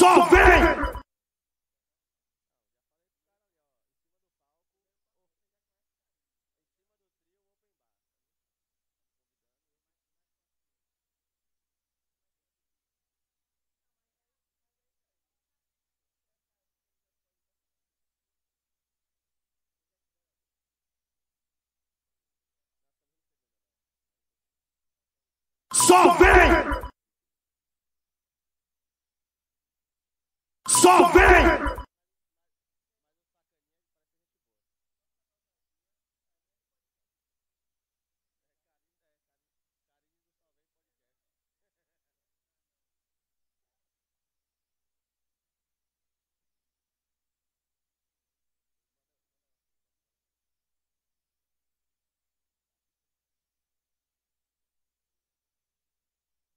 Só 0.00 0.24
vem! 0.30 0.40
Só 25.74 26.14
vem! 26.14 26.69
Só 30.80 31.12
vem! 31.12 31.76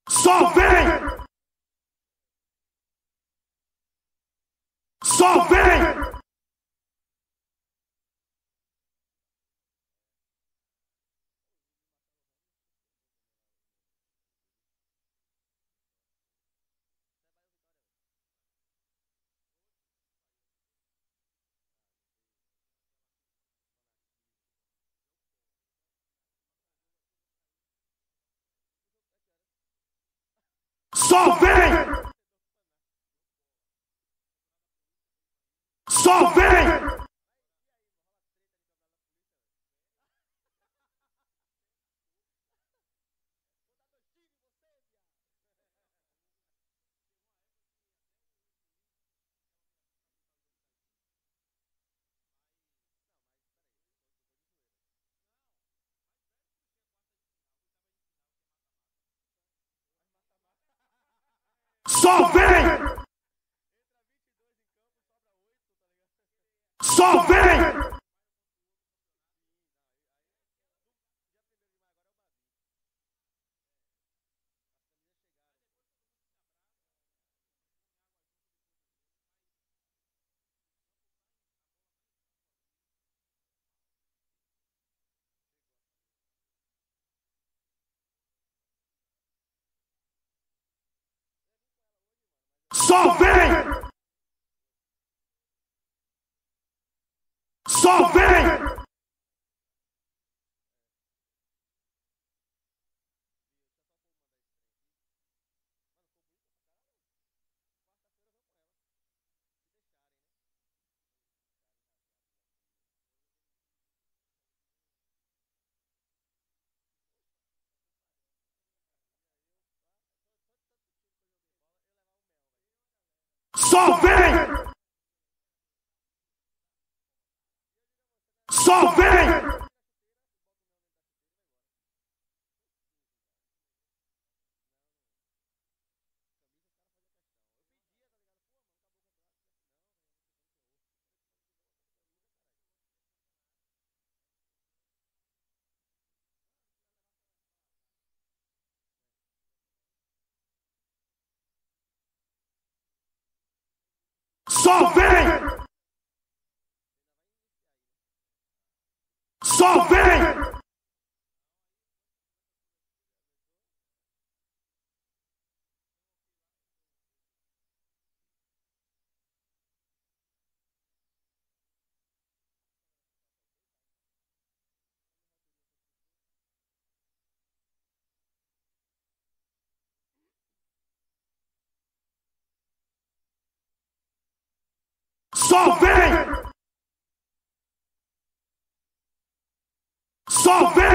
Só 0.07 0.53
vem! 0.53 1.22
Só 31.13 31.35
vem! 31.35 32.11
Só 35.87 36.33
vem! 36.33 36.42
Só 62.03 62.25
vem! 62.33 62.92
sauvé 93.01 93.82
Só 123.73 123.99
vem! 124.01 124.35
Só 128.51 128.91
vem! 128.91 129.52
Só 154.63 154.93
vem! 154.93 155.67
Só 159.43 159.83
vem! 159.89 160.53
Só 185.53 185.75
vem! 185.75 186.51
Só 190.27 190.73
vem! 190.73 190.92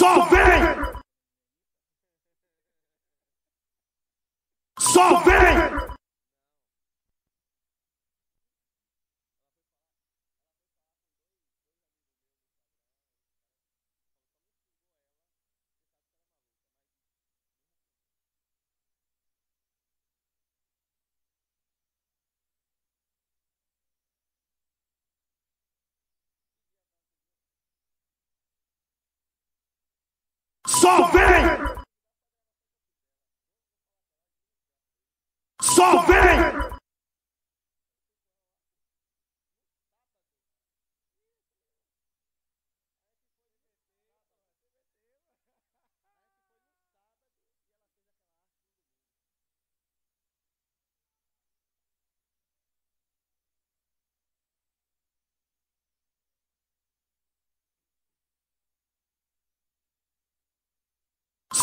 Só 0.00 0.24
vem! 0.30 0.89
Só 30.80 31.10
vem! 31.10 31.44
Só 35.60 36.06
vem! 36.06 36.19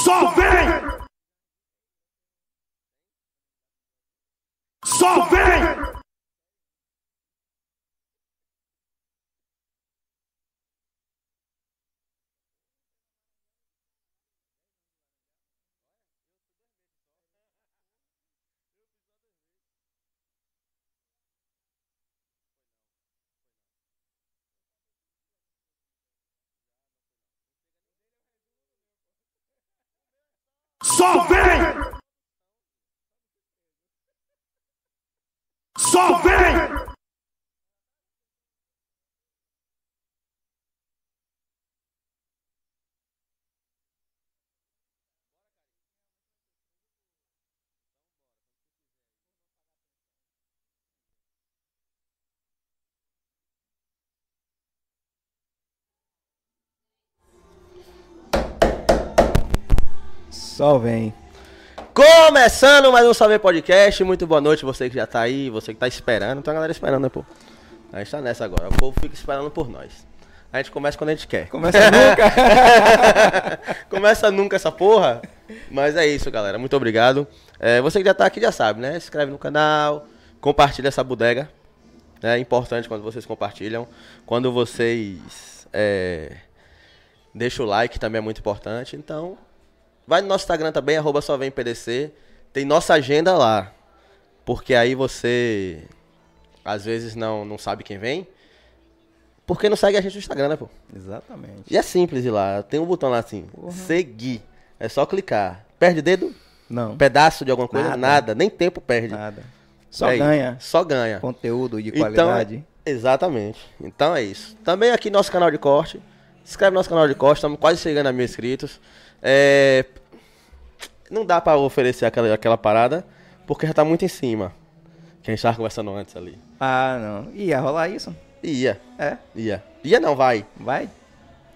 Só 0.08 0.34
vem! 0.36 0.70
Só 4.86 5.26
vem! 5.26 5.97
Só 30.98 31.28
vem! 31.28 31.97
Só 60.58 60.80
vem. 60.80 61.14
Começando 61.94 62.92
mais 62.92 63.06
um 63.06 63.14
Salve 63.14 63.38
Podcast. 63.38 64.04
Muito 64.04 64.26
boa 64.26 64.42
noite, 64.42 64.66
você 64.66 64.90
que 64.90 64.96
já 64.96 65.06
tá 65.06 65.22
aí, 65.22 65.52
você 65.52 65.72
que 65.72 65.80
tá 65.80 65.88
esperando. 65.88 66.42
Tem 66.42 66.50
a 66.50 66.56
galera 66.56 66.72
esperando, 66.72 67.04
né, 67.04 67.10
pô? 67.10 67.24
A 67.94 68.00
gente 68.00 68.10
tá 68.10 68.20
nessa 68.22 68.46
agora. 68.46 68.68
O 68.68 68.76
povo 68.76 69.00
fica 69.00 69.14
esperando 69.14 69.52
por 69.52 69.70
nós. 69.70 70.08
A 70.52 70.58
gente 70.58 70.72
começa 70.72 70.98
quando 70.98 71.12
a 71.12 71.14
gente 71.14 71.28
quer. 71.28 71.48
Começa 71.50 71.78
nunca. 71.94 73.60
Começa 73.88 74.32
nunca 74.32 74.56
essa 74.56 74.72
porra. 74.72 75.22
Mas 75.70 75.96
é 75.96 76.08
isso, 76.08 76.32
galera. 76.32 76.58
Muito 76.58 76.76
obrigado. 76.76 77.28
É, 77.60 77.80
você 77.80 78.00
que 78.00 78.06
já 78.06 78.16
tá 78.16 78.26
aqui 78.26 78.42
já 78.42 78.52
sabe, 78.52 78.82
né? 78.82 78.94
Se 78.94 79.06
inscreve 79.06 79.32
no 79.32 79.38
canal, 79.38 80.08
compartilha 80.42 80.88
essa 80.88 81.04
bodega. 81.04 81.48
É 82.20 82.36
importante 82.40 82.90
quando 82.90 83.04
vocês 83.04 83.28
compartilham. 83.28 83.88
Quando 84.26 84.52
vocês 84.52 85.68
é, 85.72 86.36
deixam 87.32 87.64
o 87.64 87.70
like 87.70 88.00
também 88.00 88.18
é 88.18 88.22
muito 88.24 88.40
importante. 88.40 88.96
Então, 88.96 89.38
vai 90.08 90.22
no 90.22 90.28
nosso 90.28 90.44
Instagram 90.46 90.72
também, 90.72 90.98
arroba 90.98 91.22
só 91.22 91.36
vem 91.38 91.52
PDC. 91.52 92.12
Tem 92.54 92.66
nossa 92.66 92.94
agenda 92.94 93.38
lá. 93.38 93.72
Porque 94.46 94.74
aí 94.74 94.96
você 94.96 95.84
às 96.64 96.86
vezes 96.86 97.16
não, 97.16 97.46
não 97.46 97.58
sabe 97.58 97.84
quem 97.84 97.98
vem. 97.98 98.28
Porque 99.46 99.70
não 99.70 99.78
segue 99.78 99.98
a 99.98 100.02
gente 100.02 100.14
no 100.14 100.20
Instagram, 100.20 100.50
né, 100.50 100.56
pô? 100.58 100.68
Exatamente. 100.94 101.64
E 101.70 101.78
é 101.78 101.82
simples 101.82 102.26
ir 102.26 102.32
lá. 102.32 102.62
Tem 102.64 102.80
um 102.80 102.86
botão 102.86 103.10
lá 103.10 103.20
assim, 103.20 103.46
seguir. 103.72 104.42
É 104.80 104.90
só 104.90 105.06
clicar. 105.06 105.66
Perde 105.80 106.02
dedo? 106.02 106.36
Não, 106.70 106.98
Pedaço 106.98 107.46
de 107.46 107.52
alguma 107.52 107.68
coisa? 107.68 107.90
Nada. 107.90 107.98
Nada. 107.98 108.36
Nem 108.36 108.50
tempo 108.50 108.82
perde. 108.82 109.14
nada. 109.14 109.42
Só 109.90 110.12
É 110.12 110.18
ganha 110.18 110.58
Só 110.60 110.84
ganha. 110.84 111.20
conteúdo 111.22 111.82
de 111.82 111.90
Então, 111.90 112.02
qualidade. 112.02 112.64
exatamente. 112.86 113.60
Então 113.82 114.14
é 114.14 114.22
isso. 114.22 114.56
Também 114.66 114.92
aqui 114.92 115.10
nosso 115.10 115.32
canal 115.32 115.50
de 115.50 115.58
corte. 115.58 116.02
Se 116.44 116.52
inscreve 116.52 116.72
no 116.72 116.80
nosso 116.80 116.90
canal 116.90 117.08
de 117.08 117.16
corte. 117.16 117.38
Estamos 117.38 117.58
quase 117.58 117.80
chegando 117.82 118.08
a 118.08 118.12
mil 118.12 118.26
inscritos. 118.26 118.82
É, 119.22 119.86
Não 121.10 121.26
dá 121.26 121.40
pra 121.42 121.56
oferecer 121.58 122.06
aquela, 122.06 122.34
aquela 122.34 122.58
parada. 122.58 123.06
Porque 123.46 123.66
já 123.66 123.74
tá 123.74 123.84
muito 123.86 124.04
em 124.04 124.08
cima. 124.10 124.54
Que 125.24 125.32
a 125.32 125.34
gente 125.36 125.42
tava 125.42 125.56
conversando 125.58 125.92
antes 125.96 126.16
ali. 126.16 126.38
Ah, 126.60 126.98
não. 127.00 127.34
Ia 127.34 127.60
rolar 127.60 127.88
isso? 127.90 128.16
Ia. 128.44 128.80
É? 129.00 129.18
Ia. 129.36 129.64
Ia 129.84 130.00
não, 130.00 130.16
vai. 130.16 130.46
Vai? 130.58 130.90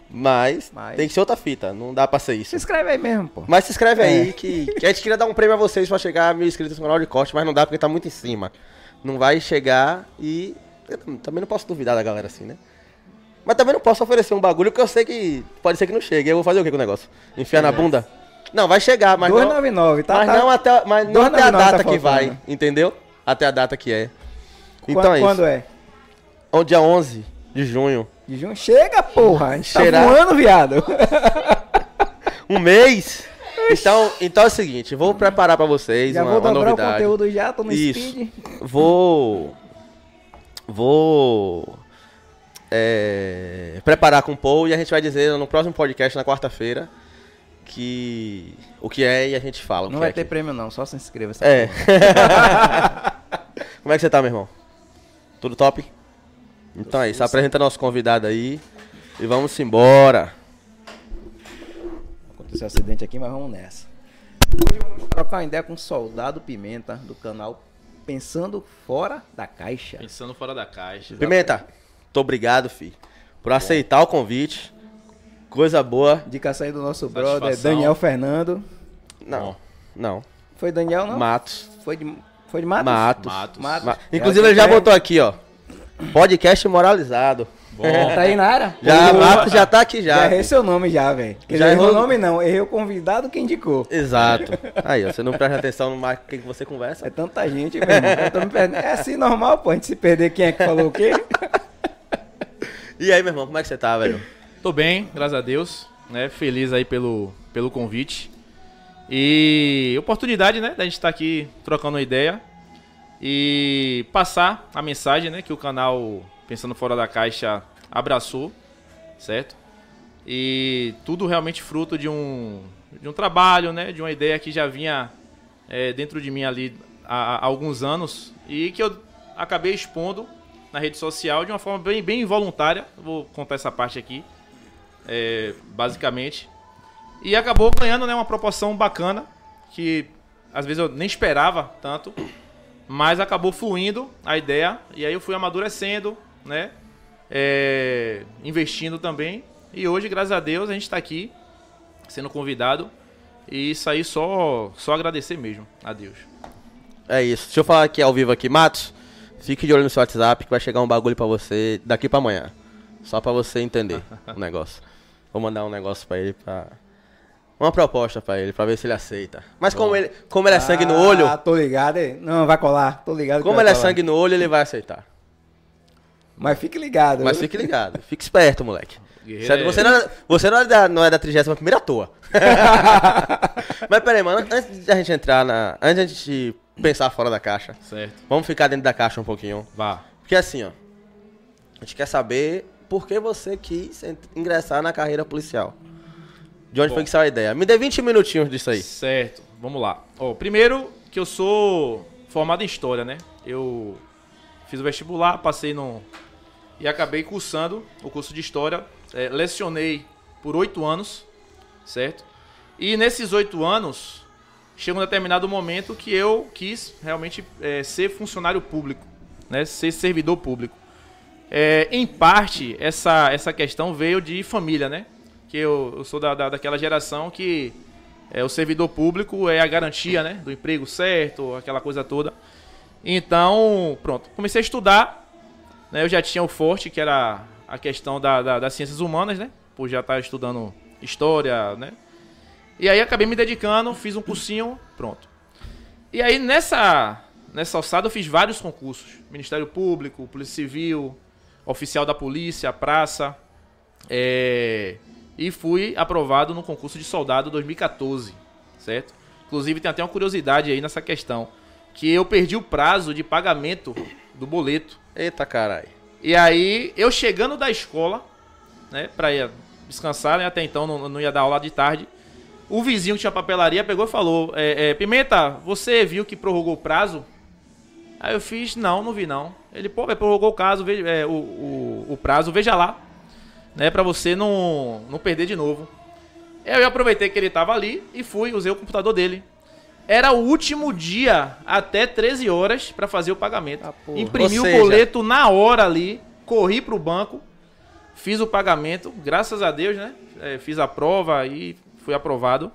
Mas, 0.10 0.72
Mas- 0.74 0.96
tem 0.98 1.08
que 1.08 1.14
ser 1.14 1.20
outra 1.22 1.36
fita. 1.38 1.72
Não 1.74 1.94
dá 1.94 2.08
pra 2.08 2.20
ser 2.20 2.34
isso. 2.36 2.50
Se 2.52 2.56
inscreve 2.56 2.90
aí 2.90 2.98
mesmo, 2.98 3.28
pô. 3.30 3.44
Mas 3.48 3.66
se 3.66 3.72
inscreve 3.72 4.02
aí 4.04 4.30
É. 4.30 4.34
que, 4.34 4.66
que 4.74 4.86
a 4.86 4.90
gente 4.90 5.02
queria 5.02 5.18
dar 5.18 5.26
um 5.26 5.34
prêmio 5.34 5.54
a 5.54 5.58
vocês 5.58 5.88
pra 5.88 5.98
chegar 5.98 6.30
a 6.30 6.34
mil 6.34 6.48
inscritos 6.48 6.78
no 6.78 6.84
canal 6.84 7.00
de 7.00 7.06
corte, 7.06 7.34
mas 7.34 7.46
não 7.46 7.54
dá 7.54 7.66
porque 7.66 7.78
tá 7.78 7.88
muito 7.88 8.08
em 8.08 8.12
cima. 8.12 8.52
Não 9.04 9.18
vai 9.18 9.40
chegar 9.40 10.08
e. 10.20 10.56
Também 11.24 11.40
não 11.42 11.48
posso 11.48 11.66
duvidar 11.68 11.96
da 11.96 12.04
galera 12.04 12.28
assim, 12.28 12.44
né? 12.46 12.58
Mas 13.46 13.56
também 13.56 13.74
não 13.74 13.80
posso 13.82 14.04
oferecer 14.04 14.34
um 14.34 14.40
bagulho 14.40 14.72
porque 14.72 14.82
eu 14.82 14.88
sei 14.88 15.04
que 15.04 15.44
pode 15.64 15.78
ser 15.78 15.88
que 15.88 15.94
não 15.94 16.02
chegue. 16.02 16.30
Eu 16.30 16.36
vou 16.38 16.44
fazer 16.44 16.60
o 16.60 16.64
que 16.64 16.70
com 16.70 16.76
o 16.76 16.80
negócio? 16.80 17.10
Enfiar 17.38 17.62
na 17.62 17.72
bunda? 17.72 18.08
Não, 18.54 18.68
vai 18.68 18.80
chegar, 18.80 19.18
mas 19.18 19.30
não, 19.30 19.38
299, 19.38 20.04
tá? 20.04 20.16
mas 20.16 20.28
tá. 20.28 20.38
não 20.38 20.50
até, 20.50 20.84
mas 20.86 21.08
não 21.10 21.22
até 21.22 21.42
a 21.42 21.52
299 21.52 21.58
data 21.72 21.84
tá 21.84 21.90
que 21.90 21.98
vai, 21.98 22.38
entendeu? 22.48 22.94
Até 23.26 23.46
a 23.46 23.52
data 23.52 23.78
que 23.78 23.92
é. 23.92 24.10
Quando, 24.82 25.00
Então 25.00 25.14
é 25.14 25.18
isso. 25.18 25.28
quando 25.28 25.46
é? 25.46 25.64
O 26.52 26.64
dia 26.64 26.82
11 26.82 27.26
de 27.56 27.66
junho. 27.66 28.08
De 28.28 28.38
junho? 28.38 28.56
Chega, 28.56 29.02
porra. 29.02 29.48
A 29.48 29.56
gente 29.56 29.70
Cheirar. 29.70 30.04
tá 30.04 30.10
voando, 30.10 30.36
viado. 30.36 30.84
Um 32.50 32.60
mês? 32.60 33.24
Então, 33.70 34.12
então 34.20 34.44
é 34.44 34.48
o 34.48 34.50
seguinte, 34.50 34.94
vou 34.94 35.14
preparar 35.16 35.56
pra 35.56 35.66
vocês 35.66 36.14
Já 36.14 36.22
uma, 36.24 36.32
vou 36.32 36.42
uma 36.42 36.54
dobrar 36.54 36.68
o 36.68 36.70
novidade. 36.72 36.94
conteúdo 36.96 37.32
já, 37.32 37.54
tô 37.54 37.64
no 37.64 37.72
Isso. 37.72 37.98
speed. 37.98 38.28
Vou. 38.60 39.56
Vou. 40.68 41.80
É, 42.72 43.80
preparar 43.84 44.24
com 44.24 44.32
o 44.32 44.38
Paul 44.38 44.68
e 44.68 44.74
a 44.74 44.78
gente 44.78 44.90
vai 44.90 45.02
dizer 45.02 45.38
no 45.38 45.46
próximo 45.46 45.74
podcast, 45.74 46.18
na 46.18 46.24
quarta-feira, 46.24 46.90
que. 47.66 48.58
O 48.80 48.90
que 48.90 49.04
é 49.04 49.30
e 49.30 49.36
a 49.36 49.40
gente 49.40 49.62
fala. 49.62 49.88
o 49.88 49.90
Não 49.90 49.98
que 49.98 50.00
vai 50.00 50.10
é 50.10 50.14
ter 50.14 50.24
que- 50.24 50.30
prêmio 50.30 50.54
não, 50.54 50.72
só 50.72 50.86
se 50.86 50.96
inscreva. 50.96 51.34
É. 51.42 51.68
Como 53.84 53.94
é 53.94 53.98
que 53.98 54.02
você 54.02 54.10
tá, 54.10 54.22
meu 54.22 54.30
irmão? 54.30 54.50
Tudo 55.40 55.56
top? 55.56 55.84
Então 56.76 57.02
é 57.02 57.10
isso, 57.10 57.24
apresenta 57.24 57.60
nosso 57.60 57.78
convidado 57.78 58.28
aí 58.28 58.60
e 59.20 59.26
vamos 59.26 59.60
embora. 59.60 60.34
Aconteceu 62.34 62.64
um 62.64 62.68
acidente 62.68 63.04
aqui, 63.04 63.20
mas 63.20 63.32
vamos 63.32 63.52
nessa. 63.52 63.88
Hoje 64.54 64.80
vamos 64.82 65.10
trocar 65.10 65.38
uma 65.38 65.44
ideia 65.44 65.64
com 65.64 65.74
o 65.74 65.78
Soldado 65.78 66.40
Pimenta, 66.40 66.96
do 66.96 67.16
canal 67.16 67.62
Pensando 68.06 68.64
Fora 68.86 69.22
da 69.34 69.48
Caixa. 69.48 69.98
Pensando 69.98 70.34
fora 70.34 70.54
da 70.56 70.66
caixa. 70.66 71.16
Pimenta, 71.16 71.66
muito 72.12 72.20
obrigado, 72.20 72.70
filho, 72.70 72.92
por 73.42 73.54
aceitar 73.54 74.02
o 74.02 74.08
convite. 74.08 74.74
Coisa 75.50 75.82
boa. 75.82 76.22
Indicação 76.28 76.68
aí 76.68 76.74
do 76.74 76.82
nosso 76.82 77.08
brother 77.08 77.40
Satisfação. 77.42 77.72
Daniel 77.72 77.96
Fernando. 77.96 78.64
Não, 79.26 79.40
Bom. 79.40 79.56
não. 79.96 80.24
Foi 80.58 80.72
Daniel, 80.74 81.08
não? 81.08 81.18
Matos. 81.18 81.70
Foi 81.86 81.96
de, 81.96 82.14
foi 82.50 82.60
de 82.62 82.68
Matos? 82.68 82.86
Matos. 82.86 83.26
Matos. 83.34 83.62
Matos. 83.62 83.86
Ma- 83.86 83.98
Inclusive 84.12 84.46
ele 84.48 84.56
já 84.56 84.68
botou 84.68 84.92
aqui, 84.94 85.20
ó. 85.22 85.34
Podcast 86.12 86.68
moralizado. 86.68 87.48
Bom, 87.74 87.84
Tá 88.14 88.22
aí 88.22 88.36
na 88.36 88.46
área? 88.46 88.76
Já. 88.84 89.14
Matos 89.14 89.54
já 89.54 89.66
tá 89.66 89.80
aqui 89.82 90.02
Já 90.02 90.18
já. 90.18 90.26
errei 90.26 90.44
seu 90.44 90.62
nome 90.64 90.90
já, 90.90 91.14
velho. 91.14 91.38
Já 91.50 91.58
Já 91.58 91.72
errou 91.72 91.92
o 91.92 91.94
nome 91.94 92.18
não, 92.18 92.42
errei 92.42 92.60
o 92.60 92.68
convidado 92.68 93.30
que 93.30 93.40
indicou. 93.40 93.88
Exato. 93.90 94.52
Aí, 94.84 95.06
ó, 95.06 95.12
você 95.14 95.24
não 95.24 95.32
presta 95.32 95.58
atenção 95.58 95.90
no 95.92 95.98
mar- 95.98 96.24
quem 96.28 96.40
que 96.42 96.48
você 96.48 96.66
conversa. 96.66 97.08
É 97.08 97.10
tanta 97.10 97.48
gente, 97.50 97.80
perdendo. 97.80 98.76
É 98.76 98.92
assim 98.92 99.16
normal, 99.16 99.58
pô, 99.60 99.70
a 99.70 99.74
gente 99.76 99.86
se 99.86 99.96
perder 99.96 100.30
quem 100.32 100.46
é 100.48 100.52
que 100.52 100.64
falou 100.66 100.88
o 100.88 100.92
quê? 100.92 101.12
E 103.02 103.12
aí, 103.12 103.24
meu 103.24 103.32
irmão, 103.32 103.48
como 103.48 103.58
é 103.58 103.64
que 103.64 103.68
você 103.68 103.80
tá, 103.80 103.98
velho? 103.98 104.22
tô 104.62 104.72
bem, 104.72 105.10
graças 105.12 105.34
a 105.34 105.42
Deus. 105.42 105.88
Né? 106.08 106.30
Feliz 106.30 106.72
aí 106.72 106.86
pelo, 106.86 107.34
pelo 107.52 107.72
convite. 107.72 108.30
E 109.10 109.96
oportunidade, 109.98 110.62
né? 110.62 110.76
Da 110.78 110.84
gente 110.84 110.94
estar 110.94 111.10
aqui 111.10 111.48
trocando 111.64 111.96
uma 111.96 112.02
ideia. 112.04 112.40
E 113.20 114.06
passar 114.14 114.70
a 114.72 114.84
mensagem, 114.84 115.32
né? 115.32 115.42
Que 115.42 115.52
o 115.52 115.58
canal 115.58 116.24
Pensando 116.48 116.76
Fora 116.76 116.96
da 116.96 117.08
Caixa 117.08 117.64
abraçou, 117.92 118.52
certo? 119.18 119.56
E 120.28 120.94
tudo 121.04 121.26
realmente 121.26 121.64
fruto 121.64 121.98
de 121.98 122.08
um, 122.08 122.62
de 123.02 123.10
um 123.10 123.14
trabalho, 123.14 123.74
né? 123.74 123.92
De 123.92 124.00
uma 124.00 124.12
ideia 124.12 124.38
que 124.38 124.52
já 124.52 124.68
vinha 124.68 125.10
é, 125.68 125.92
dentro 125.92 126.22
de 126.22 126.30
mim 126.30 126.44
ali 126.44 126.78
há, 127.04 127.38
há 127.38 127.46
alguns 127.48 127.82
anos 127.82 128.32
e 128.48 128.72
que 128.72 128.84
eu 128.84 128.96
acabei 129.36 129.74
expondo 129.74 130.30
na 130.72 130.80
rede 130.80 130.98
social 130.98 131.46
de 131.46 131.52
uma 131.52 131.60
forma 131.60 131.80
bem, 131.80 132.02
bem 132.02 132.22
involuntária. 132.22 132.86
Vou 132.98 133.26
contar 133.26 133.56
essa 133.56 133.72
parte 133.72 134.00
aqui, 134.00 134.24
é, 135.08 135.54
basicamente. 135.76 136.50
E 137.24 137.36
acabou 137.36 137.72
ganhando 137.72 138.08
né, 138.08 138.16
uma 138.16 138.26
proporção 138.26 138.76
bacana, 138.76 139.26
que 139.72 140.06
às 140.54 140.66
vezes 140.66 140.80
eu 140.80 140.90
nem 140.90 141.06
esperava 141.06 141.72
tanto, 141.82 142.14
mas 142.88 143.20
acabou 143.20 143.52
fluindo 143.52 144.10
a 144.26 144.38
ideia, 144.38 144.80
e 144.96 145.06
aí 145.06 145.14
eu 145.14 145.22
fui 145.22 145.36
amadurecendo, 145.36 146.18
né? 146.44 146.72
é, 147.32 148.24
investindo 148.44 149.00
também. 149.00 149.44
E 149.74 149.88
hoje, 149.88 150.10
graças 150.10 150.34
a 150.34 150.42
Deus, 150.42 150.70
a 150.70 150.74
gente 150.74 150.84
está 150.84 150.98
aqui 150.98 151.32
sendo 152.10 152.30
convidado. 152.30 152.92
E 153.50 153.72
isso 153.72 153.90
aí 153.90 154.04
só, 154.04 154.72
só 154.78 154.94
agradecer 154.94 155.38
mesmo 155.38 155.66
a 155.82 155.94
Deus. 155.94 156.18
É 157.08 157.24
isso. 157.24 157.46
Deixa 157.46 157.62
eu 157.62 157.64
falar 157.64 157.84
aqui 157.84 158.02
ao 158.02 158.14
vivo 158.14 158.32
aqui. 158.32 158.50
Matos, 158.50 158.94
fique 159.42 159.68
de 159.68 159.74
olho 159.74 159.84
no 159.84 159.90
seu 159.90 160.00
WhatsApp 160.02 160.44
que 160.46 160.50
vai 160.50 160.60
chegar 160.60 160.82
um 160.82 160.88
bagulho 160.88 161.16
pra 161.16 161.26
você 161.26 161.82
daqui 161.86 162.08
pra 162.08 162.20
amanhã. 162.20 162.52
Só 163.04 163.20
pra 163.20 163.32
você 163.32 163.60
entender 163.60 164.02
o 164.36 164.40
negócio. 164.40 164.82
Vou 165.34 165.42
mandar 165.42 165.66
um 165.66 165.70
negócio 165.70 166.08
pra 166.08 166.18
ele 166.18 166.34
pra... 166.34 166.68
Uma 167.60 167.72
proposta 167.72 168.20
pra 168.22 168.40
ele, 168.40 168.52
pra 168.52 168.66
ver 168.66 168.76
se 168.78 168.88
ele 168.88 168.94
aceita. 168.94 169.44
Mas 169.60 169.76
como 169.76 169.96
ele, 169.96 170.10
como 170.30 170.48
ele 170.48 170.56
é 170.56 170.60
sangue 170.60 170.84
no 170.84 170.96
olho, 170.96 171.28
Ah, 171.28 171.38
tô 171.38 171.56
ligado. 171.56 171.98
hein? 171.98 172.18
Não, 172.20 172.48
vai 172.48 172.58
colar. 172.58 173.04
Tô 173.06 173.14
ligado. 173.14 173.44
como 173.44 173.60
ele 173.62 173.70
é 173.70 173.74
colar. 173.74 173.88
sangue 173.88 174.02
no 174.02 174.16
olho, 174.16 174.34
ele 174.34 174.48
vai 174.48 174.62
aceitar. 174.62 175.06
Mas 176.36 176.58
fique 176.58 176.80
ligado. 176.80 177.24
Mas 177.24 177.34
viu? 177.38 177.42
fique 177.48 177.58
ligado, 177.58 178.00
fique 178.02 178.24
esperto, 178.24 178.66
moleque. 178.66 178.98
Guerreiro 179.24 179.54
é- 179.54 179.64
Você, 179.64 179.84
não 179.84 179.92
é, 179.96 180.10
você 180.28 180.50
não 180.50 180.58
é 180.58 180.66
da, 180.66 180.90
não 180.90 181.04
é 181.06 181.10
da 181.12 181.20
31 181.20 181.54
à 181.76 181.80
toa. 181.80 182.10
Mas 183.88 184.00
pera 184.00 184.18
aí, 184.18 184.24
mano, 184.24 184.48
antes 184.52 184.84
de 184.84 184.92
a 184.92 184.96
gente 184.96 185.12
entrar 185.12 185.46
na. 185.46 185.78
Antes 185.80 185.96
de 185.96 186.02
a 186.02 186.08
gente 186.08 186.56
pensar 186.80 187.10
fora 187.10 187.30
da 187.30 187.40
caixa, 187.40 187.76
Certo. 187.82 188.14
vamos 188.30 188.46
ficar 188.46 188.68
dentro 188.68 188.84
da 188.84 188.94
caixa 188.94 189.20
um 189.20 189.24
pouquinho. 189.24 189.68
Vá. 189.76 190.04
Porque 190.22 190.36
assim, 190.36 190.64
ó. 190.64 190.72
A 191.80 191.86
gente 191.86 191.96
quer 191.96 192.06
saber 192.06 192.66
por 192.88 193.08
que 193.08 193.20
você 193.20 193.58
quis 193.58 194.04
ingressar 194.36 194.82
na 194.84 194.94
carreira 194.94 195.26
policial. 195.26 195.74
De 196.72 196.80
onde 196.80 196.90
Bom. 196.90 196.96
foi 196.96 197.04
que 197.04 197.10
saiu 197.10 197.24
a 197.24 197.28
ideia? 197.28 197.54
Me 197.56 197.66
dê 197.66 197.78
20 197.78 198.02
minutinhos 198.02 198.50
disso 198.50 198.70
aí. 198.70 198.82
Certo, 198.82 199.42
vamos 199.60 199.82
lá. 199.82 200.04
Ó, 200.18 200.34
primeiro 200.34 200.92
que 201.10 201.20
eu 201.20 201.26
sou 201.26 202.08
formado 202.30 202.62
em 202.62 202.66
História, 202.66 203.04
né? 203.04 203.18
Eu 203.46 203.98
fiz 204.68 204.80
o 204.80 204.84
vestibular, 204.84 205.40
passei 205.40 205.74
no... 205.74 206.02
E 206.80 206.88
acabei 206.88 207.24
cursando 207.24 207.86
o 208.04 208.10
curso 208.10 208.34
de 208.34 208.40
História. 208.40 208.86
É, 209.14 209.28
lecionei 209.28 210.06
por 210.42 210.56
oito 210.56 210.86
anos, 210.86 211.26
certo? 211.86 212.24
E 212.80 212.96
nesses 212.96 213.34
oito 213.34 213.66
anos, 213.66 214.21
chegou 214.76 215.02
um 215.02 215.06
determinado 215.06 215.48
momento 215.48 215.94
que 215.96 216.14
eu 216.14 216.50
quis 216.54 216.94
realmente 217.04 217.44
é, 217.62 217.84
ser 217.84 218.10
funcionário 218.10 218.62
público, 218.62 219.06
né? 219.50 219.66
Ser 219.66 219.92
servidor 219.92 220.38
público. 220.38 220.76
É, 221.50 221.88
em 221.92 222.08
parte, 222.08 222.76
essa, 222.80 223.30
essa 223.32 223.52
questão 223.52 223.94
veio 223.94 224.22
de 224.22 224.42
família, 224.44 224.88
né? 224.90 225.06
Que 225.50 225.58
eu, 225.58 225.94
eu 225.98 226.04
sou 226.04 226.20
da, 226.20 226.34
da, 226.34 226.50
daquela 226.50 226.78
geração 226.78 227.30
que 227.30 227.74
é, 228.32 228.44
o 228.44 228.50
servidor 228.50 228.88
público 228.88 229.50
é 229.50 229.60
a 229.60 229.68
garantia, 229.68 230.24
né? 230.24 230.36
Do 230.44 230.52
emprego 230.52 230.86
certo, 230.88 231.56
aquela 231.56 231.82
coisa 231.82 232.04
toda. 232.04 232.34
Então, 233.04 233.98
pronto. 234.02 234.30
Comecei 234.36 234.60
a 234.60 234.64
estudar. 234.64 235.20
Né, 235.92 236.04
eu 236.04 236.10
já 236.10 236.22
tinha 236.22 236.42
o 236.42 236.48
forte, 236.48 236.90
que 236.90 237.02
era 237.02 237.42
a 237.68 237.78
questão 237.78 238.20
da, 238.22 238.42
da- 238.42 238.60
das 238.60 238.74
ciências 238.74 239.02
humanas, 239.02 239.38
né? 239.38 239.50
Por 239.76 239.90
já 239.90 240.00
estar 240.00 240.20
estudando 240.20 240.74
história, 241.02 241.76
né? 241.76 241.92
E 242.82 242.90
aí 242.90 243.00
acabei 243.00 243.28
me 243.28 243.36
dedicando, 243.36 243.94
fiz 243.94 244.16
um 244.16 244.24
cursinho, 244.24 244.78
pronto. 244.98 245.30
E 246.12 246.20
aí 246.20 246.40
nessa, 246.40 247.24
nessa 247.54 247.78
alçada 247.78 248.08
eu 248.08 248.12
fiz 248.12 248.26
vários 248.26 248.60
concursos. 248.60 249.20
Ministério 249.30 249.68
Público, 249.68 250.28
Polícia 250.28 250.56
Civil, 250.56 251.16
Oficial 251.64 252.08
da 252.08 252.16
Polícia, 252.16 252.74
Praça. 252.74 253.38
é, 254.10 254.96
e 255.38 255.52
fui 255.52 255.94
aprovado 255.96 256.56
no 256.56 256.64
concurso 256.64 256.98
de 256.98 257.04
soldado 257.04 257.52
2014, 257.52 258.34
certo? 258.80 259.14
Inclusive 259.46 259.80
tem 259.80 259.92
até 259.92 260.02
uma 260.02 260.10
curiosidade 260.10 260.72
aí 260.72 260.82
nessa 260.82 261.04
questão. 261.04 261.50
Que 261.94 262.10
eu 262.10 262.26
perdi 262.26 262.56
o 262.56 262.64
prazo 262.64 263.14
de 263.14 263.24
pagamento 263.24 263.96
do 264.34 264.48
boleto. 264.48 265.00
Eita 265.16 265.46
caralho. 265.46 265.90
E 266.24 266.36
aí, 266.36 266.94
eu 266.98 267.12
chegando 267.12 267.58
da 267.58 267.70
escola, 267.70 268.26
né, 268.90 269.08
pra 269.16 269.32
ir 269.32 269.52
descansar, 269.88 270.40
né, 270.40 270.46
até 270.46 270.64
então 270.64 270.88
não, 270.88 271.08
não 271.08 271.22
ia 271.22 271.32
dar 271.32 271.42
aula 271.42 271.60
de 271.60 271.70
tarde. 271.70 272.08
O 272.72 272.82
vizinho 272.82 273.16
que 273.16 273.20
tinha 273.20 273.32
papelaria 273.32 273.84
pegou 273.84 274.06
e 274.06 274.08
falou: 274.08 274.54
é, 274.56 274.92
é, 274.92 274.94
Pimenta, 274.94 275.50
você 275.66 276.06
viu 276.06 276.24
que 276.24 276.38
prorrogou 276.38 276.74
o 276.74 276.78
prazo? 276.78 277.26
Aí 278.18 278.34
eu 278.34 278.40
fiz: 278.40 278.78
Não, 278.78 279.04
não 279.04 279.12
vi 279.12 279.28
não. 279.28 279.54
Ele, 279.74 279.90
pô, 279.90 280.08
prorrogou 280.16 280.50
o, 280.50 280.54
caso, 280.54 280.84
veja, 280.86 281.06
é, 281.08 281.26
o, 281.26 281.30
o, 281.30 282.06
o 282.12 282.18
prazo, 282.18 282.50
veja 282.50 282.74
lá, 282.74 282.98
né, 283.76 283.90
pra 283.90 284.04
você 284.04 284.36
não, 284.38 285.02
não 285.10 285.20
perder 285.20 285.46
de 285.46 285.56
novo. 285.56 285.86
Eu 286.66 286.88
aproveitei 286.88 287.28
que 287.30 287.38
ele 287.38 287.50
tava 287.50 287.74
ali 287.74 288.02
e 288.14 288.24
fui, 288.24 288.54
usei 288.54 288.72
o 288.72 288.76
computador 288.76 289.12
dele. 289.12 289.44
Era 290.08 290.32
o 290.32 290.40
último 290.40 290.94
dia 290.94 291.58
até 291.66 292.08
13 292.08 292.50
horas 292.50 292.92
pra 292.92 293.08
fazer 293.08 293.32
o 293.32 293.36
pagamento. 293.36 293.86
Ah. 293.86 293.94
Imprimi 294.16 294.60
Ou 294.60 294.66
o 294.66 294.68
seja- 294.68 294.78
boleto 294.78 295.24
na 295.24 295.50
hora 295.50 295.86
ali, 295.86 296.22
corri 296.46 296.80
pro 296.82 296.98
banco, 296.98 297.42
fiz 298.16 298.40
o 298.40 298.48
pagamento, 298.48 299.12
graças 299.24 299.62
a 299.62 299.72
Deus, 299.72 299.98
né? 299.98 300.14
É, 300.42 300.58
fiz 300.58 300.80
a 300.80 300.88
prova 300.88 301.46
e 301.46 301.76
fui 302.04 302.14
aprovado. 302.14 302.72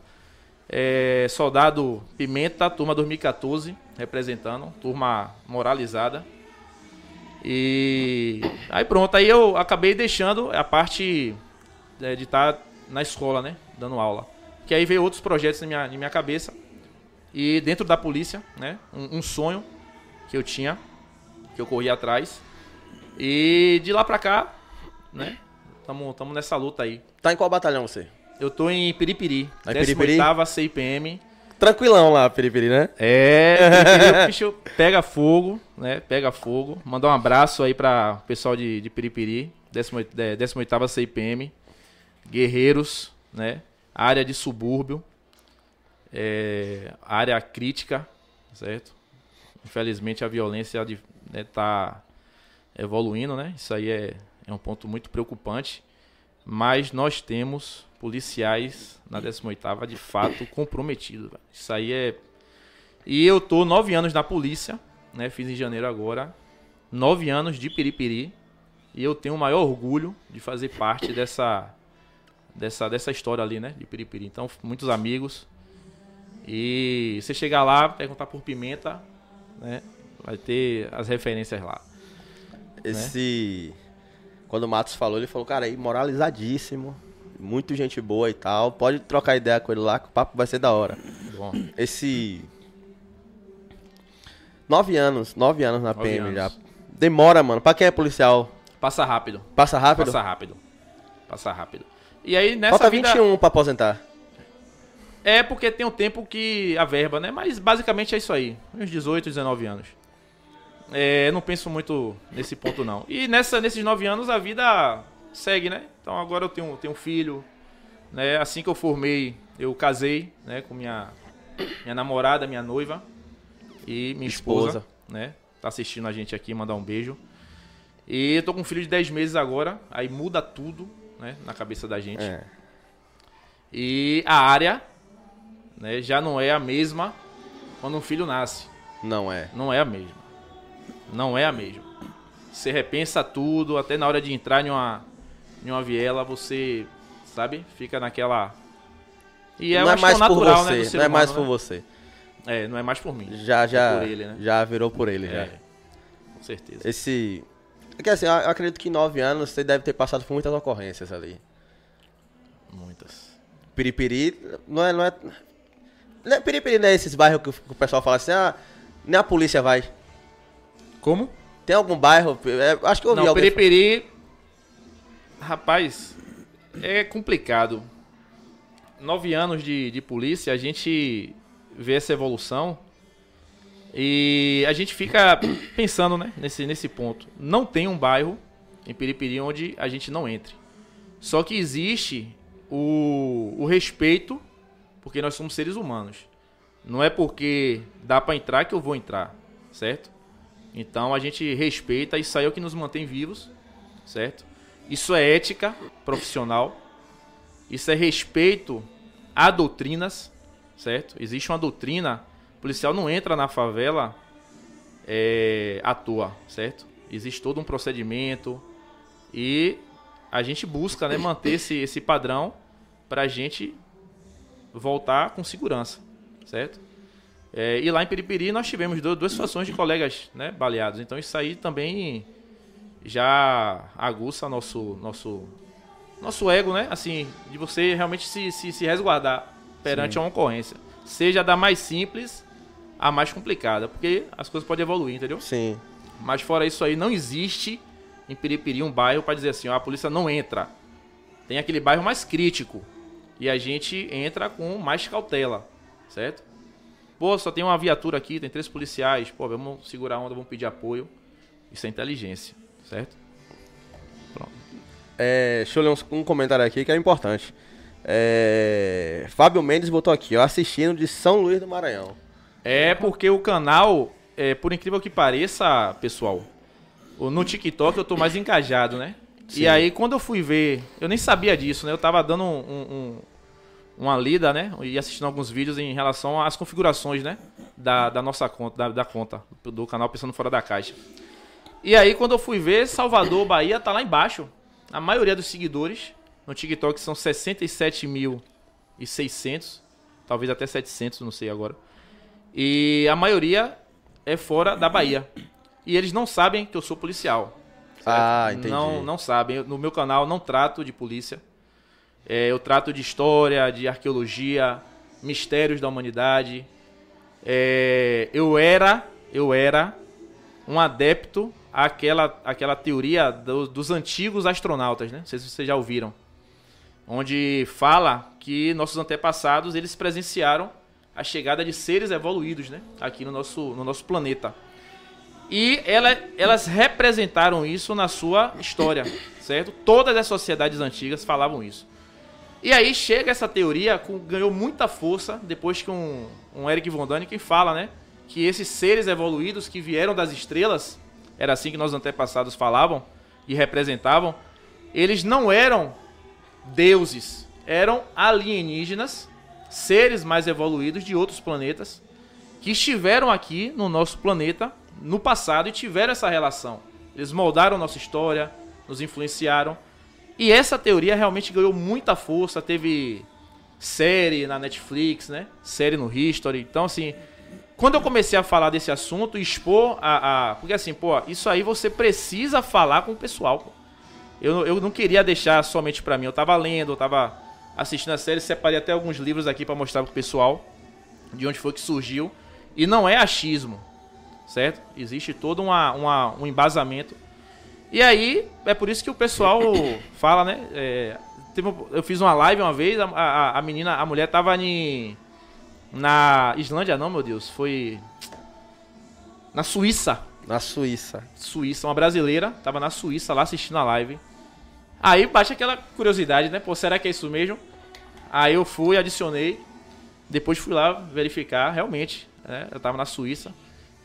É, 0.69 1.27
soldado 1.31 2.03
Pimenta, 2.17 2.69
turma 2.69 2.95
2014, 2.95 3.77
representando, 3.97 4.73
turma 4.81 5.35
moralizada. 5.47 6.25
E 7.45 8.41
aí 8.69 8.85
pronto, 8.85 9.17
aí 9.17 9.29
eu 9.29 9.57
acabei 9.57 9.95
deixando 9.95 10.51
a 10.51 10.65
parte 10.65 11.35
é, 12.01 12.17
de 12.17 12.25
estar 12.25 12.61
na 12.89 13.03
escola, 13.03 13.41
né? 13.41 13.57
Dando 13.79 14.01
aula. 14.01 14.27
Que 14.67 14.75
aí 14.75 14.85
veio 14.85 15.03
outros 15.03 15.21
projetos 15.21 15.61
na 15.61 15.67
minha, 15.67 15.87
na 15.87 15.97
minha 15.97 16.11
cabeça. 16.11 16.53
E 17.33 17.61
dentro 17.61 17.85
da 17.85 17.97
polícia, 17.97 18.43
né? 18.59 18.79
Um, 18.93 19.19
um 19.19 19.23
sonho 19.23 19.63
que 20.29 20.37
eu 20.37 20.43
tinha, 20.43 20.77
que 21.55 21.61
eu 21.61 21.67
corri 21.67 21.89
atrás. 21.89 22.41
E 23.19 23.81
de 23.85 23.93
lá 23.93 24.03
pra 24.03 24.19
cá, 24.19 24.53
né? 25.13 25.39
Tamo, 25.87 26.13
tamo 26.15 26.35
nessa 26.35 26.57
luta 26.57 26.83
aí. 26.83 27.01
Tá 27.23 27.33
em 27.33 27.37
qual 27.37 27.49
batalhão 27.49 27.87
você? 27.87 28.09
Eu 28.39 28.51
tô 28.51 28.69
em 28.69 28.93
Piripiri, 28.93 29.51
Piripiri? 29.65 30.19
18ª 30.19 30.45
CIPM. 30.45 31.21
Tranquilão 31.59 32.13
lá, 32.13 32.29
Piripiri, 32.29 32.69
né? 32.69 32.91
É, 32.99 33.57
Piripiri, 33.71 34.23
o 34.23 34.27
bicho 34.27 34.55
pega 34.77 35.01
fogo, 35.01 35.59
né? 35.77 36.01
Pega 36.01 36.31
fogo. 36.31 36.81
Mandar 36.85 37.09
um 37.09 37.13
abraço 37.13 37.63
aí 37.63 37.73
pra 37.73 38.17
pessoal 38.27 38.55
de, 38.55 38.83
de 38.83 38.91
Piripiri, 38.91 39.51
18, 39.73 40.21
é, 40.21 40.37
18ª 40.37 40.87
CIPM. 40.87 41.51
Guerreiros, 42.29 43.11
né? 43.33 43.63
Área 43.95 44.23
de 44.23 44.35
subúrbio. 44.35 45.03
É, 46.13 46.93
área 47.03 47.41
crítica, 47.41 48.07
certo? 48.53 48.95
Infelizmente 49.65 50.25
a 50.25 50.29
violência 50.29 50.85
de, 50.85 50.99
né, 51.33 51.45
tá 51.45 52.03
evoluindo, 52.79 53.35
né? 53.35 53.55
Isso 53.57 53.73
aí 53.73 53.91
é, 53.91 54.15
é 54.47 54.53
um 54.53 54.59
ponto 54.59 54.87
muito 54.87 55.09
preocupante. 55.09 55.83
Mas 56.49 56.93
nós 56.93 57.21
temos 57.21 57.85
policiais 57.99 59.01
na 59.11 59.21
18ª 59.21 59.85
de 59.85 59.97
fato 59.97 60.47
comprometidos. 60.47 61.33
Isso 61.53 61.73
aí 61.73 61.93
é. 61.93 62.17
E 63.05 63.27
eu 63.27 63.41
tô 63.41 63.65
nove 63.65 63.95
anos 63.95 64.13
na 64.13 64.23
polícia, 64.23 64.79
né? 65.13 65.29
Fiz 65.29 65.49
em 65.49 65.57
janeiro 65.57 65.89
agora. 65.89 66.33
Nove 66.91 67.29
anos 67.31 67.59
de 67.59 67.69
Piripiri. 67.69 68.33
E 68.95 69.03
eu 69.03 69.15
tenho 69.15 69.35
o 69.35 69.39
maior 69.39 69.63
orgulho 69.63 70.15
de 70.31 70.39
fazer 70.39 70.69
parte 70.71 71.13
dessa, 71.13 71.75
dessa, 72.55 72.89
dessa 72.89 73.11
história 73.11 73.43
ali, 73.43 73.59
né? 73.59 73.75
De 73.77 73.85
Piripiri. 73.85 74.25
Então, 74.25 74.49
muitos 74.63 74.89
amigos. 74.89 75.49
E 76.47 77.19
você 77.21 77.35
chegar 77.35 77.65
lá, 77.65 77.89
perguntar 77.89 78.27
por 78.27 78.41
Pimenta, 78.41 79.03
né? 79.59 79.83
Vai 80.23 80.37
ter 80.37 80.89
as 80.95 81.09
referências 81.09 81.61
lá. 81.61 81.81
Esse. 82.85 83.75
Quando 84.49 84.65
o 84.65 84.69
Matos 84.69 84.95
falou, 84.95 85.19
ele 85.19 85.27
falou, 85.27 85.45
cara, 85.47 85.67
aí, 85.67 85.77
moralizadíssimo. 85.77 86.95
Muito 87.39 87.75
gente 87.75 88.01
boa 88.01 88.31
e 88.31 88.35
tal. 88.35 88.73
Pode 88.73 89.01
trocar 89.01 89.37
ideia 89.37 89.61
com 89.61 89.71
ele 89.73 89.81
lá, 89.81 89.99
que 89.99 90.07
o 90.07 90.11
papo 90.11 90.37
vai 90.37 90.47
ser 90.47 90.59
da 90.59 90.73
hora. 90.73 90.97
Bom, 91.37 91.53
Esse. 91.77 92.43
Nove 94.69 94.97
anos, 94.97 95.35
nove 95.37 95.63
anos 95.65 95.83
na 95.83 95.93
Nove 95.95 96.09
PM 96.09 96.29
anos. 96.29 96.35
já. 96.35 96.51
Demora, 96.89 97.43
mano. 97.43 97.61
Pra 97.61 97.75
quem 97.75 97.87
é 97.87 97.91
policial, 97.91 98.51
passa 98.81 99.05
rápido. 99.05 99.41
passa 99.55 99.79
rápido? 99.79 100.07
Passa 100.07 100.23
rápido. 100.23 100.57
Passa 101.29 101.53
rápido. 101.53 101.85
E 102.25 102.37
aí 102.37 102.57
nessa 102.57 102.79
Falta 102.79 102.91
vida 102.91 103.13
21 103.13 103.37
pra 103.37 103.49
aposentar. 103.49 104.01
é 105.23 105.43
porque 105.43 105.71
tem 105.71 105.85
um 105.87 105.91
tempo 105.91 106.25
que 106.27 106.77
a 106.79 106.85
verba, 106.85 107.21
né? 107.21 107.31
Mas 107.31 107.59
basicamente 107.59 108.15
é 108.15 108.19
isso 108.19 108.33
aí, 108.33 108.57
uns 108.75 108.91
18, 108.91 109.27
19 109.29 109.67
anos. 109.67 109.87
É, 110.93 111.31
não 111.33 111.41
penso 111.41 111.69
muito 111.69 112.17
nesse 112.31 112.55
ponto 112.55 112.85
não. 112.85 113.05
E 113.09 113.27
nessa 113.27 113.61
nesses 113.61 113.83
9 113.83 114.07
anos 114.07 114.31
a 114.31 114.39
vida 114.39 115.03
segue, 115.33 115.69
né? 115.69 115.85
Então 116.01 116.19
agora 116.19 116.45
eu 116.45 116.49
tenho 116.49 116.77
tenho 116.77 116.93
um 116.93 116.97
filho, 116.97 117.45
né? 118.13 118.37
Assim 118.39 118.63
que 118.63 118.69
eu 118.69 118.75
formei, 118.75 119.37
eu 119.59 119.75
casei, 119.75 120.33
né, 120.45 120.61
com 120.63 120.75
minha 120.75 121.09
minha 121.83 121.95
namorada, 121.95 122.47
minha 122.47 122.63
noiva 122.63 123.03
e 123.87 124.15
minha 124.15 124.29
esposa, 124.29 124.79
Esposa. 124.79 124.87
né? 125.09 125.35
Tá 125.61 125.69
assistindo 125.69 126.07
a 126.07 126.13
gente 126.13 126.35
aqui, 126.35 126.53
mandar 126.55 126.75
um 126.75 126.83
beijo. 126.83 127.17
E 128.07 128.35
eu 128.35 128.43
tô 128.43 128.55
com 128.55 128.61
um 128.61 128.65
filho 128.65 128.83
de 128.83 128.89
10 128.89 129.11
meses 129.11 129.35
agora, 129.35 129.81
aí 129.91 130.09
muda 130.09 130.41
tudo, 130.41 130.89
né, 131.19 131.37
na 131.45 131.53
cabeça 131.53 131.89
da 131.89 131.99
gente. 131.99 132.23
É. 132.23 132.45
E 133.73 134.23
a 134.27 134.37
área 134.39 134.81
né, 135.77 136.01
já 136.01 136.21
não 136.21 136.41
é 136.41 136.51
a 136.53 136.61
mesma 136.61 137.13
quando 137.81 137.97
um 137.97 138.01
filho 138.01 138.25
nasce. 138.25 138.69
Não 139.03 139.33
é. 139.33 139.51
Não 139.55 139.73
é 139.73 139.81
a 139.81 139.85
mesma. 139.85 140.26
Não 141.13 141.37
é 141.37 141.45
a 141.45 141.53
mesma. 141.53 141.83
Você 142.53 142.73
repensa 142.73 143.23
tudo, 143.23 143.77
até 143.77 143.97
na 143.97 144.07
hora 144.09 144.21
de 144.21 144.33
entrar 144.33 144.65
em 144.65 144.71
uma, 144.71 145.05
em 145.65 145.71
uma 145.71 145.83
viela, 145.83 146.25
você, 146.25 146.87
sabe, 147.35 147.65
fica 147.77 148.01
naquela. 148.01 148.55
E 149.59 149.73
eu 149.73 149.85
não 149.85 149.93
é 149.93 149.95
que 149.97 150.03
mais 150.03 150.19
por 150.19 150.29
natural, 150.29 150.65
né, 150.65 150.71
do 150.71 150.77
você. 150.85 150.91
ser 150.91 150.97
Não 150.99 151.05
é 151.05 151.09
mais 151.09 151.31
humano, 151.31 151.45
por 151.47 151.59
você. 151.59 151.75
né? 151.77 151.83
É, 152.47 152.69
não 152.69 152.79
é 152.79 152.83
mais 152.83 152.99
por 152.99 153.15
mim. 153.15 153.29
Já, 153.45 153.67
já. 153.67 153.99
por 153.99 154.07
ele, 154.09 154.25
né? 154.25 154.37
Já 154.41 154.65
virou 154.65 154.91
por 154.91 155.09
ele, 155.09 155.29
já. 155.29 155.43
É, 155.43 155.59
com 156.35 156.43
certeza. 156.43 156.89
Esse. 156.89 157.45
É 157.99 158.03
que 158.03 158.11
assim, 158.11 158.27
eu 158.27 158.33
acredito 158.33 158.79
que 158.79 158.89
em 158.89 158.93
nove 158.93 159.21
anos 159.21 159.51
você 159.51 159.65
deve 159.65 159.83
ter 159.83 159.93
passado 159.93 160.25
por 160.25 160.33
muitas 160.35 160.53
ocorrências 160.53 161.13
ali. 161.13 161.41
Muitas. 162.73 163.31
Piripiri 163.75 164.39
não 164.67 164.85
é. 164.85 164.93
Não 164.93 165.05
é, 165.05 165.13
não 166.25 166.37
é 166.37 166.41
piripiri, 166.41 166.79
não 166.79 166.89
é 166.89 166.95
esses 166.95 167.15
bairros 167.15 167.43
que 167.43 167.51
o 167.51 167.53
que 167.53 167.73
o 167.73 167.75
pessoal 167.75 168.01
fala 168.03 168.17
assim, 168.17 168.33
ah, 168.33 168.55
nem 169.05 169.19
a 169.19 169.25
polícia 169.25 169.61
vai. 169.61 169.83
Como? 171.07 171.31
Tem 171.65 171.77
algum 171.77 171.97
bairro. 171.97 172.37
é, 172.47 172.77
acho 172.89 173.01
que 173.01 173.07
eu 173.07 173.13
ouvi 173.13 173.23
Não, 173.23 173.29
alguém. 173.29 173.45
Periperi. 173.45 174.07
Rapaz, 175.39 176.17
é 176.83 177.05
complicado. 177.05 177.81
Nove 179.01 179.33
anos 179.33 179.63
de, 179.63 179.93
de 179.93 180.03
polícia, 180.03 180.53
a 180.53 180.57
gente 180.57 181.33
vê 181.79 181.93
essa 181.93 182.13
evolução 182.13 182.77
e 183.95 184.65
a 184.67 184.73
gente 184.73 184.97
fica 184.97 185.39
pensando 185.77 186.19
né, 186.19 186.33
nesse, 186.37 186.67
nesse 186.67 186.89
ponto. 186.89 187.29
Não 187.39 187.65
tem 187.65 187.87
um 187.87 187.97
bairro 187.97 188.37
em 188.85 188.93
Periperi 188.93 189.41
onde 189.41 189.77
a 189.79 189.87
gente 189.87 190.11
não 190.11 190.29
entre. 190.29 190.57
Só 191.21 191.45
que 191.45 191.55
existe 191.55 192.35
o, 192.69 193.55
o 193.57 193.65
respeito, 193.65 194.43
porque 195.01 195.23
nós 195.23 195.37
somos 195.37 195.55
seres 195.55 195.77
humanos. 195.77 196.27
Não 196.85 197.01
é 197.01 197.09
porque 197.09 197.83
dá 198.03 198.21
pra 198.21 198.35
entrar 198.35 198.65
que 198.65 198.75
eu 198.75 198.81
vou 198.81 198.97
entrar, 198.97 199.33
certo? 199.71 200.16
Então 200.77 201.15
a 201.15 201.19
gente 201.19 201.55
respeita, 201.55 202.19
isso 202.19 202.39
aí 202.39 202.45
é 202.45 202.49
o 202.49 202.53
que 202.53 202.61
nos 202.61 202.75
mantém 202.75 203.07
vivos, 203.07 203.49
certo? 204.05 204.45
Isso 204.91 205.15
é 205.15 205.35
ética 205.35 205.75
profissional, 206.05 206.77
isso 207.71 207.91
é 207.91 207.95
respeito 207.95 208.85
a 209.35 209.51
doutrinas, 209.51 210.31
certo? 210.77 211.17
Existe 211.19 211.51
uma 211.51 211.59
doutrina, 211.59 212.23
o 212.59 212.61
policial 212.61 212.93
não 212.93 213.09
entra 213.09 213.35
na 213.35 213.49
favela 213.49 214.15
é, 215.09 215.81
à 215.83 215.95
toa, 215.95 216.37
certo? 216.47 216.87
Existe 217.11 217.41
todo 217.41 217.59
um 217.59 217.65
procedimento 217.65 218.61
e 219.33 219.79
a 220.31 220.43
gente 220.43 220.67
busca 220.67 221.09
né, 221.09 221.17
manter 221.17 221.53
esse, 221.53 221.75
esse 221.75 222.03
padrão 222.03 222.53
para 223.09 223.23
a 223.23 223.29
gente 223.29 223.75
voltar 224.75 225.31
com 225.31 225.43
segurança, 225.43 226.01
certo? 226.45 226.86
É, 227.59 227.81
e 227.81 227.91
lá 227.91 228.03
em 228.03 228.07
Periperi 228.07 228.53
nós 228.53 228.67
tivemos 228.69 229.01
du- 229.01 229.17
duas 229.17 229.33
situações 229.33 229.67
de 229.67 229.73
colegas 229.73 230.31
né, 230.35 230.51
baleados. 230.51 231.01
Então 231.01 231.19
isso 231.19 231.37
aí 231.39 231.57
também 231.57 232.25
já 233.05 233.85
aguça 233.97 234.49
nosso, 234.49 234.99
nosso, 235.01 235.45
nosso 236.21 236.51
ego, 236.51 236.73
né? 236.73 236.87
Assim, 236.91 237.27
de 237.51 237.57
você 237.57 237.95
realmente 237.95 238.27
se, 238.27 238.51
se, 238.53 238.73
se 238.73 238.85
resguardar 238.85 239.53
perante 239.83 240.19
uma 240.19 240.29
ocorrência. 240.29 240.77
Seja 241.05 241.43
da 241.43 241.57
mais 241.57 241.79
simples 241.79 242.45
a 242.99 243.13
mais 243.13 243.33
complicada, 243.33 243.89
porque 243.89 244.25
as 244.37 244.49
coisas 244.49 244.67
podem 244.67 244.83
evoluir, 244.83 245.15
entendeu? 245.15 245.41
Sim. 245.41 245.79
Mas 246.21 246.43
fora 246.43 246.67
isso 246.67 246.85
aí, 246.85 246.97
não 246.97 247.11
existe 247.11 247.81
em 248.29 248.35
Piripiri 248.35 248.83
um 248.83 248.91
bairro 248.91 249.23
para 249.23 249.35
dizer 249.35 249.51
assim, 249.51 249.69
ó, 249.69 249.75
a 249.75 249.81
polícia 249.81 250.11
não 250.11 250.29
entra. 250.29 250.69
Tem 251.47 251.59
aquele 251.59 251.79
bairro 251.79 252.03
mais 252.03 252.25
crítico. 252.25 252.83
E 253.39 253.49
a 253.49 253.57
gente 253.59 254.09
entra 254.11 254.49
com 254.49 254.79
mais 254.79 255.07
cautela, 255.07 255.69
certo? 256.09 256.43
Pô, 257.19 257.37
só 257.39 257.51
tem 257.51 257.65
uma 257.65 257.77
viatura 257.79 258.19
aqui, 258.19 258.39
tem 258.39 258.51
três 258.51 258.69
policiais. 258.69 259.31
Pô, 259.31 259.49
vamos 259.49 259.89
segurar 259.89 260.17
a 260.17 260.19
onda, 260.21 260.35
vamos 260.35 260.49
pedir 260.49 260.67
apoio. 260.67 261.09
Isso 261.73 261.87
é 261.87 261.89
inteligência, 261.89 262.55
certo? 262.89 263.17
É, 265.19 265.63
deixa 265.65 265.79
eu 265.79 265.83
ler 265.83 265.89
um, 265.91 266.19
um 266.19 266.25
comentário 266.25 266.65
aqui 266.65 266.85
que 266.85 266.93
é 266.93 266.97
importante. 266.97 267.55
É, 268.05 269.27
Fábio 269.31 269.63
Mendes 269.63 269.89
botou 269.89 270.13
aqui, 270.13 270.37
ó, 270.37 270.43
assistindo 270.43 270.97
de 270.97 271.09
São 271.09 271.41
Luís 271.41 271.59
do 271.59 271.67
Maranhão. 271.67 272.15
É 272.63 272.95
porque 272.95 273.29
o 273.31 273.39
canal, 273.39 274.13
é, 274.37 274.55
por 274.55 274.73
incrível 274.73 275.01
que 275.01 275.09
pareça, 275.09 275.97
pessoal, 276.01 276.43
no 277.19 277.45
TikTok 277.45 277.97
eu 277.97 278.05
tô 278.05 278.17
mais 278.17 278.37
engajado, 278.37 278.99
né? 278.99 279.15
Sim. 279.49 279.63
E 279.63 279.69
aí, 279.69 279.91
quando 279.91 280.13
eu 280.13 280.19
fui 280.19 280.43
ver, 280.43 280.83
eu 281.01 281.09
nem 281.09 281.17
sabia 281.17 281.57
disso, 281.57 281.87
né? 281.87 281.93
Eu 281.93 281.99
tava 281.99 282.23
dando 282.23 282.45
um- 282.45 282.59
um- 282.69 283.19
uma 283.97 284.17
lida, 284.17 284.53
né? 284.53 284.73
E 284.83 284.99
assistindo 284.99 285.27
alguns 285.27 285.49
vídeos 285.51 285.79
em 285.79 285.95
relação 285.95 286.41
às 286.41 286.57
configurações, 286.57 287.23
né? 287.23 287.39
Da, 287.77 288.11
da 288.11 288.23
nossa 288.23 288.49
conta, 288.49 288.77
da, 288.77 288.89
da 288.89 289.05
conta, 289.05 289.43
do 289.65 289.87
canal 289.87 290.09
Pensando 290.09 290.33
Fora 290.33 290.51
da 290.51 290.63
Caixa. 290.63 290.95
E 291.83 291.95
aí, 291.95 292.15
quando 292.15 292.33
eu 292.33 292.39
fui 292.39 292.59
ver, 292.59 292.89
Salvador, 292.89 293.45
Bahia, 293.47 293.79
tá 293.79 293.93
lá 293.93 294.03
embaixo. 294.03 294.49
A 294.93 295.01
maioria 295.01 295.37
dos 295.37 295.47
seguidores 295.47 296.13
no 296.47 296.55
TikTok 296.55 297.01
são 297.01 297.15
67.600, 297.15 299.81
talvez 300.27 300.51
até 300.51 300.67
700, 300.67 301.21
não 301.21 301.31
sei 301.31 301.49
agora. 301.51 301.77
E 302.55 303.07
a 303.11 303.17
maioria 303.17 303.77
é 304.25 304.37
fora 304.37 304.77
da 304.77 304.89
Bahia. 304.89 305.29
E 305.85 305.97
eles 305.97 306.13
não 306.13 306.27
sabem 306.27 306.67
que 306.67 306.77
eu 306.77 306.83
sou 306.83 306.97
policial. 306.97 307.59
certo? 307.97 308.09
Ah, 308.09 308.49
entendi. 308.53 308.69
Não, 308.69 309.03
não 309.03 309.19
sabem. 309.19 309.63
No 309.63 309.79
meu 309.79 309.93
canal 309.93 310.27
não 310.27 310.39
trato 310.39 310.85
de 310.85 310.93
polícia. 310.93 311.41
É, 312.29 312.49
eu 312.51 312.59
trato 312.59 312.93
de 312.93 313.01
história, 313.01 313.71
de 313.71 313.87
arqueologia, 313.87 314.79
mistérios 315.23 315.81
da 315.81 315.89
humanidade. 315.89 316.65
É, 317.45 318.29
eu 318.33 318.59
era, 318.59 319.07
eu 319.33 319.55
era 319.55 319.97
um 320.67 320.81
adepto 320.81 321.53
àquela, 321.73 322.41
àquela 322.45 322.75
teoria 322.75 323.31
do- 323.31 323.69
dos 323.69 323.91
antigos 323.91 324.47
astronautas, 324.47 325.13
né? 325.13 325.19
Não 325.19 325.27
sei 325.27 325.39
se 325.39 325.49
vocês 325.49 325.69
já 325.69 325.77
ouviram. 325.77 326.13
Onde 327.07 327.65
fala 327.77 328.33
que 328.41 328.75
nossos 328.75 328.97
antepassados 328.97 329.77
eles 329.77 329.95
presenciaram 329.95 330.71
a 331.15 331.23
chegada 331.23 331.65
de 331.65 331.73
seres 331.73 332.11
evoluídos, 332.11 332.69
né? 332.69 332.81
Aqui 333.01 333.25
no 333.25 333.31
nosso, 333.31 333.61
no 333.75 333.85
nosso 333.85 334.05
planeta. 334.05 334.53
E 335.49 335.81
ela- 335.87 336.19
elas 336.37 336.67
representaram 336.67 337.65
isso 337.65 337.95
na 337.95 338.09
sua 338.09 338.53
história, 338.59 339.05
certo? 339.41 339.71
Todas 339.71 340.17
as 340.17 340.27
sociedades 340.27 340.81
antigas 340.81 341.25
falavam 341.25 341.63
isso. 341.63 341.87
E 342.63 342.73
aí 342.73 342.95
chega 342.95 343.31
essa 343.31 343.47
teoria, 343.47 343.99
com- 343.99 344.19
ganhou 344.19 344.51
muita 344.51 344.89
força 344.89 345.39
depois 345.43 345.83
que 345.83 345.91
um, 345.91 346.27
um 346.55 346.69
Eric 346.69 346.89
Von 346.91 347.07
Däniken 347.07 347.39
fala, 347.39 347.75
né? 347.75 347.89
Que 348.29 348.45
esses 348.45 348.67
seres 348.69 349.07
evoluídos 349.07 349.69
que 349.69 349.81
vieram 349.81 350.15
das 350.15 350.33
estrelas, 350.33 350.99
era 351.39 351.53
assim 351.53 351.71
que 351.71 351.77
nossos 351.77 351.95
antepassados 351.95 352.55
falavam 352.55 353.05
e 353.47 353.55
representavam, 353.55 354.35
eles 354.93 355.23
não 355.23 355.53
eram 355.53 355.95
deuses, 356.65 357.47
eram 357.67 358.03
alienígenas, 358.17 359.29
seres 359.71 360.25
mais 360.25 360.47
evoluídos 360.47 361.05
de 361.05 361.15
outros 361.15 361.39
planetas, 361.39 362.03
que 362.61 362.71
estiveram 362.73 363.31
aqui 363.31 363.73
no 363.77 363.89
nosso 363.89 364.19
planeta 364.19 364.73
no 365.01 365.21
passado 365.21 365.69
e 365.69 365.73
tiveram 365.73 366.13
essa 366.13 366.29
relação. 366.29 366.81
Eles 367.15 367.31
moldaram 367.31 367.79
nossa 367.79 367.99
história, 367.99 368.51
nos 368.89 369.01
influenciaram. 369.01 369.77
E 370.39 370.53
essa 370.53 370.79
teoria 370.79 371.15
realmente 371.17 371.53
ganhou 371.53 371.73
muita 371.73 372.15
força. 372.15 372.61
Teve 372.61 373.25
série 373.79 374.47
na 374.47 374.59
Netflix, 374.59 375.29
né? 375.29 375.47
Série 375.63 375.97
no 375.97 376.13
History. 376.13 376.61
Então, 376.61 376.85
assim, 376.85 377.15
quando 377.77 377.95
eu 377.95 378.01
comecei 378.01 378.39
a 378.39 378.43
falar 378.43 378.71
desse 378.71 378.91
assunto, 378.91 379.39
expor 379.39 379.99
a. 380.01 380.51
a 380.51 380.55
porque, 380.57 380.73
assim, 380.75 380.93
pô, 380.95 381.21
isso 381.27 381.49
aí 381.49 381.63
você 381.63 381.89
precisa 381.91 382.61
falar 382.63 383.03
com 383.03 383.13
o 383.13 383.17
pessoal, 383.17 383.59
pô. 383.61 383.71
Eu, 384.41 384.67
eu 384.67 384.81
não 384.81 384.91
queria 384.91 385.25
deixar 385.25 385.63
somente 385.63 386.03
pra 386.03 386.19
mim. 386.19 386.27
Eu 386.27 386.33
tava 386.33 386.55
lendo, 386.57 386.93
eu 386.93 386.97
tava 386.97 387.35
assistindo 387.77 388.13
a 388.13 388.19
série, 388.19 388.41
separei 388.41 388.79
até 388.79 388.93
alguns 388.93 389.17
livros 389.17 389.47
aqui 389.47 389.65
pra 389.65 389.75
mostrar 389.75 390.03
pro 390.03 390.13
pessoal 390.13 390.65
de 391.33 391.47
onde 391.47 391.59
foi 391.59 391.73
que 391.73 391.81
surgiu. 391.81 392.31
E 392.77 392.87
não 392.87 393.09
é 393.09 393.17
achismo, 393.17 393.81
certo? 394.47 394.81
Existe 394.97 395.33
todo 395.33 395.63
uma, 395.63 395.93
uma- 395.93 396.35
um 396.39 396.47
embasamento. 396.47 397.15
E 397.91 398.03
aí, 398.03 398.49
é 398.65 398.75
por 398.75 398.89
isso 398.89 399.03
que 399.03 399.11
o 399.11 399.15
pessoal 399.15 399.61
fala, 400.19 400.45
né? 400.45 400.69
é, 400.75 401.17
eu 401.91 402.03
fiz 402.03 402.21
uma 402.21 402.35
live 402.35 402.61
uma 402.61 402.73
vez, 402.73 402.99
a, 403.01 403.05
a, 403.05 403.59
a 403.59 403.63
menina, 403.63 403.97
a 403.97 404.05
mulher 404.05 404.29
tava 404.29 404.55
em, 404.57 405.17
na 405.93 406.55
Islândia, 406.57 406.99
não, 406.99 407.09
meu 407.09 407.23
Deus, 407.23 407.49
foi 407.49 407.99
na 409.55 409.63
Suíça. 409.63 410.21
Na 410.47 410.61
Suíça. 410.61 411.25
Suíça, 411.35 411.87
uma 411.89 411.95
brasileira, 411.95 412.51
tava 412.63 412.79
na 412.79 412.91
Suíça 412.91 413.33
lá 413.33 413.43
assistindo 413.43 413.79
a 413.79 413.85
live. 413.85 414.19
Aí 415.03 415.27
bate 415.27 415.53
aquela 415.53 415.77
curiosidade, 415.77 416.51
né? 416.51 416.61
Pô, 416.61 416.75
será 416.75 416.99
que 416.99 417.09
é 417.09 417.11
isso 417.11 417.29
mesmo? 417.29 417.59
Aí 418.31 418.55
eu 418.55 418.65
fui, 418.65 418.97
adicionei. 418.97 419.61
Depois 420.29 420.59
fui 420.59 420.75
lá 420.75 420.93
verificar, 420.93 421.71
realmente, 421.71 422.29
né? 422.45 422.69
Eu 422.71 422.79
tava 422.79 422.97
na 422.97 423.05
Suíça. 423.05 423.55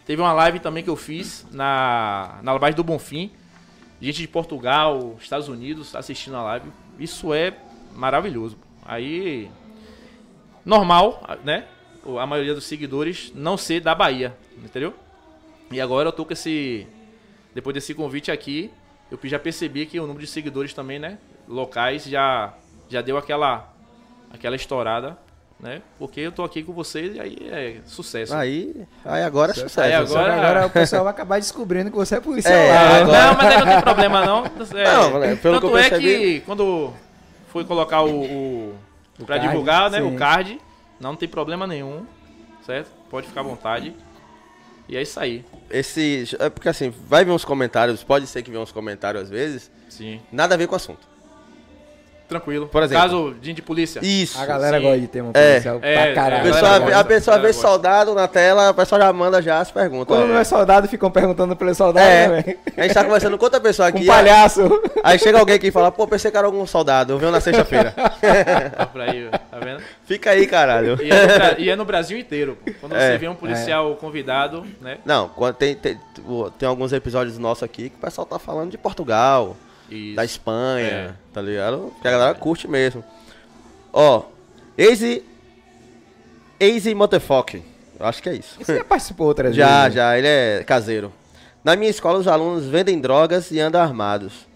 Teve 0.05 0.21
uma 0.21 0.33
live 0.33 0.59
também 0.59 0.83
que 0.83 0.89
eu 0.89 0.95
fiz 0.95 1.45
na, 1.51 2.39
na 2.41 2.57
base 2.57 2.75
do 2.75 2.83
Bonfim. 2.83 3.31
Gente 4.01 4.21
de 4.21 4.27
Portugal, 4.27 5.15
Estados 5.21 5.47
Unidos 5.47 5.95
assistindo 5.95 6.35
a 6.35 6.43
live. 6.43 6.71
Isso 6.97 7.33
é 7.33 7.55
maravilhoso. 7.93 8.57
Aí. 8.83 9.49
Normal, 10.65 11.23
né? 11.43 11.67
A 12.17 12.25
maioria 12.25 12.55
dos 12.55 12.63
seguidores 12.63 13.31
não 13.35 13.57
ser 13.57 13.79
da 13.79 13.93
Bahia, 13.93 14.35
entendeu? 14.57 14.95
E 15.71 15.79
agora 15.79 16.09
eu 16.09 16.11
tô 16.11 16.25
com 16.25 16.33
esse. 16.33 16.87
Depois 17.53 17.75
desse 17.75 17.93
convite 17.93 18.31
aqui, 18.31 18.71
eu 19.11 19.19
já 19.23 19.37
percebi 19.37 19.85
que 19.85 19.99
o 19.99 20.07
número 20.07 20.25
de 20.25 20.31
seguidores 20.31 20.73
também, 20.73 20.97
né? 20.97 21.19
Locais 21.47 22.05
já, 22.05 22.55
já 22.89 23.01
deu 23.01 23.17
aquela. 23.17 23.71
aquela 24.31 24.55
estourada, 24.55 25.15
né? 25.61 25.81
Porque 25.99 26.19
eu 26.19 26.31
tô 26.31 26.43
aqui 26.43 26.63
com 26.63 26.73
vocês 26.73 27.15
e 27.15 27.19
aí 27.19 27.37
é 27.51 27.75
sucesso. 27.85 28.33
Aí, 28.33 28.73
aí 29.05 29.23
agora 29.23 29.51
é 29.51 29.53
sucesso. 29.55 29.79
Aí 29.81 29.93
agora- 29.93 30.33
agora 30.33 30.65
o 30.65 30.69
pessoal 30.69 31.03
vai 31.03 31.11
acabar 31.13 31.39
descobrindo 31.39 31.91
que 31.91 31.95
você 31.95 32.15
é 32.15 32.19
policial. 32.19 32.53
É, 32.53 32.69
lá. 32.71 32.97
agora- 33.01 33.25
Não, 33.27 33.35
mas 33.35 33.45
aí 33.47 33.59
não 33.59 33.67
tem 33.67 33.81
problema 33.81 34.25
não. 34.25 34.45
É, 34.45 34.49
Não, 35.29 35.37
pelo 35.37 35.37
tanto 35.37 35.59
que 35.59 35.65
eu 35.73 35.77
é 35.77 35.89
percebi- 35.89 36.17
que 36.17 36.39
quando 36.41 36.91
foi 37.49 37.63
colocar 37.63 38.01
o, 38.01 38.09
o, 38.23 38.75
O 39.19 39.25
pra 39.25 39.35
card, 39.37 39.47
divulgar, 39.49 39.91
né, 39.91 39.99
sim. 39.99 40.15
o 40.15 40.17
card, 40.17 40.59
não 40.99 41.15
tem 41.15 41.29
problema 41.29 41.67
nenhum, 41.67 42.05
certo? 42.65 42.89
Pode 43.09 43.27
ficar 43.27 43.41
à 43.41 43.43
vontade. 43.43 43.95
E 44.89 44.97
é 44.97 45.01
isso 45.01 45.19
aí. 45.19 45.45
Esse, 45.69 46.35
é 46.39 46.49
porque 46.49 46.67
assim, 46.67 46.93
vai 47.07 47.23
vir 47.23 47.31
uns 47.31 47.45
comentários, 47.45 48.03
pode 48.03 48.25
ser 48.27 48.41
que 48.41 48.49
venha 48.49 48.61
uns 48.63 48.71
comentários 48.71 49.23
às 49.23 49.29
vezes, 49.29 49.71
Sim. 49.87 50.19
nada 50.31 50.55
a 50.55 50.57
ver 50.57 50.67
com 50.67 50.73
o 50.73 50.75
assunto. 50.75 51.07
Tranquilo. 52.31 52.67
Por 52.67 52.81
exemplo. 52.81 53.03
Caso 53.03 53.35
de, 53.41 53.51
de 53.51 53.61
polícia. 53.61 53.99
Isso. 54.01 54.39
A 54.39 54.45
galera 54.45 54.77
Sim. 54.77 54.83
gosta 54.83 54.99
de 55.01 55.07
ter 55.07 55.21
um 55.21 55.31
É. 55.33 55.51
policial 55.51 55.79
É, 55.81 55.93
pra 55.93 56.11
A 56.11 56.15
caralho. 56.15 56.47
é, 56.47 56.51
pessoa, 56.53 56.99
a 56.99 57.03
pessoa 57.03 57.37
vê 57.39 57.47
gosta. 57.47 57.61
soldado 57.61 58.13
na 58.15 58.25
tela, 58.25 58.69
a 58.69 58.73
pessoa 58.73 59.01
já 59.01 59.11
manda 59.11 59.41
já 59.41 59.59
as 59.59 59.69
perguntas. 59.69 60.07
Quando 60.07 60.29
não 60.29 60.37
é 60.37 60.43
soldado, 60.45 60.87
ficam 60.87 61.11
perguntando 61.11 61.53
pelo 61.57 61.75
soldado 61.75 62.07
É, 62.07 62.27
também. 62.41 62.57
a 62.77 62.81
gente 62.83 62.93
tá 62.93 63.03
conversando 63.03 63.37
com 63.37 63.43
outra 63.43 63.59
pessoa 63.59 63.89
aqui. 63.89 64.03
um 64.03 64.05
palhaço. 64.07 64.61
Aí 65.03 65.19
chega 65.19 65.37
alguém 65.39 65.55
aqui 65.57 65.67
e 65.67 65.71
fala, 65.71 65.91
pô, 65.91 66.07
pensei 66.07 66.31
que 66.31 66.37
era 66.37 66.47
algum 66.47 66.65
soldado, 66.65 67.11
eu 67.11 67.17
venho 67.19 67.33
na 67.33 67.41
sexta-feira. 67.41 67.93
Pra 68.93 69.03
aí, 69.11 69.29
tá 69.29 69.59
vendo? 69.59 69.81
Fica 70.05 70.29
aí, 70.31 70.47
caralho. 70.47 70.97
E 71.03 71.09
é 71.11 71.21
no, 71.27 71.33
Bra- 71.33 71.55
e 71.57 71.69
é 71.69 71.75
no 71.75 71.85
Brasil 71.85 72.17
inteiro. 72.17 72.57
pô. 72.63 72.71
Quando 72.79 72.95
É. 72.95 73.11
você 73.11 73.17
vê 73.17 73.27
um 73.27 73.35
policial 73.35 73.93
convidado, 73.95 74.65
né? 74.79 74.99
Não, 75.05 75.29
tem, 75.57 75.75
tem, 75.75 75.99
tem 76.57 76.69
alguns 76.69 76.93
episódios 76.93 77.37
nossos 77.37 77.63
aqui 77.63 77.89
que 77.89 77.97
o 77.97 77.99
pessoal 77.99 78.25
tá 78.25 78.39
falando 78.39 78.71
de 78.71 78.77
Portugal, 78.77 79.55
E 79.91 80.15
da 80.15 80.23
Espanha, 80.25 80.87
É. 80.87 81.13
tá 81.33 81.41
ligado? 81.41 81.93
Que 82.01 82.07
a 82.07 82.11
galera 82.11 82.33
curte 82.33 82.67
mesmo. 82.67 83.03
Ó, 83.91 84.23
Easy. 84.77 85.23
Easy 86.59 86.95
Motherfucker. 86.95 87.61
Eu 87.99 88.05
acho 88.05 88.23
que 88.23 88.29
é 88.29 88.33
isso. 88.35 88.57
Você 88.57 88.77
já 88.77 88.83
participou 88.83 89.27
outras 89.27 89.55
Já, 89.55 89.81
vezes? 89.83 89.95
já, 89.95 90.17
ele 90.17 90.27
é 90.27 90.63
caseiro. 90.63 91.11
Na 91.63 91.75
minha 91.75 91.91
escola, 91.91 92.17
os 92.17 92.27
alunos 92.27 92.65
vendem 92.65 92.99
drogas 92.99 93.51
e 93.51 93.59
andam 93.59 93.81
armados. 93.81 94.47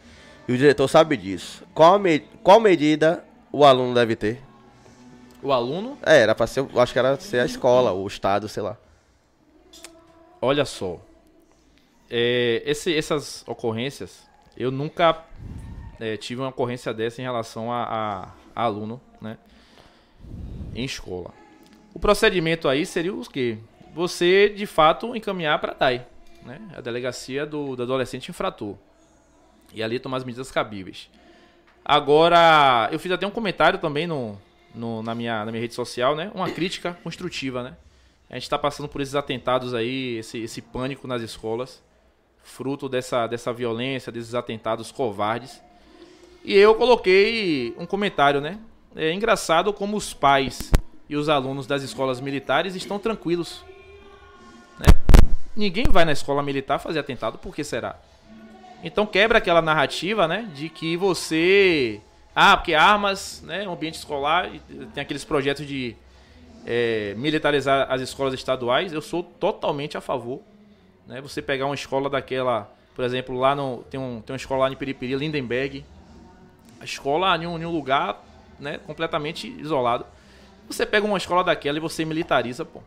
E 0.47 0.53
o 0.53 0.57
diretor 0.57 0.87
sabe 0.87 1.17
disso. 1.17 1.63
Qual, 1.73 1.99
me- 1.99 2.21
qual 2.43 2.59
medida 2.59 3.23
o 3.51 3.63
aluno 3.65 3.93
deve 3.93 4.15
ter? 4.15 4.41
o 5.43 5.51
aluno, 5.51 5.95
É, 6.03 6.21
era 6.21 6.33
pra 6.33 6.47
ser, 6.47 6.61
eu 6.61 6.79
acho 6.81 6.91
que 6.91 6.97
era 6.97 7.19
ser 7.19 7.39
a 7.39 7.45
escola, 7.45 7.91
o 7.91 8.07
estado, 8.07 8.49
sei 8.49 8.63
lá. 8.63 8.75
olha 10.41 10.65
só. 10.65 10.99
É, 12.09 12.63
esse- 12.65 12.95
essas 12.95 13.43
ocorrências, 13.47 14.19
eu 14.57 14.71
nunca 14.71 15.23
é, 15.99 16.17
tive 16.17 16.41
uma 16.41 16.49
ocorrência 16.49 16.93
dessa 16.93 17.21
em 17.21 17.23
relação 17.25 17.71
a, 17.71 17.83
a- 17.83 18.29
a 18.55 18.63
aluno, 18.63 18.99
né? 19.21 19.37
Em 20.73 20.83
escola. 20.85 21.31
O 21.93 21.99
procedimento 21.99 22.67
aí 22.67 22.85
seria 22.85 23.13
o 23.13 23.21
quê? 23.29 23.57
Você, 23.93 24.49
de 24.49 24.65
fato, 24.65 25.15
encaminhar 25.15 25.59
para 25.59 25.71
a 25.71 25.75
DAI, 25.75 26.05
né? 26.43 26.59
A 26.75 26.81
delegacia 26.81 27.45
do, 27.45 27.75
do 27.75 27.83
adolescente 27.83 28.29
infrator. 28.29 28.75
E 29.73 29.81
ali 29.83 29.99
tomar 29.99 30.17
as 30.17 30.23
medidas 30.23 30.51
cabíveis. 30.51 31.09
Agora, 31.83 32.89
eu 32.91 32.99
fiz 32.99 33.11
até 33.11 33.25
um 33.27 33.31
comentário 33.31 33.77
também 33.79 34.07
no, 34.07 34.37
no- 34.73 35.03
na, 35.03 35.13
minha, 35.13 35.45
na 35.45 35.51
minha 35.51 35.61
rede 35.61 35.73
social, 35.73 36.15
né? 36.15 36.31
Uma 36.33 36.49
crítica 36.49 36.97
construtiva, 37.03 37.61
né? 37.63 37.75
A 38.29 38.33
gente 38.33 38.43
está 38.43 38.57
passando 38.57 38.89
por 38.89 39.01
esses 39.01 39.13
atentados 39.15 39.73
aí, 39.73 40.17
esse, 40.17 40.39
esse 40.39 40.61
pânico 40.61 41.07
nas 41.07 41.21
escolas, 41.21 41.81
fruto 42.45 42.87
dessa, 42.87 43.25
dessa 43.27 43.51
violência, 43.51 44.11
desses 44.11 44.35
atentados 44.35 44.91
covardes. 44.91 45.61
E 46.43 46.53
eu 46.53 46.75
coloquei 46.75 47.75
um 47.77 47.85
comentário, 47.87 48.39
né? 48.39 48.59
É 48.95 49.11
engraçado 49.11 49.73
como 49.73 49.97
os 49.97 50.13
pais 50.13 50.71
e 51.09 51.17
os 51.17 51.27
alunos 51.27 51.65
das 51.65 51.81
escolas 51.81 52.21
militares 52.21 52.75
estão 52.75 52.99
tranquilos. 52.99 53.65
né? 54.79 54.85
Ninguém 55.55 55.85
vai 55.89 56.05
na 56.05 56.11
escola 56.11 56.43
militar 56.43 56.79
fazer 56.79 56.99
atentado, 56.99 57.39
por 57.39 57.53
que 57.53 57.63
será? 57.63 57.99
Então 58.83 59.07
quebra 59.07 59.39
aquela 59.39 59.61
narrativa, 59.61 60.27
né? 60.27 60.49
De 60.53 60.69
que 60.69 60.95
você. 60.95 61.99
Ah, 62.35 62.55
porque 62.55 62.75
armas, 62.75 63.41
né? 63.41 63.65
Ambiente 63.65 63.95
escolar, 63.95 64.51
tem 64.93 65.01
aqueles 65.01 65.25
projetos 65.25 65.65
de 65.65 65.95
é, 66.63 67.15
militarizar 67.17 67.91
as 67.91 68.01
escolas 68.01 68.35
estaduais. 68.35 68.93
Eu 68.93 69.01
sou 69.01 69.23
totalmente 69.23 69.97
a 69.97 70.01
favor. 70.01 70.41
Né? 71.07 71.21
Você 71.21 71.41
pegar 71.41 71.65
uma 71.65 71.75
escola 71.75 72.09
daquela, 72.09 72.71
por 72.95 73.05
exemplo, 73.05 73.37
lá 73.37 73.55
no. 73.55 73.83
Tem, 73.89 73.99
um, 73.99 74.21
tem 74.21 74.33
uma 74.33 74.37
escola 74.37 74.67
lá 74.67 74.71
em 74.71 74.75
Periperi, 74.75 75.15
Lindenberg. 75.15 75.85
A 76.79 76.85
escola 76.85 77.35
em 77.37 77.47
um, 77.47 77.57
em 77.57 77.65
um 77.65 77.71
lugar 77.71 78.23
né, 78.59 78.77
completamente 78.79 79.47
isolado. 79.47 80.05
Você 80.67 80.85
pega 80.85 81.05
uma 81.05 81.17
escola 81.17 81.43
daquela 81.43 81.77
e 81.77 81.81
você 81.81 82.03
militariza, 82.03 82.65
pô. 82.65 82.81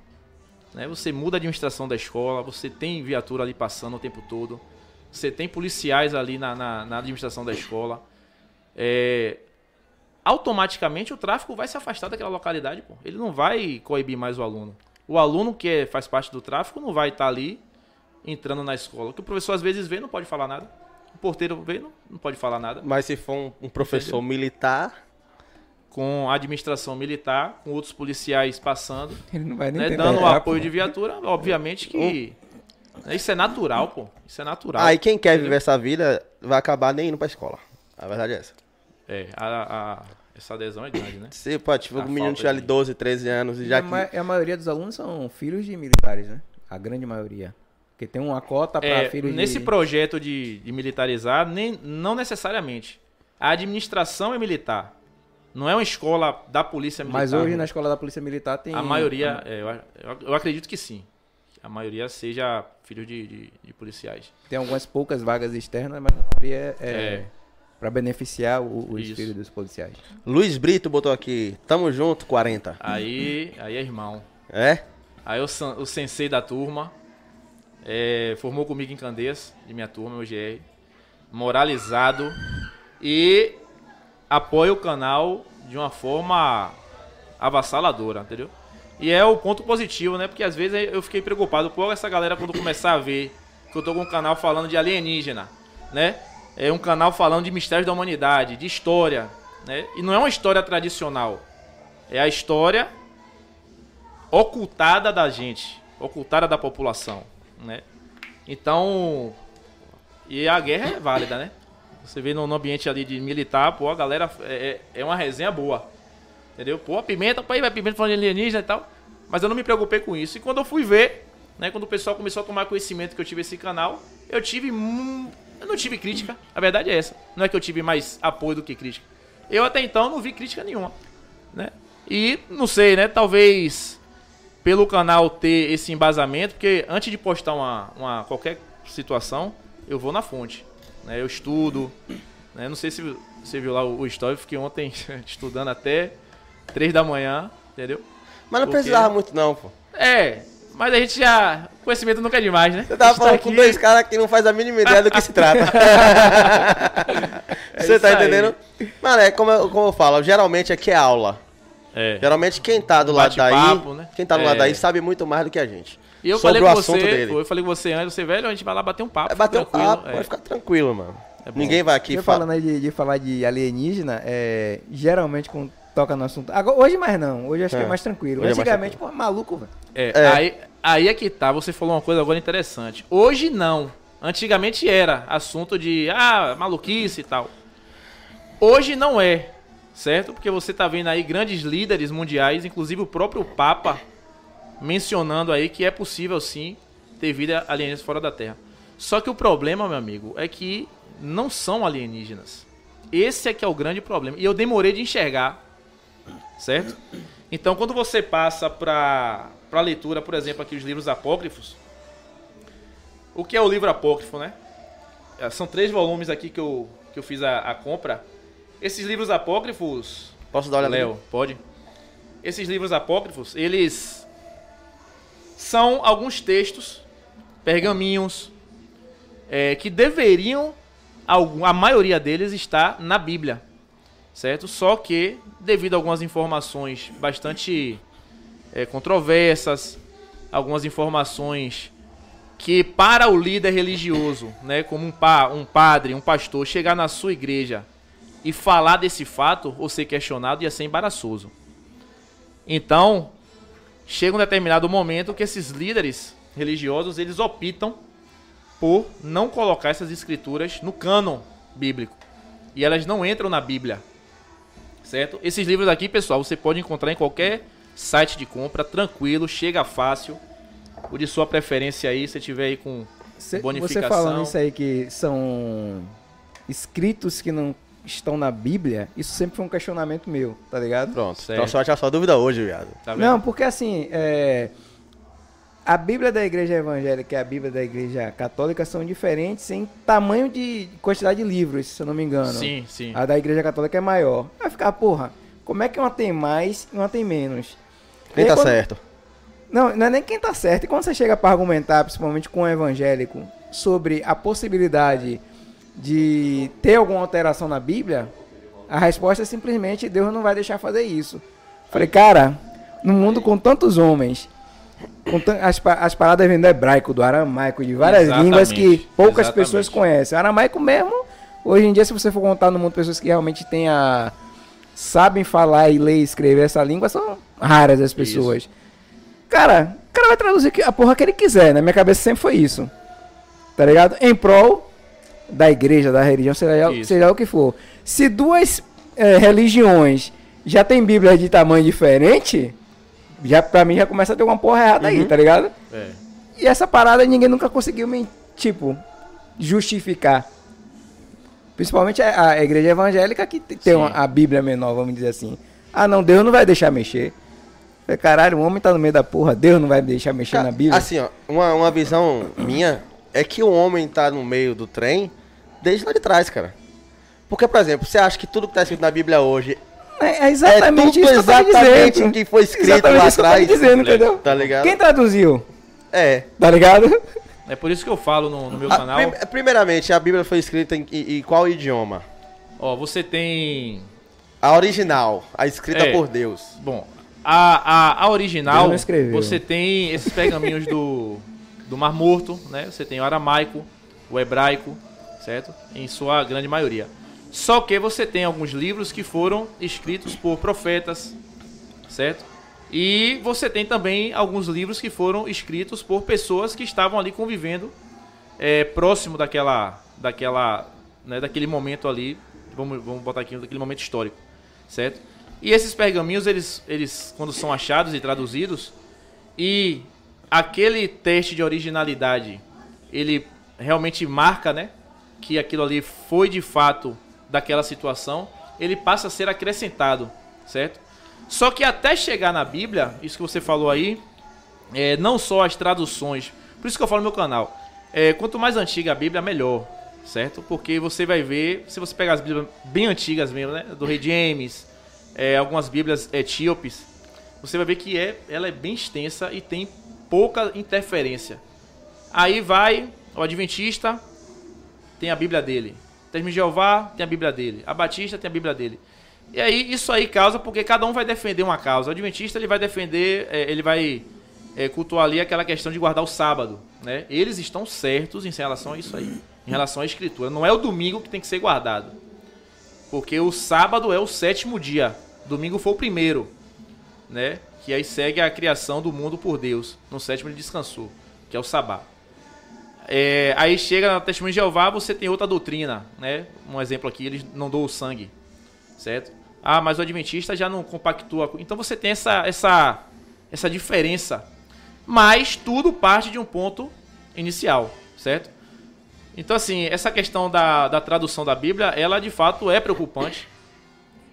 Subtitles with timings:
[0.74, 0.86] Né?
[0.88, 4.60] Você muda a administração da escola, você tem viatura ali passando o tempo todo.
[5.10, 8.02] Você tem policiais ali na, na, na administração da escola.
[8.76, 9.38] É,
[10.24, 12.94] automaticamente o tráfico vai se afastar daquela localidade, pô.
[13.04, 14.76] Ele não vai coibir mais o aluno.
[15.06, 17.58] O aluno que é- faz parte do tráfico não vai estar ali
[18.30, 19.10] entrando na escola.
[19.10, 20.68] O que o professor às vezes vê e não pode falar nada.
[21.14, 22.82] O porteiro vê e não, não pode falar nada.
[22.84, 25.04] Mas se for um, um professor militar,
[25.90, 30.26] Com a administração militar, com outros policiais passando, Ele não vai nem né, dando o
[30.26, 30.62] apoio pô.
[30.62, 32.32] de viatura, obviamente que.
[33.04, 34.06] né, Isso é natural, pô.
[34.26, 34.84] Isso é natural.
[34.84, 37.58] aí quem quer viver essa vida vai acabar nem indo pra escola.
[37.96, 38.52] A verdade é essa.
[39.08, 40.02] É, a, a-
[40.36, 41.28] essa adesão é grande, né?
[41.32, 43.82] Se, pô, tipo, um menino tinha ali de- 12, 13 anos e E já a,
[43.82, 43.88] que...
[43.88, 46.40] ma- a maioria dos alunos são filhos de militares, né?
[46.70, 47.52] A grande maioria.
[47.98, 49.64] Porque tem uma cota pra É, filhos nesse de...
[49.64, 53.00] projeto de, de militarizar, nem, não necessariamente.
[53.40, 54.96] A administração é militar.
[55.52, 57.18] Não é uma escola da polícia militar.
[57.18, 58.72] Mas hoje na escola da Polícia Militar tem...
[58.72, 59.62] A maioria, é,
[60.04, 61.02] eu, eu- acredito que sim.
[61.60, 64.32] A maioria seja filho de, de- de policiais.
[64.48, 67.24] Tem algumas poucas vagas externas, mas a maioria é, É.
[67.80, 69.94] pra beneficiar o- os filhos dos policiais.
[70.24, 72.76] Luiz Brito botou aqui, tamo junto, 40.
[72.78, 74.22] Aí, aí é irmão.
[74.50, 74.84] É?
[75.26, 76.92] Aí o, san- o sensei da turma
[77.84, 80.60] é, formou comigo em Candeias, de minha turma, o GR.
[81.32, 82.32] Moralizado.
[83.00, 83.54] E
[84.28, 86.70] apoia o canal de uma forma
[87.38, 88.50] avassaladora, entendeu?
[89.00, 90.26] E é o ponto positivo, né?
[90.26, 91.70] Porque às vezes eu fiquei preocupado.
[91.70, 93.34] Pô, essa galera quando começar a ver
[93.70, 95.48] que eu tô com um canal falando de alienígena,
[95.92, 96.16] né?
[96.56, 99.30] É um canal falando de mistérios da humanidade, de história,
[99.66, 99.86] né?
[99.96, 101.40] E não é uma história tradicional.
[102.10, 102.88] É a história
[104.30, 107.22] ocultada da gente, ocultada da população,
[107.64, 107.80] né?
[108.46, 109.34] Então,
[110.28, 111.50] e a guerra é válida, né?
[112.04, 115.50] Você vê no, ambiente ali de militar, pô, a galera é, é é uma resenha
[115.50, 115.86] boa,
[116.54, 116.78] entendeu?
[116.78, 118.88] Pô, a pimenta, pô, aí vai pimenta falando de alienígena e tal,
[119.28, 120.38] mas eu não me preocupei com isso.
[120.38, 121.26] E quando eu fui ver,
[121.58, 124.70] né, quando o pessoal começou a tomar conhecimento que eu tive esse canal, eu tive,
[124.72, 127.14] mu- eu não tive crítica, a verdade é essa.
[127.36, 129.04] Não é que eu tive mais apoio do que crítica.
[129.50, 130.92] Eu até então não vi crítica nenhuma.
[131.52, 131.68] né?
[132.10, 133.06] E não sei, né?
[133.08, 133.97] Talvez
[134.64, 139.54] pelo canal ter esse embasamento, porque antes de postar uma, uma qualquer situação,
[139.88, 140.64] eu vou na fonte,
[141.04, 141.20] né?
[141.20, 141.90] Eu estudo,
[142.54, 142.68] né?
[142.68, 144.92] Não sei se você viu lá o, o story, eu fiquei ontem
[145.26, 146.12] estudando até
[146.74, 148.00] 3 da manhã, entendeu?
[148.50, 148.82] Mas não Por quê?
[148.82, 149.70] precisava muito, não, pô.
[149.94, 150.40] É,
[150.74, 151.68] mas a gente já.
[151.84, 152.84] Conhecimento nunca é demais, né?
[152.86, 155.10] Você tava tá falando com aqui- dois caras que não faz a mínima ideia do
[155.10, 155.64] que se trata.
[157.78, 158.14] Você isso tá aí.
[158.14, 158.54] entendendo?
[159.02, 161.40] Mano, é como eu, como eu falo, geralmente aqui é aula.
[162.00, 162.18] É.
[162.20, 164.08] Geralmente quem tá do lado daí, né?
[164.14, 164.46] quem tá do É.
[164.46, 165.98] lado daí sabe muito mais do que a gente.
[166.22, 167.32] E eu sobre falei o com assunto você, dele.
[167.32, 169.28] eu falei com você antes, você, velho, a gente vai lá bater um papo.
[169.28, 170.12] Vai bater um tranquilo, papo, é.
[170.14, 171.16] vai ficar tranquilo, mano.
[171.46, 171.50] É.
[171.54, 172.38] Ninguém vai aqui Eu falar.
[172.38, 176.50] falando aí de, de falar de alienígena, é, geralmente quando toca no assunto.
[176.52, 177.84] Agora, hoje mais não, hoje acho que É.
[177.84, 178.42] é mais tranquilo.
[178.42, 179.70] Hoje é mais Antigamente, pô, maluco, velho.
[179.94, 180.26] É, É.
[180.28, 183.04] Aí, aí é que tá, você falou uma coisa agora interessante.
[183.10, 183.90] Hoje não.
[184.20, 187.48] Antigamente era assunto de, ah, maluquice e tal.
[188.60, 189.50] Hoje não é,
[189.98, 190.32] certo?
[190.32, 194.00] Porque você tá vendo aí grandes líderes mundiais, inclusive o próprio Papa,
[194.80, 196.76] mencionando aí que é possível sim
[197.18, 198.56] ter vida alienígena fora da Terra.
[198.96, 200.88] Só que o problema, meu amigo, é que
[201.20, 202.64] não são alienígenas.
[203.10, 204.38] Esse é que é o grande problema.
[204.38, 205.64] E eu demorei de enxergar,
[206.60, 206.96] certo?
[207.50, 211.76] Então, quando você passa para para leitura, por exemplo, aqui os livros apócrifos,
[213.34, 214.54] o que é o livro apócrifo, né?
[215.38, 218.24] É, São três volumes aqui que eu, que eu fiz a, a compra.
[218.80, 220.96] Esses livros apócrifos, Posso dar uma olhada?
[220.96, 221.56] Léo, pode?
[222.44, 224.24] Esses livros apócrifos, eles
[225.56, 227.02] são alguns textos,
[227.64, 228.52] pergaminhos,
[229.50, 230.72] é, que deveriam,
[231.26, 233.60] a maioria deles está na Bíblia,
[234.32, 234.68] certo?
[234.68, 237.98] Só que, devido a algumas informações bastante
[238.72, 239.98] é, controversas,
[240.52, 241.92] algumas informações
[242.56, 247.08] que para o líder religioso, né, como um, pa, um padre, um pastor, chegar na
[247.08, 247.84] sua igreja
[248.44, 251.50] e falar desse fato ou ser questionado ia ser embaraçoso.
[252.66, 253.30] Então,
[254.06, 257.94] chega um determinado momento que esses líderes religiosos eles optam
[258.80, 261.40] por não colocar essas escrituras no cânon
[261.74, 262.16] bíblico
[262.76, 264.00] e elas não entram na Bíblia,
[265.02, 265.38] certo?
[265.42, 267.64] Esses livros aqui, pessoal, você pode encontrar em qualquer
[267.96, 270.38] site de compra, tranquilo, chega fácil.
[271.10, 273.04] O de sua preferência aí, se tiver aí com
[273.38, 274.02] Cê- Bonificação.
[274.02, 276.02] Você falando isso aí que são
[276.68, 277.74] escritos que não
[278.16, 281.12] estão na Bíblia, isso sempre foi um questionamento meu, tá ligado?
[281.12, 281.40] Pronto.
[281.40, 281.58] Certo.
[281.58, 282.88] Então só tinha só dúvida hoje, viado.
[283.04, 283.14] tá?
[283.16, 284.70] Não, porque assim, é,
[285.86, 290.48] a Bíblia da Igreja Evangélica e a Bíblia da Igreja Católica são diferentes em tamanho
[290.48, 292.52] de quantidade de livros, se eu não me engano.
[292.52, 293.12] Sim, sim.
[293.14, 294.46] A da Igreja Católica é maior.
[294.58, 295.30] Vai ficar, porra,
[295.64, 297.76] como é que uma tem mais e uma tem menos?
[298.34, 298.96] Quem aí, tá quando- certo?
[299.70, 300.84] Não, não é nem quem tá certo.
[300.84, 305.38] E quando você chega para argumentar, principalmente com o evangélico, sobre a possibilidade
[305.98, 308.28] de ter alguma alteração na Bíblia,
[308.88, 311.42] a resposta é simplesmente Deus não vai deixar fazer isso.
[311.90, 312.56] Falei, cara,
[313.02, 314.48] no mundo com tantos homens,
[315.24, 319.46] com as, as paradas vindo do hebraico, do aramaico, de várias Exatamente, línguas que poucas
[319.46, 319.54] exatamente.
[319.66, 320.36] pessoas conhecem.
[320.36, 321.12] O aramaico mesmo,
[321.64, 324.32] hoje em dia, se você for contar no mundo pessoas que realmente têm a,
[324.94, 328.68] sabem falar e ler e escrever essa língua, são raras as pessoas.
[329.48, 332.54] Cara, o cara vai traduzir a porra que ele quiser, na minha cabeça sempre foi
[332.54, 332.90] isso.
[333.76, 334.16] Tá ligado?
[334.20, 334.87] Em prol
[335.48, 337.08] da igreja, da religião, seja, Isso.
[337.08, 337.74] seja o que for.
[338.04, 338.82] Se duas
[339.16, 340.32] eh, religiões
[340.64, 342.74] já tem Bíblia de tamanho diferente,
[343.44, 345.70] já pra mim já começa a ter uma porra errada aí, tá ligado?
[345.92, 346.06] É.
[346.58, 348.96] E essa parada ninguém nunca conseguiu me, tipo,
[349.58, 350.46] justificar.
[351.76, 355.56] Principalmente a, a igreja evangélica que te- tem uma- a Bíblia menor, vamos dizer assim.
[355.92, 357.32] Ah, não, Deus não vai deixar mexer.
[358.20, 360.70] Caralho, o homem tá no meio da porra, Deus não vai deixar mexer Ca- na
[360.72, 360.96] Bíblia.
[360.96, 365.30] Assim, ó, uma, uma visão minha é que o homem tá no meio do trem
[365.82, 366.74] desde lá de trás, cara.
[367.48, 369.78] Porque, por exemplo, você acha que tudo que tá escrito na Bíblia hoje
[370.20, 373.36] é, é exatamente é tudo isso que exatamente o que foi escrito Exatamente lá isso
[373.36, 373.68] que eu tô atrás?
[373.68, 374.38] dizendo, entendeu?
[374.38, 374.82] Tá ligado?
[374.82, 375.64] Quem traduziu?
[376.12, 376.42] É.
[376.58, 377.22] Tá ligado?
[377.68, 379.16] É por isso que eu falo no, no meu A- canal.
[379.16, 382.22] prim- primeiramente, a Bíblia foi escrita em, em- em qual idioma?
[382.80, 384.02] Ó, você tem.
[384.60, 386.12] A original, a escrita É.
[386.12, 386.62] por Deus.
[386.80, 387.06] Bom,
[387.44, 388.90] a, a, a original,
[389.30, 391.36] você tem esses pergaminhos do,
[391.88, 392.86] do Mar Morto, né?
[392.86, 393.84] Você tem o aramaico,
[394.30, 394.96] o hebraico,
[395.44, 395.74] certo?
[395.94, 397.08] Em sua grande maioria.
[397.50, 401.34] Só que você tem alguns livros que foram escritos por profetas,
[402.08, 402.44] certo?
[402.92, 407.90] E você tem também alguns livros que foram escritos por pessoas que estavam ali convivendo
[408.58, 410.90] é, próximo daquela, daquela,
[411.24, 412.36] né, daquele momento ali,
[412.74, 414.36] vamos, vamos botar aqui, daquele momento histórico,
[414.88, 415.20] certo?
[415.60, 418.92] E esses pergaminhos, eles, eles, quando são achados e traduzidos,
[419.56, 420.02] e
[420.50, 422.60] aquele teste de originalidade,
[423.12, 423.46] ele
[423.78, 424.90] realmente marca, né,
[425.40, 427.16] que aquilo ali foi de fato
[427.48, 430.30] daquela situação, ele passa a ser acrescentado,
[430.66, 431.00] certo?
[431.48, 434.20] Só que até chegar na Bíblia, isso que você falou aí,
[434.92, 437.76] é, não só as traduções, por isso que eu falo no meu canal,
[438.12, 439.86] é, quanto mais antiga a Bíblia, melhor,
[440.24, 440.62] certo?
[440.62, 444.20] Porque você vai ver, se você pegar as Bíblias bem antigas mesmo, né, do rei
[444.20, 444.86] James,
[445.34, 447.06] é, algumas Bíblias etíopes,
[447.62, 449.88] você vai ver que é, ela é bem extensa e tem
[450.28, 451.60] pouca interferência.
[452.32, 454.20] Aí vai o Adventista,
[455.18, 455.94] tem a Bíblia dele.
[456.30, 457.82] Testemunho de Jeová tem a Bíblia dele.
[457.86, 458.98] A Batista tem a Bíblia dele.
[459.52, 462.10] E aí isso aí causa porque cada um vai defender uma causa.
[462.10, 464.22] O Adventista ele vai defender, é, ele vai
[464.76, 467.24] é, cultuar ali aquela questão de guardar o sábado, né?
[467.30, 470.50] Eles estão certos em relação a isso aí, em relação à escritura.
[470.50, 472.12] Não é o domingo que tem que ser guardado,
[473.10, 475.16] porque o sábado é o sétimo dia.
[475.46, 476.52] Domingo foi o primeiro,
[477.30, 477.58] né?
[477.88, 479.96] Que aí segue a criação do mundo por Deus.
[480.10, 481.10] No sétimo ele descansou,
[481.48, 482.02] que é o sabá.
[483.06, 486.44] É, aí chega na Testemunho de Jeová, você tem outra doutrina, né?
[486.70, 488.30] Um exemplo aqui, eles não dão o sangue,
[488.98, 489.32] certo?
[489.62, 491.50] Ah, mas o Adventista já não compactua.
[491.58, 493.04] Então você tem essa, essa,
[493.50, 494.44] essa diferença.
[495.06, 496.92] Mas tudo parte de um ponto
[497.34, 498.50] inicial, certo?
[499.34, 503.48] Então, assim, essa questão da, da tradução da Bíblia, ela de fato é preocupante.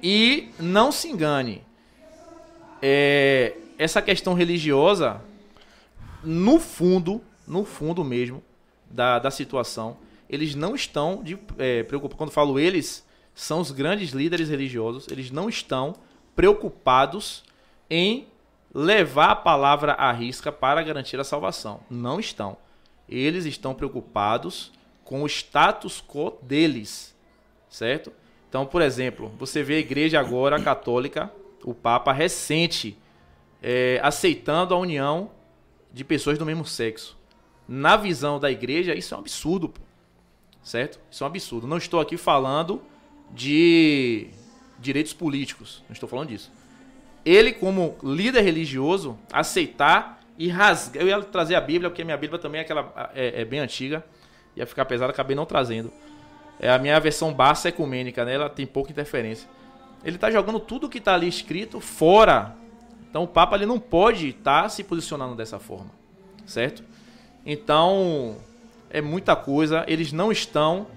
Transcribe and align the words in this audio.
E 0.03 0.49
não 0.59 0.91
se 0.91 1.07
engane, 1.07 1.63
é, 2.87 3.57
essa 3.79 3.99
questão 3.99 4.35
religiosa, 4.35 5.19
no 6.23 6.59
fundo, 6.59 7.19
no 7.47 7.65
fundo 7.65 8.03
mesmo 8.03 8.43
da, 8.91 9.17
da 9.17 9.31
situação, 9.31 9.97
eles 10.29 10.53
não 10.53 10.75
estão 10.75 11.23
de, 11.23 11.35
é, 11.57 11.81
preocupados. 11.81 12.15
Quando 12.15 12.29
falo 12.29 12.59
eles, 12.59 13.03
são 13.33 13.59
os 13.59 13.71
grandes 13.71 14.11
líderes 14.11 14.49
religiosos, 14.49 15.07
eles 15.09 15.31
não 15.31 15.49
estão 15.49 15.95
preocupados 16.35 17.43
em 17.89 18.27
levar 18.71 19.31
a 19.31 19.35
palavra 19.35 19.93
à 19.93 20.11
risca 20.11 20.51
para 20.51 20.83
garantir 20.83 21.19
a 21.19 21.23
salvação. 21.23 21.79
Não 21.89 22.19
estão. 22.19 22.55
Eles 23.09 23.45
estão 23.45 23.73
preocupados 23.73 24.71
com 25.03 25.23
o 25.23 25.25
status 25.25 26.03
quo 26.07 26.37
deles, 26.39 27.15
certo? 27.67 28.13
Então, 28.47 28.63
por 28.63 28.83
exemplo, 28.83 29.31
você 29.39 29.63
vê 29.63 29.77
a 29.77 29.79
igreja 29.79 30.19
agora 30.19 30.61
católica, 30.61 31.31
o 31.65 31.73
Papa 31.73 32.13
recente, 32.13 32.95
é, 33.61 33.99
aceitando 34.03 34.73
a 34.73 34.77
união 34.77 35.31
de 35.91 36.03
pessoas 36.03 36.37
do 36.37 36.45
mesmo 36.45 36.63
sexo. 36.63 37.17
Na 37.67 37.97
visão 37.97 38.39
da 38.39 38.51
igreja, 38.51 38.93
isso 38.93 39.15
é 39.15 39.17
um 39.17 39.21
absurdo, 39.21 39.69
pô. 39.69 39.81
certo? 40.63 40.99
Isso 41.09 41.23
é 41.23 41.25
um 41.25 41.29
absurdo. 41.29 41.65
Não 41.65 41.77
estou 41.77 41.99
aqui 41.99 42.17
falando 42.17 42.83
de 43.31 44.27
direitos 44.77 45.11
políticos, 45.11 45.83
não 45.89 45.93
estou 45.93 46.07
falando 46.07 46.29
disso. 46.29 46.51
Ele, 47.25 47.51
como 47.51 47.97
líder 48.03 48.41
religioso, 48.41 49.17
aceitar 49.33 50.21
e 50.37 50.47
rasgar. 50.47 51.01
Eu 51.01 51.07
ia 51.07 51.19
trazer 51.23 51.55
a 51.55 51.61
Bíblia, 51.61 51.89
porque 51.89 52.03
a 52.03 52.05
minha 52.05 52.17
Bíblia 52.17 52.39
também 52.39 52.59
é, 52.59 52.61
aquela, 52.61 53.11
é, 53.15 53.41
é 53.41 53.45
bem 53.45 53.59
antiga, 53.59 54.05
ia 54.55 54.67
ficar 54.67 54.85
pesada, 54.85 55.11
acabei 55.11 55.35
não 55.35 55.47
trazendo. 55.47 55.91
É 56.59 56.69
a 56.69 56.77
minha 56.77 56.99
versão 56.99 57.33
Barça 57.33 57.69
ecumênica, 57.69 58.23
né? 58.23 58.35
Ela 58.35 58.49
tem 58.49 58.67
pouca 58.67 58.91
interferência. 58.91 59.49
Ele 60.05 60.15
está 60.15 60.29
jogando 60.29 60.59
tudo 60.59 60.87
que 60.87 60.99
está 60.99 61.15
ali 61.15 61.27
escrito 61.27 61.79
fora. 61.81 62.55
Então 63.09 63.23
o 63.23 63.27
Papa 63.27 63.55
ele 63.55 63.65
não 63.65 63.79
pode 63.79 64.29
estar 64.29 64.63
tá 64.63 64.69
se 64.69 64.83
posicionando 64.83 65.35
dessa 65.35 65.59
forma, 65.59 65.91
certo? 66.45 66.83
Então 67.45 68.37
é 68.89 69.01
muita 69.01 69.35
coisa. 69.35 69.83
Eles 69.87 70.13
não 70.13 70.31
estão 70.31 70.87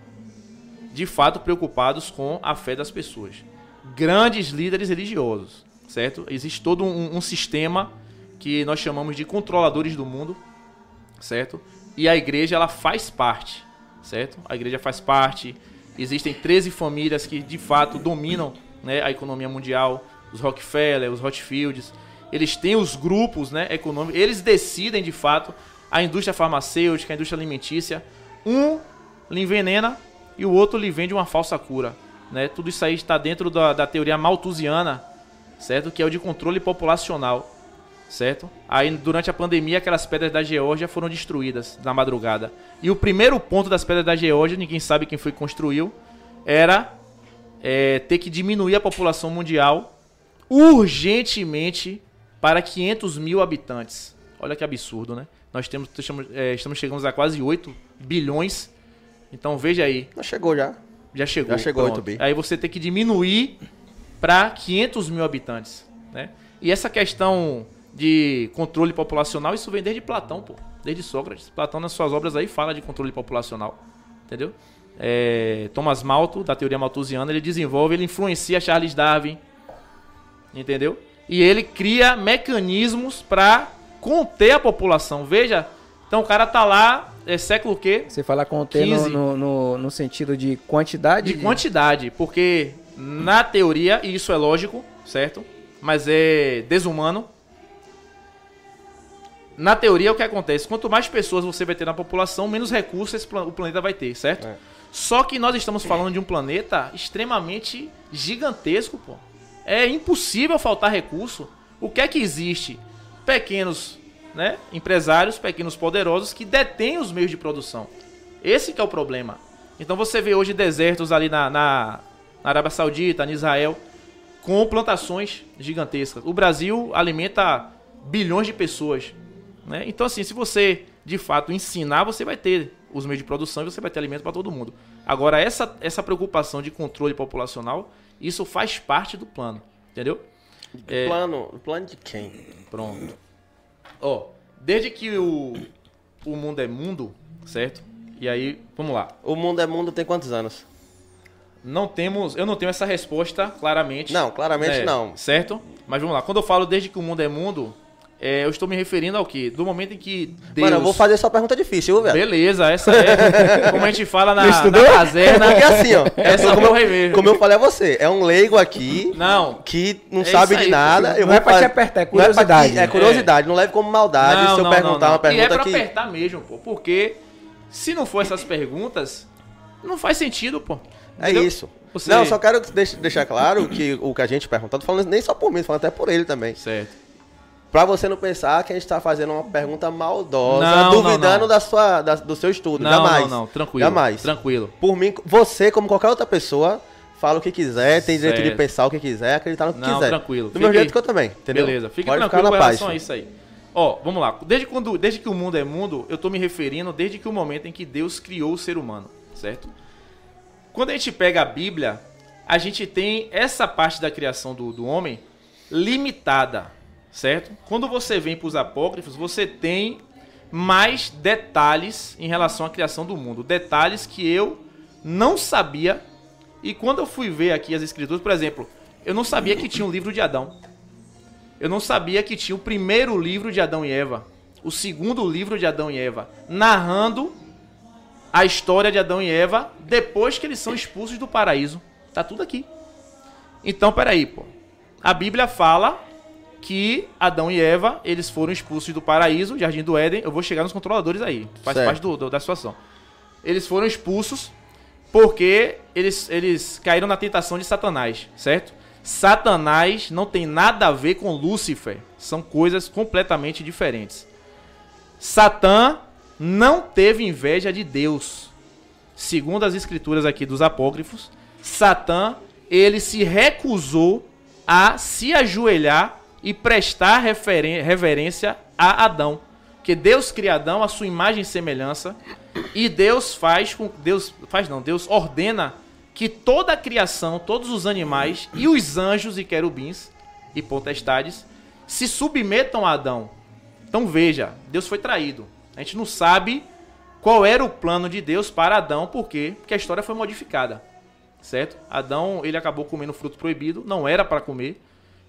de 0.93 1.07
fato 1.07 1.41
preocupados 1.41 2.11
com 2.11 2.39
a 2.43 2.55
fé 2.55 2.77
das 2.77 2.91
pessoas. 2.91 3.45
Grandes 3.97 4.49
líderes 4.49 4.89
religiosos, 4.89 5.65
certo? 5.89 6.27
Existe 6.29 6.61
todo 6.61 6.85
um, 6.85 7.17
um 7.17 7.21
sistema 7.21 7.93
que 8.39 8.65
nós 8.65 8.79
chamamos 8.79 9.17
de 9.17 9.25
controladores 9.25 9.97
do 9.97 10.05
mundo, 10.05 10.37
certo? 11.19 11.61
E 11.97 12.09
a 12.09 12.15
igreja 12.15 12.55
ela 12.55 12.69
faz 12.69 13.11
parte 13.11 13.67
certo? 14.09 14.39
A 14.45 14.55
igreja 14.55 14.79
faz 14.79 15.01
parte. 15.01 15.55
Existem 15.99 16.33
13 16.33 16.71
famílias 16.71 17.27
que 17.27 17.41
de 17.41 17.59
fato 17.59 17.99
dominam 17.99 18.55
né, 18.83 19.03
a 19.03 19.11
economia 19.11 19.49
mundial, 19.49 20.05
os 20.33 20.41
Rockefeller, 20.41 21.11
os 21.11 21.21
Rothschilds. 21.21 21.93
Eles 22.31 22.57
têm 22.57 22.77
os 22.77 22.95
grupos 22.95 23.51
né, 23.51 23.67
econômicos, 23.71 24.21
eles 24.21 24.41
decidem 24.41 25.03
de 25.03 25.13
fato 25.13 25.55
a 25.91 26.03
indústria 26.03 26.35
farmacêutica, 26.35 27.13
a 27.13 27.17
indústria 27.17 27.39
alimentícia. 27.39 28.05
Um 28.45 28.79
lhe 29.31 29.43
envenena 29.43 29.99
e 30.37 30.45
o 30.45 30.53
outro 30.53 30.79
lhe 30.79 30.91
vende 30.91 31.15
uma 31.15 31.25
falsa 31.25 31.59
cura. 31.59 31.97
Né? 32.31 32.49
Tudo 32.49 32.69
isso 32.69 32.85
aí 32.85 32.95
está 32.95 33.17
dentro 33.17 33.49
da, 33.49 33.73
da 33.73 33.87
teoria 33.87 34.19
malthusiana, 34.19 35.03
certo? 35.59 35.91
Que 35.91 36.03
é 36.03 36.05
o 36.05 36.11
de 36.11 36.19
controle 36.19 36.61
populacional 36.61 37.55
certo? 38.09 38.49
Aí 38.69 38.91
durante 38.91 39.29
a 39.29 39.35
pandemia 39.35 39.79
aquelas 39.79 40.07
pedras 40.07 40.33
da 40.33 40.43
Geórgia 40.43 40.89
foram 40.89 41.09
destruídas 41.09 41.79
na 41.85 41.93
madrugada. 41.93 42.53
E 42.83 42.91
o 42.91 42.97
primeiro 42.97 43.39
ponto 43.39 43.69
das 43.69 43.85
pedras 43.85 44.05
da 44.05 44.17
Geórgia, 44.17 44.57
ninguém 44.57 44.81
sabe 44.81 45.07
quem 45.07 45.19
foi 45.19 45.31
que 45.31 45.39
construiu, 45.39 45.93
era 46.47 46.93
é, 47.63 47.99
ter 48.01 48.19
que 48.19 48.31
diminuir 48.31 48.75
a 48.75 48.81
população 48.81 49.31
mundial 49.31 49.99
urgentemente 50.49 52.01
para 52.41 52.63
500 52.63 53.19
mil 53.19 53.41
habitantes. 53.41 54.17
Olha 54.41 54.55
que 54.55 54.65
absurdo, 54.65 55.15
né? 55.15 55.27
Nós 55.53 55.69
temos, 55.69 55.89
estamos, 55.97 56.27
é, 56.33 56.55
estamos 56.55 56.79
chegando 56.79 57.07
a 57.07 57.13
quase 57.13 57.43
8 57.43 57.75
bilhões. 57.99 58.71
Então 59.33 59.59
veja 59.59 59.85
aí. 59.85 60.09
Já 60.17 60.23
chegou 60.23 60.57
já. 60.57 60.75
Já 61.15 61.27
chegou. 61.27 61.51
Já 61.51 61.59
chegou 61.59 61.85
8 61.85 62.03
bi. 62.03 62.17
Aí 62.21 62.33
você 62.33 62.57
tem 62.57 62.71
que 62.71 62.79
diminuir 62.79 63.59
para 64.21 64.51
500 64.51 65.11
mil 65.11 65.25
habitantes, 65.25 65.87
né? 66.13 66.31
E 66.61 66.71
essa 66.71 66.91
questão 66.91 67.67
de 67.95 68.51
controle 68.55 68.93
populacional, 68.93 69.55
isso 69.55 69.71
vem 69.71 69.83
desde 69.83 70.01
Platão, 70.01 70.43
pô. 70.43 70.55
Desde 70.85 71.03
Sócrates. 71.03 71.49
Platão, 71.51 71.81
nas 71.81 71.93
suas 71.93 72.13
obras 72.13 72.37
aí, 72.37 72.47
fala 72.47 72.73
de 72.73 72.81
controle 72.81 73.13
populacional. 73.13 73.79
Entendeu? 74.27 74.53
É, 74.99 75.71
Thomas 75.73 76.03
Malthus, 76.03 76.45
da 76.45 76.57
teoria 76.57 76.79
malthusiana, 76.79 77.31
ele 77.31 77.41
desenvolve, 77.41 77.95
ele 77.95 78.05
influencia 78.05 78.61
Charles 78.61 78.95
Darwin. 78.95 79.39
Entendeu? 80.55 80.99
E 81.29 81.43
ele 81.43 81.63
cria 81.63 82.17
mecanismos 82.17 83.23
para 83.23 83.69
conter 84.01 84.53
a 84.53 84.59
população. 84.59 85.25
Veja, 85.25 85.67
então 86.07 86.21
o 86.21 86.25
cara 86.25 86.47
tá 86.47 86.65
lá, 86.65 87.13
é 87.27 87.37
século 87.37 87.75
o 87.75 87.77
quê? 87.77 88.07
Você 88.09 88.23
fala 88.23 88.45
conter 88.45 88.87
no, 88.87 89.09
no, 89.09 89.37
no, 89.37 89.79
no, 89.79 89.91
sentido 89.91 90.37
de 90.37 90.57
quantidade? 90.67 91.33
De 91.33 91.39
quantidade, 91.39 92.11
porque 92.11 92.73
na 92.97 93.45
teoria, 93.45 94.01
e 94.03 94.15
isso 94.15 94.33
é 94.33 94.37
lógico, 94.37 94.83
certo? 95.05 95.45
Mas 95.81 96.07
é 96.09 96.65
desumano, 96.69 97.29
na 99.59 99.75
teoria, 99.75 100.13
o 100.13 100.15
que 100.15 100.23
acontece? 100.23 100.67
Quanto 100.67 100.89
mais 100.89 101.09
pessoas 101.09 101.45
você 101.45 101.65
vai 101.65 101.75
ter 101.75 101.85
na 101.85 101.93
população, 101.93 102.49
menos 102.49 102.71
recursos 102.71 103.29
o 103.31 103.53
planeta 103.53 103.81
vai 103.81 103.93
ter, 103.93 104.15
certo? 104.15 104.47
É. 104.47 104.57
Só 104.91 105.23
que 105.23 105.39
nós 105.39 105.55
estamos 105.55 105.85
falando 105.85 106.13
de 106.13 106.19
um 106.19 106.25
planeta 106.25 106.91
extremamente 106.95 107.91
gigantesco, 108.13 108.99
pô. 108.99 109.15
É 109.65 109.87
impossível 109.87 110.59
faltar 110.59 110.91
recurso. 110.91 111.49
O 111.81 111.91
que 111.91 112.01
é 112.01 112.09
que 112.09 112.19
existe? 112.19 112.79
Pequenos 113.27 113.99
né, 114.35 114.57
empresários, 114.73 115.39
pequenos 115.39 115.77
poderosos 115.77 116.33
que 116.33 116.45
detêm 116.45 116.99
os 116.99 117.13
meios 117.13 117.31
de 117.31 117.37
produção. 117.37 117.87
Esse 118.43 118.75
é 118.77 118.83
o 118.83 118.89
problema. 118.89 119.39
Então 119.81 119.97
você 119.97 120.21
vê 120.21 120.35
hoje 120.35 120.53
desertos 120.53 121.13
ali 121.13 121.29
na, 121.29 121.51
na, 121.51 122.01
na 122.43 122.51
Arábia 122.51 122.71
Saudita, 122.71 123.25
em 123.25 123.33
Israel, 123.33 123.79
com 124.43 124.65
plantações 124.67 125.45
gigantescas. 125.59 126.23
O 126.25 126.33
Brasil 126.33 126.91
alimenta 126.95 127.71
bilhões 128.05 128.47
de 128.47 128.53
pessoas. 128.53 129.13
Né? 129.67 129.85
Então, 129.87 130.07
assim, 130.07 130.23
se 130.23 130.33
você 130.33 130.85
de 131.05 131.19
fato 131.19 131.53
ensinar, 131.53 132.05
você 132.05 132.25
vai 132.25 132.37
ter 132.37 132.75
os 132.93 133.07
meios 133.07 133.19
de 133.19 133.25
produção 133.25 133.63
e 133.63 133.67
você 133.67 133.81
vai 133.81 133.91
ter 133.91 133.99
alimento 133.99 134.23
para 134.23 134.33
todo 134.33 134.51
mundo. 134.51 134.73
Agora, 135.07 135.41
essa, 135.41 135.77
essa 135.81 136.03
preocupação 136.03 136.63
de 136.63 136.71
controle 136.71 137.15
populacional, 137.15 137.91
isso 138.21 138.45
faz 138.45 138.79
parte 138.79 139.17
do 139.17 139.27
plano, 139.27 139.63
entendeu? 139.91 140.21
É... 140.87 141.07
Plano, 141.07 141.61
plano 141.65 141.87
de 141.87 141.97
quem? 141.97 142.31
Pronto. 142.71 143.17
Ó, 144.01 144.29
desde 144.61 144.91
que 144.91 145.17
o, 145.17 145.55
o 146.27 146.37
mundo 146.37 146.61
é 146.61 146.67
mundo, 146.67 147.15
certo? 147.47 147.83
E 148.21 148.29
aí, 148.29 148.61
vamos 148.77 148.93
lá. 148.93 149.09
O 149.23 149.37
mundo 149.37 149.61
é 149.61 149.67
mundo 149.67 149.93
tem 149.93 150.05
quantos 150.05 150.33
anos? 150.33 150.67
Não 151.65 151.87
temos, 151.89 152.37
eu 152.37 152.47
não 152.47 152.57
tenho 152.57 152.71
essa 152.71 152.85
resposta 152.85 153.49
claramente. 153.59 154.13
Não, 154.13 154.31
claramente 154.31 154.79
é, 154.79 154.85
não. 154.85 155.17
Certo? 155.17 155.61
Mas 155.87 156.01
vamos 156.01 156.15
lá, 156.15 156.23
quando 156.23 156.39
eu 156.39 156.43
falo 156.43 156.67
desde 156.67 156.89
que 156.89 156.99
o 156.99 157.03
mundo 157.03 157.21
é 157.21 157.29
mundo, 157.29 157.75
é, 158.21 158.45
eu 158.45 158.51
estou 158.51 158.67
me 158.67 158.75
referindo 158.75 159.17
ao 159.17 159.25
quê? 159.25 159.49
Do 159.49 159.65
momento 159.65 159.95
em 159.95 159.97
que 159.97 160.35
Deus... 160.53 160.65
Mano, 160.65 160.77
eu 160.77 160.81
vou 160.83 160.93
fazer 160.93 161.17
só 161.17 161.31
pergunta 161.31 161.55
difícil, 161.55 161.95
viu, 161.95 162.03
velho? 162.03 162.15
Beleza, 162.19 162.69
essa 162.71 162.91
é. 162.91 163.71
Como 163.71 163.85
a 163.85 163.91
gente 163.91 164.05
fala 164.05 164.35
na, 164.35 164.43
Não 164.47 164.71
na 164.71 164.85
caserna. 164.85 165.47
Porque 165.47 165.63
assim, 165.65 165.95
ó, 165.95 166.05
Essa 166.17 166.55
como, 166.55 166.67
porra 166.67 166.79
aí 166.81 167.07
eu, 167.11 167.13
como 167.13 167.29
eu 167.29 167.39
falei 167.39 167.57
a 167.57 167.61
você, 167.61 167.97
é 168.01 168.09
um 168.09 168.25
leigo 168.25 168.57
aqui 168.59 169.13
Não. 169.17 169.61
que 169.65 170.01
não 170.11 170.23
É 170.23 170.25
sabe 170.25 170.57
de 170.57 170.65
aí, 170.65 170.71
nada. 170.71 171.17
Eu 171.19 171.27
Não 171.27 171.33
é 171.33 171.37
vou 171.37 171.45
pra 171.45 171.53
te 171.53 171.55
fazer- 171.55 171.65
apertar, 171.67 172.01
é 172.01 172.05
não 172.05 172.11
pra 172.11 172.21
curiosidade. 172.25 172.73
te- 172.73 172.79
É 172.79 172.87
curiosidade, 172.89 173.47
não 173.49 173.55
leve 173.55 173.73
como 173.73 173.91
maldade 173.91 174.55
se 174.55 174.61
eu 174.61 174.69
perguntar 174.69 175.11
uma 175.11 175.15
E 175.15 175.17
é 175.17 175.19
pergunta 175.21 175.55
pra 175.55 175.65
que. 175.65 175.75
apertar 175.77 176.11
mesmo, 176.11 176.41
pô. 176.41 176.59
Porque 176.59 177.17
se 177.71 177.95
não 177.95 178.05
for 178.05 178.23
essas 178.23 178.43
perguntas, 178.43 179.27
não 179.85 179.97
faz 179.97 180.17
sentido, 180.17 180.61
pô. 180.61 180.79
É 181.21 181.27
Entendeu? 181.31 181.47
isso. 181.47 181.69
Você- 181.95 182.11
Não, 182.11 182.25
só 182.27 182.39
quero 182.39 182.61
deix- 182.73 182.95
deixar 182.95 183.25
claro 183.27 183.69
que 183.69 183.97
o 184.03 184.13
que 184.15 184.23
a 184.23 184.27
gente 184.27 184.49
perguntou, 184.49 184.79
tô 184.81 184.85
falando 184.87 185.09
nem 185.09 185.23
só 185.23 185.35
por 185.35 185.51
mim, 185.53 185.61
tô 185.61 185.67
falando 185.69 185.85
até 185.85 185.91
por 185.97 186.09
ele 186.09 186.25
também. 186.25 186.55
Certo. 186.55 186.91
Pra 187.71 187.85
você 187.85 188.09
não 188.09 188.17
pensar 188.17 188.65
que 188.65 188.73
a 188.73 188.77
gente 188.77 188.89
tá 188.89 188.99
fazendo 189.01 189.33
uma 189.33 189.45
pergunta 189.45 189.91
maldosa, 189.91 190.65
Não, 190.65 190.91
duvidando 190.91 191.19
não, 191.29 191.39
não. 191.41 191.49
Da 191.49 191.61
sua, 191.61 192.01
da- 192.01 192.15
do 192.15 192.35
seu 192.35 192.51
estudo. 192.51 192.83
Não, 192.83 192.91
Jamais. 192.91 193.21
não, 193.29 193.41
não. 193.41 193.47
Tranquilo. 193.47 193.81
Jamais. 193.87 194.23
Tranquilo. 194.23 194.73
Por 194.81 194.97
mim, 194.97 195.13
você, 195.25 195.71
como 195.71 195.87
qualquer 195.87 196.09
outra 196.09 196.25
pessoa, 196.25 196.81
fala 197.21 197.39
o 197.39 197.43
que 197.43 197.53
quiser, 197.53 198.03
tem 198.03 198.17
direito 198.19 198.43
de 198.43 198.53
pensar 198.53 198.87
o 198.87 198.91
que 198.91 198.99
quiser, 198.99 199.35
acreditar 199.35 199.67
no 199.67 199.75
que 199.75 199.81
Não, 199.81 199.95
quiser. 199.95 200.09
tranquilo. 200.09 200.49
Do 200.49 200.59
meu 200.59 200.69
Fique- 200.69 200.79
jeito 200.79 200.93
que 200.93 200.99
eu 200.99 201.03
também, 201.03 201.27
entendeu? 201.27 201.67
Beleza, 201.67 201.91
fique 201.91 202.07
Pode 202.07 202.21
tranquilo 202.21 202.47
ficar 202.47 202.51
com 202.51 202.57
na 202.57 202.71
paz. 202.71 202.83
a 202.83 202.95
isso 202.95 203.13
aí. 203.13 203.29
Ó, 203.75 203.99
vamos 204.03 204.21
lá. 204.23 204.39
Desde, 204.47 204.67
quando, 204.67 204.97
desde 204.97 205.21
que 205.21 205.29
o 205.29 205.35
mundo 205.35 205.59
é 205.59 205.63
mundo, 205.63 206.07
eu 206.09 206.17
tô 206.17 206.31
me 206.31 206.39
referindo 206.39 206.91
desde 206.91 207.19
que 207.19 207.29
o 207.29 207.33
momento 207.33 207.67
em 207.67 207.73
que 207.73 207.85
Deus 207.85 208.19
criou 208.19 208.55
o 208.55 208.59
ser 208.59 208.79
humano, 208.79 209.11
certo? 209.35 209.69
Quando 210.73 210.89
a 210.89 210.93
gente 210.95 211.13
pega 211.13 211.43
a 211.43 211.45
Bíblia, 211.45 212.01
a 212.47 212.57
gente 212.57 212.87
tem 212.87 213.29
essa 213.31 213.69
parte 213.69 214.01
da 214.01 214.11
criação 214.11 214.55
do, 214.55 214.73
do 214.73 214.87
homem 214.87 215.21
limitada, 215.71 216.73
certo? 217.11 217.51
Quando 217.67 217.89
você 217.89 218.19
vem 218.19 218.37
para 218.37 218.47
os 218.47 218.57
apócrifos, 218.57 219.17
você 219.17 219.47
tem 219.47 219.99
mais 220.51 221.11
detalhes 221.11 222.17
em 222.19 222.29
relação 222.29 222.67
à 222.67 222.71
criação 222.71 223.05
do 223.05 223.17
mundo. 223.17 223.43
Detalhes 223.43 224.07
que 224.07 224.27
eu 224.27 224.65
não 225.05 225.37
sabia. 225.37 226.03
E 226.63 226.75
quando 226.75 227.01
eu 227.01 227.07
fui 227.07 227.31
ver 227.31 227.53
aqui 227.53 227.75
as 227.75 227.83
escrituras, 227.83 228.23
por 228.23 228.33
exemplo, 228.33 228.69
eu 229.05 229.15
não 229.15 229.25
sabia 229.25 229.57
que 229.57 229.69
tinha 229.69 229.87
o 229.87 229.91
livro 229.91 230.13
de 230.13 230.21
Adão. 230.21 230.57
Eu 231.61 231.69
não 231.69 231.81
sabia 231.81 232.23
que 232.23 232.37
tinha 232.37 232.55
o 232.55 232.59
primeiro 232.59 233.19
livro 233.21 233.51
de 233.51 233.61
Adão 233.61 233.85
e 233.85 233.91
Eva, 233.91 234.27
o 234.63 234.71
segundo 234.71 235.29
livro 235.29 235.59
de 235.59 235.67
Adão 235.67 235.91
e 235.91 235.99
Eva, 235.99 236.31
narrando 236.49 237.33
a 238.33 238.45
história 238.45 238.93
de 238.93 238.99
Adão 238.99 239.21
e 239.21 239.29
Eva 239.29 239.73
depois 239.81 240.39
que 240.39 240.47
eles 240.47 240.59
são 240.59 240.75
expulsos 240.75 241.19
do 241.19 241.27
paraíso. 241.27 241.81
Tá 242.15 242.23
tudo 242.23 242.43
aqui. 242.43 242.65
Então, 243.65 243.93
peraí, 243.93 244.25
pô. 244.25 244.45
A 245.03 245.13
Bíblia 245.13 245.49
fala 245.49 246.05
que 246.61 247.09
Adão 247.19 247.51
e 247.51 247.61
Eva, 247.61 248.01
eles 248.05 248.29
foram 248.29 248.53
expulsos 248.53 248.93
do 248.93 249.01
paraíso, 249.01 249.59
Jardim 249.59 249.83
do 249.83 249.97
Éden. 249.97 250.23
Eu 250.25 250.31
vou 250.33 250.43
chegar 250.43 250.63
nos 250.63 250.73
controladores 250.73 251.23
aí. 251.23 251.47
Faz 251.63 251.75
Certo. 251.77 251.87
parte 251.87 252.03
do- 252.03 252.17
do- 252.17 252.31
da 252.31 252.41
situação. 252.41 252.75
Eles 253.45 253.67
foram 253.67 253.87
expulsos 253.87 254.51
porque 255.13 255.77
eles, 255.95 256.29
eles 256.29 256.81
caíram 256.83 257.07
na 257.09 257.17
tentação 257.17 257.59
de 257.59 257.65
Satanás, 257.65 258.29
certo? 258.37 258.75
Satanás 259.03 260.11
não 260.11 260.27
tem 260.27 260.45
nada 260.45 260.89
a 260.89 260.93
ver 260.93 261.15
com 261.15 261.31
Lúcifer. 261.33 261.99
São 262.19 262.43
coisas 262.43 262.89
completamente 262.89 263.63
diferentes. 263.65 264.27
Satã 265.19 265.99
não 266.39 266.81
teve 266.83 267.25
inveja 267.25 267.73
de 267.73 267.83
Deus. 267.85 268.51
Segundo 269.17 269.65
as 269.65 269.75
escrituras 269.75 270.25
aqui 270.25 270.45
dos 270.47 270.63
apócrifos, 270.63 271.31
Satã, 271.63 272.37
ele 272.71 273.01
se 273.01 273.25
recusou 273.25 274.29
a 274.67 274.99
se 274.99 275.33
ajoelhar 275.33 276.18
e 276.43 276.55
prestar 276.55 277.19
reverência 277.19 278.57
a 278.77 279.05
Adão. 279.05 279.41
Porque 279.77 279.95
Deus 279.95 280.31
cria 280.31 280.55
Adão 280.55 280.83
à 280.83 280.89
sua 280.89 281.07
imagem 281.07 281.43
e 281.43 281.45
semelhança 281.45 282.15
e 282.75 282.89
Deus 282.89 283.35
faz 283.35 283.75
com 283.75 283.91
Deus 283.99 284.35
faz 284.49 284.69
não, 284.69 284.83
Deus 284.83 285.07
ordena 285.09 285.75
que 286.15 286.29
toda 286.29 286.73
a 286.73 286.77
criação, 286.77 287.39
todos 287.39 287.71
os 287.71 287.87
animais 287.87 288.49
e 288.53 288.67
os 288.69 288.99
anjos 288.99 289.39
e 289.39 289.45
querubins 289.45 290.11
e 290.55 290.61
potestades 290.61 291.47
se 291.87 292.07
submetam 292.07 292.85
a 292.85 292.93
Adão. 292.93 293.31
Então 293.89 294.07
veja, 294.07 294.53
Deus 294.69 294.87
foi 294.87 294.99
traído. 294.99 295.47
A 295.77 295.81
gente 295.81 295.97
não 295.97 296.05
sabe 296.05 296.65
qual 297.23 297.47
era 297.47 297.65
o 297.65 297.71
plano 297.71 298.09
de 298.09 298.21
Deus 298.21 298.51
para 298.51 298.77
Adão, 298.77 299.07
por 299.07 299.29
quê? 299.29 299.55
Porque 299.59 299.75
a 299.75 299.77
história 299.77 300.03
foi 300.03 300.15
modificada. 300.15 300.83
Certo? 301.41 301.77
Adão, 301.89 302.43
ele 302.45 302.57
acabou 302.57 302.85
comendo 302.85 303.13
fruto 303.13 303.39
proibido, 303.39 303.85
não 303.87 304.07
era 304.07 304.25
para 304.25 304.41
comer, 304.41 304.83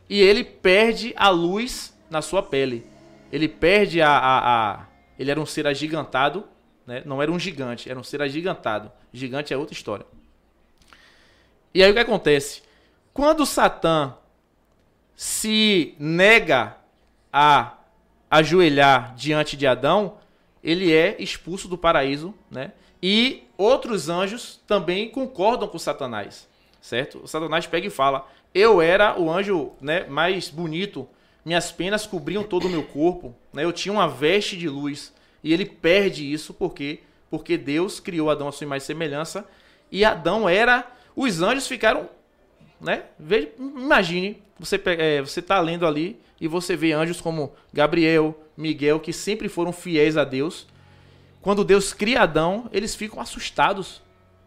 e 0.10 0.20
ele 0.22 0.44
perde 0.44 1.14
a 1.16 1.30
luz 1.30 1.96
na 2.10 2.22
sua 2.22 2.42
pele. 2.42 2.86
Ele 3.32 3.48
perde 3.48 4.02
a, 4.02 4.10
a, 4.10 4.72
a- 4.74 4.88
ele 5.18 5.30
era 5.30 5.40
um 5.40 5.46
ser 5.46 5.68
agigantado, 5.68 6.46
né? 6.88 7.04
Não 7.06 7.22
era 7.22 7.32
um 7.32 7.38
gigante, 7.38 7.90
era 7.90 8.00
um 8.00 8.04
ser 8.04 8.22
agigantado. 8.22 8.92
Gigante 9.14 9.54
é 9.54 9.58
outra 9.58 9.74
história. 9.74 10.06
E 11.74 11.84
aí 11.84 11.92
o 11.92 11.94
que 11.94 12.00
acontece? 12.00 12.64
Quando 13.14 13.46
Satã 13.46 14.16
se 15.16 15.94
nega 16.00 16.78
a 17.32 17.78
ajoelhar 18.32 19.14
diante 19.16 19.56
de 19.58 19.68
Adão, 19.68 20.18
ele 20.64 20.92
é 20.94 21.16
expulso 21.22 21.68
do 21.68 21.78
paraíso, 21.78 22.34
né? 22.50 22.72
E 23.02 23.44
outros 23.58 24.10
anjos 24.10 24.60
também 24.68 25.10
concordam 25.10 25.68
com 25.68 25.78
Satanás, 25.80 26.48
certo? 26.82 27.20
O 27.24 27.28
Satanás 27.28 27.68
pega 27.68 27.88
e 27.88 27.90
fala: 27.90 28.28
"Eu 28.54 28.82
era 28.82 29.20
o 29.20 29.32
anjo, 29.32 29.72
né, 29.82 30.06
mais 30.06 30.50
bonito, 30.50 31.08
minhas 31.44 31.72
penas 31.72 32.06
cobriam 32.06 32.44
todo 32.44 32.68
o 32.68 32.70
meu 32.70 32.84
corpo, 32.84 33.36
né? 33.54 33.64
Eu 33.64 33.72
tinha 33.72 33.94
uma 33.94 34.08
veste 34.08 34.58
de 34.58 34.68
luz". 34.68 35.14
E 35.44 35.54
ele 35.54 35.66
perde 35.66 36.32
isso 36.32 36.54
porque 36.54 37.00
porque 37.30 37.58
Deus 37.58 38.00
criou 38.00 38.32
Adão 38.32 38.48
à 38.48 38.52
sua 38.52 38.66
imagem 38.66 38.84
e 38.84 38.88
semelhança 38.88 39.48
e 39.92 40.04
Adão 40.04 40.50
era 40.50 40.92
os 41.16 41.44
anjos 41.44 41.68
ficaram 41.68 42.10
né? 42.80 43.04
Veja, 43.20 43.50
imagine, 43.58 44.42
você, 44.58 44.82
é, 44.86 45.22
você 45.22 45.42
tá 45.42 45.60
lendo 45.60 45.86
ali 45.86 46.20
e 46.40 46.48
você 46.48 46.76
vê 46.76 46.94
anjos 46.94 47.20
como 47.20 47.54
Gabriel, 47.74 48.40
Miguel, 48.56 49.00
que 49.00 49.12
sempre 49.12 49.50
foram 49.50 49.74
fiéis 49.74 50.16
a 50.16 50.24
Deus. 50.24 50.68
Quando 51.42 51.64
Deus 51.64 51.94
cria 51.94 52.22
Adão, 52.22 52.70
eles 52.72 52.96
ficam 52.96 53.22
assustados, 53.22 54.02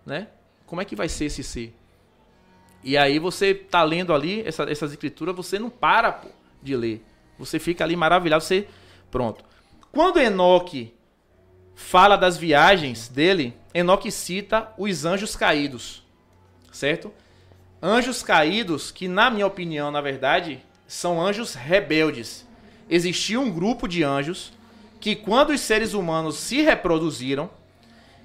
né? 0.05 0.29
Como 0.67 0.81
é 0.81 0.85
que 0.85 0.97
vai 0.97 1.09
ser 1.09 1.27
esse 1.27 1.43
ser? 1.43 1.75
E 2.83 2.97
aí 2.97 3.19
você 3.19 3.55
tá 3.55 3.83
lendo 3.83 4.13
ali 4.13 4.43
essa- 4.47 4.71
essas 4.71 4.93
escrituras, 4.93 5.35
você 5.37 5.59
não 5.59 5.71
para 5.71 6.11
pô, 6.13 6.29
de 6.63 6.75
ler. 6.77 7.05
Você 7.39 7.59
fica 7.59 7.85
ali 7.85 7.97
maravilhado, 7.97 8.43
você 8.43 8.67
pronto. 9.11 9.45
Quando 9.91 10.19
Enoque 10.21 10.95
fala 11.75 12.17
das 12.17 12.37
viagens 12.37 13.09
dele, 13.09 13.55
Enoque 13.75 14.11
cita 14.11 14.73
os 14.77 15.05
anjos 15.05 15.37
caídos, 15.37 16.03
certo? 16.71 17.13
Anjos 17.81 18.23
caídos, 18.23 18.91
que 18.91 19.09
na 19.09 19.31
minha 19.31 19.47
opinião, 19.47 19.91
na 19.91 20.01
verdade, 20.01 20.61
são 20.87 21.21
anjos 21.21 21.55
rebeldes. 21.55 22.47
Existia 22.89 23.41
um 23.41 23.51
grupo 23.51 23.89
de 23.89 24.05
anjos 24.05 24.53
que, 25.01 25.17
quando 25.17 25.51
os 25.51 25.61
seres 25.61 25.95
humanos 25.95 26.37
se 26.37 26.63
reproduziram, 26.63 27.51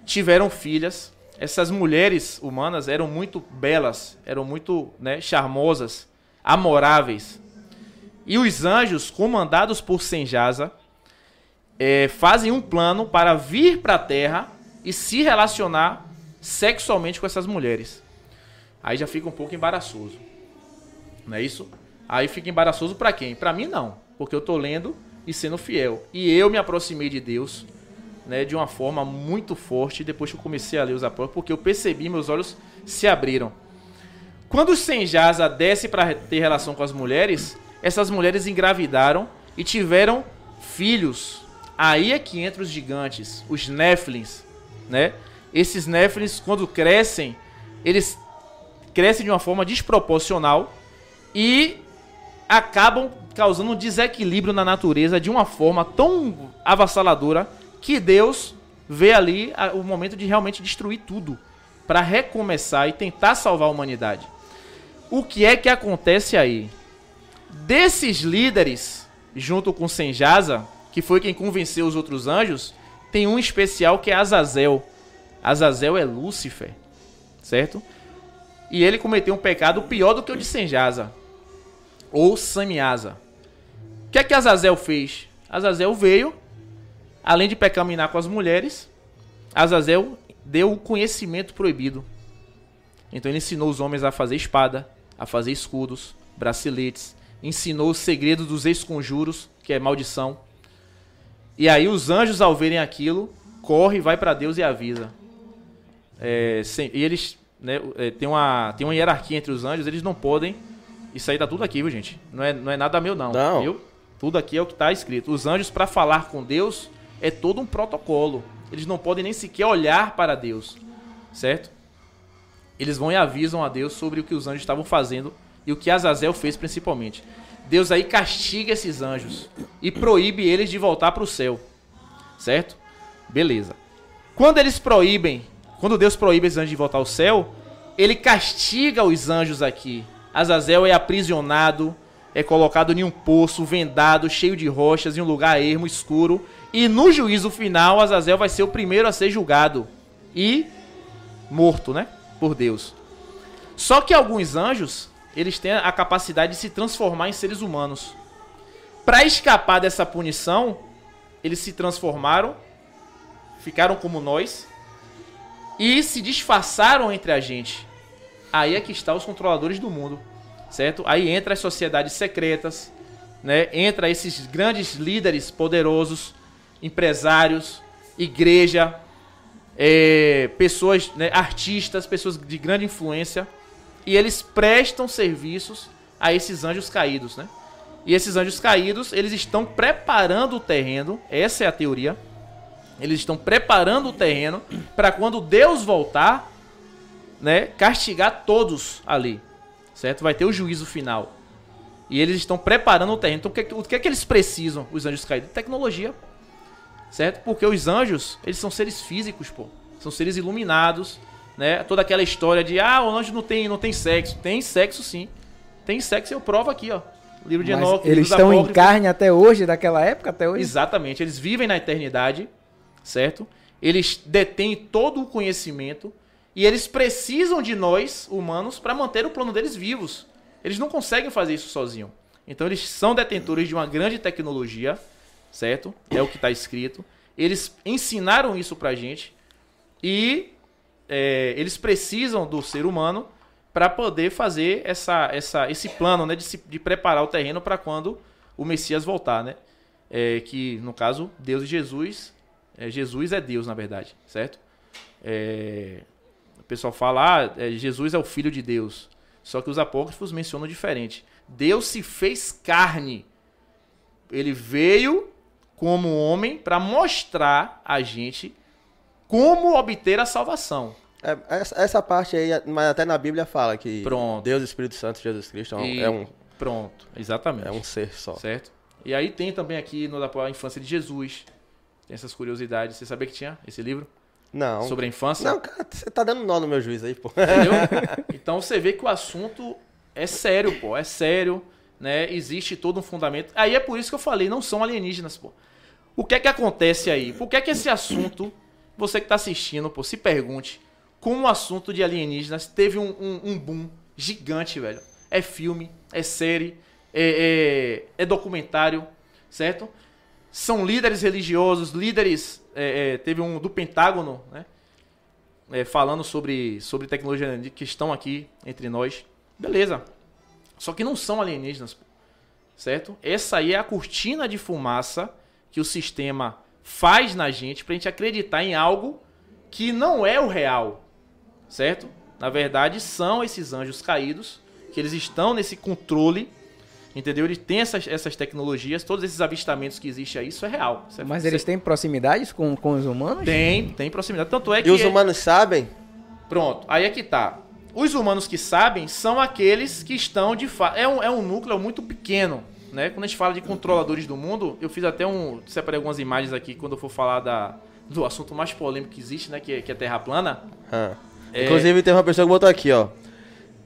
tiveram 0.05 0.49
filhas. 0.49 1.13
Essas 1.39 1.69
mulheres 1.69 2.39
humanas 2.41 2.87
eram 2.87 3.07
muito 3.07 3.39
belas, 3.39 4.17
eram 4.25 4.43
muito 4.43 4.91
né, 4.99 5.21
charmosas, 5.21 6.07
amoráveis. 6.43 7.39
E 8.25 8.37
os 8.37 8.65
anjos, 8.65 9.11
comandados 9.11 9.79
por 9.79 10.01
Senjasa, 10.01 10.71
eh, 11.79 12.07
fazem 12.07 12.51
um 12.51 12.59
plano 12.59 13.05
para 13.05 13.35
vir 13.35 13.81
para 13.81 13.95
a 13.95 13.99
Terra 13.99 14.51
e 14.83 14.91
se 14.91 15.21
relacionar 15.21 16.05
sexualmente 16.41 17.19
com 17.19 17.25
essas 17.25 17.45
mulheres. 17.45 18.01
Aí 18.81 18.97
já 18.97 19.05
fica 19.05 19.27
um 19.27 19.31
pouco 19.31 19.53
embaraçoso. 19.53 20.17
Não 21.25 21.37
é 21.37 21.41
isso? 21.41 21.69
Aí 22.07 22.27
fica 22.27 22.49
embaraçoso 22.49 22.95
pra 22.95 23.11
quem? 23.13 23.35
Pra 23.35 23.53
mim 23.53 23.67
não, 23.67 23.97
porque 24.17 24.35
eu 24.35 24.41
tô 24.41 24.57
lendo 24.57 24.95
e 25.25 25.33
sendo 25.33 25.57
fiel. 25.57 26.03
E 26.13 26.31
eu 26.31 26.49
me 26.49 26.57
aproximei 26.57 27.09
de 27.09 27.19
Deus, 27.19 27.65
né, 28.27 28.43
de 28.43 28.55
uma 28.55 28.67
forma 28.67 29.05
muito 29.05 29.55
forte 29.55 30.03
depois 30.03 30.31
que 30.31 30.37
eu 30.37 30.41
comecei 30.41 30.77
a 30.77 30.83
ler 30.83 30.93
os 30.93 31.03
apóstolos, 31.03 31.33
porque 31.33 31.51
eu 31.51 31.57
percebi, 31.57 32.09
meus 32.09 32.29
olhos 32.29 32.57
se 32.85 33.07
abriram. 33.07 33.51
Quando 34.49 34.69
o 34.69 34.75
Senjasa 34.75 35.49
desce 35.49 35.87
para 35.87 36.13
ter 36.13 36.39
relação 36.39 36.75
com 36.75 36.83
as 36.83 36.91
mulheres, 36.91 37.57
essas 37.81 38.09
mulheres 38.09 38.47
engravidaram 38.47 39.27
e 39.57 39.63
tiveram 39.63 40.23
filhos. 40.61 41.41
Aí 41.77 42.11
é 42.11 42.19
que 42.19 42.39
entra 42.39 42.61
os 42.61 42.69
gigantes, 42.69 43.43
os 43.49 43.67
Néflins, 43.67 44.43
né? 44.89 45.13
Esses 45.53 45.85
Néflins, 45.85 46.39
quando 46.39 46.67
crescem, 46.67 47.35
eles 47.83 48.17
crescem 48.93 49.23
de 49.23 49.31
uma 49.31 49.39
forma 49.39 49.65
desproporcional 49.65 50.73
e 51.33 51.77
acabam 52.47 53.11
causando 53.35 53.71
um 53.71 53.75
desequilíbrio 53.75 54.53
na 54.53 54.65
natureza 54.65 55.19
de 55.19 55.29
uma 55.29 55.45
forma 55.45 55.85
tão 55.85 56.51
avassaladora 56.65 57.47
que 57.81 57.99
Deus 57.99 58.55
vê 58.89 59.13
ali 59.13 59.53
o 59.73 59.83
momento 59.83 60.15
de 60.15 60.25
realmente 60.25 60.61
destruir 60.61 61.01
tudo 61.05 61.37
para 61.85 62.01
recomeçar 62.01 62.87
e 62.89 62.93
tentar 62.93 63.35
salvar 63.35 63.67
a 63.67 63.71
humanidade. 63.71 64.27
O 65.09 65.23
que 65.23 65.45
é 65.45 65.55
que 65.55 65.69
acontece 65.69 66.35
aí? 66.35 66.69
Desses 67.49 68.19
líderes, 68.19 69.07
junto 69.35 69.71
com 69.71 69.87
Senjasa, 69.87 70.65
que 70.91 71.01
foi 71.01 71.19
quem 71.19 71.33
convenceu 71.33 71.87
os 71.87 71.95
outros 71.95 72.27
anjos, 72.27 72.73
tem 73.11 73.25
um 73.25 73.39
especial 73.39 73.99
que 73.99 74.11
é 74.11 74.15
Azazel. 74.15 74.83
Azazel 75.41 75.95
é 75.95 76.03
Lúcifer, 76.03 76.71
certo? 77.41 77.81
E 78.69 78.83
ele 78.83 78.97
cometeu 78.97 79.33
um 79.33 79.37
pecado 79.37 79.83
pior 79.83 80.13
do 80.13 80.23
que 80.23 80.31
o 80.31 80.35
de 80.35 80.43
Senjasa, 80.43 81.11
ou 82.11 82.35
Samiasa. 82.35 83.17
O 84.07 84.11
que 84.11 84.19
é 84.19 84.23
que 84.23 84.33
Azazel 84.33 84.75
fez? 84.75 85.29
Azazel 85.49 85.93
veio, 85.95 86.33
além 87.27 87.47
de 87.49 87.55
pecaminar 87.55 88.09
com 88.09 88.17
as 88.17 88.25
mulheres, 88.27 88.89
Azazel 89.53 90.17
deu 90.45 90.71
o 90.71 90.77
conhecimento 90.77 91.53
proibido. 91.53 92.03
Então 93.11 93.29
ele 93.29 93.37
ensinou 93.37 93.69
os 93.69 93.79
homens 93.79 94.03
a 94.03 94.11
fazer 94.11 94.35
espada, 94.35 94.87
a 95.19 95.25
fazer 95.25 95.51
escudos, 95.51 96.15
braceletes, 96.37 97.15
ensinou 97.43 97.89
os 97.89 97.97
segredos 97.97 98.47
dos 98.47 98.65
ex-conjuros, 98.65 99.49
que 99.63 99.73
é 99.73 99.79
maldição. 99.79 100.37
E 101.57 101.67
aí 101.67 101.87
os 101.87 102.09
anjos, 102.09 102.41
ao 102.41 102.55
verem 102.55 102.79
aquilo, 102.79 103.33
corre, 103.61 103.99
vai 103.99 104.15
para 104.15 104.33
Deus 104.33 104.57
e 104.57 104.63
avisa. 104.63 105.11
É, 106.19 106.61
sem- 106.63 106.91
e 106.93 107.03
eles 107.03 107.37
né, 107.59 107.81
é, 107.97 108.11
tem, 108.11 108.27
uma, 108.27 108.73
tem 108.77 108.85
uma 108.87 108.95
hierarquia 108.95 109.37
entre 109.37 109.51
os 109.51 109.65
anjos, 109.65 109.85
eles 109.87 110.01
não 110.03 110.13
podem. 110.13 110.55
Isso 111.13 111.29
aí 111.31 111.37
tá 111.37 111.47
tudo 111.47 111.63
aqui, 111.63 111.81
viu, 111.81 111.89
gente? 111.89 112.19
Não 112.31 112.43
é, 112.43 112.53
não 112.53 112.71
é 112.71 112.77
nada 112.77 113.01
meu, 113.01 113.15
não. 113.15 113.31
Não. 113.31 113.61
Viu? 113.61 113.81
Tudo 114.19 114.37
aqui 114.37 114.57
é 114.57 114.61
o 114.61 114.65
que 114.65 114.73
tá 114.75 114.91
escrito. 114.91 115.31
Os 115.31 115.45
anjos, 115.47 115.69
para 115.69 115.87
falar 115.87 116.25
com 116.29 116.43
Deus, 116.43 116.89
é 117.21 117.31
todo 117.31 117.61
um 117.61 117.65
protocolo. 117.65 118.43
Eles 118.71 118.85
não 118.85 118.97
podem 118.97 119.23
nem 119.23 119.33
sequer 119.33 119.65
olhar 119.65 120.15
para 120.15 120.35
Deus. 120.35 120.77
Certo? 121.31 121.69
Eles 122.79 122.97
vão 122.97 123.11
e 123.11 123.15
avisam 123.15 123.63
a 123.63 123.69
Deus 123.69 123.93
sobre 123.93 124.19
o 124.19 124.23
que 124.23 124.35
os 124.35 124.47
anjos 124.47 124.61
estavam 124.61 124.83
fazendo 124.83 125.33
e 125.65 125.71
o 125.71 125.75
que 125.75 125.89
Azazel 125.89 126.33
fez 126.33 126.55
principalmente. 126.55 127.23
Deus 127.69 127.91
aí 127.91 128.03
castiga 128.03 128.71
esses 128.71 129.01
anjos 129.01 129.49
e 129.81 129.91
proíbe 129.91 130.47
eles 130.47 130.69
de 130.69 130.77
voltar 130.77 131.11
para 131.11 131.23
o 131.23 131.27
céu. 131.27 131.59
Certo? 132.37 132.77
Beleza. 133.27 133.75
Quando 134.35 134.59
eles 134.59 134.79
proíbem, 134.79 135.45
quando 135.79 135.97
Deus 135.97 136.15
proíbe 136.15 136.47
esses 136.47 136.57
anjos 136.57 136.69
de 136.69 136.75
voltar 136.75 136.99
ao 136.99 137.05
céu, 137.05 137.53
ele 137.97 138.15
castiga 138.15 139.03
os 139.03 139.29
anjos 139.29 139.61
aqui. 139.61 140.03
Azazel 140.33 140.85
é 140.85 140.93
aprisionado, 140.93 141.95
é 142.33 142.43
colocado 142.43 142.91
em 142.93 143.03
um 143.03 143.11
poço, 143.11 143.65
vendado, 143.65 144.29
cheio 144.29 144.55
de 144.55 144.67
rochas, 144.67 145.17
em 145.17 145.21
um 145.21 145.25
lugar 145.25 145.61
ermo, 145.61 145.87
escuro. 145.87 146.45
E 146.71 146.87
no 146.87 147.11
juízo 147.11 147.49
final, 147.49 147.99
Azazel 147.99 148.37
vai 148.37 148.49
ser 148.49 148.63
o 148.63 148.67
primeiro 148.67 149.07
a 149.07 149.11
ser 149.11 149.29
julgado 149.29 149.87
e 150.35 150.67
morto, 151.49 151.93
né? 151.93 152.07
Por 152.39 152.53
Deus. 152.53 152.93
Só 153.75 154.01
que 154.01 154.13
alguns 154.13 154.55
anjos, 154.55 155.09
eles 155.35 155.59
têm 155.59 155.71
a 155.71 155.91
capacidade 155.91 156.53
de 156.53 156.59
se 156.59 156.69
transformar 156.69 157.29
em 157.29 157.33
seres 157.33 157.61
humanos. 157.61 158.13
Para 159.05 159.23
escapar 159.23 159.79
dessa 159.79 160.05
punição, 160.05 160.79
eles 161.43 161.59
se 161.59 161.71
transformaram, 161.71 162.55
ficaram 163.59 163.95
como 163.95 164.19
nós 164.19 164.67
e 165.79 166.03
se 166.03 166.21
disfarçaram 166.21 167.11
entre 167.11 167.31
a 167.31 167.39
gente. 167.39 167.87
Aí 168.51 168.75
é 168.75 168.81
que 168.81 168.91
está 168.91 169.13
os 169.13 169.23
controladores 169.23 169.79
do 169.79 169.89
mundo, 169.89 170.19
certo? 170.69 171.03
Aí 171.05 171.29
entra 171.29 171.53
as 171.53 171.59
sociedades 171.59 172.13
secretas, 172.13 172.91
né? 173.43 173.69
Entra 173.71 174.09
esses 174.09 174.45
grandes 174.47 174.95
líderes 174.95 175.51
poderosos, 175.51 176.33
empresários, 176.81 177.81
igreja, 178.17 178.95
é, 179.77 180.49
pessoas, 180.57 181.11
né, 181.15 181.29
artistas, 181.31 182.07
pessoas 182.07 182.37
de 182.37 182.57
grande 182.57 182.85
influência, 182.85 183.47
e 184.05 184.15
eles 184.15 184.41
prestam 184.41 185.07
serviços 185.07 185.89
a 186.19 186.33
esses 186.33 186.63
anjos 186.63 186.89
caídos, 186.89 187.37
né? 187.37 187.47
E 188.05 188.13
esses 188.13 188.37
anjos 188.37 188.59
caídos, 188.59 189.11
eles 189.11 189.33
estão 189.33 189.65
preparando 189.65 190.55
o 190.55 190.59
terreno, 190.59 191.19
essa 191.29 191.65
é 191.65 191.67
a 191.67 191.71
teoria. 191.71 192.17
Eles 192.99 193.19
estão 193.19 193.37
preparando 193.37 194.09
o 194.09 194.13
terreno 194.13 194.61
para 194.95 195.11
quando 195.11 195.41
Deus 195.41 195.83
voltar, 195.83 196.49
né, 197.39 197.67
castigar 197.77 198.43
todos 198.45 199.03
ali, 199.05 199.39
certo? 199.97 200.23
Vai 200.23 200.35
ter 200.35 200.45
o 200.45 200.53
juízo 200.53 200.85
final. 200.85 201.33
E 202.07 202.21
eles 202.21 202.37
estão 202.37 202.57
preparando 202.57 203.11
o 203.11 203.17
terreno. 203.17 203.39
Então, 203.39 203.51
o 203.51 203.53
que, 203.53 203.73
o 203.73 203.83
que 203.83 203.95
é 203.95 203.99
que 203.99 204.07
eles 204.07 204.23
precisam, 204.23 204.87
os 204.91 205.05
anjos 205.07 205.25
caídos? 205.25 205.49
Tecnologia, 205.49 206.13
certo? 207.09 207.43
Porque 207.43 207.65
os 207.65 207.87
anjos, 207.87 208.37
eles 208.43 208.59
são 208.59 208.69
seres 208.69 209.01
físicos, 209.01 209.49
pô. 209.49 209.65
São 209.99 210.11
seres 210.11 210.37
iluminados, 210.37 211.19
né? 211.57 211.83
Toda 211.83 212.03
aquela 212.03 212.21
história 212.21 212.63
de, 212.63 212.79
ah, 212.79 213.01
o 213.01 213.09
anjo 213.09 213.33
não 213.33 213.41
tem, 213.41 213.67
não 213.67 213.79
tem 213.79 213.91
sexo. 213.91 214.37
Tem 214.37 214.61
sexo, 214.61 215.01
sim. 215.01 215.27
Tem 215.83 215.99
sexo, 215.99 216.31
eu 216.31 216.39
provo 216.39 216.69
aqui, 216.69 216.91
ó. 216.91 217.01
Livro 217.43 217.65
de 217.65 217.71
Mas 217.71 217.81
Enoque, 217.81 218.07
eles 218.07 218.29
estão 218.29 218.53
em 218.53 218.65
carne 218.67 219.07
até 219.07 219.33
hoje, 219.33 219.65
daquela 219.65 220.05
época 220.05 220.29
até 220.29 220.47
hoje? 220.47 220.61
Exatamente, 220.61 221.23
eles 221.23 221.39
vivem 221.39 221.67
na 221.67 221.77
eternidade, 221.77 222.47
certo? 223.03 223.47
Eles 223.81 224.21
detêm 224.25 224.75
todo 224.75 225.21
o 225.21 225.25
conhecimento 225.25 226.13
e 226.57 226.65
eles 226.65 226.87
precisam 226.87 227.61
de 227.61 227.75
nós, 227.75 228.27
humanos, 228.31 228.79
para 228.79 228.95
manter 228.95 229.23
o 229.27 229.29
plano 229.29 229.53
deles 229.53 229.75
vivos. 229.75 230.25
Eles 230.63 230.79
não 230.79 230.89
conseguem 230.89 231.29
fazer 231.29 231.53
isso 231.53 231.69
sozinhos. 231.69 232.09
Então 232.47 232.65
eles 232.65 232.79
são 232.89 233.13
detentores 233.13 233.67
de 233.67 233.75
uma 233.75 233.85
grande 233.85 234.17
tecnologia, 234.17 234.97
certo? 235.51 235.93
É 236.09 236.19
o 236.19 236.27
que 236.27 236.37
está 236.37 236.49
escrito. 236.49 237.05
Eles 237.37 237.75
ensinaram 237.85 238.57
isso 238.57 238.75
pra 238.75 238.95
gente 238.95 239.35
e 240.01 240.49
é, 241.07 241.53
eles 241.55 241.77
precisam 241.77 242.47
do 242.47 242.59
ser 242.63 242.87
humano 242.87 243.27
para 243.71 243.87
poder 243.87 244.31
fazer 244.31 244.81
essa, 244.83 245.29
essa, 245.31 245.69
esse 245.69 245.87
plano 245.87 246.25
né, 246.25 246.35
de, 246.35 246.41
se- 246.43 246.63
de 246.67 246.79
preparar 246.79 247.23
o 247.23 247.27
terreno 247.27 247.61
para 247.61 247.77
quando 247.77 248.19
o 248.57 248.65
Messias 248.65 249.05
voltar, 249.05 249.43
né? 249.43 249.55
É, 250.09 250.39
que 250.39 250.77
no 250.77 250.91
caso 250.91 251.29
Deus 251.37 251.61
e 251.61 251.67
Jesus, 251.67 252.33
é, 252.75 252.89
Jesus 252.89 253.31
é 253.31 253.39
Deus 253.39 253.67
na 253.67 253.75
verdade, 253.75 254.15
certo? 254.25 254.57
É, 255.23 256.01
pessoal 256.67 256.93
fala, 256.93 257.45
ah, 257.45 257.53
é, 257.57 257.71
Jesus 257.71 258.13
é 258.13 258.17
o 258.17 258.23
Filho 258.23 258.51
de 258.51 258.61
Deus, 258.61 259.09
só 259.41 259.61
que 259.61 259.69
os 259.69 259.79
apócrifos 259.79 260.31
mencionam 260.31 260.67
diferente. 260.67 261.25
Deus 261.47 261.87
se 261.87 262.03
fez 262.03 262.51
carne, 262.51 263.25
ele 264.31 264.51
veio 264.51 265.29
como 265.75 266.17
homem 266.17 266.57
para 266.57 266.79
mostrar 266.79 267.81
a 267.85 268.01
gente 268.01 268.53
como 269.27 269.77
obter 269.77 270.19
a 270.19 270.25
salvação. 270.25 270.95
É, 271.23 271.37
essa, 271.49 271.81
essa 271.81 272.01
parte 272.01 272.35
aí, 272.35 272.49
mas 272.65 272.89
até 272.89 273.05
na 273.05 273.17
Bíblia 273.17 273.45
fala 273.45 273.77
que 273.77 274.03
Pronto. 274.03 274.43
Deus, 274.43 274.61
Espírito 274.61 274.95
Santo, 274.95 275.19
Jesus 275.19 275.49
Cristo 275.49 275.75
é 275.75 275.77
um, 275.77 275.85
E 275.85 275.99
é 276.01 276.09
um, 276.09 276.27
pronto, 276.57 277.07
exatamente. 277.15 277.67
é 277.67 277.71
um 277.71 277.83
ser 277.83 278.13
só. 278.13 278.35
Certo? 278.35 278.71
E 279.05 279.13
aí 279.13 279.31
tem 279.31 279.51
também 279.51 279.77
aqui 279.77 280.07
no 280.07 280.19
da 280.19 280.29
a 280.43 280.49
infância 280.49 280.81
de 280.81 280.87
Jesus. 280.87 281.45
Tem 282.07 282.13
essas 282.13 282.33
curiosidades. 282.33 282.97
Você 282.97 283.05
sabia 283.05 283.27
que 283.27 283.33
tinha 283.33 283.57
esse 283.65 283.81
livro 283.81 284.07
Não. 284.53 284.83
sobre 284.83 285.05
a 285.05 285.09
infância? 285.09 285.49
Não, 285.51 285.59
cara, 285.59 285.85
você 285.89 286.09
tá 286.09 286.23
dando 286.23 286.43
nó 286.45 286.59
no 286.59 286.67
meu 286.67 286.79
juiz 286.81 287.03
aí, 287.03 287.13
pô. 287.13 287.29
Entendeu? 287.29 287.73
Então 288.33 288.61
você 288.61 288.79
vê 288.79 288.93
que 288.93 289.03
o 289.03 289.07
assunto 289.07 289.75
é 290.15 290.25
sério, 290.25 290.79
pô. 290.79 290.95
É 290.95 291.03
sério, 291.03 291.63
né? 291.99 292.31
Existe 292.31 292.75
todo 292.75 292.99
um 292.99 293.03
fundamento. 293.03 293.51
Aí 293.55 293.75
é 293.75 293.79
por 293.79 293.99
isso 293.99 294.09
que 294.09 294.15
eu 294.15 294.19
falei, 294.19 294.47
não 294.49 294.61
são 294.61 294.83
alienígenas, 294.83 295.35
pô. 295.37 295.51
O 296.15 296.23
que 296.23 296.33
é 296.35 296.39
que 296.39 296.47
acontece 296.47 297.11
aí? 297.11 297.33
Por 297.33 297.47
que 297.47 297.57
é 297.57 297.61
que 297.61 297.69
esse 297.71 297.89
assunto, 297.89 298.51
você 298.97 299.19
que 299.21 299.27
tá 299.27 299.35
assistindo, 299.35 299.89
pô, 299.89 300.03
se 300.03 300.17
pergunte 300.17 300.79
como 301.19 301.41
o 301.43 301.47
assunto 301.47 301.93
de 301.93 302.03
alienígenas 302.03 302.65
teve 302.67 302.97
um, 302.97 303.09
um- 303.19 303.41
um 303.51 303.59
boom 303.59 303.89
gigante, 304.15 304.79
velho. 304.79 305.01
É 305.29 305.41
filme, 305.41 305.91
é 306.13 306.23
série, 306.23 306.77
é, 307.13 308.03
é- 308.17 308.23
é 308.23 308.25
documentário, 308.25 309.05
certo? 309.49 309.89
São 310.51 310.85
líderes 310.85 311.21
religiosos, 311.21 311.91
líderes. 311.91 312.61
É, 312.77 313.13
é, 313.13 313.17
teve 313.17 313.41
um 313.41 313.59
do 313.59 313.69
Pentágono, 313.69 314.41
né? 314.51 314.65
é, 315.71 315.83
falando 315.83 316.23
sobre, 316.23 316.79
sobre 316.81 317.07
tecnologia 317.07 317.57
que 317.73 317.83
estão 317.83 318.13
aqui 318.13 318.47
entre 318.65 318.89
nós. 318.89 319.25
Beleza. 319.57 320.03
Só 320.77 320.93
que 320.93 321.03
não 321.03 321.15
são 321.15 321.41
alienígenas, 321.41 321.97
certo? 322.75 323.17
Essa 323.21 323.57
aí 323.57 323.73
é 323.73 323.77
a 323.77 323.83
cortina 323.83 324.47
de 324.47 324.57
fumaça 324.57 325.33
que 325.71 325.81
o 325.81 325.85
sistema 325.85 326.59
faz 326.83 327.35
na 327.35 327.49
gente 327.49 327.83
pra 327.83 327.93
gente 327.93 328.07
acreditar 328.07 328.63
em 328.63 328.75
algo 328.75 329.21
que 329.69 329.91
não 329.91 330.25
é 330.25 330.39
o 330.39 330.47
real, 330.47 331.03
certo? 331.67 332.07
Na 332.39 332.49
verdade, 332.49 333.01
são 333.01 333.43
esses 333.43 333.73
anjos 333.73 334.01
caídos, 334.01 334.61
que 334.93 334.99
eles 334.99 335.11
estão 335.11 335.53
nesse 335.53 335.75
controle, 335.75 336.49
entendeu? 337.17 337.45
Eles 337.45 337.57
têm 337.57 337.79
essas, 337.81 338.07
essas 338.07 338.35
tecnologias, 338.35 339.03
todos 339.03 339.23
esses 339.23 339.41
avistamentos 339.41 339.99
que 339.99 340.07
existem 340.07 340.41
aí, 340.41 340.47
isso 340.49 340.65
é 340.65 340.69
real. 340.69 341.05
Isso 341.09 341.21
é- 341.21 341.23
Mas 341.23 341.39
isso 341.43 341.47
eles 341.53 341.63
têm 341.63 341.77
proximidades 341.79 342.51
com, 342.51 342.75
com 342.75 342.91
os 342.93 343.05
humanos? 343.05 343.43
Tem, 343.45 343.89
tem 343.89 344.09
proximidade. 344.09 344.49
Tanto 344.49 344.73
é 344.73 344.81
que. 344.81 344.89
E 344.89 344.91
os 344.91 345.01
humanos 345.03 345.37
sabem? 345.37 345.87
Pronto, 346.47 346.85
aí 346.87 347.05
é 347.05 347.09
que 347.09 347.23
tá. 347.23 347.59
Os 347.93 348.13
humanos 348.13 348.47
que 348.47 348.57
sabem 348.57 349.07
são 349.07 349.39
aqueles 349.39 350.03
que 350.03 350.13
estão 350.13 350.55
de 350.55 350.67
fato. 350.67 350.97
É 350.97 351.07
um, 351.07 351.21
é 351.23 351.29
um 351.29 351.41
núcleo 351.41 351.79
muito 351.79 352.01
pequeno, 352.03 352.63
né? 352.93 353.09
Quando 353.09 353.23
a 353.23 353.27
gente 353.27 353.35
fala 353.37 353.53
de 353.53 353.61
controladores 353.61 354.27
do 354.27 354.37
mundo, 354.37 354.77
eu 354.79 354.87
fiz 354.87 355.03
até 355.03 355.25
um. 355.25 355.61
Separei 355.65 355.97
algumas 355.97 356.19
imagens 356.19 356.53
aqui 356.53 356.75
quando 356.75 356.91
eu 356.93 356.97
for 356.97 357.09
falar 357.09 357.39
da, 357.39 357.75
do 358.07 358.23
assunto 358.23 358.53
mais 358.53 358.71
polêmico 358.71 359.13
que 359.13 359.19
existe, 359.19 359.49
né? 359.51 359.59
Que, 359.59 359.73
é- 359.73 359.81
que 359.81 359.91
é 359.91 359.95
Terra 359.95 360.19
plana. 360.19 360.61
Ah. 360.91 361.13
É. 361.51 361.65
Inclusive, 361.65 362.03
tem 362.03 362.13
uma 362.13 362.23
pessoa 362.23 362.45
que 362.45 362.49
botou 362.49 362.69
aqui, 362.69 362.91
ó. 362.91 363.07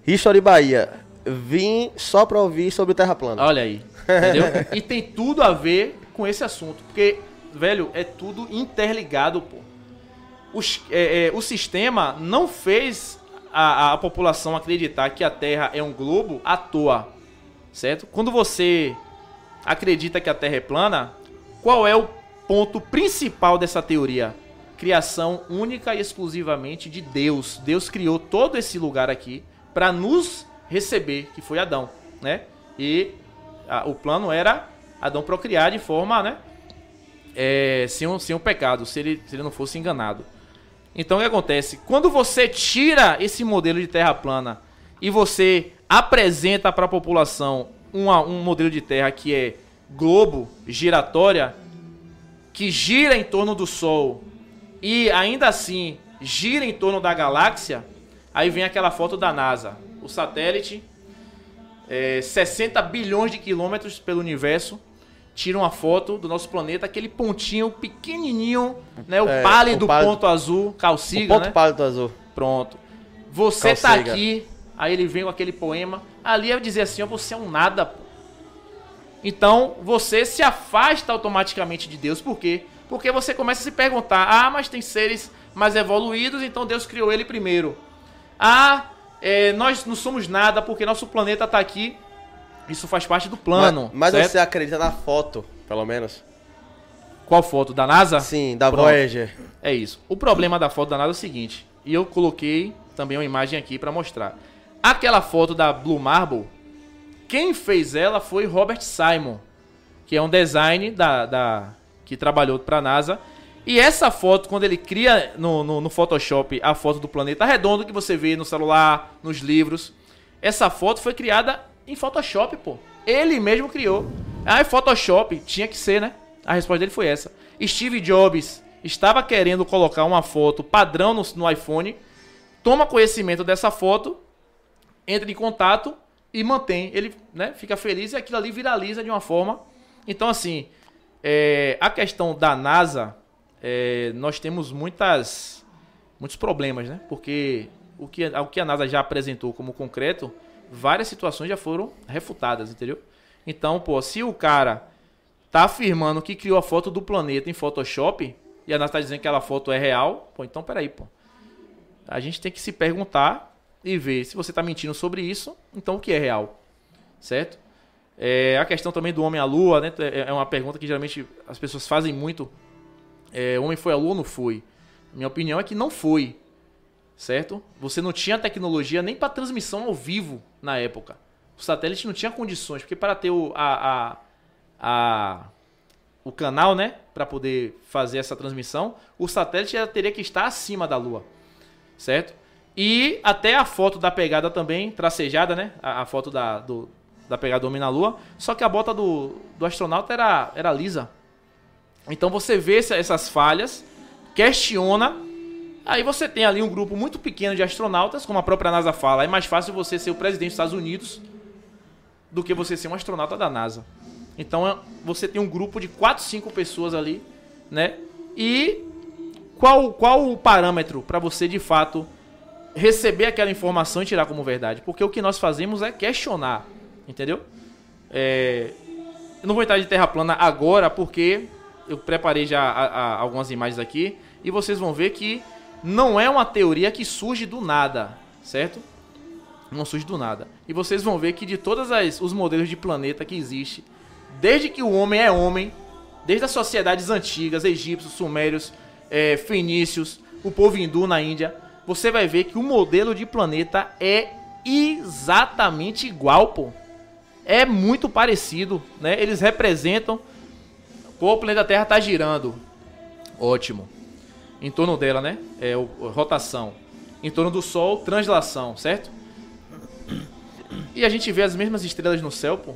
History 0.05 0.41
Bahia. 0.41 0.89
Vim 1.25 1.91
só 1.95 2.25
pra 2.25 2.39
ouvir 2.39 2.71
sobre 2.71 2.93
Terra 2.93 3.15
plana. 3.15 3.43
Olha 3.43 3.61
aí. 3.61 3.81
Entendeu? 4.03 4.45
e 4.73 4.81
tem 4.81 5.01
tudo 5.01 5.41
a 5.43 5.51
ver 5.51 5.99
com 6.13 6.25
esse 6.27 6.43
assunto. 6.43 6.83
Porque, 6.83 7.19
velho, 7.53 7.89
é 7.93 8.03
tudo 8.03 8.47
interligado, 8.51 9.41
pô. 9.41 9.57
Os- 10.53 10.81
é, 10.89 11.27
é, 11.27 11.31
o 11.33 11.41
sistema 11.41 12.15
não 12.19 12.47
fez 12.47 13.19
a, 13.53 13.93
a 13.93 13.97
população 13.97 14.55
acreditar 14.55 15.09
que 15.11 15.23
a 15.23 15.29
Terra 15.29 15.71
é 15.73 15.81
um 15.81 15.93
globo 15.93 16.41
à 16.43 16.57
toa. 16.57 17.09
Certo? 17.71 18.05
Quando 18.05 18.31
você 18.31 18.95
acredita 19.63 20.19
que 20.19 20.29
a 20.29 20.33
Terra 20.33 20.55
é 20.57 20.59
plana, 20.59 21.13
qual 21.61 21.87
é 21.87 21.95
o 21.95 22.07
ponto 22.47 22.81
principal 22.81 23.57
dessa 23.57 23.81
teoria? 23.81 24.35
Criação 24.77 25.41
única 25.49 25.93
e 25.95 25.99
exclusivamente 25.99 26.89
de 26.89 27.01
Deus. 27.01 27.61
Deus 27.63 27.89
criou 27.89 28.17
todo 28.19 28.57
esse 28.57 28.77
lugar 28.79 29.09
aqui 29.09 29.43
para 29.73 29.91
nos 29.91 30.45
receber, 30.71 31.29
que 31.35 31.41
foi 31.41 31.59
Adão, 31.59 31.89
né? 32.21 32.41
E 32.79 33.11
a- 33.67 33.83
o 33.87 33.93
plano 33.93 34.31
era 34.31 34.67
Adão 35.01 35.21
procriar 35.21 35.69
de 35.71 35.77
forma, 35.79 36.23
né? 36.23 36.37
É, 37.35 37.85
sem, 37.89 38.07
o, 38.07 38.17
sem 38.19 38.35
o 38.35 38.39
pecado, 38.39 38.85
se 38.85 38.99
ele, 38.99 39.21
se 39.27 39.35
ele 39.35 39.43
não 39.43 39.51
fosse 39.51 39.77
enganado. 39.77 40.25
Então 40.95 41.17
o 41.17 41.19
que 41.21 41.27
acontece? 41.27 41.77
Quando 41.85 42.09
você 42.09 42.47
tira 42.47 43.17
esse 43.19 43.43
modelo 43.43 43.79
de 43.79 43.87
terra 43.87 44.13
plana 44.13 44.61
e 45.01 45.09
você 45.09 45.71
apresenta 45.87 46.71
para 46.71 46.85
a 46.85 46.89
população 46.89 47.69
uma- 47.93 48.21
um 48.21 48.41
modelo 48.43 48.69
de 48.69 48.81
terra 48.81 49.11
que 49.11 49.33
é 49.33 49.55
globo, 49.89 50.49
giratória, 50.67 51.53
que 52.53 52.69
gira 52.71 53.15
em 53.15 53.23
torno 53.23 53.55
do 53.55 53.65
Sol 53.67 54.23
e 54.81 55.09
ainda 55.11 55.47
assim 55.47 55.97
gira 56.19 56.65
em 56.65 56.73
torno 56.73 56.99
da 56.99 57.13
galáxia, 57.13 57.83
aí 58.33 58.49
vem 58.49 58.63
aquela 58.63 58.91
foto 58.91 59.15
da 59.17 59.31
NASA. 59.33 59.77
O 60.01 60.07
satélite, 60.09 60.83
é, 61.89 62.21
60 62.21 62.81
bilhões 62.81 63.31
de 63.31 63.37
quilômetros 63.37 63.99
pelo 63.99 64.19
universo, 64.19 64.79
tira 65.35 65.57
uma 65.57 65.69
foto 65.71 66.17
do 66.17 66.27
nosso 66.27 66.49
planeta, 66.49 66.85
aquele 66.85 67.07
pontinho 67.07 67.69
pequenininho, 67.71 68.77
né, 69.07 69.21
o 69.21 69.27
É, 69.29 69.41
pálido 69.41 69.85
o 69.85 69.87
pálido- 69.87 70.11
ponto 70.11 70.27
azul, 70.27 70.67
o 70.69 70.73
calciga, 70.73 71.33
ponto 71.35 71.45
né? 71.45 71.51
pálido 71.51 71.83
azul. 71.83 72.11
Pronto. 72.35 72.77
Você 73.31 73.75
tá 73.75 73.89
Calcega. 73.89 74.11
aqui, 74.11 74.45
aí 74.77 74.91
ele 74.93 75.07
vem 75.07 75.23
com 75.23 75.29
aquele 75.29 75.51
poema, 75.53 76.01
ali 76.23 76.51
é 76.51 76.59
dizer 76.59 76.81
assim, 76.81 77.01
ó, 77.01 77.05
você 77.05 77.33
é 77.33 77.37
um 77.37 77.49
nada, 77.49 77.85
pô. 77.85 78.01
Então, 79.23 79.75
você 79.83 80.25
se 80.25 80.41
afasta 80.41 81.11
automaticamente 81.13 81.87
de 81.87 81.95
Deus, 81.95 82.19
por 82.19 82.37
quê? 82.37 82.65
Porque 82.89 83.11
você 83.11 83.33
começa 83.33 83.61
a 83.61 83.63
se 83.63 83.71
perguntar, 83.71 84.27
ah, 84.27 84.49
mas 84.49 84.67
tem 84.67 84.81
seres 84.81 85.31
mais 85.53 85.75
evoluídos, 85.75 86.41
então 86.43 86.65
Deus 86.65 86.85
criou 86.85 87.11
ele 87.11 87.23
primeiro. 87.23 87.77
Ah, 88.39 88.87
é, 89.21 89.53
nós 89.53 89.85
não 89.85 89.95
somos 89.95 90.27
nada 90.27 90.61
porque 90.61 90.85
nosso 90.85 91.05
planeta 91.07 91.47
tá 91.47 91.59
aqui. 91.59 91.95
Isso 92.67 92.87
faz 92.87 93.05
parte 93.05 93.29
do 93.29 93.37
plano. 93.37 93.91
Mas, 93.93 94.13
mas 94.13 94.31
você 94.31 94.39
acredita 94.39 94.77
na 94.77 94.91
foto, 94.91 95.45
pelo 95.67 95.85
menos? 95.85 96.23
Qual 97.25 97.41
foto? 97.43 97.73
Da 97.73 97.87
NASA? 97.87 98.19
Sim, 98.19 98.57
da 98.57 98.69
Pronto. 98.69 98.83
Voyager. 98.83 99.35
É 99.61 99.73
isso. 99.73 99.99
O 100.09 100.17
problema 100.17 100.59
da 100.59 100.69
foto 100.69 100.89
da 100.89 100.97
NASA 100.97 101.09
é 101.09 101.11
o 101.11 101.15
seguinte, 101.15 101.65
e 101.85 101.93
eu 101.93 102.05
coloquei 102.05 102.73
também 102.95 103.17
uma 103.17 103.23
imagem 103.23 103.57
aqui 103.57 103.79
pra 103.79 103.91
mostrar. 103.91 104.37
Aquela 104.81 105.21
foto 105.21 105.53
da 105.53 105.71
Blue 105.71 105.99
Marble, 105.99 106.47
quem 107.27 107.53
fez 107.53 107.95
ela 107.95 108.19
foi 108.19 108.45
Robert 108.45 108.81
Simon, 108.81 109.37
que 110.05 110.15
é 110.15 110.21
um 110.21 110.29
design 110.29 110.91
da, 110.91 111.25
da 111.25 111.69
que 112.03 112.17
trabalhou 112.17 112.59
pra 112.59 112.81
NASA. 112.81 113.19
E 113.65 113.79
essa 113.79 114.09
foto, 114.09 114.49
quando 114.49 114.63
ele 114.63 114.77
cria 114.77 115.33
no, 115.37 115.63
no, 115.63 115.81
no 115.81 115.89
Photoshop 115.89 116.59
a 116.63 116.73
foto 116.73 116.99
do 116.99 117.07
planeta 117.07 117.45
redondo 117.45 117.85
que 117.85 117.91
você 117.91 118.17
vê 118.17 118.35
no 118.35 118.43
celular, 118.43 119.17
nos 119.21 119.37
livros, 119.37 119.93
essa 120.41 120.69
foto 120.69 120.99
foi 120.99 121.13
criada 121.13 121.63
em 121.85 121.95
Photoshop, 121.95 122.57
pô. 122.57 122.77
Ele 123.05 123.39
mesmo 123.39 123.69
criou. 123.69 124.09
Ah, 124.45 124.63
Photoshop, 124.65 125.39
tinha 125.45 125.67
que 125.67 125.77
ser, 125.77 126.01
né? 126.01 126.13
A 126.45 126.53
resposta 126.53 126.79
dele 126.79 126.91
foi 126.91 127.07
essa. 127.07 127.31
Steve 127.63 127.99
Jobs 127.99 128.63
estava 128.83 129.21
querendo 129.21 129.63
colocar 129.63 130.03
uma 130.03 130.23
foto 130.23 130.63
padrão 130.63 131.13
no, 131.13 131.21
no 131.35 131.49
iPhone, 131.49 131.95
toma 132.63 132.87
conhecimento 132.87 133.43
dessa 133.43 133.69
foto, 133.69 134.17
entra 135.07 135.29
em 135.29 135.35
contato 135.35 135.95
e 136.33 136.43
mantém. 136.43 136.89
Ele 136.93 137.13
né, 137.33 137.53
fica 137.55 137.77
feliz 137.77 138.13
e 138.13 138.15
aquilo 138.15 138.37
ali 138.37 138.51
viraliza 138.51 139.03
de 139.03 139.09
uma 139.09 139.21
forma. 139.21 139.59
Então, 140.07 140.27
assim, 140.27 140.67
é, 141.23 141.77
a 141.79 141.89
questão 141.89 142.33
da 142.33 142.55
NASA, 142.55 143.15
é, 143.61 144.11
nós 144.15 144.39
temos 144.39 144.71
muitas, 144.71 145.65
muitos 146.19 146.35
problemas, 146.35 146.89
né? 146.89 146.99
Porque 147.07 147.69
o 147.97 148.07
que, 148.07 148.25
o 148.25 148.47
que 148.47 148.59
a 148.59 148.65
NASA 148.65 148.87
já 148.87 148.99
apresentou 148.99 149.53
como 149.53 149.73
concreto, 149.73 150.33
várias 150.71 151.07
situações 151.07 151.49
já 151.49 151.57
foram 151.57 151.91
refutadas, 152.07 152.71
entendeu? 152.71 152.99
Então, 153.45 153.79
pô, 153.79 154.01
se 154.01 154.23
o 154.23 154.33
cara 154.33 154.87
tá 155.51 155.65
afirmando 155.65 156.21
que 156.21 156.35
criou 156.35 156.57
a 156.57 156.61
foto 156.61 156.89
do 156.89 157.01
planeta 157.01 157.49
em 157.49 157.53
Photoshop 157.53 158.35
e 158.65 158.73
a 158.73 158.79
NASA 158.79 158.93
tá 158.93 158.99
dizendo 158.99 159.19
que 159.19 159.27
aquela 159.27 159.41
foto 159.41 159.71
é 159.71 159.77
real, 159.77 160.31
pô, 160.35 160.43
então 160.43 160.63
peraí, 160.63 160.89
pô. 160.89 161.05
A 162.07 162.19
gente 162.19 162.41
tem 162.41 162.51
que 162.51 162.59
se 162.59 162.71
perguntar 162.71 163.55
e 163.83 163.97
ver 163.97 164.25
se 164.25 164.35
você 164.35 164.51
tá 164.51 164.61
mentindo 164.61 164.93
sobre 164.93 165.21
isso, 165.21 165.55
então 165.75 165.95
o 165.95 165.99
que 165.99 166.11
é 166.11 166.19
real, 166.19 166.59
certo? 167.19 167.59
É, 168.17 168.57
a 168.59 168.65
questão 168.65 168.91
também 168.91 169.11
do 169.13 169.23
homem 169.23 169.39
à 169.39 169.45
lua, 169.45 169.81
né? 169.81 169.93
É 169.97 170.29
é 170.29 170.33
uma 170.33 170.45
pergunta 170.45 170.77
que 170.77 170.85
geralmente 170.85 171.25
as 171.47 171.57
pessoas 171.57 171.87
fazem 171.87 172.13
muito. 172.13 172.51
É, 173.33 173.59
homem 173.59 173.77
foi 173.77 173.93
à 173.93 173.95
lua 173.95 174.09
ou 174.09 174.15
não 174.15 174.23
foi? 174.23 174.63
Minha 175.13 175.27
opinião 175.27 175.59
é 175.59 175.63
que 175.63 175.75
não 175.75 175.89
foi, 175.89 176.35
certo? 177.15 177.61
Você 177.79 178.01
não 178.01 178.11
tinha 178.13 178.37
tecnologia 178.39 179.01
nem 179.01 179.15
para 179.15 179.29
transmissão 179.29 179.83
ao 179.85 179.93
vivo 179.93 180.41
na 180.61 180.77
época. 180.77 181.17
O 181.57 181.61
satélite 181.63 182.07
não 182.07 182.13
tinha 182.13 182.31
condições, 182.31 182.81
porque 182.81 182.95
para 182.95 183.13
ter 183.15 183.29
o, 183.29 183.51
a, 183.55 183.73
a, 184.09 184.17
a- 184.79 185.45
o 186.23 186.31
canal, 186.31 186.75
né, 186.75 186.95
para 187.13 187.25
poder 187.25 187.79
fazer 187.87 188.19
essa 188.19 188.35
transmissão, 188.35 188.95
o 189.17 189.27
satélite 189.27 189.75
teria 189.87 190.11
que 190.11 190.21
estar 190.21 190.45
acima 190.45 190.87
da 190.87 190.95
Lua, 190.97 191.23
certo? 191.97 192.33
E 192.77 193.19
até 193.23 193.55
a 193.55 193.65
foto 193.65 193.97
da 193.99 194.09
pegada 194.11 194.49
também, 194.49 194.91
tracejada, 194.91 195.55
né, 195.55 195.73
a, 195.81 196.01
a 196.01 196.05
foto 196.05 196.29
da, 196.31 196.59
do- 196.59 196.89
da 197.27 197.37
pegada 197.37 197.61
do 197.61 197.67
homem 197.67 197.79
na 197.79 197.89
Lua, 197.89 198.17
só 198.37 198.53
que 198.55 198.63
a 198.63 198.69
bota 198.69 198.93
do, 198.93 199.35
do 199.57 199.65
astronauta 199.65 200.13
era, 200.13 200.51
era 200.55 200.71
lisa. 200.71 201.09
Então 202.09 202.29
você 202.29 202.57
vê 202.57 202.77
essa- 202.77 202.95
essas 202.95 203.29
falhas, 203.29 203.83
questiona, 204.35 205.15
aí 205.85 206.03
você 206.03 206.27
tem 206.27 206.45
ali 206.45 206.61
um 206.61 206.69
grupo 206.69 206.95
muito 206.95 207.19
pequeno 207.19 207.55
de 207.55 207.63
astronautas, 207.63 208.25
como 208.25 208.39
a 208.39 208.43
própria 208.43 208.71
NASA 208.71 208.91
fala, 208.93 209.23
é 209.23 209.27
mais 209.27 209.45
fácil 209.45 209.73
você 209.73 209.97
ser 209.99 210.11
o 210.11 210.15
presidente 210.15 210.49
dos 210.49 210.53
Estados 210.53 210.73
Unidos 210.73 211.21
do 212.31 212.43
que 212.43 212.53
você 212.53 212.75
ser 212.77 212.87
um 212.87 212.93
astronauta 212.93 213.37
da 213.37 213.49
NASA. 213.49 213.85
Então 214.37 214.67
é- 214.67 214.75
você 215.03 215.27
tem 215.27 215.41
um 215.41 215.47
grupo 215.47 215.79
de 215.79 215.87
4, 215.87 216.23
5 216.23 216.51
pessoas 216.51 216.93
ali, 216.93 217.21
né? 217.69 217.95
E 218.35 218.79
qual, 219.57 219.91
qual 219.93 220.31
o 220.31 220.37
parâmetro 220.37 221.01
para 221.01 221.19
você 221.19 221.47
de 221.47 221.59
fato 221.59 222.07
receber 222.73 223.25
aquela 223.25 223.51
informação 223.51 224.01
e 224.01 224.05
tirar 224.05 224.25
como 224.25 224.43
verdade? 224.43 224.81
Porque 224.81 225.03
o 225.03 225.09
que 225.09 225.21
nós 225.21 225.37
fazemos 225.37 225.81
é 225.81 225.91
questionar, 225.91 226.65
entendeu? 227.07 227.41
É, 228.09 228.71
eu 229.43 229.47
não 229.47 229.53
vou 229.53 229.61
entrar 229.63 229.77
de 229.77 229.85
terra 229.85 230.07
plana 230.07 230.33
agora 230.39 230.89
porque 230.89 231.47
eu 231.91 231.97
preparei 231.97 232.45
já 232.45 232.61
a- 232.61 232.85
a- 232.85 233.15
algumas 233.17 233.51
imagens 233.51 233.79
aqui 233.79 234.17
e 234.43 234.49
vocês 234.51 234.79
vão 234.79 234.93
ver 234.93 235.11
que 235.11 235.41
não 235.83 236.19
é 236.19 236.29
uma 236.29 236.45
teoria 236.45 236.91
que 236.91 237.03
surge 237.03 237.45
do 237.45 237.59
nada, 237.61 238.17
certo? 238.43 238.79
Não 239.71 239.85
surge 239.85 240.05
do 240.05 240.17
nada. 240.17 240.47
E 240.67 240.73
vocês 240.73 241.01
vão 241.01 241.17
ver 241.17 241.33
que 241.33 241.45
de 241.45 241.57
todos 241.57 241.89
os 242.19 242.33
modelos 242.33 242.67
de 242.69 242.75
planeta 242.75 243.23
que 243.25 243.35
existe, 243.35 243.83
desde 244.39 244.69
que 244.69 244.83
o 244.83 244.91
homem 244.91 245.19
é 245.21 245.31
homem, 245.31 245.71
desde 246.25 246.45
as 246.45 246.51
sociedades 246.51 247.09
antigas, 247.09 247.63
egípcios, 247.63 248.13
sumérios, 248.13 248.73
eh, 249.09 249.37
fenícios, 249.37 250.19
o 250.43 250.51
povo 250.51 250.77
hindu 250.77 251.07
na 251.07 251.21
Índia, 251.21 251.55
você 251.87 252.11
vai 252.11 252.27
ver 252.27 252.45
que 252.45 252.57
o 252.57 252.63
modelo 252.63 253.15
de 253.15 253.25
planeta 253.25 253.89
é 253.99 254.29
exatamente 254.63 256.07
igual, 256.07 256.47
pô. 256.47 256.69
É 257.45 257.65
muito 257.65 258.07
parecido, 258.07 258.81
né? 258.99 259.19
Eles 259.21 259.41
representam. 259.41 260.19
Pô, 261.21 261.33
o 261.33 261.37
planeta 261.37 261.63
Terra 261.63 261.85
tá 261.85 261.99
girando. 261.99 262.55
Ótimo. 263.39 263.87
Em 264.59 264.71
torno 264.71 264.97
dela, 264.97 265.21
né? 265.21 265.37
É 265.59 265.77
o, 265.77 265.87
a 266.01 266.09
rotação. 266.09 266.73
Em 267.21 267.29
torno 267.29 267.51
do 267.51 267.61
Sol, 267.61 267.97
translação, 267.97 268.75
certo? 268.75 269.11
E 270.95 271.05
a 271.05 271.09
gente 271.09 271.31
vê 271.31 271.43
as 271.43 271.55
mesmas 271.55 271.83
estrelas 271.83 272.23
no 272.23 272.31
céu, 272.31 272.57
pô. 272.57 272.73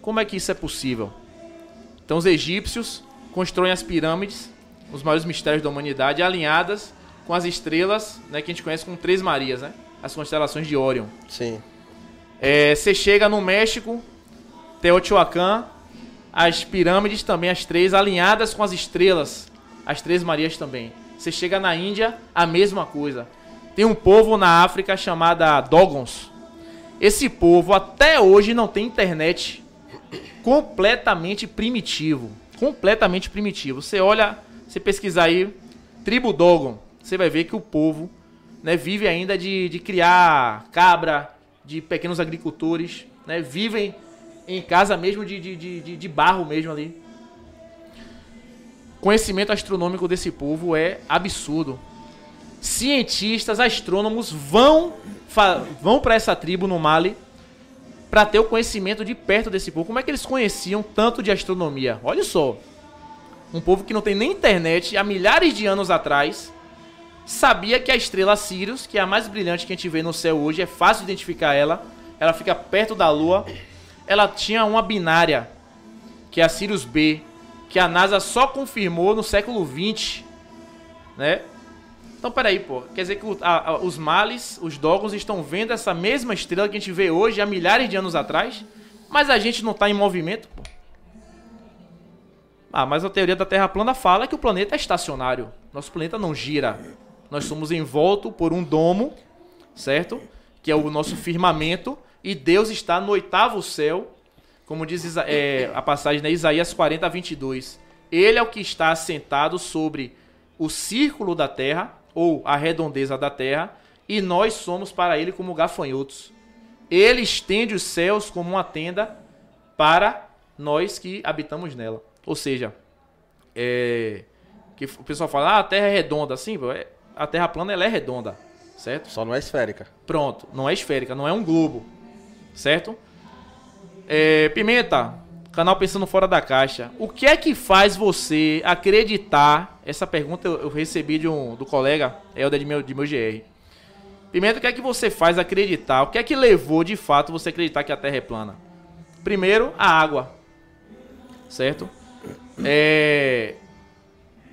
Como 0.00 0.20
é 0.20 0.24
que 0.24 0.36
isso 0.36 0.52
é 0.52 0.54
possível? 0.54 1.12
Então 2.04 2.16
os 2.16 2.26
egípcios 2.26 3.02
constroem 3.32 3.72
as 3.72 3.82
pirâmides, 3.82 4.48
os 4.92 5.02
maiores 5.02 5.24
mistérios 5.24 5.60
da 5.60 5.68
humanidade, 5.68 6.22
alinhadas 6.22 6.94
com 7.26 7.34
as 7.34 7.44
estrelas, 7.44 8.20
né, 8.30 8.40
que 8.40 8.52
a 8.52 8.54
gente 8.54 8.62
conhece 8.62 8.84
como 8.84 8.96
Três 8.96 9.20
Marias, 9.20 9.62
né? 9.62 9.74
As 10.00 10.14
constelações 10.14 10.68
de 10.68 10.76
Órion. 10.76 11.06
Sim. 11.28 11.60
É, 12.40 12.72
Você 12.72 12.94
chega 12.94 13.28
no 13.28 13.40
México, 13.40 14.00
Teotihuacan, 14.80 15.66
as 16.36 16.64
pirâmides 16.64 17.22
também, 17.22 17.48
as 17.48 17.64
três, 17.64 17.94
alinhadas 17.94 18.52
com 18.52 18.64
as 18.64 18.72
estrelas, 18.72 19.46
as 19.86 20.02
Três 20.02 20.24
Marias 20.24 20.56
também. 20.56 20.92
Você 21.16 21.30
chega 21.30 21.60
na 21.60 21.76
Índia, 21.76 22.18
a 22.34 22.44
mesma 22.44 22.84
coisa. 22.84 23.28
Tem 23.76 23.84
um 23.84 23.94
povo 23.94 24.36
na 24.36 24.64
África 24.64 24.96
chamada 24.96 25.60
Dogons. 25.60 26.32
Esse 27.00 27.28
povo 27.28 27.72
até 27.72 28.18
hoje 28.18 28.52
não 28.52 28.66
tem 28.66 28.84
internet 28.84 29.62
completamente 30.42 31.46
primitivo. 31.46 32.32
Completamente 32.58 33.30
primitivo. 33.30 33.80
Você 33.80 34.00
olha, 34.00 34.36
você 34.66 34.80
pesquisar 34.80 35.24
aí, 35.24 35.54
tribo 36.04 36.32
Dogon, 36.32 36.78
você 37.00 37.16
vai 37.16 37.30
ver 37.30 37.44
que 37.44 37.54
o 37.54 37.60
povo 37.60 38.10
né, 38.60 38.76
vive 38.76 39.06
ainda 39.06 39.38
de, 39.38 39.68
de 39.68 39.78
criar 39.78 40.66
cabra, 40.72 41.32
de 41.64 41.80
pequenos 41.80 42.18
agricultores, 42.18 43.06
né, 43.24 43.40
vivem 43.40 43.94
em 44.46 44.60
casa 44.60 44.96
mesmo 44.96 45.24
de, 45.24 45.40
de, 45.40 45.56
de, 45.56 45.96
de- 45.96 46.08
barro 46.08 46.44
mesmo 46.44 46.70
ali. 46.70 47.00
Conhecimento 49.00 49.52
astronômico 49.52 50.08
desse 50.08 50.30
povo 50.30 50.74
é 50.74 51.00
absurdo. 51.08 51.78
Cientistas, 52.60 53.60
astrônomos 53.60 54.30
vão, 54.32 54.94
vão 55.82 56.00
para 56.00 56.14
essa 56.14 56.34
tribo 56.34 56.66
no 56.66 56.78
Mali 56.78 57.16
para 58.10 58.24
ter 58.24 58.38
o 58.38 58.44
conhecimento 58.44 59.04
de 59.04 59.14
perto 59.14 59.50
desse 59.50 59.70
povo. 59.70 59.86
Como 59.86 59.98
é 59.98 60.02
que 60.02 60.10
eles 60.10 60.24
conheciam 60.24 60.82
tanto 60.82 61.22
de 61.22 61.30
astronomia? 61.30 62.00
Olha 62.02 62.24
só. 62.24 62.56
Um 63.52 63.60
povo 63.60 63.84
que 63.84 63.92
não 63.92 64.00
tem 64.00 64.14
nem 64.14 64.32
internet 64.32 64.96
há 64.96 65.04
milhares 65.04 65.54
de 65.54 65.66
anos 65.66 65.90
atrás 65.90 66.52
sabia 67.26 67.78
que 67.78 67.90
a 67.90 67.96
estrela 67.96 68.36
Sirius, 68.36 68.86
que 68.86 68.98
é 68.98 69.00
a 69.00 69.06
mais 69.06 69.28
brilhante 69.28 69.66
que 69.66 69.72
a 69.72 69.76
gente 69.76 69.88
vê 69.88 70.02
no 70.02 70.12
céu 70.12 70.38
hoje, 70.38 70.62
é 70.62 70.66
fácil 70.66 71.04
identificar 71.04 71.54
ela. 71.54 71.84
Ela 72.18 72.32
fica 72.32 72.54
perto 72.54 72.94
da 72.94 73.10
Lua. 73.10 73.44
Ela 74.06 74.28
tinha 74.28 74.64
uma 74.64 74.82
binária, 74.82 75.48
que 76.30 76.40
é 76.40 76.44
a 76.44 76.48
Sirius 76.48 76.84
B, 76.84 77.22
que 77.68 77.78
a 77.78 77.88
NASA 77.88 78.20
só 78.20 78.46
confirmou 78.46 79.14
no 79.14 79.22
século 79.22 79.64
20, 79.64 80.24
né? 81.16 81.42
Então, 82.18 82.30
peraí, 82.30 82.58
pô. 82.60 82.82
Quer 82.94 83.02
dizer 83.02 83.16
que 83.16 83.26
a- 83.40 83.70
a- 83.70 83.78
os 83.78 83.98
males, 83.98 84.58
os 84.62 84.78
Dogons, 84.78 85.12
estão 85.12 85.42
vendo 85.42 85.72
essa 85.72 85.92
mesma 85.92 86.32
estrela 86.32 86.68
que 86.68 86.76
a 86.76 86.80
gente 86.80 86.92
vê 86.92 87.10
hoje, 87.10 87.40
há 87.40 87.46
milhares 87.46 87.88
de 87.88 87.96
anos 87.96 88.14
atrás, 88.14 88.64
mas 89.10 89.28
a 89.28 89.38
gente 89.38 89.64
não 89.64 89.74
tá 89.74 89.88
em 89.90 89.94
movimento, 89.94 90.48
pô. 90.48 90.62
Ah, 92.72 92.84
mas 92.86 93.04
a 93.04 93.10
teoria 93.10 93.36
da 93.36 93.44
Terra 93.44 93.68
plana 93.68 93.94
fala 93.94 94.26
que 94.26 94.34
o 94.34 94.38
planeta 94.38 94.74
é 94.74 94.76
estacionário. 94.76 95.52
Nosso 95.72 95.92
planeta 95.92 96.18
não 96.18 96.34
gira. 96.34 96.78
Nós 97.30 97.44
somos 97.44 97.70
envolto 97.70 98.32
por 98.32 98.52
um 98.52 98.62
domo, 98.64 99.12
certo? 99.74 100.20
Que 100.62 100.70
é 100.70 100.74
o 100.74 100.90
nosso 100.90 101.14
firmamento. 101.16 101.96
E 102.24 102.34
Deus 102.34 102.70
está 102.70 102.98
no 102.98 103.12
oitavo 103.12 103.62
céu, 103.62 104.16
como 104.64 104.86
diz 104.86 105.16
é, 105.18 105.70
a 105.74 105.82
passagem 105.82 106.22
de 106.22 106.30
Isaías 106.30 106.72
40, 106.72 107.06
22. 107.10 107.78
Ele 108.10 108.38
é 108.38 108.42
o 108.42 108.46
que 108.46 108.60
está 108.60 108.90
assentado 108.90 109.58
sobre 109.58 110.16
o 110.58 110.70
círculo 110.70 111.34
da 111.34 111.46
terra, 111.46 111.94
ou 112.14 112.40
a 112.46 112.56
redondeza 112.56 113.18
da 113.18 113.28
terra, 113.28 113.76
e 114.08 114.22
nós 114.22 114.54
somos 114.54 114.90
para 114.90 115.18
ele 115.18 115.32
como 115.32 115.52
gafanhotos. 115.52 116.32
Ele 116.90 117.20
estende 117.20 117.74
os 117.74 117.82
céus 117.82 118.30
como 118.30 118.50
uma 118.50 118.64
tenda 118.64 119.18
para 119.76 120.28
nós 120.56 120.98
que 120.98 121.20
habitamos 121.24 121.74
nela. 121.74 122.02
Ou 122.24 122.34
seja, 122.34 122.74
é, 123.54 124.24
que 124.76 124.84
o 124.84 125.04
pessoal 125.04 125.28
fala, 125.28 125.50
ah, 125.50 125.58
a 125.58 125.64
Terra 125.64 125.86
é 125.88 125.92
redonda. 125.92 126.36
Sim, 126.36 126.58
é- 126.72 126.86
a 127.16 127.26
Terra 127.26 127.48
plana 127.48 127.72
ela 127.72 127.84
é 127.84 127.88
redonda, 127.88 128.36
certo? 128.76 129.08
Só 129.10 129.24
não 129.24 129.34
é 129.34 129.38
esférica. 129.38 129.86
Pronto, 130.06 130.48
não 130.52 130.68
é 130.68 130.72
esférica, 130.72 131.14
não 131.14 131.26
é 131.26 131.32
um 131.32 131.44
globo, 131.44 131.84
certo? 132.54 132.96
É, 134.08 134.48
Pimenta, 134.50 135.14
canal 135.52 135.76
Pensando 135.76 136.06
Fora 136.06 136.28
da 136.28 136.40
Caixa. 136.40 136.90
O 136.98 137.08
que 137.08 137.26
é 137.26 137.36
que 137.36 137.54
faz 137.54 137.96
você 137.96 138.62
acreditar? 138.64 139.80
Essa 139.84 140.06
pergunta 140.06 140.48
eu, 140.48 140.62
eu 140.62 140.68
recebi 140.68 141.18
de 141.18 141.28
um 141.28 141.54
do 141.54 141.66
colega 141.66 142.16
Helder 142.34 142.60
de 142.60 142.64
meu, 142.64 142.82
de 142.82 142.94
meu 142.94 143.04
GR. 143.04 143.44
Pimenta, 144.32 144.58
o 144.58 144.60
que 144.60 144.66
é 144.66 144.72
que 144.72 144.80
você 144.80 145.10
faz 145.10 145.38
acreditar? 145.38 146.02
O 146.02 146.06
que 146.08 146.18
é 146.18 146.22
que 146.22 146.34
levou 146.34 146.82
de 146.82 146.96
fato 146.96 147.32
você 147.32 147.50
acreditar 147.50 147.84
que 147.84 147.92
a 147.92 147.96
Terra 147.96 148.16
é 148.16 148.20
plana? 148.20 148.56
Primeiro, 149.22 149.72
a 149.78 149.88
água, 149.88 150.34
certo? 151.48 151.88
É, 152.64 153.54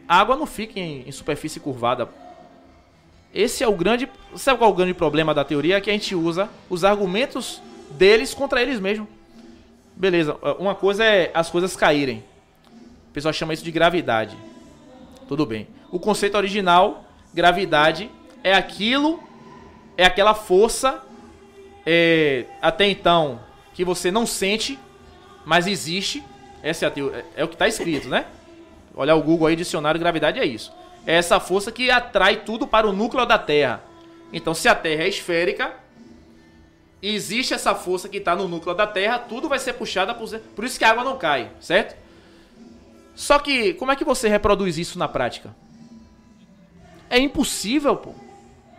a 0.07 0.19
água 0.19 0.35
não 0.35 0.45
fica 0.45 0.79
em, 0.79 1.07
em 1.07 1.11
superfície 1.11 1.59
curvada. 1.59 2.07
Esse 3.33 3.63
é 3.63 3.67
o 3.67 3.75
grande. 3.75 4.09
Sabe 4.35 4.59
qual 4.59 4.69
é 4.69 4.73
o 4.73 4.75
grande 4.75 4.93
problema 4.93 5.33
da 5.33 5.43
teoria? 5.43 5.77
É 5.77 5.81
que 5.81 5.89
a 5.89 5.93
gente 5.93 6.13
usa 6.13 6.49
os 6.69 6.83
argumentos 6.83 7.61
deles 7.91 8.33
contra 8.33 8.61
eles 8.61 8.79
mesmos. 8.79 9.07
Beleza, 9.95 10.35
uma 10.57 10.73
coisa 10.73 11.03
é 11.05 11.31
as 11.33 11.49
coisas 11.49 11.75
caírem. 11.75 12.23
O 13.09 13.13
pessoal 13.13 13.33
chama 13.33 13.53
isso 13.53 13.63
de 13.63 13.71
gravidade. 13.71 14.37
Tudo 15.27 15.45
bem. 15.45 15.67
O 15.91 15.99
conceito 15.99 16.35
original, 16.35 17.05
gravidade, 17.33 18.09
é 18.43 18.53
aquilo, 18.53 19.21
é 19.97 20.05
aquela 20.05 20.33
força, 20.33 21.01
é, 21.85 22.45
até 22.61 22.87
então, 22.89 23.39
que 23.73 23.83
você 23.85 24.09
não 24.09 24.25
sente, 24.25 24.79
mas 25.45 25.67
existe. 25.67 26.23
Essa 26.63 26.85
é, 26.85 26.87
a 26.87 26.91
teo- 26.91 27.13
é- 27.13 27.25
é 27.35 27.43
o 27.43 27.47
que 27.47 27.55
está 27.55 27.67
escrito, 27.67 28.07
né? 28.07 28.25
Olhar 28.95 29.15
o 29.15 29.21
Google 29.21 29.47
aí, 29.47 29.55
dicionário 29.55 29.99
gravidade 29.99 30.39
é 30.39 30.45
isso. 30.45 30.71
É 31.05 31.15
essa 31.15 31.39
força 31.39 31.71
que 31.71 31.89
atrai 31.89 32.37
tudo 32.37 32.67
para 32.67 32.87
o 32.87 32.93
núcleo 32.93 33.25
da 33.25 33.37
Terra. 33.37 33.81
Então, 34.31 34.53
se 34.53 34.67
a 34.67 34.75
Terra 34.75 35.03
é 35.03 35.09
esférica, 35.09 35.73
existe 37.01 37.53
essa 37.53 37.73
força 37.73 38.07
que 38.07 38.17
está 38.17 38.35
no 38.35 38.47
núcleo 38.47 38.75
da 38.75 38.85
Terra, 38.85 39.19
tudo 39.19 39.49
vai 39.49 39.59
ser 39.59 39.73
puxado 39.73 40.13
por... 40.15 40.29
Por 40.39 40.65
isso 40.65 40.77
que 40.77 40.85
a 40.85 40.91
água 40.91 41.03
não 41.03 41.17
cai, 41.17 41.49
certo? 41.59 41.95
Só 43.15 43.39
que, 43.39 43.73
como 43.73 43.91
é 43.91 43.95
que 43.95 44.05
você 44.05 44.27
reproduz 44.27 44.77
isso 44.77 44.97
na 44.97 45.07
prática? 45.07 45.53
É 47.09 47.19
impossível, 47.19 47.95
pô. 47.95 48.13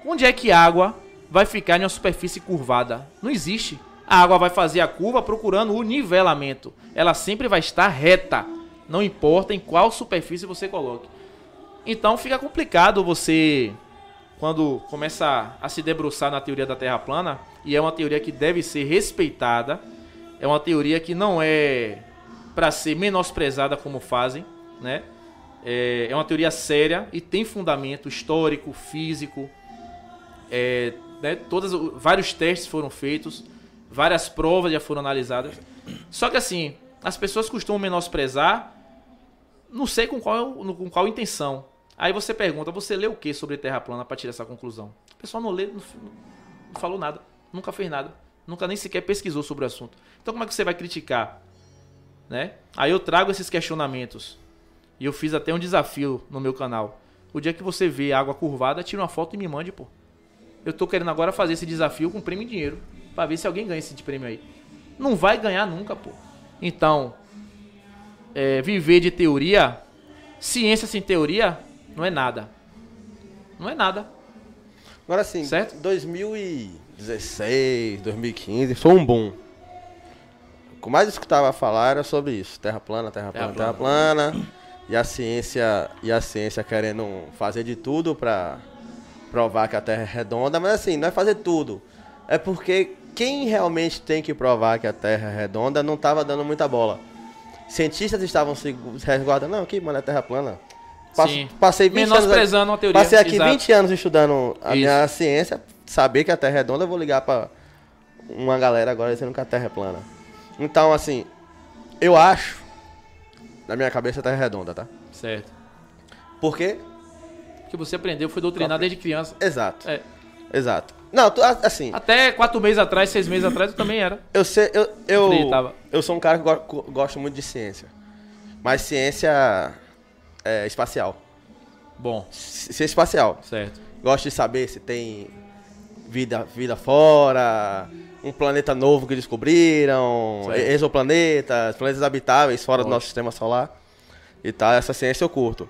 Onde 0.05 0.25
é 0.25 0.33
que 0.33 0.51
a 0.51 0.59
água 0.59 0.97
vai 1.31 1.47
ficar 1.47 1.79
em 1.79 1.83
uma 1.83 1.89
superfície 1.89 2.41
curvada? 2.41 3.07
Não 3.23 3.31
existe. 3.31 3.79
A 4.07 4.21
água 4.23 4.39
vai 4.39 4.51
fazer 4.51 4.81
a 4.81 4.89
curva 4.89 5.23
procurando 5.23 5.75
o 5.75 5.83
nivelamento. 5.83 6.73
Ela 6.95 7.15
sempre 7.15 7.47
vai 7.47 7.61
estar 7.61 7.89
reta. 7.89 8.45
Não 8.89 9.03
importa 9.03 9.55
em 9.55 9.61
qual 9.61 9.91
superfície 9.93 10.47
você 10.47 10.67
coloque. 10.67 11.09
Então 11.87 12.17
fica 12.17 12.39
complicado 12.39 13.05
você, 13.05 13.73
quando 14.39 14.81
começa 14.89 15.57
a 15.61 15.69
se 15.69 15.83
debruçar 15.83 16.31
na 16.31 16.41
teoria 16.41 16.67
da 16.67 16.77
Terra 16.77 16.99
plana, 16.99 17.39
e 17.65 17.77
é 17.77 17.81
uma 17.81 17.93
teoria 17.93 18.19
que 18.21 18.33
deve 18.33 18.63
ser 18.63 18.85
respeitada, 18.85 19.81
é 20.41 20.47
uma 20.47 20.59
teoria 20.59 20.99
que 20.99 21.15
não 21.15 21.41
é 21.41 21.99
para 22.55 22.71
ser 22.71 22.97
menosprezada 22.97 23.77
como 23.77 24.01
fazem, 24.01 24.45
né? 24.81 25.03
É, 25.65 26.09
é 26.11 26.15
uma 26.15 26.25
teoria 26.25 26.51
séria 26.51 27.09
e 27.13 27.21
tem 27.21 27.45
fundamento 27.45 28.09
histórico, 28.09 28.73
físico, 28.73 29.49
é, 30.51 30.93
né, 31.23 31.37
todas, 31.37 31.73
vários 31.73 32.35
testes 32.35 32.67
foram 32.67 32.91
feitos, 32.91 33.45
várias 33.89 34.29
provas 34.29 34.73
já 34.73 34.81
foram 34.81 35.01
analisadas. 35.01 35.55
Só 36.11 36.29
que 36.29 36.37
assim, 36.37 36.75
as 37.03 37.17
pessoas 37.17 37.49
costumam 37.49 37.79
menosprezar, 37.79 38.75
não 39.71 39.87
sei 39.87 40.07
com 40.09 40.21
qual, 40.21 40.53
com 40.53 40.91
qual 40.91 41.07
intenção. 41.07 41.65
Aí 41.97 42.13
você 42.13 42.35
pergunta, 42.35 42.73
você 42.73 42.97
lê 42.97 43.07
o 43.07 43.15
que 43.15 43.33
sobre 43.33 43.57
Terra 43.57 43.81
plana 43.81 44.05
para 44.05 44.17
tirar 44.17 44.31
essa 44.31 44.45
conclusão? 44.45 44.93
O 45.13 45.17
pessoal 45.17 45.41
não 45.41 45.51
lê, 45.51 45.67
não, 45.67 45.75
não 45.75 46.81
falou 46.81 46.99
nada, 46.99 47.23
nunca 47.53 47.73
fez 47.73 47.91
nada, 47.91 48.13
nunca 48.47 48.67
nem 48.67 48.77
sequer 48.77 49.03
pesquisou 49.03 49.43
sobre 49.43 49.65
o 49.65 49.67
assunto. 49.67 49.97
Então 50.23 50.33
como 50.33 50.45
é 50.45 50.47
que 50.47 50.55
você 50.55 50.65
vai 50.65 50.75
criticar? 50.75 51.43
Né? 52.29 52.53
Aí 52.77 52.91
eu 52.91 52.99
trago 52.99 53.31
esses 53.31 53.51
questionamentos. 53.51 54.39
E 54.99 55.05
eu 55.05 55.13
fiz 55.13 55.35
até 55.35 55.53
um 55.53 55.59
desafio 55.59 56.23
no 56.31 56.41
meu 56.41 56.55
canal. 56.55 57.01
O 57.33 57.41
dia 57.41 57.53
que 57.53 57.63
você 57.63 57.89
vê 57.89 58.13
água 58.13 58.35
curvada, 58.35 58.83
tira 58.83 59.03
uma 59.03 59.09
foto 59.09 59.35
e 59.35 59.37
me 59.37 59.49
mande, 59.49 59.73
pô. 59.73 59.87
Eu 60.65 60.73
tô 60.73 60.87
querendo 60.87 61.11
agora 61.11 61.33
fazer 61.33 61.55
esse 61.55 61.67
desafio 61.67 62.11
com 62.11 62.21
prêmio 62.21 62.45
em 62.45 62.47
dinheiro. 62.47 62.79
Pra 63.15 63.27
ver 63.27 63.37
se 63.37 63.47
alguém 63.47 63.67
ganha 63.67 63.79
esse 63.79 63.95
prêmio 64.03 64.29
aí. 64.29 64.41
Não 64.99 65.17
vai 65.17 65.39
ganhar 65.39 65.67
nunca, 65.67 65.97
pô. 65.97 66.11
Então, 66.61 67.15
é, 68.35 68.63
viver 68.63 69.01
de 69.01 69.11
teoria, 69.11 69.81
ciência 70.39 70.87
sem 70.87 71.03
teoria, 71.03 71.59
não 71.97 72.05
é 72.05 72.11
nada. 72.11 72.49
Não 73.59 73.69
é 73.69 73.75
nada. 73.75 74.09
Agora 75.05 75.25
sim, 75.25 75.45
Certo? 75.45 75.75
2016, 76.99 78.01
2015, 78.03 78.75
foi 78.75 78.93
um 78.93 79.05
boom. 79.05 79.33
O 80.79 80.83
que 80.83 80.91
mais 80.91 81.09
escutava 81.09 81.53
falar 81.53 81.91
era 81.91 82.03
sobre 82.03 82.33
isso. 82.33 82.59
Terra 82.59 82.81
plana, 82.81 83.11
terra 83.11 83.33
plana, 83.33 83.53
Terra 83.53 83.59
terra 83.59 83.75
plana. 83.75 84.47
E 84.89 84.97
a 84.97 85.05
ciência, 85.05 85.89
e 86.03 86.11
a 86.11 86.21
ciência 86.21 86.63
querendo 86.63 87.07
fazer 87.39 87.63
de 87.63 87.77
tudo 87.77 88.15
pra 88.15 88.59
provar 89.31 89.69
que 89.69 89.77
a 89.77 89.81
Terra 89.81 90.03
é 90.03 90.05
redonda, 90.05 90.61
mas 90.61 90.73
assim, 90.73 90.97
não 90.97 91.09
é 91.09 91.11
fazer 91.11 91.37
tudo. 91.37 91.81
É 92.29 92.37
porque 92.37 92.93
quem 93.15 93.47
realmente 93.47 94.01
tem 94.03 94.23
que 94.23 94.35
provar 94.35 94.79
que 94.79 94.87
a 94.87 94.93
Terra 94.93 95.31
é 95.31 95.37
redonda 95.37 95.83
não 95.83 95.95
estava 95.95 96.25
dando 96.25 96.45
muita 96.45 96.67
bola. 96.69 96.99
Cientistas 97.69 98.21
estavam 98.23 98.55
se 98.55 98.77
resguardando, 99.05 99.57
não, 99.57 99.63
aqui, 99.63 99.81
mano, 99.81 99.99
é 99.99 100.03
Terra 100.03 100.21
plana. 100.21 100.59
Passo-. 101.17 101.49
Passei 101.59 101.89
20 101.89 102.11
anos 102.13 102.53
uma 102.53 102.79
teoria. 102.79 103.01
Passei 103.01 103.19
aqui 103.19 103.37
exato. 103.37 103.51
20 103.51 103.73
anos 103.73 103.91
estudando 103.91 104.57
a 104.63 104.71
Isso. 104.71 104.77
minha 104.77 105.09
ciência, 105.09 105.63
saber 105.93 106.25
que 106.25 106.31
a 106.33 106.37
Terra 106.39 106.55
é 106.55 106.57
redonda, 106.59 106.85
eu 106.85 106.89
vou 106.89 106.97
ligar 106.97 107.21
pra 107.21 107.49
uma 108.31 108.59
galera 108.59 108.91
agora 108.91 109.13
dizendo 109.13 109.33
que 109.35 109.41
a 109.41 109.45
Terra 109.45 109.67
é 109.67 109.69
plana. 109.69 109.99
Então, 110.59 110.91
assim, 110.93 111.27
eu 112.01 112.17
acho, 112.17 112.57
na 113.69 113.77
minha 113.77 113.91
cabeça, 113.91 114.21
a 114.21 114.23
Terra 114.23 114.37
é 114.37 114.39
redonda, 114.39 114.73
tá? 114.73 114.87
Certo. 115.13 115.53
Por 116.41 116.57
quê? 116.57 116.79
Porque 117.63 117.77
você 117.77 117.97
aprendeu, 117.97 118.29
foi 118.31 118.41
doutrinado 118.41 118.81
desde 118.81 118.97
criança. 118.97 119.35
Exato, 119.39 119.89
É. 119.89 120.01
exato. 120.53 120.95
Não, 121.13 121.31
tu- 121.31 121.43
assim, 121.43 121.91
Até 121.93 122.33
quatro 122.33 122.59
meses 122.59 122.79
atrás, 122.79 123.11
seis 123.11 123.29
meses 123.29 123.45
atrás, 123.45 123.73
eu 123.73 123.77
também 123.77 123.99
era. 124.01 124.19
eu 124.33 124.45
sei, 124.47 124.71
eu, 124.73 124.89
eu, 125.07 125.31
eu 125.93 126.01
sou 126.03 126.17
um 126.17 126.21
cara 126.21 126.39
que 126.39 126.45
go- 126.45 126.83
gosto 126.91 127.21
muito 127.21 127.35
de 127.35 127.43
ciência. 127.43 127.87
Mas 128.63 128.81
ciência 128.81 129.75
é, 130.43 130.67
espacial. 130.67 131.21
Bom, 131.99 132.27
Ci- 132.31 132.73
Ciência 132.73 132.85
espacial. 132.87 133.41
certo. 133.43 133.79
Gosto 134.03 134.25
de 134.25 134.31
saber 134.31 134.69
se 134.69 134.81
tem 134.81 135.29
vida, 136.13 136.47
vida 136.55 136.77
fora, 136.77 137.89
um 138.23 138.31
planeta 138.31 138.75
novo 138.75 139.07
que 139.07 139.17
descobriram, 139.17 140.43
Certo. 140.45 140.59
exoplanetas, 140.61 141.75
planetas 141.77 142.03
habitáveis 142.03 142.63
fora 142.65 142.85
do 142.85 142.91
nosso 142.91 143.07
sistema 143.07 143.31
solar 143.31 143.75
e 144.45 144.53
tal. 144.53 144.75
Essa 144.75 144.93
ciência 144.93 145.25
eu 145.25 145.29
curto. 145.29 145.69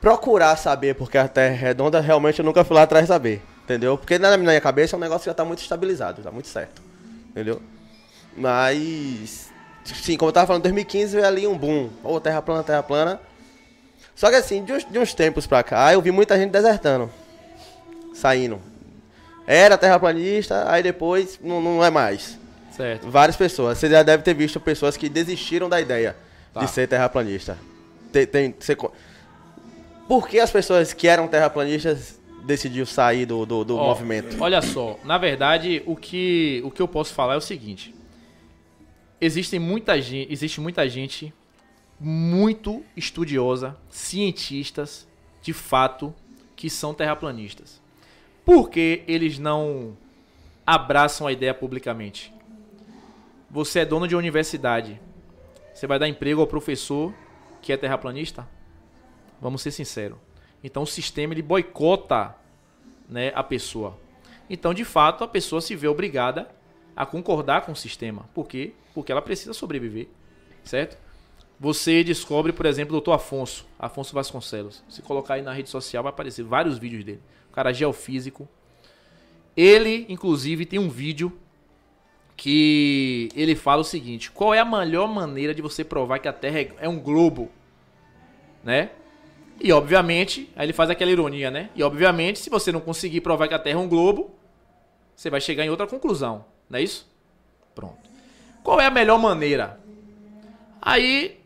Procurar 0.00 0.56
saber 0.56 0.94
porque 0.94 1.18
a 1.18 1.28
Terra 1.28 1.54
é 1.54 1.58
redonda, 1.58 2.00
realmente 2.00 2.38
eu 2.38 2.44
nunca 2.44 2.64
fui 2.64 2.74
lá 2.74 2.82
atrás 2.82 3.06
saber. 3.06 3.42
Entendeu? 3.62 3.96
Porque 3.96 4.18
na 4.18 4.36
minha 4.36 4.60
cabeça 4.60 4.96
é 4.96 4.98
um 4.98 5.00
negócio 5.00 5.22
que 5.24 5.30
já 5.30 5.34
tá 5.34 5.44
muito 5.44 5.60
estabilizado, 5.60 6.22
tá 6.22 6.30
muito 6.32 6.48
certo. 6.48 6.82
Entendeu? 7.30 7.62
Mas. 8.36 9.50
Sim, 9.84 10.16
como 10.16 10.30
eu 10.30 10.32
tava 10.32 10.46
falando, 10.46 10.62
em 10.62 10.70
2015 10.70 11.14
veio 11.14 11.26
ali 11.26 11.46
um 11.46 11.56
boom. 11.56 11.90
Ô, 12.02 12.18
terra 12.18 12.42
plana, 12.42 12.62
terra 12.64 12.82
plana. 12.82 13.20
Só 14.16 14.30
que 14.30 14.36
assim, 14.36 14.64
de 14.64 14.72
uns, 14.72 14.84
de 14.84 14.98
uns 14.98 15.14
tempos 15.14 15.46
pra 15.46 15.62
cá, 15.62 15.92
eu 15.92 16.00
vi 16.02 16.10
muita 16.10 16.36
gente 16.36 16.50
desertando. 16.50 17.10
Saindo. 18.12 18.71
Era 19.46 19.76
terraplanista, 19.76 20.70
aí 20.70 20.82
depois 20.82 21.38
não, 21.42 21.60
não 21.60 21.84
é 21.84 21.90
mais. 21.90 22.38
Certo. 22.70 23.10
Várias 23.10 23.36
pessoas. 23.36 23.78
Você 23.78 23.90
já 23.90 24.02
deve 24.02 24.22
ter 24.22 24.34
visto 24.34 24.58
pessoas 24.60 24.96
que 24.96 25.08
desistiram 25.08 25.68
da 25.68 25.80
ideia 25.80 26.16
Tá. 26.52 26.60
de 26.60 26.70
ser 26.70 26.86
terraplanista. 26.86 27.56
Tem, 28.12 28.26
tem, 28.26 28.54
você 28.58 28.76
Por 30.06 30.28
que 30.28 30.38
as 30.38 30.50
pessoas 30.50 30.92
que 30.92 31.08
eram 31.08 31.26
terraplanistas 31.26 32.20
decidiram 32.44 32.84
sair 32.84 33.24
do, 33.24 33.46
do, 33.46 33.64
do 33.64 33.76
movimento? 33.76 34.36
Olha 34.38 34.60
só, 34.60 34.98
na 35.04 35.16
verdade, 35.16 35.82
o 35.86 35.96
que, 35.96 36.60
o 36.64 36.70
que 36.70 36.82
eu 36.82 36.88
posso 36.88 37.14
falar 37.14 37.34
é 37.34 37.36
o 37.38 37.40
seguinte. 37.40 37.94
Existem 39.20 39.58
muita 39.58 40.00
gente, 40.00 40.30
existe 40.32 40.60
muita 40.60 40.86
gente 40.88 41.32
muito 41.98 42.84
estudiosa, 42.96 43.76
cientistas, 43.88 45.06
de 45.40 45.52
fato, 45.52 46.12
que 46.54 46.68
são 46.68 46.92
terraplanistas. 46.92 47.80
Por 48.44 48.70
que 48.70 49.04
eles 49.06 49.38
não 49.38 49.96
abraçam 50.66 51.26
a 51.26 51.32
ideia 51.32 51.54
publicamente? 51.54 52.34
Você 53.50 53.80
é 53.80 53.84
dono 53.84 54.08
de 54.08 54.14
uma 54.14 54.18
universidade. 54.18 55.00
Você 55.72 55.86
vai 55.86 55.98
dar 55.98 56.08
emprego 56.08 56.40
ao 56.40 56.46
professor 56.46 57.14
que 57.60 57.72
é 57.72 57.76
terraplanista? 57.76 58.48
Vamos 59.40 59.62
ser 59.62 59.70
sinceros. 59.70 60.18
Então 60.62 60.82
o 60.82 60.86
sistema 60.86 61.34
ele 61.34 61.42
boicota 61.42 62.34
né, 63.08 63.32
a 63.34 63.42
pessoa. 63.42 63.98
Então, 64.48 64.74
de 64.74 64.84
fato, 64.84 65.24
a 65.24 65.28
pessoa 65.28 65.60
se 65.60 65.74
vê 65.74 65.88
obrigada 65.88 66.48
a 66.96 67.06
concordar 67.06 67.62
com 67.62 67.72
o 67.72 67.76
sistema. 67.76 68.28
Por 68.34 68.46
quê? 68.46 68.74
Porque 68.92 69.10
ela 69.10 69.22
precisa 69.22 69.54
sobreviver, 69.54 70.08
certo? 70.64 70.98
Você 71.58 72.02
descobre, 72.02 72.52
por 72.52 72.66
exemplo, 72.66 72.96
o 72.96 73.00
Dr. 73.00 73.12
Afonso, 73.12 73.66
Afonso 73.78 74.12
Vasconcelos. 74.14 74.82
Se 74.88 75.00
colocar 75.00 75.34
aí 75.34 75.42
na 75.42 75.52
rede 75.52 75.70
social, 75.70 76.02
vai 76.02 76.10
aparecer 76.10 76.42
vários 76.42 76.76
vídeos 76.76 77.04
dele. 77.04 77.22
O 77.52 77.54
cara 77.54 77.70
geofísico. 77.70 78.48
Ele, 79.54 80.06
inclusive, 80.08 80.64
tem 80.64 80.78
um 80.78 80.88
vídeo 80.88 81.38
que 82.34 83.28
ele 83.36 83.54
fala 83.54 83.82
o 83.82 83.84
seguinte: 83.84 84.30
qual 84.30 84.54
é 84.54 84.58
a 84.58 84.64
melhor 84.64 85.06
maneira 85.06 85.54
de 85.54 85.60
você 85.60 85.84
provar 85.84 86.18
que 86.18 86.26
a 86.26 86.32
Terra 86.32 86.60
é- 86.60 86.72
é 86.80 86.88
um 86.88 86.98
globo? 86.98 87.50
Né? 88.64 88.88
E 89.60 89.70
obviamente, 89.70 90.50
aí 90.56 90.64
ele 90.64 90.72
faz 90.72 90.88
aquela 90.88 91.10
ironia, 91.10 91.50
né? 91.50 91.68
E 91.76 91.82
obviamente, 91.82 92.38
se 92.38 92.48
você 92.48 92.72
não 92.72 92.80
conseguir 92.80 93.20
provar 93.20 93.46
que 93.48 93.54
a 93.54 93.58
Terra 93.58 93.78
é 93.78 93.82
um 93.82 93.88
globo, 93.88 94.34
você 95.14 95.28
vai 95.28 95.40
chegar 95.40 95.62
em 95.62 95.68
outra 95.70 95.86
conclusão, 95.86 96.46
não 96.70 96.78
é 96.78 96.82
isso? 96.82 97.06
Pronto. 97.74 98.10
Qual 98.64 98.80
é 98.80 98.86
a 98.86 98.90
melhor 98.90 99.18
maneira? 99.18 99.78
Aí 100.80 101.38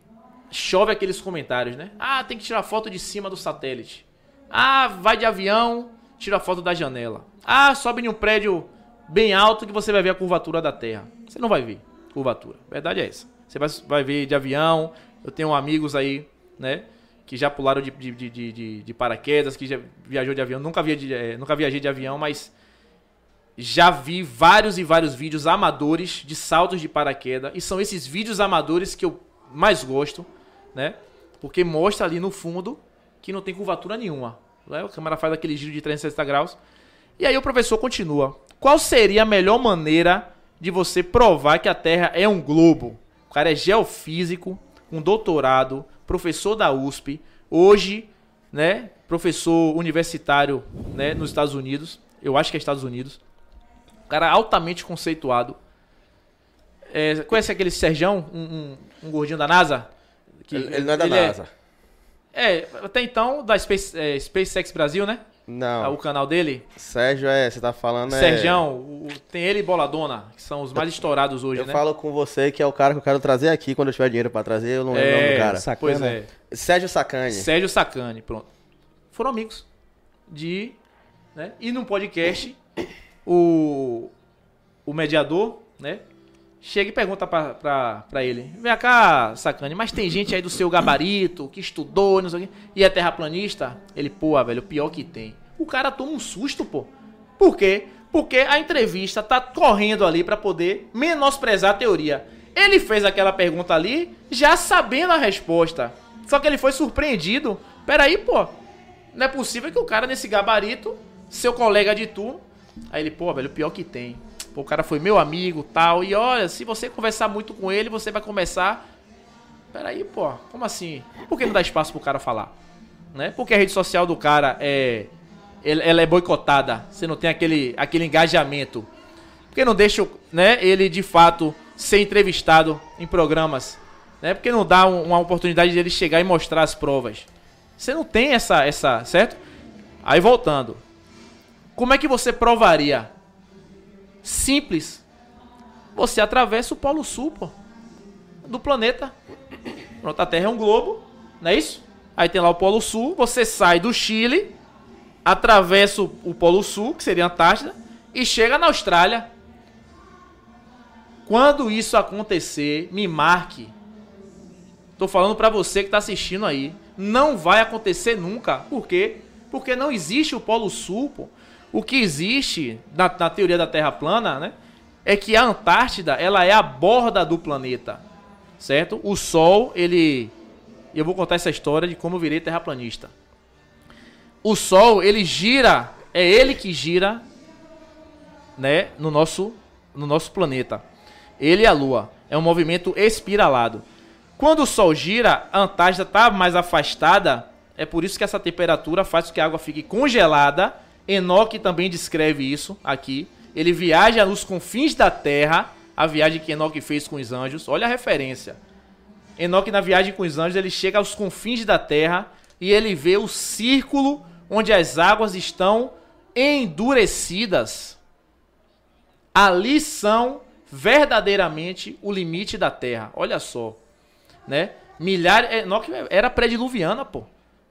chove 0.49 0.93
aqueles 0.93 1.19
comentários, 1.19 1.75
né? 1.75 1.91
Ah, 1.99 2.23
tem 2.23 2.37
que 2.37 2.45
tirar 2.45 2.63
foto 2.63 2.89
de 2.89 2.97
cima 2.97 3.29
do 3.29 3.35
satélite. 3.35 4.05
Ah, 4.49 4.87
vai 4.87 5.17
de 5.17 5.25
avião, 5.25 5.91
tira 6.17 6.39
foto 6.39 6.61
da 6.61 6.73
janela. 6.73 7.25
Ah, 7.45 7.73
sobe 7.75 8.01
em 8.01 8.07
um 8.09 8.13
prédio 8.13 8.65
bem 9.07 9.33
alto 9.33 9.65
que 9.65 9.71
você 9.71 9.91
vai 9.91 10.01
ver 10.03 10.09
a 10.09 10.15
curvatura 10.15 10.61
da 10.61 10.71
Terra. 10.71 11.07
Você 11.27 11.39
não 11.39 11.49
vai 11.49 11.61
ver 11.61 11.79
curvatura. 12.13 12.57
A 12.69 12.73
verdade 12.73 12.99
é 13.01 13.07
essa. 13.07 13.27
Você 13.47 13.57
vai, 13.59 13.69
vai 13.87 14.03
ver 14.03 14.25
de 14.25 14.35
avião. 14.35 14.91
Eu 15.23 15.31
tenho 15.31 15.53
amigos 15.53 15.95
aí, 15.95 16.27
né? 16.59 16.83
Que 17.25 17.35
já 17.37 17.49
pularam 17.49 17.81
de, 17.81 17.91
de, 17.91 18.11
de, 18.11 18.29
de- 18.51 18.81
de- 18.83 18.93
paraquedas, 18.93 19.55
que 19.57 19.65
já 19.67 19.79
viajou 20.05 20.33
de 20.33 20.41
avião. 20.41 20.59
Nunca, 20.59 20.81
via 20.81 20.95
de, 20.95 21.13
eh, 21.13 21.37
nunca 21.37 21.55
viajei 21.55 21.79
de 21.79 21.87
avião, 21.87 22.17
mas 22.17 22.53
já 23.57 23.89
vi 23.89 24.21
vários 24.23 24.77
e 24.77 24.83
vários 24.83 25.15
vídeos 25.15 25.47
amadores 25.47 26.23
de 26.25 26.35
saltos 26.35 26.79
de 26.79 26.87
paraquedas. 26.87 27.51
E 27.55 27.61
são 27.61 27.81
esses 27.81 28.05
vídeos 28.07 28.39
amadores 28.39 28.95
que 28.95 29.03
eu 29.05 29.19
mais 29.51 29.83
gosto, 29.83 30.25
né? 30.75 30.95
Porque 31.41 31.63
mostra 31.63 32.05
ali 32.05 32.19
no 32.19 32.31
fundo 32.31 32.79
que 33.21 33.33
não 33.33 33.41
tem 33.41 33.53
curvatura 33.53 33.97
nenhuma. 33.97 34.37
Né? 34.67 34.83
A 34.83 34.89
câmera 34.89 35.17
faz 35.17 35.33
aquele 35.33 35.55
giro 35.55 35.71
de 35.71 35.81
360 35.81 36.23
graus. 36.25 36.57
E 37.19 37.25
aí 37.25 37.35
o 37.37 37.41
professor 37.41 37.77
continua. 37.77 38.37
Qual 38.59 38.77
seria 38.77 39.23
a 39.23 39.25
melhor 39.25 39.57
maneira 39.59 40.29
de 40.59 40.71
você 40.71 41.01
provar 41.03 41.59
que 41.59 41.69
a 41.69 41.75
Terra 41.75 42.11
é 42.13 42.27
um 42.27 42.41
globo? 42.41 42.97
O 43.29 43.33
cara 43.33 43.51
é 43.51 43.55
geofísico, 43.55 44.57
com 44.89 45.01
doutorado, 45.01 45.85
professor 46.05 46.55
da 46.55 46.71
USP, 46.71 47.19
hoje, 47.49 48.09
né, 48.51 48.89
professor 49.07 49.75
universitário, 49.75 50.63
né, 50.93 51.13
nos 51.13 51.29
Estados 51.29 51.53
Unidos. 51.53 51.99
Eu 52.21 52.37
acho 52.37 52.49
que 52.51 52.57
é 52.57 52.59
Estados 52.59 52.83
Unidos. 52.83 53.19
Um 54.05 54.07
cara 54.09 54.29
altamente 54.29 54.83
conceituado. 54.85 55.55
É, 56.93 57.15
conhece 57.23 57.51
aquele 57.51 57.69
Serjão, 57.69 58.25
um, 58.33 58.39
um- 58.39 58.77
um 59.07 59.11
gordinho 59.11 59.37
da 59.37 59.47
NASA? 59.47 59.87
Que 60.45 60.55
Ele, 60.55 60.73
ele 60.75 60.83
não 60.85 60.93
é 60.93 60.97
da 60.97 61.05
ele 61.05 61.15
NASA. 61.15 61.43
É, 61.43 61.56
até 62.83 63.01
então, 63.01 63.43
da 63.43 63.57
Space, 63.57 63.97
é, 63.97 64.19
SpaceX 64.19 64.71
Brasil, 64.71 65.05
né? 65.05 65.19
Não. 65.47 65.85
Ah, 65.85 65.89
O 65.89 65.97
canal 65.97 66.27
dele. 66.27 66.61
Sérgio 66.75 67.29
é, 67.29 67.49
você 67.49 67.61
tá 67.61 67.71
falando 67.71 68.13
é. 68.13 68.19
Serjão, 68.19 68.75
o- 68.75 69.07
tem 69.31 69.43
ele 69.43 69.59
e 69.59 69.63
Boladona, 69.63 70.25
que 70.35 70.41
são 70.41 70.61
os 70.61 70.73
mais 70.73 70.89
estourados 70.89 71.41
hoje, 71.43 71.61
Eu 71.61 71.65
né? 71.65 71.71
falo 71.71 71.95
com 71.95 72.11
você 72.11 72.51
que 72.51 72.61
é 72.61 72.65
o 72.65 72.73
cara 72.73 72.93
que 72.93 72.97
eu 72.97 73.01
quero 73.01 73.19
trazer 73.19 73.47
aqui 73.47 73.73
quando 73.73 73.87
eu 73.87 73.93
tiver 73.93 74.09
dinheiro 74.09 74.29
pra 74.29 74.43
trazer, 74.43 74.71
eu 74.77 74.83
não 74.83 74.91
lembro 74.93 75.09
o 75.09 75.21
nome 75.21 75.33
do 75.33 75.37
cara. 75.37 75.57
saca- 75.57 75.79
pois 75.79 75.97
Sacana. 75.99 76.17
é. 76.51 76.55
Sérgio 76.55 76.89
Sacani. 76.89 77.31
Sérgio 77.31 77.69
Sacani, 77.69 78.21
pronto. 78.21 78.45
Foram 79.11 79.29
amigos. 79.29 79.65
De. 80.27 80.73
Né? 81.33 81.53
E 81.61 81.71
num 81.71 81.85
podcast, 81.85 82.53
o, 83.25 84.09
o 84.85 84.93
mediador, 84.93 85.61
né? 85.79 85.99
Chega 86.69 86.89
e 86.89 86.91
pergunta 86.91 87.25
pra, 87.25 87.53
pra, 87.53 88.03
pra 88.09 88.25
ele: 88.25 88.51
Vem 88.57 88.75
cá, 88.75 89.33
Sacani, 89.37 89.73
mas 89.73 89.93
tem 89.93 90.09
gente 90.09 90.35
aí 90.35 90.41
do 90.41 90.49
seu 90.49 90.69
gabarito 90.69 91.47
que 91.47 91.61
estudou, 91.61 92.21
não 92.21 92.29
sei 92.29 92.43
o 92.43 92.43
quê, 92.45 92.53
e 92.75 92.83
é 92.83 92.89
terraplanista? 92.89 93.77
Ele, 93.95 94.09
pô, 94.09 94.43
velho, 94.43 94.59
o 94.59 94.65
pior 94.65 94.89
que 94.89 95.01
tem. 95.01 95.33
O 95.57 95.65
cara 95.65 95.89
toma 95.89 96.11
um 96.11 96.19
susto, 96.19 96.65
pô. 96.65 96.85
Por 97.39 97.55
quê? 97.55 97.87
Porque 98.11 98.39
a 98.39 98.59
entrevista 98.59 99.23
tá 99.23 99.39
correndo 99.39 100.05
ali 100.05 100.25
pra 100.25 100.35
poder 100.35 100.89
menosprezar 100.93 101.71
a 101.71 101.73
teoria. 101.73 102.27
Ele 102.53 102.81
fez 102.81 103.05
aquela 103.05 103.31
pergunta 103.31 103.73
ali 103.73 104.13
já 104.29 104.57
sabendo 104.57 105.13
a 105.13 105.17
resposta. 105.17 105.93
Só 106.27 106.37
que 106.37 106.47
ele 106.47 106.57
foi 106.57 106.73
surpreendido. 106.73 107.57
Peraí, 107.85 108.17
pô. 108.17 108.45
Não 109.13 109.25
é 109.25 109.29
possível 109.29 109.71
que 109.71 109.79
o 109.79 109.85
cara 109.85 110.05
nesse 110.05 110.27
gabarito, 110.27 110.97
seu 111.29 111.53
colega 111.53 111.95
de 111.95 112.07
turno. 112.07 112.41
Aí 112.91 113.03
ele, 113.03 113.11
pô, 113.11 113.33
velho, 113.33 113.47
o 113.47 113.53
pior 113.53 113.69
que 113.69 113.85
tem. 113.85 114.17
O 114.61 114.63
cara 114.63 114.83
foi 114.83 114.99
meu 114.99 115.17
amigo 115.19 115.63
tal. 115.63 116.03
E 116.03 116.15
olha, 116.15 116.49
se 116.49 116.63
você 116.63 116.89
conversar 116.89 117.27
muito 117.27 117.53
com 117.53 117.71
ele, 117.71 117.89
você 117.89 118.11
vai 118.11 118.21
começar. 118.21 118.85
Peraí, 119.71 120.03
pô, 120.03 120.31
como 120.51 120.65
assim? 120.65 121.03
Por 121.29 121.37
que 121.37 121.45
não 121.45 121.53
dá 121.53 121.61
espaço 121.61 121.91
pro 121.91 122.01
cara 122.01 122.17
falar? 122.19 122.51
Né? 123.13 123.31
Porque 123.35 123.53
a 123.53 123.57
rede 123.57 123.71
social 123.71 124.05
do 124.05 124.15
cara 124.15 124.57
é. 124.59 125.05
ele- 125.63 125.81
Ela 125.83 126.01
é 126.01 126.05
boicotada. 126.05 126.85
Você 126.89 127.05
não 127.05 127.15
tem 127.15 127.29
aquele, 127.29 127.73
aquele 127.77 128.05
engajamento. 128.05 128.85
Porque 129.49 129.63
não 129.65 129.75
deixa 129.75 130.07
né, 130.31 130.57
ele 130.63 130.87
de 130.89 131.01
fato 131.03 131.53
ser 131.75 131.99
entrevistado 132.01 132.79
em 132.99 133.05
programas. 133.07 133.77
Né? 134.21 134.33
Porque 134.33 134.51
não 134.51 134.65
dá 134.65 134.87
um- 134.87 135.03
uma 135.03 135.19
oportunidade 135.19 135.73
dele 135.73 135.89
chegar 135.89 136.19
e 136.19 136.23
mostrar 136.23 136.63
as 136.63 136.73
provas. 136.73 137.25
Você 137.77 137.93
não 137.93 138.03
tem 138.03 138.33
essa, 138.33 138.65
essa. 138.65 139.03
Certo? 139.05 139.37
Aí 140.03 140.19
voltando. 140.19 140.77
Como 141.75 141.93
é 141.93 141.97
que 141.97 142.07
você 142.07 142.33
provaria? 142.33 143.11
Simples. 144.27 145.01
Você 145.95 146.19
atravessa 146.19 146.73
o 146.73 146.77
Polo 146.77 147.01
Sul, 147.01 147.31
pô. 147.31 147.49
Do 148.45 148.59
planeta. 148.59 149.13
Pronto, 150.01 150.19
a 150.19 150.25
Terra 150.25 150.47
é 150.47 150.49
um 150.49 150.57
globo, 150.57 151.01
não 151.41 151.49
é 151.49 151.55
isso? 151.55 151.81
Aí 152.15 152.27
tem 152.27 152.41
lá 152.41 152.49
o 152.49 152.55
Polo 152.55 152.81
Sul, 152.81 153.15
você 153.15 153.45
sai 153.45 153.79
do 153.79 153.93
Chile, 153.93 154.53
atravessa 155.23 156.01
o, 156.01 156.35
Polo 156.37 156.61
Sul, 156.61 156.93
que 156.93 157.05
seria 157.05 157.23
a 157.23 157.27
Antártida, 157.27 157.73
e 158.13 158.25
chega 158.25 158.57
na 158.57 158.67
Austrália. 158.67 159.31
Quando 161.25 161.71
isso 161.71 161.95
acontecer, 161.95 162.89
me 162.91 163.07
marque. 163.07 163.69
Tô 164.97 165.07
falando 165.07 165.37
pra 165.37 165.49
você 165.49 165.85
que 165.85 165.89
tá 165.89 165.99
assistindo 165.99 166.45
aí. 166.45 166.75
Não 166.97 167.37
vai 167.37 167.61
acontecer 167.61 168.17
nunca. 168.17 168.57
Por 168.57 168.87
quê? 168.87 169.21
Porque 169.49 169.73
não 169.73 169.89
existe 169.89 170.35
o 170.35 170.41
Polo 170.41 170.69
Sul, 170.69 171.13
pô. 171.15 171.29
O 171.71 171.83
que 171.83 171.97
existe 171.97 172.79
na, 172.95 173.13
na 173.19 173.29
teoria 173.29 173.57
da 173.57 173.67
Terra 173.67 173.91
plana, 173.91 174.39
né? 174.39 174.53
É 175.03 175.15
que 175.15 175.35
a 175.35 175.43
Antártida, 175.43 176.13
ela 176.13 176.43
é 176.43 176.51
a 176.51 176.61
borda 176.61 177.25
do 177.25 177.37
planeta, 177.37 177.99
certo? 178.57 178.99
O 179.03 179.15
Sol, 179.15 179.71
ele... 179.75 180.29
Eu 180.93 181.05
vou 181.05 181.13
contar 181.13 181.35
essa 181.35 181.49
história 181.49 181.87
de 181.87 181.95
como 181.95 182.15
eu 182.15 182.19
virei 182.19 182.39
terraplanista. 182.39 183.09
O 184.43 184.55
Sol, 184.55 185.03
ele 185.03 185.23
gira, 185.23 185.91
é 186.13 186.25
ele 186.25 186.55
que 186.55 186.73
gira, 186.73 187.21
né, 188.57 188.87
no 188.97 189.11
nosso, 189.11 189.53
no 189.93 190.07
nosso 190.07 190.31
planeta. 190.31 190.81
Ele 191.39 191.63
e 191.63 191.65
a 191.65 191.71
Lua. 191.71 192.11
É 192.29 192.37
um 192.37 192.41
movimento 192.41 192.93
espiralado. 192.97 193.83
Quando 194.37 194.63
o 194.63 194.65
Sol 194.65 194.93
gira, 194.93 195.47
a 195.51 195.61
Antártida 195.61 196.03
está 196.03 196.29
mais 196.29 196.55
afastada. 196.55 197.47
É 197.77 197.85
por 197.85 198.03
isso 198.03 198.17
que 198.17 198.23
essa 198.23 198.39
temperatura 198.39 199.03
faz 199.03 199.27
com 199.27 199.33
que 199.33 199.41
a 199.41 199.45
água 199.45 199.59
fique 199.59 199.83
congelada. 199.83 200.73
Enoch 201.07 201.57
também 201.59 201.89
descreve 201.89 202.43
isso 202.43 202.77
aqui. 202.83 203.27
Ele 203.55 203.71
viaja 203.71 204.25
nos 204.25 204.43
confins 204.43 204.93
da 204.93 205.09
Terra. 205.09 205.73
A 205.95 206.05
viagem 206.05 206.39
que 206.39 206.51
Enoch 206.51 206.79
fez 206.81 207.07
com 207.07 207.15
os 207.15 207.31
anjos. 207.31 207.67
Olha 207.67 207.87
a 207.87 207.89
referência. 207.89 208.55
Enoch, 209.39 209.69
na 209.71 209.81
viagem 209.81 210.13
com 210.13 210.23
os 210.23 210.37
anjos, 210.37 210.55
ele 210.55 210.69
chega 210.69 210.97
aos 210.97 211.15
confins 211.15 211.63
da 211.63 211.79
Terra 211.79 212.31
e 212.59 212.71
ele 212.71 212.95
vê 212.95 213.17
o 213.17 213.27
círculo 213.27 214.25
onde 214.49 214.73
as 214.73 214.97
águas 214.97 215.35
estão 215.35 215.91
endurecidas. 216.35 217.97
Ali 219.33 219.79
são 219.79 220.41
verdadeiramente 220.71 221.97
o 222.01 222.11
limite 222.11 222.57
da 222.57 222.71
Terra. 222.71 223.11
Olha 223.15 223.39
só, 223.39 223.77
né? 224.47 224.71
Milhares, 224.99 225.51
Enoque 225.51 225.91
era 226.09 226.29
pré-diluviana, 226.29 227.05
pô. 227.05 227.23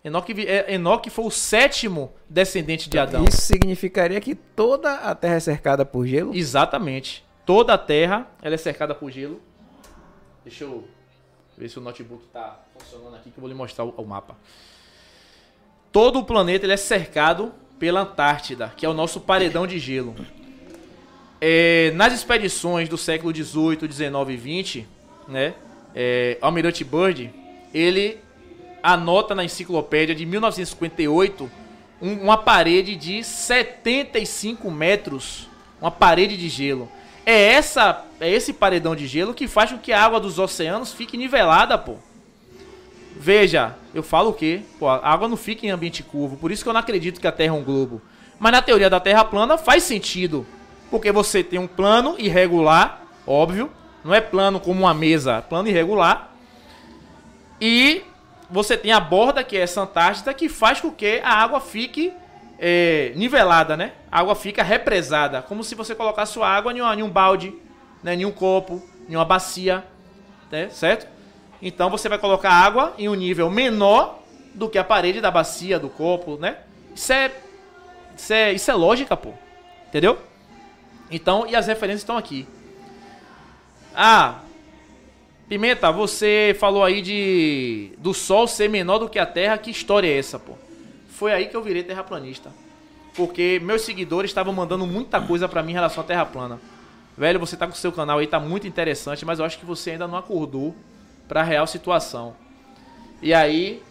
Enoque, 0.06 0.46
é, 0.46 0.72
Enoque 0.72 1.10
foi 1.10 1.24
o 1.24 1.30
sétimo 1.32 2.12
descendente 2.30 2.88
de 2.88 2.96
Adão. 2.96 3.24
Isso 3.24 3.38
significaria 3.38 4.20
que 4.20 4.36
toda 4.36 4.94
a 4.94 5.12
Terra 5.16 5.34
é 5.34 5.40
cercada 5.40 5.84
por 5.84 6.06
gelo? 6.06 6.32
Exatamente. 6.32 7.24
Toda 7.44 7.74
a 7.74 7.78
Terra 7.78 8.28
ela 8.40 8.54
é 8.54 8.58
cercada 8.58 8.94
por 8.94 9.10
gelo. 9.10 9.40
Deixa 10.44 10.62
eu 10.62 10.84
ver 11.58 11.68
se 11.68 11.76
o 11.76 11.82
notebook 11.82 12.24
está 12.24 12.60
funcionando 12.78 13.16
aqui 13.16 13.32
que 13.32 13.36
eu 13.36 13.40
vou 13.40 13.48
lhe 13.48 13.54
mostrar 13.54 13.84
o, 13.84 13.88
o 13.96 14.06
mapa. 14.06 14.36
Todo 15.90 16.20
o 16.20 16.24
planeta 16.24 16.66
ele 16.66 16.74
é 16.74 16.76
cercado 16.76 17.52
pela 17.76 18.02
Antártida, 18.02 18.72
que 18.76 18.86
é 18.86 18.88
o 18.88 18.94
nosso 18.94 19.20
paredão 19.20 19.66
de 19.66 19.80
gelo. 19.80 20.14
É, 21.40 21.90
nas 21.96 22.12
expedições 22.12 22.88
do 22.88 22.96
século 22.96 23.34
XVIII, 23.34 23.90
XIX 23.90 24.12
e 24.28 24.62
XX, 24.62 24.86
né, 25.26 25.54
é, 25.92 26.38
Almirante 26.40 26.84
Byrd, 26.84 27.34
ele 27.74 28.20
anota 28.82 29.34
na 29.34 29.44
enciclopédia 29.44 30.14
de 30.14 30.24
1958 30.24 31.50
um, 32.00 32.12
uma 32.14 32.36
parede 32.36 32.94
de 32.94 33.24
75 33.24 34.70
metros, 34.70 35.48
uma 35.80 35.90
parede 35.90 36.36
de 36.36 36.48
gelo. 36.48 36.90
É 37.24 37.52
essa, 37.52 38.04
é 38.20 38.30
esse 38.30 38.52
paredão 38.52 38.94
de 38.94 39.06
gelo 39.06 39.34
que 39.34 39.48
faz 39.48 39.72
com 39.72 39.78
que 39.78 39.92
a 39.92 40.02
água 40.02 40.20
dos 40.20 40.38
oceanos 40.38 40.92
fique 40.92 41.16
nivelada, 41.16 41.76
pô. 41.76 41.96
Veja, 43.18 43.74
eu 43.94 44.02
falo 44.02 44.30
o 44.30 44.34
quê? 44.34 44.60
Pô, 44.78 44.88
a 44.88 45.08
água 45.08 45.26
não 45.26 45.36
fica 45.36 45.66
em 45.66 45.70
ambiente 45.70 46.02
curvo, 46.02 46.36
por 46.36 46.52
isso 46.52 46.62
que 46.62 46.68
eu 46.68 46.72
não 46.72 46.80
acredito 46.80 47.20
que 47.20 47.26
a 47.26 47.32
Terra 47.32 47.54
é 47.54 47.58
um 47.58 47.64
globo. 47.64 48.00
Mas 48.38 48.52
na 48.52 48.62
teoria 48.62 48.90
da 48.90 49.00
Terra 49.00 49.24
plana 49.24 49.56
faz 49.56 49.82
sentido. 49.82 50.46
Porque 50.90 51.10
você 51.10 51.42
tem 51.42 51.58
um 51.58 51.66
plano 51.66 52.14
irregular, 52.18 53.02
óbvio. 53.26 53.70
Não 54.04 54.14
é 54.14 54.20
plano 54.20 54.60
como 54.60 54.82
uma 54.82 54.94
mesa, 54.94 55.38
é 55.38 55.40
plano 55.40 55.68
irregular. 55.68 56.30
E 57.60 58.04
você 58.50 58.76
tem 58.76 58.92
a 58.92 59.00
borda, 59.00 59.42
que 59.42 59.56
é 59.56 59.60
essa 59.60 59.82
Antártida, 59.82 60.32
que 60.32 60.48
faz 60.48 60.80
com 60.80 60.90
que 60.90 61.20
a 61.24 61.30
água 61.30 61.60
fique 61.60 62.12
é, 62.58 63.12
nivelada, 63.16 63.76
né? 63.76 63.92
A 64.10 64.20
água 64.20 64.34
fica 64.34 64.62
represada. 64.62 65.42
Como 65.42 65.64
se 65.64 65.74
você 65.74 65.94
colocasse 65.94 66.32
sua 66.32 66.48
água 66.48 66.72
em, 66.72 66.80
uma, 66.80 66.94
em 66.94 67.02
um 67.02 67.10
balde, 67.10 67.54
né? 68.02 68.14
em 68.14 68.24
um 68.24 68.32
copo, 68.32 68.82
em 69.08 69.16
uma 69.16 69.24
bacia. 69.24 69.84
Né? 70.50 70.68
Certo? 70.70 71.06
Então 71.60 71.90
você 71.90 72.08
vai 72.08 72.18
colocar 72.18 72.50
água 72.50 72.94
em 72.98 73.08
um 73.08 73.14
nível 73.14 73.50
menor 73.50 74.20
do 74.54 74.68
que 74.68 74.78
a 74.78 74.84
parede 74.84 75.20
da 75.20 75.30
bacia, 75.30 75.78
do 75.78 75.88
copo, 75.88 76.36
né? 76.38 76.58
Isso 76.94 77.12
é, 77.12 77.30
isso 78.16 78.32
é, 78.32 78.52
isso 78.52 78.70
é 78.70 78.74
lógica, 78.74 79.16
pô. 79.16 79.32
Entendeu? 79.88 80.18
Então, 81.10 81.46
e 81.46 81.54
as 81.54 81.66
referências 81.66 82.02
estão 82.02 82.16
aqui. 82.16 82.46
Ah, 83.94 84.40
Pimenta, 85.48 85.92
você 85.92 86.56
falou 86.58 86.82
aí 86.82 87.00
de 87.00 87.92
do 87.98 88.12
Sol 88.12 88.48
ser 88.48 88.68
menor 88.68 88.98
do 88.98 89.08
que 89.08 89.18
a 89.18 89.26
Terra. 89.26 89.56
Que 89.56 89.70
história 89.70 90.08
é 90.08 90.18
essa, 90.18 90.38
pô? 90.38 90.54
Foi 91.08 91.32
aí 91.32 91.46
que 91.46 91.56
eu 91.56 91.62
virei 91.62 91.84
terraplanista. 91.84 92.50
Porque 93.14 93.60
meus 93.62 93.82
seguidores 93.82 94.30
estavam 94.30 94.52
mandando 94.52 94.86
muita 94.86 95.20
coisa 95.20 95.48
para 95.48 95.62
mim 95.62 95.70
em 95.70 95.74
relação 95.74 96.02
à 96.02 96.06
Terra 96.06 96.26
plana. 96.26 96.60
Velho, 97.16 97.38
você 97.38 97.56
tá 97.56 97.66
com 97.66 97.72
o 97.72 97.76
seu 97.76 97.92
canal 97.92 98.18
aí, 98.18 98.26
tá 98.26 98.38
muito 98.38 98.66
interessante, 98.66 99.24
mas 99.24 99.38
eu 99.38 99.44
acho 99.44 99.58
que 99.58 99.64
você 99.64 99.92
ainda 99.92 100.06
não 100.06 100.18
acordou 100.18 100.74
pra 101.26 101.42
real 101.42 101.66
situação. 101.66 102.36
E 103.22 103.32
aí, 103.32 103.82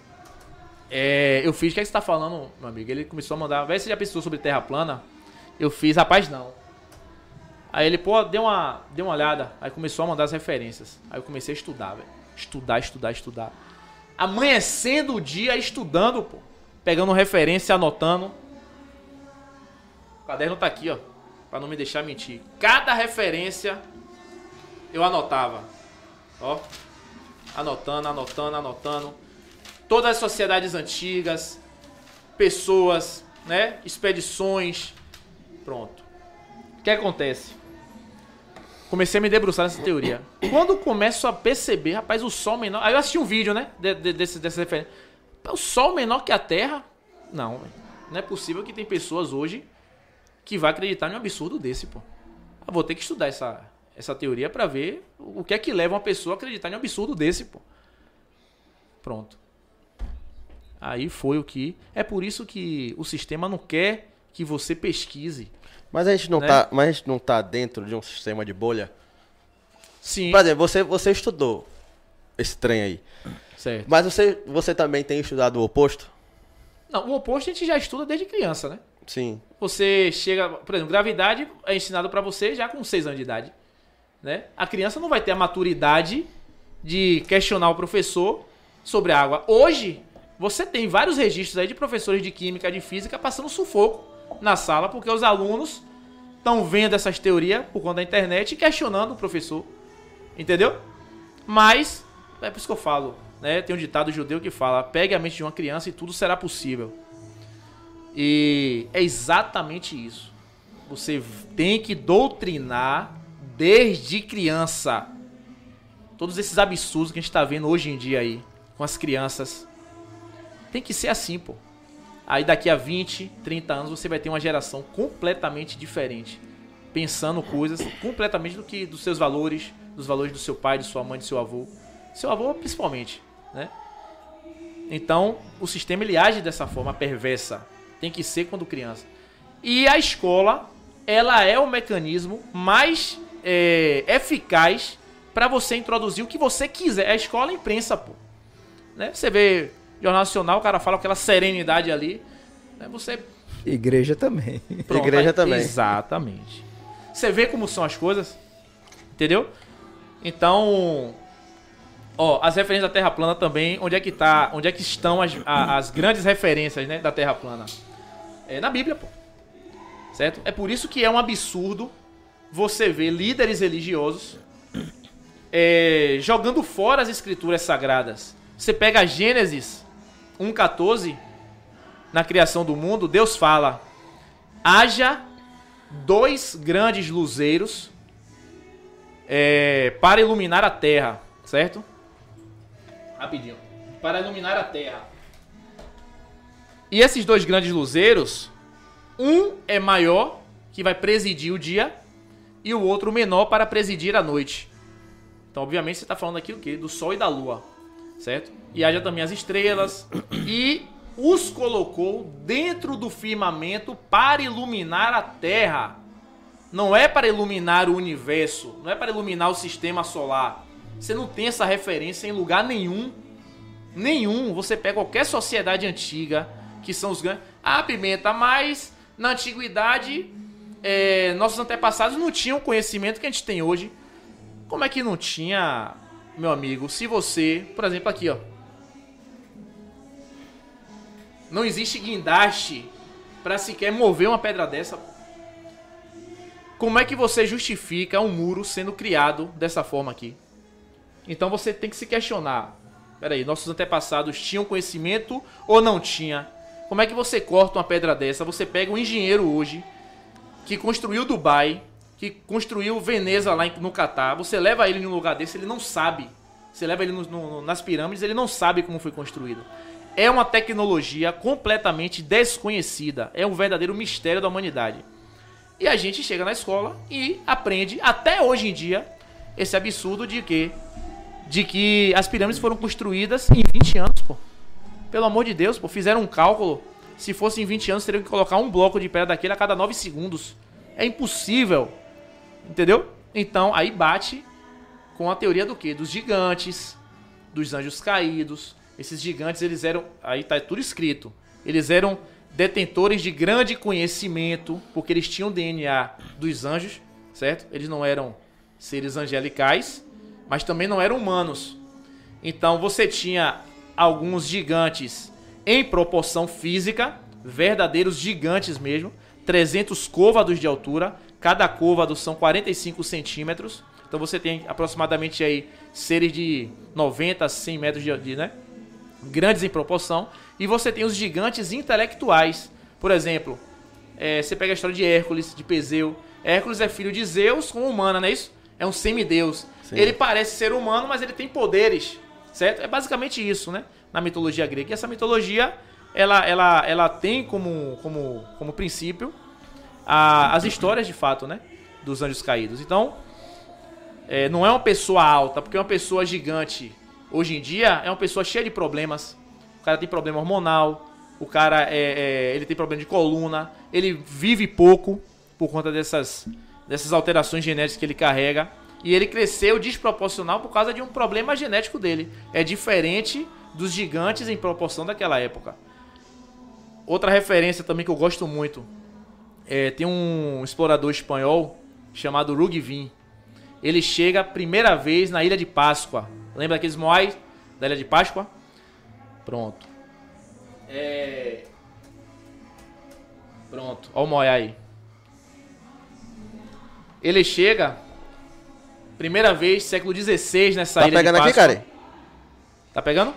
é, 0.91 1.41
eu 1.43 1.51
fiz, 1.51 1.71
o 1.71 1.73
que, 1.73 1.79
é 1.79 1.83
que 1.83 1.87
você 1.87 1.93
tá 1.93 2.01
falando, 2.01 2.51
meu 2.59 2.69
amigo? 2.69 2.91
Ele 2.91 3.03
começou 3.03 3.35
a 3.35 3.39
mandar, 3.39 3.63
velho, 3.63 3.79
você 3.79 3.89
já 3.89 3.97
pensou 3.97 4.21
sobre 4.21 4.37
Terra 4.37 4.61
plana? 4.61 5.01
Eu 5.59 5.71
fiz, 5.71 5.95
rapaz, 5.95 6.29
não. 6.29 6.51
Aí 7.75 7.85
ele, 7.87 7.97
pô, 7.97 8.23
deu 8.23 8.43
uma, 8.43 8.83
deu 8.91 9.05
uma 9.05 9.13
olhada. 9.13 9.51
Aí 9.59 9.69
começou 9.69 10.05
a 10.05 10.07
mandar 10.07 10.23
as 10.23 10.31
referências. 10.31 10.97
Aí 11.11 11.19
eu 11.19 11.23
comecei 11.23 11.53
a 11.53 11.57
estudar, 11.57 11.93
velho. 11.95 12.07
Estudar, 12.33 12.79
estudar, 12.79 13.11
estudar. 13.11 13.51
Amanhecendo 14.17 15.15
o 15.15 15.19
dia 15.19 15.57
estudando, 15.57 16.23
pô. 16.23 16.37
Pegando 16.85 17.11
referência, 17.11 17.75
anotando. 17.75 18.31
O 20.23 20.25
caderno 20.25 20.55
tá 20.55 20.65
aqui, 20.65 20.89
ó. 20.89 20.97
Pra 21.49 21.59
não 21.59 21.67
me 21.67 21.75
deixar 21.75 22.01
mentir. 22.01 22.39
Cada 22.61 22.93
referência 22.93 23.77
eu 24.93 25.03
anotava. 25.03 25.61
Ó. 26.39 26.59
Anotando, 27.57 28.07
anotando, 28.07 28.55
anotando. 28.55 29.13
Todas 29.89 30.11
as 30.11 30.17
sociedades 30.17 30.75
antigas, 30.75 31.59
pessoas, 32.37 33.25
né? 33.45 33.79
Expedições. 33.83 34.93
Pronto. 35.65 36.01
O 36.79 36.81
que 36.81 36.89
acontece? 36.89 37.64
Comecei 38.95 39.17
a 39.17 39.21
me 39.21 39.29
debruçar 39.29 39.65
nessa 39.65 39.81
teoria. 39.81 40.21
Quando 40.49 40.77
começo 40.77 41.27
a 41.27 41.33
perceber, 41.33 41.93
rapaz, 41.95 42.23
o 42.23 42.29
Sol 42.29 42.57
menor. 42.57 42.81
Aí 42.81 42.93
eu 42.93 42.97
assisti 42.97 43.17
um 43.17 43.25
vídeo, 43.25 43.53
né? 43.53 43.69
De, 43.77 43.93
de, 43.93 44.13
desse, 44.13 44.39
dessa 44.39 44.61
referência. 44.61 44.89
O 45.49 45.57
Sol 45.57 45.93
menor 45.93 46.23
que 46.23 46.31
a 46.31 46.39
Terra? 46.39 46.81
Não, 47.31 47.57
véio. 47.57 47.73
não 48.09 48.17
é 48.17 48.21
possível 48.21 48.63
que 48.63 48.71
tem 48.71 48.85
pessoas 48.85 49.33
hoje 49.33 49.65
que 50.45 50.57
vai 50.57 50.71
acreditar 50.71 51.09
em 51.09 51.13
um 51.13 51.17
absurdo 51.17 51.59
desse, 51.59 51.87
pô. 51.87 52.01
Eu 52.65 52.73
vou 52.73 52.85
ter 52.85 52.95
que 52.95 53.01
estudar 53.01 53.27
essa, 53.27 53.69
essa 53.97 54.15
teoria 54.15 54.49
para 54.49 54.65
ver 54.65 55.05
o 55.19 55.43
que 55.43 55.53
é 55.53 55.57
que 55.57 55.73
leva 55.73 55.93
uma 55.93 55.99
pessoa 55.99 56.35
a 56.35 56.37
acreditar 56.37 56.69
em 56.69 56.73
um 56.73 56.77
absurdo 56.77 57.13
desse, 57.13 57.45
pô. 57.45 57.59
Pronto. 59.03 59.37
Aí 60.79 61.09
foi 61.09 61.37
o 61.37 61.43
que. 61.43 61.75
É 61.93 62.01
por 62.01 62.23
isso 62.23 62.45
que 62.45 62.95
o 62.97 63.03
sistema 63.03 63.49
não 63.49 63.57
quer 63.57 64.09
que 64.31 64.45
você 64.45 64.73
pesquise. 64.73 65.51
Mas 65.95 66.09
a 66.09 66.11
gente 66.17 66.29
não, 66.29 66.41
Né? 66.41 66.47
tá, 66.47 66.67
mas 66.73 66.89
a 66.89 66.91
gente 66.91 67.07
não 67.07 67.17
tá 67.17 67.41
dentro 67.41 67.85
de 67.85 67.95
um 67.95 68.01
sistema 68.01 68.43
de 68.43 68.51
bolha. 68.51 68.91
Sim. 70.01 70.29
Por 70.29 70.41
exemplo, 70.41 70.57
você, 70.67 70.83
você 70.83 71.11
estudou 71.11 71.65
esse 72.37 72.57
trem 72.57 72.81
aí. 72.81 72.99
Certo. 73.55 73.85
Mas 73.87 74.03
você, 74.03 74.37
você 74.45 74.75
também 74.75 75.05
tem 75.05 75.21
estudado 75.21 75.55
o 75.55 75.63
oposto? 75.63 76.11
Não, 76.89 77.07
o 77.07 77.15
oposto 77.15 77.49
a 77.49 77.53
gente 77.53 77.65
já 77.65 77.77
estuda 77.77 78.05
desde 78.05 78.25
criança, 78.25 78.67
né? 78.67 78.79
Sim. 79.07 79.41
Você 79.57 80.11
chega, 80.11 80.49
por 80.49 80.75
exemplo, 80.75 80.91
gravidade 80.91 81.47
é 81.65 81.73
ensinado 81.73 82.09
pra 82.09 82.19
você 82.19 82.53
já 82.55 82.67
com 82.67 82.83
6 82.83 83.07
anos 83.07 83.17
de 83.17 83.23
idade, 83.23 83.53
né? 84.21 84.47
A 84.57 84.67
criança 84.67 84.99
não 84.99 85.07
vai 85.07 85.21
ter 85.21 85.31
a 85.31 85.35
maturidade 85.35 86.25
de 86.83 87.23
questionar 87.25 87.69
o 87.69 87.75
professor 87.75 88.45
sobre 88.83 89.13
a 89.13 89.21
água. 89.21 89.45
Hoje, 89.47 90.03
você 90.37 90.65
tem 90.65 90.89
vários 90.89 91.15
registros 91.15 91.57
aí 91.57 91.67
de 91.67 91.73
professores 91.73 92.21
de 92.21 92.31
química, 92.31 92.69
de 92.69 92.81
física 92.81 93.17
passando 93.17 93.47
sufoco 93.47 94.13
na 94.41 94.55
sala 94.55 94.89
porque 94.89 95.09
os 95.09 95.23
alunos 95.23 95.81
estão 96.37 96.63
vendo 96.65 96.93
essas 96.93 97.17
teorias 97.17 97.65
por 97.73 97.81
conta 97.81 97.95
da 97.95 98.03
internet 98.03 98.51
e 98.51 98.55
questionando 98.55 99.13
o 99.13 99.15
professor. 99.15 99.65
Entendeu? 100.37 100.77
Mas 101.47 102.05
é 102.41 102.49
por 102.49 102.57
isso 102.57 102.67
que 102.67 102.71
eu 102.71 102.77
falo, 102.77 103.15
né? 103.41 103.61
Tem 103.61 103.75
um 103.75 103.79
ditado 103.79 104.11
judeu 104.11 104.39
que 104.39 104.51
fala: 104.51 104.83
"Pegue 104.83 105.15
a 105.15 105.19
mente 105.19 105.37
de 105.37 105.43
uma 105.43 105.51
criança 105.51 105.89
e 105.89 105.91
tudo 105.91 106.13
será 106.13 106.35
possível". 106.37 106.93
E 108.15 108.87
é 108.93 109.01
exatamente 109.01 109.95
isso. 109.95 110.33
Você 110.89 111.21
tem 111.55 111.81
que 111.81 111.95
doutrinar 111.95 113.13
desde 113.57 114.21
criança. 114.21 115.07
Todos 116.17 116.37
esses 116.37 116.57
absurdos 116.57 117.11
que 117.11 117.19
a 117.19 117.21
gente 117.21 117.31
tá 117.31 117.43
vendo 117.43 117.67
hoje 117.67 117.89
em 117.89 117.97
dia 117.97 118.19
aí 118.19 118.41
com 118.77 118.83
as 118.83 118.97
crianças. 118.97 119.67
Tem 120.71 120.81
que 120.81 120.93
ser 120.93 121.07
assim, 121.07 121.39
pô. 121.39 121.55
Aí 122.27 122.43
daqui 122.43 122.69
a 122.69 122.75
20, 122.75 123.31
30 123.43 123.73
anos 123.73 123.89
você 123.91 124.09
vai 124.09 124.19
ter 124.19 124.29
uma 124.29 124.39
geração 124.39 124.81
completamente 124.81 125.77
diferente, 125.77 126.39
pensando 126.93 127.41
coisas 127.43 127.81
completamente 128.01 128.55
do 128.55 128.63
que 128.63 128.85
dos 128.85 129.01
seus 129.01 129.17
valores, 129.17 129.73
dos 129.95 130.07
valores 130.07 130.31
do 130.31 130.39
seu 130.39 130.55
pai, 130.55 130.77
de 130.77 130.85
sua 130.85 131.03
mãe, 131.03 131.19
de 131.19 131.25
seu 131.25 131.37
avô, 131.37 131.67
seu 132.13 132.31
avô 132.31 132.53
principalmente, 132.53 133.21
né? 133.53 133.69
Então, 134.89 135.37
o 135.59 135.67
sistema 135.67 136.03
ele 136.03 136.15
age 136.15 136.41
dessa 136.41 136.67
forma 136.67 136.93
perversa. 136.93 137.65
Tem 137.99 138.11
que 138.11 138.23
ser 138.23 138.45
quando 138.45 138.65
criança. 138.65 139.05
E 139.63 139.87
a 139.87 139.97
escola, 139.97 140.69
ela 141.07 141.43
é 141.43 141.57
o 141.57 141.67
mecanismo 141.67 142.43
mais 142.53 143.19
é, 143.43 144.03
eficaz 144.07 144.97
para 145.33 145.47
você 145.47 145.75
introduzir 145.75 146.23
o 146.23 146.27
que 146.27 146.37
você 146.37 146.67
quiser. 146.67 147.09
A 147.09 147.15
escola 147.15 147.51
é 147.51 147.55
a 147.55 147.57
imprensa, 147.57 147.97
pô. 147.97 148.13
Né? 148.95 149.11
Você 149.13 149.29
vê 149.29 149.71
Jornal 150.01 150.21
Nacional, 150.21 150.59
o 150.59 150.61
cara 150.61 150.79
fala 150.79 150.97
aquela 150.97 151.15
serenidade 151.15 151.91
ali. 151.91 152.21
Né? 152.77 152.87
Você 152.91 153.19
Igreja 153.65 154.15
também. 154.15 154.59
Pronto, 154.87 155.07
Igreja 155.07 155.29
aí- 155.29 155.33
também. 155.33 155.59
Exatamente. 155.59 156.63
Você 157.13 157.31
vê 157.31 157.45
como 157.47 157.67
são 157.67 157.83
as 157.83 157.95
coisas? 157.97 158.37
Entendeu? 159.13 159.49
Então, 160.23 161.15
ó, 162.17 162.39
as 162.43 162.55
referências 162.55 162.89
da 162.89 162.93
Terra 162.93 163.09
plana 163.11 163.33
também, 163.35 163.77
onde 163.81 163.95
é 163.95 163.99
que 163.99 164.11
tá, 164.11 164.51
onde 164.53 164.67
é 164.67 164.71
que 164.71 164.81
estão 164.81 165.21
as, 165.21 165.35
a- 165.45 165.77
as 165.77 165.89
grandes 165.91 166.25
referências, 166.25 166.87
né, 166.87 166.99
da 166.99 167.11
Terra 167.11 167.33
plana? 167.33 167.65
É 168.47 168.59
na 168.59 168.69
Bíblia, 168.69 168.95
pô. 168.95 169.07
Certo? 170.13 170.41
É 170.45 170.51
por 170.51 170.69
isso 170.69 170.87
que 170.87 171.03
é 171.03 171.09
um 171.09 171.17
absurdo 171.17 171.91
você 172.51 172.89
ver 172.89 173.09
líderes 173.09 173.59
religiosos 173.61 174.37
é, 175.51 176.17
jogando 176.21 176.61
fora 176.63 177.01
as 177.01 177.09
escrituras 177.09 177.61
sagradas. 177.61 178.35
Você 178.57 178.73
pega 178.73 179.01
a 179.01 179.05
Gênesis 179.05 179.84
1:14, 180.39 181.17
na 182.11 182.23
criação 182.23 182.63
do 182.65 182.75
mundo, 182.75 183.07
Deus 183.07 183.35
fala: 183.35 183.81
haja 184.63 185.21
dois 186.05 186.55
grandes 186.55 187.09
luzeiros 187.09 187.89
é, 189.27 189.91
para 190.01 190.21
iluminar 190.21 190.63
a 190.63 190.69
terra, 190.69 191.21
certo? 191.43 191.83
Rapidinho. 193.17 193.55
Para 194.01 194.19
iluminar 194.19 194.57
a 194.57 194.63
terra. 194.63 195.07
E 196.91 197.01
esses 197.01 197.25
dois 197.25 197.43
grandes 197.43 197.71
luzeiros, 197.71 198.51
um 199.17 199.55
é 199.67 199.79
maior, 199.79 200.41
que 200.71 200.83
vai 200.83 200.93
presidir 200.93 201.51
o 201.51 201.59
dia, 201.59 201.95
e 202.63 202.73
o 202.73 202.81
outro 202.81 203.11
menor 203.11 203.45
para 203.45 203.65
presidir 203.65 204.15
a 204.15 204.21
noite. 204.23 204.69
Então, 205.51 205.63
obviamente, 205.63 205.97
você 205.97 206.03
está 206.03 206.15
falando 206.15 206.37
aqui 206.37 206.53
o 206.53 206.59
quê? 206.59 206.75
Do 206.75 206.89
Sol 206.89 207.13
e 207.13 207.17
da 207.17 207.27
Lua, 207.27 207.63
certo? 208.19 208.51
E 208.73 208.83
haja 208.83 209.01
também 209.01 209.23
as 209.23 209.31
estrelas, 209.31 210.07
e 210.31 210.85
os 211.17 211.49
colocou 211.49 212.31
dentro 212.45 212.97
do 212.97 213.09
firmamento 213.09 213.95
para 214.09 214.41
iluminar 214.41 215.13
a 215.13 215.21
Terra. 215.21 215.97
Não 216.71 216.95
é 216.95 217.07
para 217.07 217.27
iluminar 217.27 217.89
o 217.89 217.95
universo, 217.95 218.79
não 218.83 218.91
é 218.91 218.95
para 218.95 219.11
iluminar 219.11 219.49
o 219.49 219.55
sistema 219.55 220.03
solar. 220.03 220.65
Você 220.99 221.13
não 221.13 221.27
tem 221.27 221.47
essa 221.47 221.65
referência 221.65 222.27
em 222.27 222.31
lugar 222.31 222.63
nenhum. 222.63 223.11
Nenhum. 223.95 224.53
Você 224.53 224.75
pega 224.75 224.95
qualquer 224.95 225.25
sociedade 225.25 225.85
antiga, 225.85 226.49
que 226.83 226.93
são 226.93 227.11
os 227.11 227.21
grandes. 227.21 227.43
Ah, 227.63 227.81
pimenta, 227.81 228.33
mas 228.33 228.93
na 229.17 229.31
antiguidade, 229.31 230.29
é, 230.83 231.33
nossos 231.35 231.59
antepassados 231.59 232.17
não 232.17 232.31
tinham 232.31 232.57
o 232.57 232.61
conhecimento 232.61 233.19
que 233.19 233.25
a 233.25 233.31
gente 233.31 233.43
tem 233.43 233.61
hoje. 233.61 233.91
Como 234.67 234.83
é 234.83 234.89
que 234.89 235.03
não 235.03 235.15
tinha, 235.15 235.93
meu 236.37 236.51
amigo? 236.51 236.89
Se 236.89 237.07
você, 237.07 237.65
por 237.75 237.85
exemplo, 237.85 238.09
aqui, 238.09 238.29
ó. 238.29 238.37
Não 241.49 241.63
existe 241.63 241.99
guindaste 241.99 242.89
para 243.43 243.57
sequer 243.57 243.91
mover 243.91 244.27
uma 244.27 244.39
pedra 244.39 244.65
dessa. 244.65 244.99
Como 246.77 246.99
é 246.99 247.05
que 247.05 247.15
você 247.15 247.47
justifica 247.47 248.19
um 248.19 248.27
muro 248.27 248.65
sendo 248.65 248.91
criado 248.91 249.45
dessa 249.55 249.83
forma 249.83 250.11
aqui? 250.11 250.35
Então 251.27 251.49
você 251.49 251.73
tem 251.73 251.89
que 251.89 251.95
se 251.95 252.05
questionar. 252.05 252.75
Peraí, 253.19 253.45
nossos 253.45 253.67
antepassados 253.69 254.39
tinham 254.39 254.65
conhecimento 254.65 255.41
ou 255.67 255.81
não 255.81 255.99
tinha? 255.99 256.49
Como 256.89 257.01
é 257.01 257.05
que 257.05 257.13
você 257.13 257.39
corta 257.39 257.79
uma 257.79 257.83
pedra 257.83 258.13
dessa? 258.13 258.43
Você 258.43 258.65
pega 258.65 258.91
um 258.91 258.97
engenheiro 258.97 259.49
hoje 259.49 259.83
que 260.65 260.77
construiu 260.77 261.25
Dubai, 261.25 261.81
que 262.17 262.29
construiu 262.29 262.99
Veneza 262.99 263.53
lá 263.53 263.65
no 263.79 263.91
Catar, 263.91 264.35
você 264.35 264.59
leva 264.59 264.87
ele 264.89 264.99
em 264.99 265.05
um 265.05 265.11
lugar 265.11 265.35
desse, 265.35 265.57
ele 265.57 265.65
não 265.65 265.79
sabe. 265.79 266.29
Você 266.71 266.85
leva 266.87 267.03
ele 267.03 267.11
no- 267.11 267.23
no- 267.23 267.61
nas 267.61 267.81
pirâmides, 267.81 268.21
ele 268.23 268.33
não 268.33 268.47
sabe 268.47 268.83
como 268.83 268.99
foi 268.99 269.11
construído. 269.11 269.63
É 270.15 270.29
uma 270.31 270.45
tecnologia 270.45 271.31
completamente 271.33 272.21
desconhecida. 272.21 273.29
É 273.33 273.45
um 273.45 273.53
verdadeiro 273.53 273.93
mistério 273.93 274.41
da 274.41 274.47
humanidade. 274.47 275.03
E 275.79 275.87
a 275.89 275.95
gente 275.97 276.23
chega 276.23 276.45
na 276.45 276.53
escola 276.53 276.95
e 277.11 277.41
aprende, 277.45 277.99
até 278.01 278.41
hoje 278.41 278.69
em 278.69 278.73
dia, 278.73 279.05
esse 279.57 279.75
absurdo 279.75 280.25
de 280.25 280.41
que, 280.41 280.71
de 281.47 281.65
que 281.65 282.13
as 282.15 282.27
pirâmides 282.29 282.59
foram 282.59 282.77
construídas 282.77 283.49
em 283.51 283.61
20 283.73 283.97
anos, 283.97 284.21
pô. 284.25 284.37
Pelo 285.11 285.25
amor 285.25 285.43
de 285.43 285.53
Deus, 285.53 285.77
pô, 285.77 285.87
fizeram 285.89 286.21
um 286.21 286.27
cálculo. 286.27 286.81
Se 287.17 287.33
fosse 287.33 287.61
em 287.61 287.65
20 287.65 287.91
anos, 287.91 288.05
teriam 288.05 288.23
que 288.23 288.29
colocar 288.29 288.57
um 288.57 288.69
bloco 288.71 288.99
de 288.99 289.07
pedra 289.09 289.27
daquele 289.27 289.51
a 289.53 289.55
cada 289.57 289.75
9 289.75 289.93
segundos. 289.93 290.55
É 290.97 291.05
impossível. 291.05 291.89
Entendeu? 292.69 293.11
Então, 293.33 293.73
aí 293.73 293.91
bate 293.91 294.43
com 295.17 295.29
a 295.29 295.35
teoria 295.35 295.65
do 295.65 295.75
quê? 295.75 295.93
Dos 295.93 296.09
gigantes, 296.09 296.97
dos 297.53 297.73
anjos 297.73 298.01
caídos. 298.01 298.75
Esses 298.97 299.21
gigantes, 299.21 299.61
eles 299.61 299.83
eram. 299.83 300.05
Aí 300.23 300.43
tá 300.43 300.59
tudo 300.59 300.79
escrito. 300.79 301.31
Eles 301.65 301.89
eram 301.89 302.17
detentores 302.51 303.21
de 303.21 303.31
grande 303.31 303.75
conhecimento, 303.75 304.81
porque 304.93 305.11
eles 305.11 305.27
tinham 305.27 305.51
DNA 305.51 306.11
dos 306.39 306.63
anjos, 306.63 307.01
certo? 307.33 307.65
Eles 307.71 307.89
não 307.89 308.05
eram 308.05 308.35
seres 308.77 309.17
angelicais, 309.17 310.05
mas 310.49 310.63
também 310.63 310.87
não 310.87 311.01
eram 311.01 311.17
humanos. 311.17 311.77
Então 312.41 312.79
você 312.79 313.07
tinha 313.07 313.61
alguns 313.97 314.47
gigantes 314.47 315.31
em 315.65 315.83
proporção 315.83 316.47
física, 316.47 317.19
verdadeiros 317.43 318.17
gigantes 318.17 318.77
mesmo, 318.77 319.11
300 319.45 320.07
côvados 320.07 320.59
de 320.59 320.67
altura, 320.67 321.15
cada 321.45 321.67
côvado 321.67 322.15
são 322.15 322.33
45 322.33 323.03
centímetros. 323.03 323.83
Então 324.07 324.19
você 324.19 324.39
tem 324.39 324.65
aproximadamente 324.67 325.43
aí 325.43 325.69
seres 325.93 326.31
de 326.31 326.69
90 326.95 327.45
a 327.45 327.47
100 327.47 327.77
metros 327.77 328.03
de, 328.03 328.35
né? 328.35 328.51
grandes 329.25 329.61
em 329.61 329.69
proporção. 329.69 330.27
E 330.59 330.65
você 330.65 330.91
tem 330.91 331.03
os 331.03 331.15
gigantes 331.15 331.71
intelectuais. 331.71 332.71
Por 332.99 333.11
exemplo, 333.11 333.59
é, 334.17 334.41
você 334.41 334.55
pega 334.55 334.73
a 334.73 334.73
história 334.73 334.95
de 334.95 335.05
Hércules, 335.05 335.53
de 335.53 335.63
Peseu. 335.63 336.15
Hércules 336.43 336.81
é 336.81 336.89
filho 336.89 337.11
de 337.11 337.23
Zeus 337.23 337.71
com 337.71 337.87
humana, 337.87 338.19
não 338.19 338.27
é 338.27 338.31
isso? 338.31 338.51
É 338.79 338.87
um 338.87 338.91
semideus. 338.91 339.67
Ele 339.91 340.13
parece 340.13 340.55
ser 340.55 340.73
humano, 340.73 341.07
mas 341.07 341.21
ele 341.21 341.33
tem 341.33 341.47
poderes, 341.47 342.19
certo? 342.53 342.81
É 342.81 342.87
basicamente 342.87 343.47
isso, 343.47 343.71
né? 343.71 343.83
Na 344.11 344.19
mitologia 344.19 344.65
grega. 344.65 344.89
E 344.89 344.93
essa 344.93 345.05
mitologia, 345.05 345.75
ela, 346.15 346.43
ela, 346.43 346.83
ela 346.87 347.07
tem 347.07 347.43
como, 347.43 347.99
como, 348.01 348.43
como 348.57 348.73
princípio 348.73 349.31
a- 350.05 350.55
as 350.55 350.63
histórias 350.63 351.07
de 351.07 351.13
fato, 351.13 351.47
né? 351.47 351.59
Dos 352.03 352.21
anjos 352.21 352.41
caídos. 352.41 352.81
Então, 352.81 353.15
é, 354.27 354.49
não 354.49 354.65
é 354.65 354.69
uma 354.69 354.79
pessoa 354.79 355.23
alta, 355.23 355.61
porque 355.61 355.77
uma 355.77 355.83
pessoa 355.85 356.25
gigante 356.25 356.93
hoje 357.31 357.57
em 357.57 357.61
dia 357.61 358.01
é 358.03 358.09
uma 358.09 358.15
pessoa 358.15 358.43
cheia 358.43 358.63
de 358.63 358.71
problemas. 358.71 359.37
O 359.81 359.83
cara 359.85 359.97
tem 359.97 360.07
problema 360.07 360.39
hormonal, 360.39 361.09
o 361.39 361.45
cara 361.45 361.83
é, 361.89 361.97
é, 362.51 362.55
ele 362.55 362.65
tem 362.65 362.75
problema 362.75 362.99
de 362.99 363.05
coluna, 363.05 363.71
ele 363.91 364.13
vive 364.13 364.67
pouco 364.67 365.21
por 365.57 365.69
conta 365.69 365.91
dessas, 365.91 366.47
dessas 366.87 367.13
alterações 367.13 367.63
genéticas 367.63 367.97
que 367.97 368.05
ele 368.05 368.13
carrega. 368.13 368.69
E 369.03 369.13
ele 369.13 369.27
cresceu 369.27 369.77
desproporcional 369.77 370.59
por 370.61 370.69
causa 370.69 370.91
de 370.91 370.99
um 371.01 371.05
problema 371.05 371.55
genético 371.55 371.99
dele. 371.99 372.31
É 372.51 372.63
diferente 372.63 373.47
dos 373.75 373.91
gigantes 373.91 374.47
em 374.49 374.57
proporção 374.57 375.05
daquela 375.05 375.39
época. 375.39 375.75
Outra 377.05 377.29
referência 377.29 377.83
também 377.83 378.03
que 378.03 378.09
eu 378.09 378.15
gosto 378.15 378.47
muito 378.47 378.83
é, 379.67 379.91
tem 379.91 380.05
um 380.05 380.63
explorador 380.63 381.09
espanhol 381.11 381.79
chamado 382.13 382.55
Rugvin. 382.55 383.11
Ele 383.81 384.01
chega 384.01 384.41
a 384.41 384.43
primeira 384.43 384.95
vez 384.95 385.29
na 385.29 385.43
Ilha 385.43 385.57
de 385.57 385.65
Páscoa. 385.65 386.29
Lembra 386.55 386.77
daqueles 386.77 386.95
moais 386.95 387.37
da 387.79 387.87
Ilha 387.87 387.95
de 387.95 388.05
Páscoa? 388.05 388.47
Pronto. 389.45 389.87
É... 390.89 391.63
Pronto, 393.69 394.09
olha 394.13 394.23
o 394.23 394.27
moai 394.27 394.47
aí. 394.47 394.75
Ele 397.21 397.43
chega 397.43 397.97
primeira 399.17 399.53
vez, 399.53 399.83
século 399.83 400.15
XVI, 400.15 400.75
nessa 400.75 401.01
Tá 401.01 401.07
ilha 401.07 401.17
pegando 401.17 401.35
de 401.35 401.41
aqui, 401.41 401.53
Páscoa. 401.53 401.67
cara? 401.75 401.85
Tá 402.93 403.01
pegando? 403.01 403.33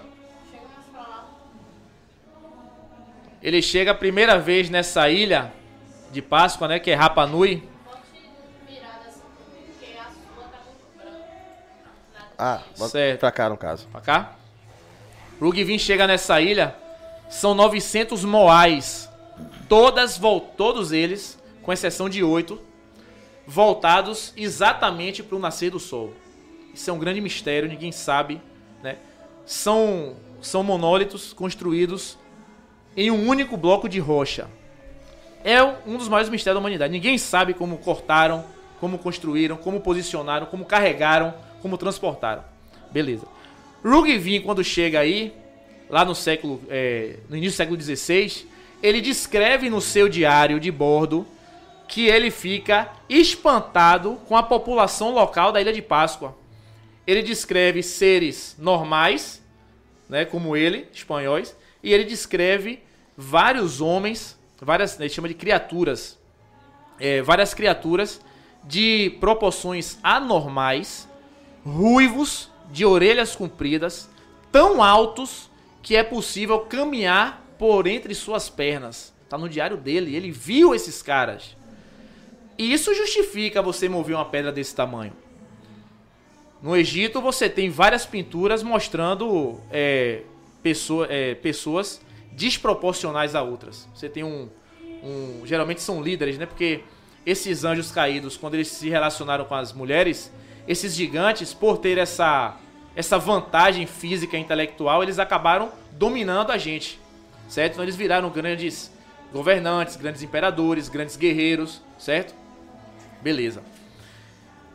Ele 3.43 3.63
chega 3.63 3.93
a 3.93 3.95
primeira 3.95 4.39
vez 4.39 4.69
nessa 4.69 5.09
ilha 5.09 5.53
de 6.11 6.23
Páscoa, 6.23 6.69
né? 6.69 6.79
Que 6.79 6.91
é 6.91 6.95
Rapa 6.95 7.27
Nui. 7.27 7.63
Ah, 12.37 12.63
Certo. 12.75 13.21
pra 13.21 13.33
cá 13.33 13.49
no 13.49 13.57
caso. 13.57 13.89
Pra 13.91 14.01
cá. 14.01 14.37
Rugvin 15.41 15.79
chega 15.79 16.07
nessa 16.07 16.41
ilha. 16.41 16.75
São 17.29 17.53
900 17.55 18.25
moais. 18.25 19.11
Todas, 19.69 20.21
todos 20.57 20.93
eles, 20.93 21.39
com 21.63 21.73
exceção 21.73 22.09
de 22.09 22.23
oito, 22.23 22.61
voltados 23.47 24.33
exatamente 24.37 25.23
para 25.23 25.37
o 25.37 25.39
nascer 25.41 25.71
do 25.71 25.81
sol. 25.81 26.13
Isso 26.73 26.89
é 26.89 26.93
um 26.93 26.99
grande 26.99 27.21
mistério, 27.21 27.69
ninguém 27.69 27.91
sabe, 27.93 28.41
né? 28.83 28.97
São, 29.45 30.17
são 30.41 30.63
monólitos 30.63 31.33
construídos 31.33 32.17
em 32.97 33.11
um 33.11 33.29
único 33.29 33.57
bloco 33.57 33.89
de 33.89 33.99
rocha. 33.99 34.49
É 35.45 35.63
um 35.63 35.97
dos 35.97 36.09
maiores 36.09 36.29
mistérios 36.31 36.57
da 36.57 36.61
humanidade. 36.61 36.93
Ninguém 36.93 37.19
sabe 37.19 37.55
como 37.55 37.79
cortaram, 37.79 38.45
como 38.81 38.99
construíram, 38.99 39.57
como 39.57 39.81
posicionaram, 39.81 40.47
como 40.47 40.65
carregaram, 40.65 41.35
como 41.61 41.77
transportaram. 41.77 42.45
Beleza. 42.91 43.27
Rugvin, 43.85 44.41
quando 44.41 44.63
chega 44.65 45.01
aí, 45.01 45.33
lá 45.89 46.05
no 46.05 46.15
século, 46.15 46.61
é, 46.69 47.17
no 47.29 47.37
início 47.37 47.55
do 47.55 47.57
século 47.57 47.81
XVI, 47.81 48.47
ele 48.83 49.01
descreve 49.01 49.71
no 49.71 49.81
seu 49.81 50.09
diário 50.09 50.61
de 50.61 50.71
bordo 50.71 51.27
que 51.87 52.07
ele 52.07 52.31
fica 52.31 52.91
espantado 53.09 54.21
com 54.27 54.37
a 54.37 54.43
população 54.43 55.13
local 55.13 55.51
da 55.51 55.61
Ilha 55.61 55.73
de 55.73 55.81
Páscoa. 55.81 56.37
Ele 57.07 57.23
descreve 57.23 57.83
seres 57.83 58.55
normais, 58.59 59.43
né, 60.09 60.25
como 60.27 60.55
ele, 60.55 60.87
espanhóis, 60.93 61.57
e 61.83 61.93
ele 61.93 62.05
descreve 62.05 62.81
vários 63.17 63.81
homens, 63.81 64.38
várias, 64.61 64.99
ele 64.99 65.09
chama 65.09 65.29
de 65.29 65.35
criaturas, 65.35 66.19
é, 66.99 67.23
várias 67.23 67.55
criaturas 67.55 68.21
de 68.65 69.17
proporções 69.21 69.99
anormais, 70.03 71.09
ruivos, 71.65 72.51
de 72.71 72.85
orelhas 72.85 73.35
compridas, 73.35 74.09
tão 74.53 74.83
altos 74.83 75.51
que 75.83 75.97
é 75.97 76.03
possível 76.03 76.61
caminhar 76.61 77.45
por 77.59 77.87
entre 77.87 78.15
suas 78.15 78.49
pernas. 78.49 79.15
Tá 79.29 79.39
no 79.39 79.49
diário 79.49 79.77
dele, 79.77 80.15
ele 80.15 80.31
viu 80.31 80.75
esses 80.75 81.03
caras. 81.03 81.57
E 82.57 82.73
isso 82.73 82.95
justifica 82.95 83.63
você 83.63 83.89
mover 83.89 84.17
uma 84.17 84.25
pedra 84.25 84.51
desse 84.51 84.75
tamanho. 84.75 85.13
No 86.61 86.77
Egito 86.77 87.21
você 87.21 87.49
tem 87.49 87.71
várias 87.71 88.05
pinturas 88.05 88.63
mostrando 88.63 89.61
é, 89.71 90.23
pessoa, 90.63 91.07
é, 91.09 91.35
pessoas 91.37 92.01
desproporcionais 92.39 93.35
a 93.35 93.43
outras. 93.43 93.89
Você 93.93 94.09
tem 94.09 94.23
um, 94.23 94.49
um. 95.03 95.43
Geralmente 95.45 95.83
são 95.83 96.01
líderes, 96.01 96.39
né? 96.39 96.47
Porque 96.47 96.83
esses 97.27 97.65
anjos 97.65 97.91
caídos, 97.91 98.37
quando 98.37 98.55
eles 98.55 98.69
se 98.69 98.89
relacionaram 98.89 99.45
com 99.45 99.55
as 99.57 99.73
mulheres, 99.73 100.33
esses 100.67 100.95
gigantes, 100.95 101.53
por 101.53 101.79
ter 101.79 101.99
essa, 101.99 102.57
essa 102.95 103.19
vantagem 103.19 103.87
física 103.87 104.37
e 104.37 104.41
intelectual, 104.41 105.03
eles 105.03 105.19
acabaram 105.19 105.71
dominando 105.93 106.53
a 106.53 106.57
gente. 106.57 106.99
Certo? 107.49 107.73
Então 107.73 107.85
eles 107.85 107.97
viraram 107.97 108.31
grandes 108.31 108.93
governantes, 109.33 109.97
grandes 109.97 110.23
imperadores, 110.23 110.89
grandes 110.89 111.17
guerreiros, 111.17 111.83
certo? 111.99 112.35
Beleza. 113.21 113.63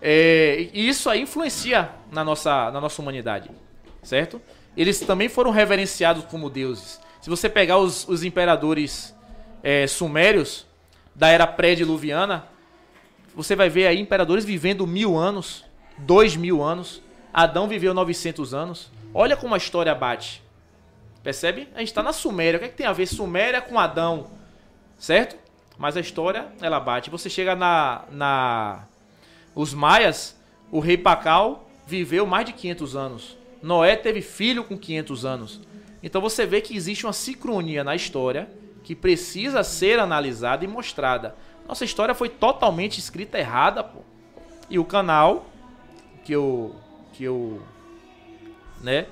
É, 0.02 0.68
e 0.74 0.90
isso 0.90 1.10
aí 1.10 1.22
influencia 1.22 1.90
na 2.12 2.24
nossa, 2.24 2.70
na 2.72 2.82
nossa 2.82 3.02
humanidade, 3.02 3.50
certo? 4.02 4.42
Eles 4.76 5.00
também 5.00 5.30
foram 5.30 5.52
reverenciados 5.52 6.26
como 6.26 6.50
deuses. 6.50 7.00
Se 7.24 7.30
você 7.30 7.48
pegar 7.48 7.78
os, 7.78 8.06
os 8.10 8.22
imperadores 8.26 9.16
é, 9.64 9.88
sumérios 9.88 10.66
da 11.16 11.30
era 11.30 11.48
pré-diluviana, 11.48 12.46
você 13.34 13.56
vai 13.56 13.70
ver 13.70 13.88
aí 13.88 13.98
imperadores 13.98 14.44
vivendo 14.44 14.86
mil 14.86 15.18
anos, 15.18 15.64
dois 15.98 16.36
mil 16.36 16.62
anos. 16.62 17.02
Adão 17.34 17.66
viveu 17.66 17.94
900 17.94 18.54
anos. 18.54 18.92
Olha 19.14 19.38
como 19.38 19.56
a 19.56 19.58
história 19.58 19.96
bate. 19.96 20.44
Percebe? 21.24 21.70
A 21.74 21.80
gente 21.80 21.88
está 21.88 22.04
na 22.04 22.12
Suméria. 22.12 22.58
O 22.58 22.60
que, 22.60 22.66
é 22.66 22.68
que 22.68 22.76
tem 22.76 22.86
a 22.86 22.92
ver 22.92 23.06
Suméria 23.06 23.62
com 23.62 23.80
Adão? 23.80 24.28
Certo? 25.00 25.38
Mas 25.78 25.96
a 25.96 26.02
história, 26.02 26.48
ela 26.60 26.78
bate. 26.82 27.10
Você 27.10 27.30
chega 27.30 27.56
na, 27.56 28.04
na 28.12 28.84
os 29.56 29.74
maias, 29.74 30.38
o 30.70 30.82
rei 30.82 30.98
Pacal 30.98 31.70
viveu 31.88 32.26
mais 32.26 32.46
de 32.46 32.52
500 32.52 32.98
anos. 32.98 33.38
Noé 33.62 33.96
teve 33.96 34.22
filho 34.22 34.66
com 34.66 34.78
500 34.78 35.24
anos. 35.24 35.62
Então 36.04 36.22
você 36.22 36.46
vê 36.46 36.60
que 36.62 36.76
existe 36.76 37.06
uma 37.06 37.14
sincronia 37.14 37.84
na 37.84 37.96
história 37.96 38.50
que 38.84 38.94
precisa 38.94 39.64
ser 39.64 39.98
analisada 40.00 40.66
e 40.66 40.68
mostrada. 40.68 41.34
Nossa 41.68 41.86
história 41.86 42.14
foi 42.14 42.28
totalmente 42.28 43.00
escrita 43.00 43.40
errada, 43.40 43.82
pô. 43.84 44.00
E 44.70 44.78
o 44.78 44.84
canal 44.84 45.46
que 46.26 46.34
eu 46.34 46.76
que 47.14 47.24
eu 47.24 47.62
né, 48.82 49.06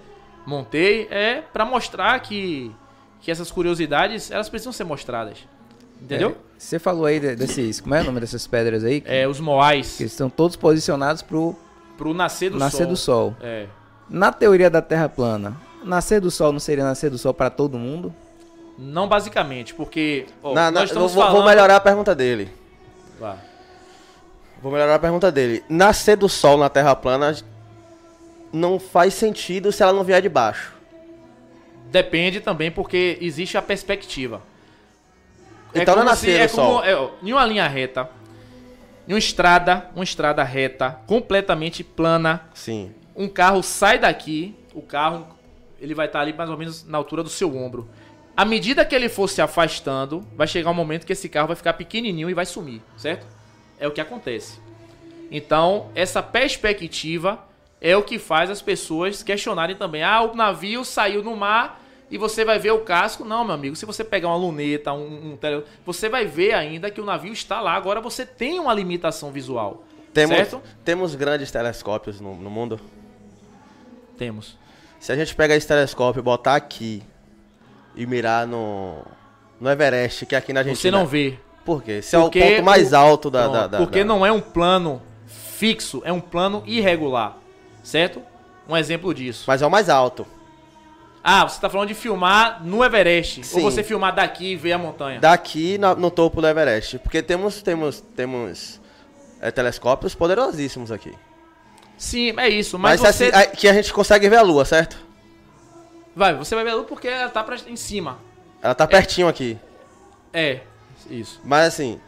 montei 0.45 1.07
é 1.09 1.41
para 1.41 1.63
mostrar 1.65 2.19
que 2.19 2.71
que 3.21 3.29
essas 3.29 3.51
curiosidades, 3.51 4.31
elas 4.31 4.49
precisam 4.49 4.73
ser 4.73 4.83
mostradas. 4.83 5.37
Entendeu? 6.01 6.31
É, 6.31 6.35
você 6.57 6.79
falou 6.79 7.05
aí 7.05 7.19
de- 7.19 7.35
desses. 7.35 7.79
Como 7.79 7.93
é 7.93 8.01
o 8.01 8.03
nome 8.03 8.19
dessas 8.19 8.47
pedras 8.47 8.83
aí? 8.83 9.03
É, 9.05 9.27
os 9.27 9.39
moais 9.39 9.97
Que 9.97 10.05
estão 10.05 10.27
todos 10.29 10.55
posicionados 10.55 11.21
pro 11.21 11.55
pro 11.97 12.13
nascer 12.15 12.49
do 12.49 12.57
nascer 12.57 12.77
sol. 12.77 12.87
do 12.87 12.97
sol. 12.97 13.35
É. 13.39 13.67
Na 14.09 14.31
teoria 14.31 14.69
da 14.71 14.81
Terra 14.81 15.07
plana, 15.07 15.55
nascer 15.83 16.19
do 16.21 16.29
sol 16.31 16.51
não 16.51 16.59
seria 16.59 16.83
nascer 16.83 17.09
do 17.09 17.17
sol 17.17 17.33
para 17.33 17.49
todo 17.49 17.77
mundo? 17.77 18.13
Não 18.77 19.07
basicamente, 19.07 19.73
porque 19.73 20.25
ó, 20.41 20.53
Na- 20.53 20.71
na- 20.71 20.81
nós 20.81 20.89
estamos 20.89 21.13
vou, 21.13 21.23
vou 21.23 21.31
falando... 21.33 21.47
melhorar 21.49 21.75
a 21.75 21.79
pergunta 21.79 22.15
dele. 22.15 22.49
Vá. 23.19 23.37
Vou 24.61 24.71
melhorar 24.71 24.95
a 24.95 24.99
pergunta 24.99 25.31
dele. 25.31 25.63
Nascer 25.69 26.15
do 26.15 26.29
sol 26.29 26.57
na 26.57 26.69
Terra 26.69 26.95
plana 26.95 27.35
não 28.53 28.79
faz 28.79 29.13
sentido 29.13 29.71
se 29.71 29.81
ela 29.83 29.93
não 29.93 30.03
vier 30.03 30.21
de 30.21 30.29
baixo. 30.29 30.73
Depende 31.91 32.39
também 32.39 32.71
porque 32.71 33.17
existe 33.21 33.57
a 33.57 33.61
perspectiva. 33.61 34.41
Então 35.73 35.95
não 35.95 36.03
é 36.03 36.05
nascer 36.05 36.37
do 36.37 36.43
é 36.43 36.47
como, 36.47 36.55
sol. 36.79 36.83
é, 36.83 37.09
em 37.23 37.33
uma 37.33 37.45
linha 37.45 37.67
reta, 37.67 38.09
em 39.07 39.13
uma 39.13 39.19
estrada, 39.19 39.89
uma 39.95 40.03
estrada 40.03 40.43
reta, 40.43 40.99
completamente 41.07 41.83
plana, 41.83 42.41
Sim. 42.53 42.91
um 43.15 43.27
carro 43.27 43.61
sai 43.63 43.97
daqui, 43.97 44.55
o 44.73 44.81
carro 44.81 45.27
ele 45.81 45.95
vai 45.95 46.05
estar 46.05 46.21
ali 46.21 46.31
mais 46.31 46.49
ou 46.49 46.57
menos 46.57 46.85
na 46.85 46.97
altura 46.97 47.23
do 47.23 47.29
seu 47.29 47.57
ombro. 47.57 47.89
À 48.37 48.45
medida 48.45 48.85
que 48.85 48.95
ele 48.95 49.09
for 49.09 49.27
se 49.27 49.41
afastando, 49.41 50.25
vai 50.35 50.47
chegar 50.47 50.69
um 50.69 50.73
momento 50.73 51.05
que 51.05 51.11
esse 51.11 51.27
carro 51.27 51.47
vai 51.47 51.55
ficar 51.55 51.73
pequenininho 51.73 52.29
e 52.29 52.33
vai 52.33 52.45
sumir, 52.45 52.81
certo? 52.95 53.25
É 53.79 53.87
o 53.87 53.91
que 53.91 53.99
acontece. 53.99 54.59
Então, 55.29 55.89
essa 55.95 56.21
perspectiva 56.23 57.43
é 57.81 57.97
o 57.97 58.03
que 58.03 58.19
faz 58.19 58.49
as 58.49 58.61
pessoas 58.61 59.23
questionarem 59.23 59.75
também. 59.75 60.03
Ah, 60.03 60.21
o 60.21 60.35
navio 60.35 60.85
saiu 60.85 61.23
no 61.23 61.35
mar 61.35 61.81
e 62.11 62.17
você 62.17 62.45
vai 62.45 62.59
ver 62.59 62.71
o 62.71 62.81
casco. 62.81 63.25
Não, 63.25 63.43
meu 63.43 63.55
amigo, 63.55 63.75
se 63.75 63.85
você 63.85 64.03
pegar 64.03 64.27
uma 64.27 64.37
luneta, 64.37 64.93
um, 64.93 65.31
um 65.31 65.37
tele... 65.37 65.63
você 65.85 66.07
vai 66.07 66.25
ver 66.25 66.53
ainda 66.53 66.91
que 66.91 67.01
o 67.01 67.05
navio 67.05 67.33
está 67.33 67.59
lá. 67.59 67.73
Agora 67.73 67.99
você 67.99 68.25
tem 68.25 68.59
uma 68.59 68.73
limitação 68.73 69.31
visual. 69.31 69.83
Temos, 70.13 70.35
Certo? 70.35 70.61
temos 70.83 71.15
grandes 71.15 71.49
telescópios 71.49 72.19
no, 72.19 72.35
no 72.35 72.49
mundo. 72.49 72.79
Temos. 74.17 74.57
Se 75.01 75.11
a 75.11 75.15
gente 75.15 75.35
pegar 75.35 75.55
esse 75.55 75.67
telescópio 75.67 76.19
e 76.19 76.23
botar 76.23 76.55
aqui 76.55 77.01
e 77.95 78.05
mirar 78.05 78.45
no, 78.45 78.99
no 79.59 79.69
Everest, 79.69 80.25
que 80.27 80.35
é 80.35 80.37
aqui 80.37 80.53
na 80.53 80.59
Argentina. 80.59 80.79
Você 80.79 80.91
não 80.91 81.07
vê. 81.07 81.37
Por 81.65 81.81
quê? 81.83 82.01
Se 82.03 82.15
é 82.15 82.19
o 82.19 82.23
Porque 82.23 82.39
ponto 82.39 82.63
mais 82.63 82.93
alto 82.93 83.29
da. 83.31 83.41
Pronto, 83.43 83.53
da, 83.55 83.67
da- 83.67 83.77
porque 83.79 83.99
da- 83.99 84.05
não 84.05 84.23
é 84.25 84.31
um 84.31 84.39
plano 84.39 85.01
fixo, 85.25 86.01
é 86.05 86.13
um 86.13 86.21
plano 86.21 86.61
irregular. 86.67 87.37
Certo? 87.83 88.21
Um 88.69 88.77
exemplo 88.77 89.11
disso. 89.13 89.43
Mas 89.47 89.63
é 89.63 89.65
o 89.65 89.71
mais 89.71 89.89
alto. 89.89 90.25
Ah, 91.23 91.47
você 91.47 91.59
tá 91.59 91.67
falando 91.69 91.87
de 91.87 91.95
filmar 91.95 92.63
no 92.63 92.83
Everest. 92.83 93.43
Sim. 93.43 93.57
Ou 93.57 93.71
você 93.71 93.83
filmar 93.83 94.13
daqui 94.13 94.51
e 94.53 94.55
ver 94.55 94.73
a 94.73 94.77
montanha. 94.77 95.19
Daqui 95.19 95.79
na- 95.79 95.95
no 95.95 96.11
topo 96.11 96.41
do 96.41 96.47
Everest. 96.47 96.99
Porque 96.99 97.23
temos, 97.23 97.61
temos, 97.63 98.01
temos 98.15 98.79
é, 99.41 99.49
telescópios 99.51 100.13
poderosíssimos 100.15 100.91
aqui. 100.91 101.11
Sim, 102.01 102.33
é 102.35 102.49
isso. 102.49 102.79
Mas, 102.79 102.99
Mas, 102.99 103.15
você. 103.15 103.25
assim, 103.25 103.49
que 103.51 103.67
a 103.67 103.73
gente 103.73 103.93
consegue 103.93 104.27
ver 104.27 104.37
a 104.37 104.41
lua, 104.41 104.65
certo? 104.65 104.97
Vai, 106.15 106.33
você 106.33 106.55
vai 106.55 106.63
ver 106.63 106.71
a 106.71 106.75
lua 106.75 106.83
porque 106.83 107.07
ela 107.07 107.29
tá 107.29 107.43
pra... 107.43 107.55
em 107.67 107.75
cima. 107.75 108.17
Ela 108.59 108.73
tá 108.73 108.87
pertinho 108.87 109.27
aqui. 109.27 109.55
É, 110.33 110.61
isso. 111.07 111.39
Mas 111.43 111.67
assim, 111.67 112.01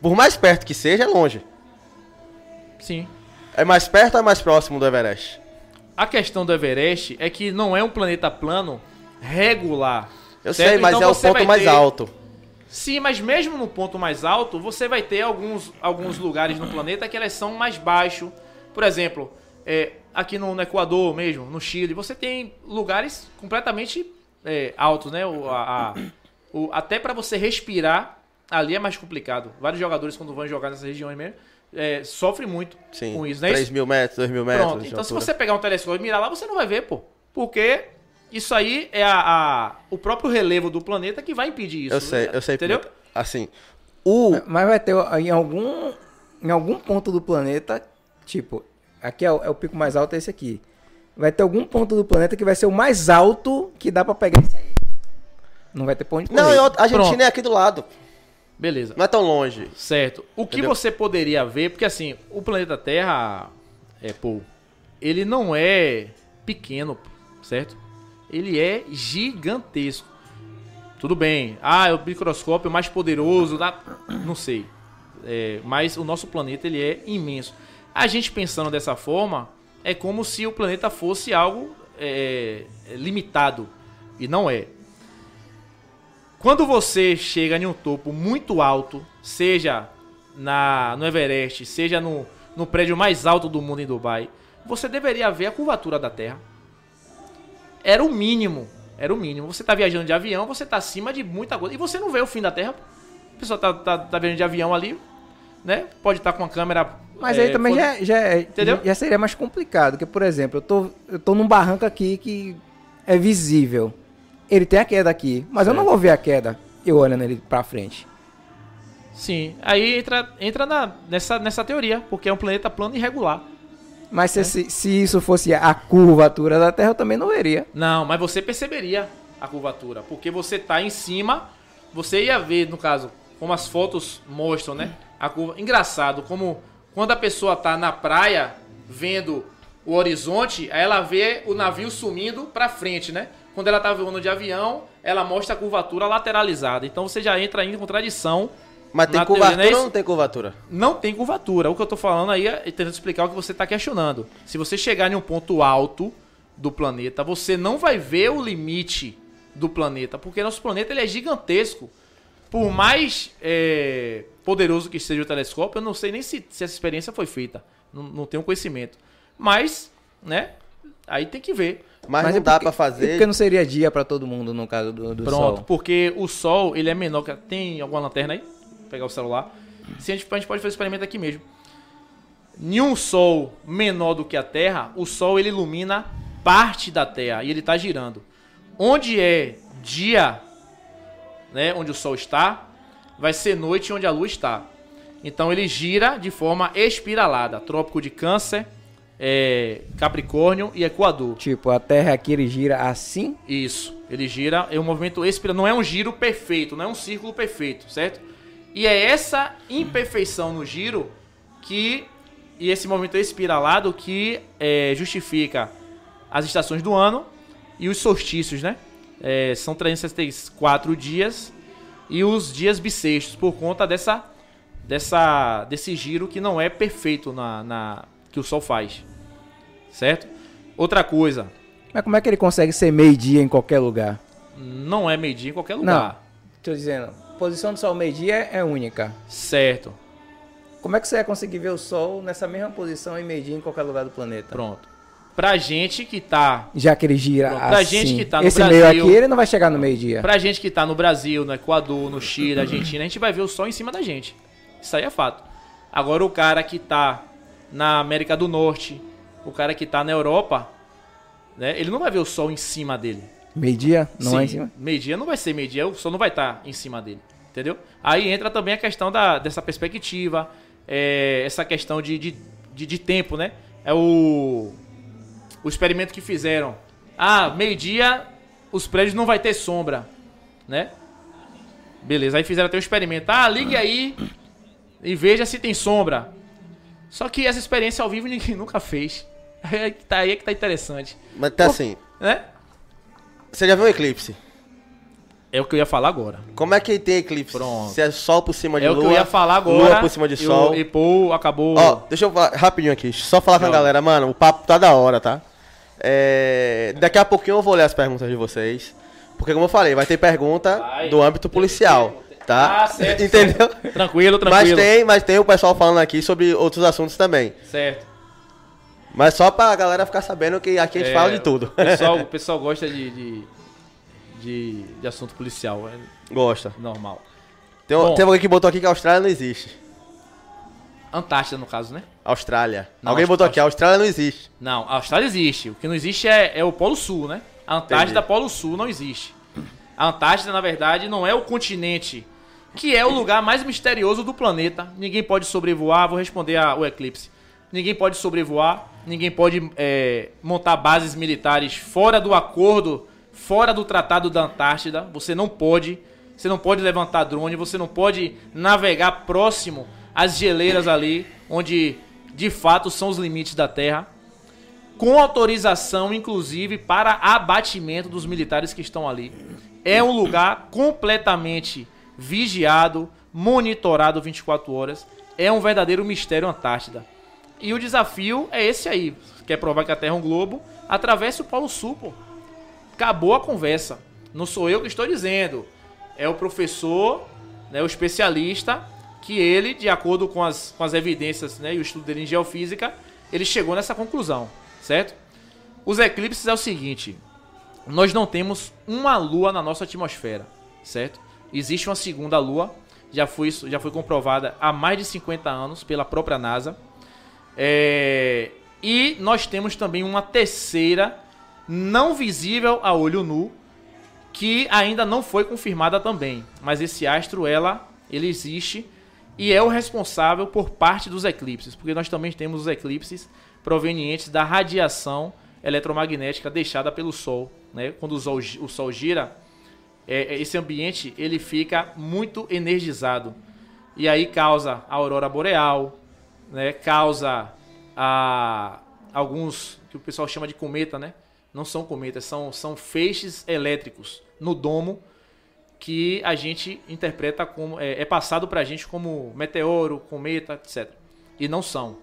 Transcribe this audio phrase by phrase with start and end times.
[0.00, 1.44] por mais perto que seja, é longe.
[2.78, 3.06] Sim.
[3.54, 5.38] É mais perto ou é mais próximo do Everest?
[5.94, 8.80] A questão do Everest é que não é um planeta plano
[9.20, 10.08] regular.
[10.42, 10.70] Eu certo?
[10.70, 12.08] sei, mas Então é o ponto vai mais ter- alto.
[12.70, 17.06] Sim, mas mesmo no ponto mais alto, você vai ter alguns, alguns lugares no planeta
[17.06, 18.30] que elas são mais baixos.
[18.72, 19.32] Por exemplo,
[19.66, 24.10] é, aqui no, no Equador mesmo, no Chile, você tem lugares completamente
[24.44, 25.24] é, altos, né?
[25.26, 25.94] O, a- a-
[26.52, 28.18] o- até para você respirar
[28.50, 29.52] ali é mais complicado.
[29.60, 31.34] Vários jogadores, quando vão jogar nessas regiões mesmo,
[31.72, 33.72] é, sofrem muito Sim, com isso, não é 3 isso?
[33.72, 34.66] mil metros, 2 mil metros.
[34.72, 37.00] Pronto, então se você pegar um telescópio e mirar lá, você não vai ver, pô.
[37.32, 37.84] Porque
[38.32, 41.94] isso aí é a, a- o próprio relevo do planeta que vai impedir isso.
[41.94, 42.56] Eu sei, eu sei.
[42.56, 42.80] Entendeu?
[43.14, 43.46] Assim,
[44.04, 44.32] o...
[44.46, 45.92] Mas vai ter em algum,
[46.42, 47.80] em algum ponto do planeta,
[48.30, 48.64] tipo,
[49.02, 50.60] aqui é o, é o pico mais alto, é esse aqui.
[51.16, 54.14] Vai ter algum ponto do planeta que vai ser o mais alto que dá pra
[54.14, 54.70] pegar isso aí.
[55.74, 57.20] Não vai ter ponto de Não, eu- a Argentina Pronto.
[57.20, 57.84] é aqui do lado.
[58.58, 58.94] Beleza.
[58.96, 59.68] Não é tão longe.
[59.74, 60.24] Certo.
[60.36, 60.74] O que Entendeu?
[60.74, 63.48] você poderia ver, porque assim, o planeta Terra,
[64.02, 64.40] é, pô,
[65.00, 66.08] ele não é
[66.44, 66.96] pequeno,
[67.42, 67.76] certo?
[68.30, 70.06] Ele é gigantesco.
[70.98, 71.58] Tudo bem.
[71.62, 73.78] Ah, é o microscópio mais poderoso, da...
[74.24, 74.66] não sei.
[75.24, 77.54] É, mas o nosso planeta ele é imenso.
[77.94, 79.48] A gente pensando dessa forma,
[79.82, 83.68] é como se o planeta fosse algo é, limitado.
[84.18, 84.66] E não é.
[86.38, 89.88] Quando você chega em um topo muito alto, seja
[90.34, 92.26] na, no Everest, seja no,
[92.56, 94.28] no prédio mais alto do mundo em Dubai,
[94.64, 96.38] você deveria ver a curvatura da Terra.
[97.82, 98.68] Era o mínimo.
[98.96, 99.52] Era o mínimo.
[99.52, 101.74] Você está viajando de avião, você está acima de muita coisa.
[101.74, 102.74] E você não vê o fim da Terra.
[103.34, 104.98] A pessoa tá, tá, tá viajando de avião ali,
[105.64, 105.88] né?
[106.02, 106.98] Pode estar com a câmera.
[107.20, 108.80] Mas é, aí também já, já, é- Entendeu?
[108.84, 109.92] já seria mais complicado.
[109.92, 112.56] Porque, por exemplo, eu tô, eu tô num barranco aqui que
[113.06, 113.92] é visível.
[114.50, 115.90] Ele tem a queda aqui, mas eu não Certo.
[115.90, 118.06] vou ver a queda eu olhando ele pra frente.
[119.12, 119.54] Sim.
[119.62, 123.42] Aí entra, entra na, nessa, nessa teoria, porque é um planeta plano irregular.
[124.10, 124.42] Mas É.
[124.42, 127.66] se, se, se isso fosse a curvatura da Terra, eu também não veria.
[127.74, 129.08] Não, mas você perceberia
[129.40, 131.48] a curvatura, porque você tá em cima,
[131.92, 134.94] você ia ver, no caso, como as fotos mostram, né?
[135.18, 135.60] A curva.
[135.60, 136.60] Engraçado, como
[136.94, 138.54] quando a pessoa tá na praia
[138.88, 139.44] vendo
[139.84, 143.28] o horizonte, ela vê o navio sumindo pra frente, né?
[143.54, 146.86] Quando ela tá voando de avião, ela mostra a curvatura lateralizada.
[146.86, 148.50] Então você já entra em contradição.
[148.92, 150.54] Mas tem teoria, curvatura não é ou não tem curvatura?
[150.70, 151.70] Não tem curvatura.
[151.70, 154.26] O que eu tô falando aí é tentando explicar o que você tá questionando.
[154.44, 156.12] Se você chegar em um ponto alto
[156.56, 159.16] do planeta, você não vai ver o limite
[159.54, 161.90] do planeta, porque nosso planeta ele é gigantesco.
[162.50, 166.74] Por mais é, poderoso que seja o telescópio, eu não sei nem se, se essa
[166.74, 167.62] experiência foi feita.
[167.92, 168.98] Não, não tenho conhecimento.
[169.38, 169.90] Mas,
[170.22, 170.50] né?
[171.06, 171.84] Aí tem que ver.
[172.08, 173.08] Mas, não é dá porque- e fazer.
[173.10, 175.64] porque não seria dia pra todo mundo no caso do, do Pronto, Sol.
[175.64, 177.30] porque o Sol, ele é menor que...
[177.30, 178.40] a- Tem alguma lanterna aí?
[178.40, 179.54] Vou pegar o celular.
[179.98, 181.40] Se a, gente, a gente pode fazer o experimento aqui mesmo.
[182.60, 186.06] Em um Sol menor do que a Terra, o Sol, ele ilumina
[186.44, 188.22] parte da Terra e ele está girando.
[188.78, 190.40] Onde é dia,
[191.52, 192.68] né, onde o Sol está,
[193.18, 194.64] vai ser noite onde a Lua está.
[195.22, 197.60] Então ele gira de forma espiralada.
[197.60, 198.66] Trópico de Câncer,
[199.18, 201.36] é, Capricórnio e Equador.
[201.36, 203.36] Tipo, a Terra aqui ele gira assim.
[203.46, 203.94] Isso.
[204.08, 207.32] Ele gira, é um movimento espiral, não é um giro perfeito, não é um círculo
[207.32, 208.20] perfeito, certo?
[208.74, 211.10] E é essa imperfeição no giro
[211.62, 212.06] que
[212.58, 215.70] e esse movimento espiralado que é, justifica
[216.30, 217.24] as estações do ano
[217.78, 218.76] e os solstícios, né?
[219.22, 221.52] É, são 364 dias
[222.08, 224.24] e os dias bissextos por conta dessa,
[224.84, 229.04] dessa desse giro que não é perfeito na, na que o Sol faz,
[229.90, 230.26] certo?
[230.76, 231.46] Outra coisa,
[231.92, 234.18] Mas como é que ele consegue ser meio-dia em qualquer lugar?
[234.56, 235.80] não é medir em qualquer Não.
[235.80, 236.22] lugar.
[236.62, 239.12] Tô dizendo, posição do Sol meio-dia é, é única.
[239.28, 239.92] Certo.
[240.82, 243.60] Como é que você vai conseguir ver o Sol nessa mesma posição em meio-dia em
[243.60, 244.48] qualquer lugar do planeta?
[244.50, 244.86] Pronto.
[245.40, 246.68] Pra gente que tá.
[246.74, 247.96] Já que ele gira Pronto, pra assim.
[247.96, 250.20] gente que tá no Esse Brasil- meio aqui, ele não vai chegar no meio-dia.
[250.20, 253.32] Pra gente que tá no Brasil, no Equador, no Chile, na Argentina, a gente vai
[253.32, 254.36] ver o sol em cima da gente.
[254.82, 255.42] Isso aí é fato.
[255.90, 257.22] Agora o cara que tá
[257.72, 259.00] na América do Norte,
[259.42, 260.68] o cara que tá na Europa,
[261.56, 261.74] né?
[261.80, 263.22] Ele não vai ver o sol em cima dele.
[263.56, 264.10] Meio-dia?
[264.20, 264.70] Não é em Sim, cima?
[264.76, 267.18] Meio-dia não vai ser meio-dia, o sol não vai estar em cima dele.
[267.50, 267.78] Entendeu?
[268.04, 270.50] Aí entra também a questão da, dessa perspectiva,
[270.86, 272.34] é, essa questão de, de,
[272.74, 273.52] de, de tempo, né?
[273.82, 274.72] É o,
[275.62, 276.76] o experimento que fizeram.
[277.16, 278.26] Ah, meio-dia
[278.72, 280.08] os prédios não vai ter sombra,
[280.66, 280.90] né?
[282.02, 283.26] Beleza, aí fizeram até o experimento.
[283.28, 284.16] Ah, ligue aí
[285.02, 286.32] e veja se tem sombra.
[287.10, 289.26] Só que essa experiência ao vivo ninguém nunca fez.
[289.62, 291.96] Aí é que tá, aí é que tá interessante, Mas tá assim.
[292.18, 292.44] né?
[293.52, 294.34] Você já viu um eclipse?
[295.52, 296.38] É o que eu ia falar agora.
[296.54, 297.52] Como é que tem eclipse?
[297.58, 297.90] Pronto.
[297.90, 299.02] Se é sol por cima de É o lua.
[299.02, 299.88] que eu ia falar agora.
[299.88, 300.70] Lua por cima de e sol.
[300.70, 301.76] O, e Paul acabou.
[301.76, 303.12] Ó, deixa eu falar rapidinho aqui.
[303.12, 304.30] Só falar com a galera, mano.
[304.30, 305.42] O papo tá da hora, tá?
[306.02, 308.94] É, daqui a pouquinho eu vou ler as perguntas de vocês.
[309.38, 311.08] Porque, como eu falei, vai ter pergunta Vai.
[311.08, 312.82] do âmbito policial, tá?
[312.82, 313.68] Ah, certo, Entendeu?
[313.92, 314.76] Tranquilo, Mas tranquilo.
[314.76, 317.54] tem, mas tem o pessoal falando aqui sobre outros assuntos também.
[317.70, 318.06] Certo.
[319.14, 321.66] Mas só pra galera ficar sabendo que aqui a gente É, fala de tudo.
[321.66, 323.44] O pessoal, o pessoal gosta de, de,
[324.40, 325.88] de, de assunto policial.
[325.88, 326.72] É Gosta.
[326.78, 327.20] normal.
[327.88, 328.14] Tem, Bom.
[328.14, 329.76] tem alguém que botou aqui que a Austrália não existe.
[331.12, 332.02] Antártida, no caso, né?
[332.24, 332.88] Austrália.
[333.02, 334.50] Não, alguém botou aqui, a Austrália não existe.
[334.60, 335.70] Não, a Austrália existe.
[335.70, 337.42] O que não existe é, é o Polo Sul, né?
[337.66, 338.26] A Antártida, Entendi.
[338.28, 339.34] Polo Sul, não existe.
[339.96, 342.24] A Antártida, na verdade, não é o continente,
[342.76, 344.92] que é o lugar mais misterioso do planeta.
[344.96, 347.28] Ninguém pode sobrevoar, vou responder a- o eclipse.
[347.72, 354.30] Ninguém pode sobrevoar, ninguém pode é, montar bases militares fora do acordo, fora do Tratado
[354.30, 355.08] da Antártida.
[355.12, 355.98] Você não pode.
[356.36, 361.96] Você não pode levantar drone, você não pode navegar próximo às geleiras ali, onde
[362.34, 364.08] de fato são os limites da Terra,
[364.96, 369.32] com autorização, inclusive, para abatimento dos militares que estão ali.
[369.84, 371.88] É um lugar completamente
[372.18, 375.06] vigiado, monitorado 24 horas.
[375.38, 377.06] É um verdadeiro mistério Antártida.
[377.58, 379.14] E o desafio é esse aí.
[379.46, 380.60] Quer provar que a Terra é um globo?
[380.88, 382.12] Atravesse o Polo Sul, pô.
[382.92, 383.98] Acabou a conversa.
[384.34, 385.66] Não sou eu que estou dizendo.
[386.16, 387.26] É o professor,
[387.70, 388.86] né, o especialista,
[389.20, 392.26] que ele, de acordo com as, com as evidências né, e o estudo dele em
[392.26, 392.94] geofísica,
[393.32, 394.48] ele chegou nessa conclusão,
[394.80, 395.14] certo?
[395.84, 397.16] Os eclipses é o seguinte:
[397.86, 400.46] nós não temos uma lua na nossa atmosfera,
[400.82, 401.20] certo?
[401.52, 402.74] Existe uma segunda lua,
[403.12, 406.76] já foi, já foi comprovada há mais de 50 anos pela própria NASA.
[407.56, 408.50] É,
[408.82, 411.18] e nós temos também uma terceira,
[411.68, 413.52] não visível a olho nu,
[414.32, 416.44] que ainda não foi confirmada também.
[416.62, 418.86] Mas esse astro, ela, ele existe
[419.40, 423.26] e é o responsável por parte dos eclipses, porque nós também temos os eclipses
[423.64, 425.32] provenientes da radiação
[425.64, 427.50] eletromagnética deixada pelo Sol.
[427.72, 427.90] Né?
[427.98, 429.34] Quando o Sol, o Sol gira,
[430.06, 433.34] é, esse ambiente ele fica muito energizado.
[433.96, 435.98] E aí causa a aurora boreal,
[436.52, 436.74] né?
[436.74, 437.50] causa
[437.96, 438.80] a,
[439.10, 441.14] alguns que o pessoal chama de cometa, né?
[441.54, 445.02] Não são cometas, são, são feixes elétricos no domo
[445.80, 447.80] que a gente interpreta como.
[447.80, 450.90] É, é passado pra gente como meteoro, cometa, etc.
[451.40, 451.96] E não são,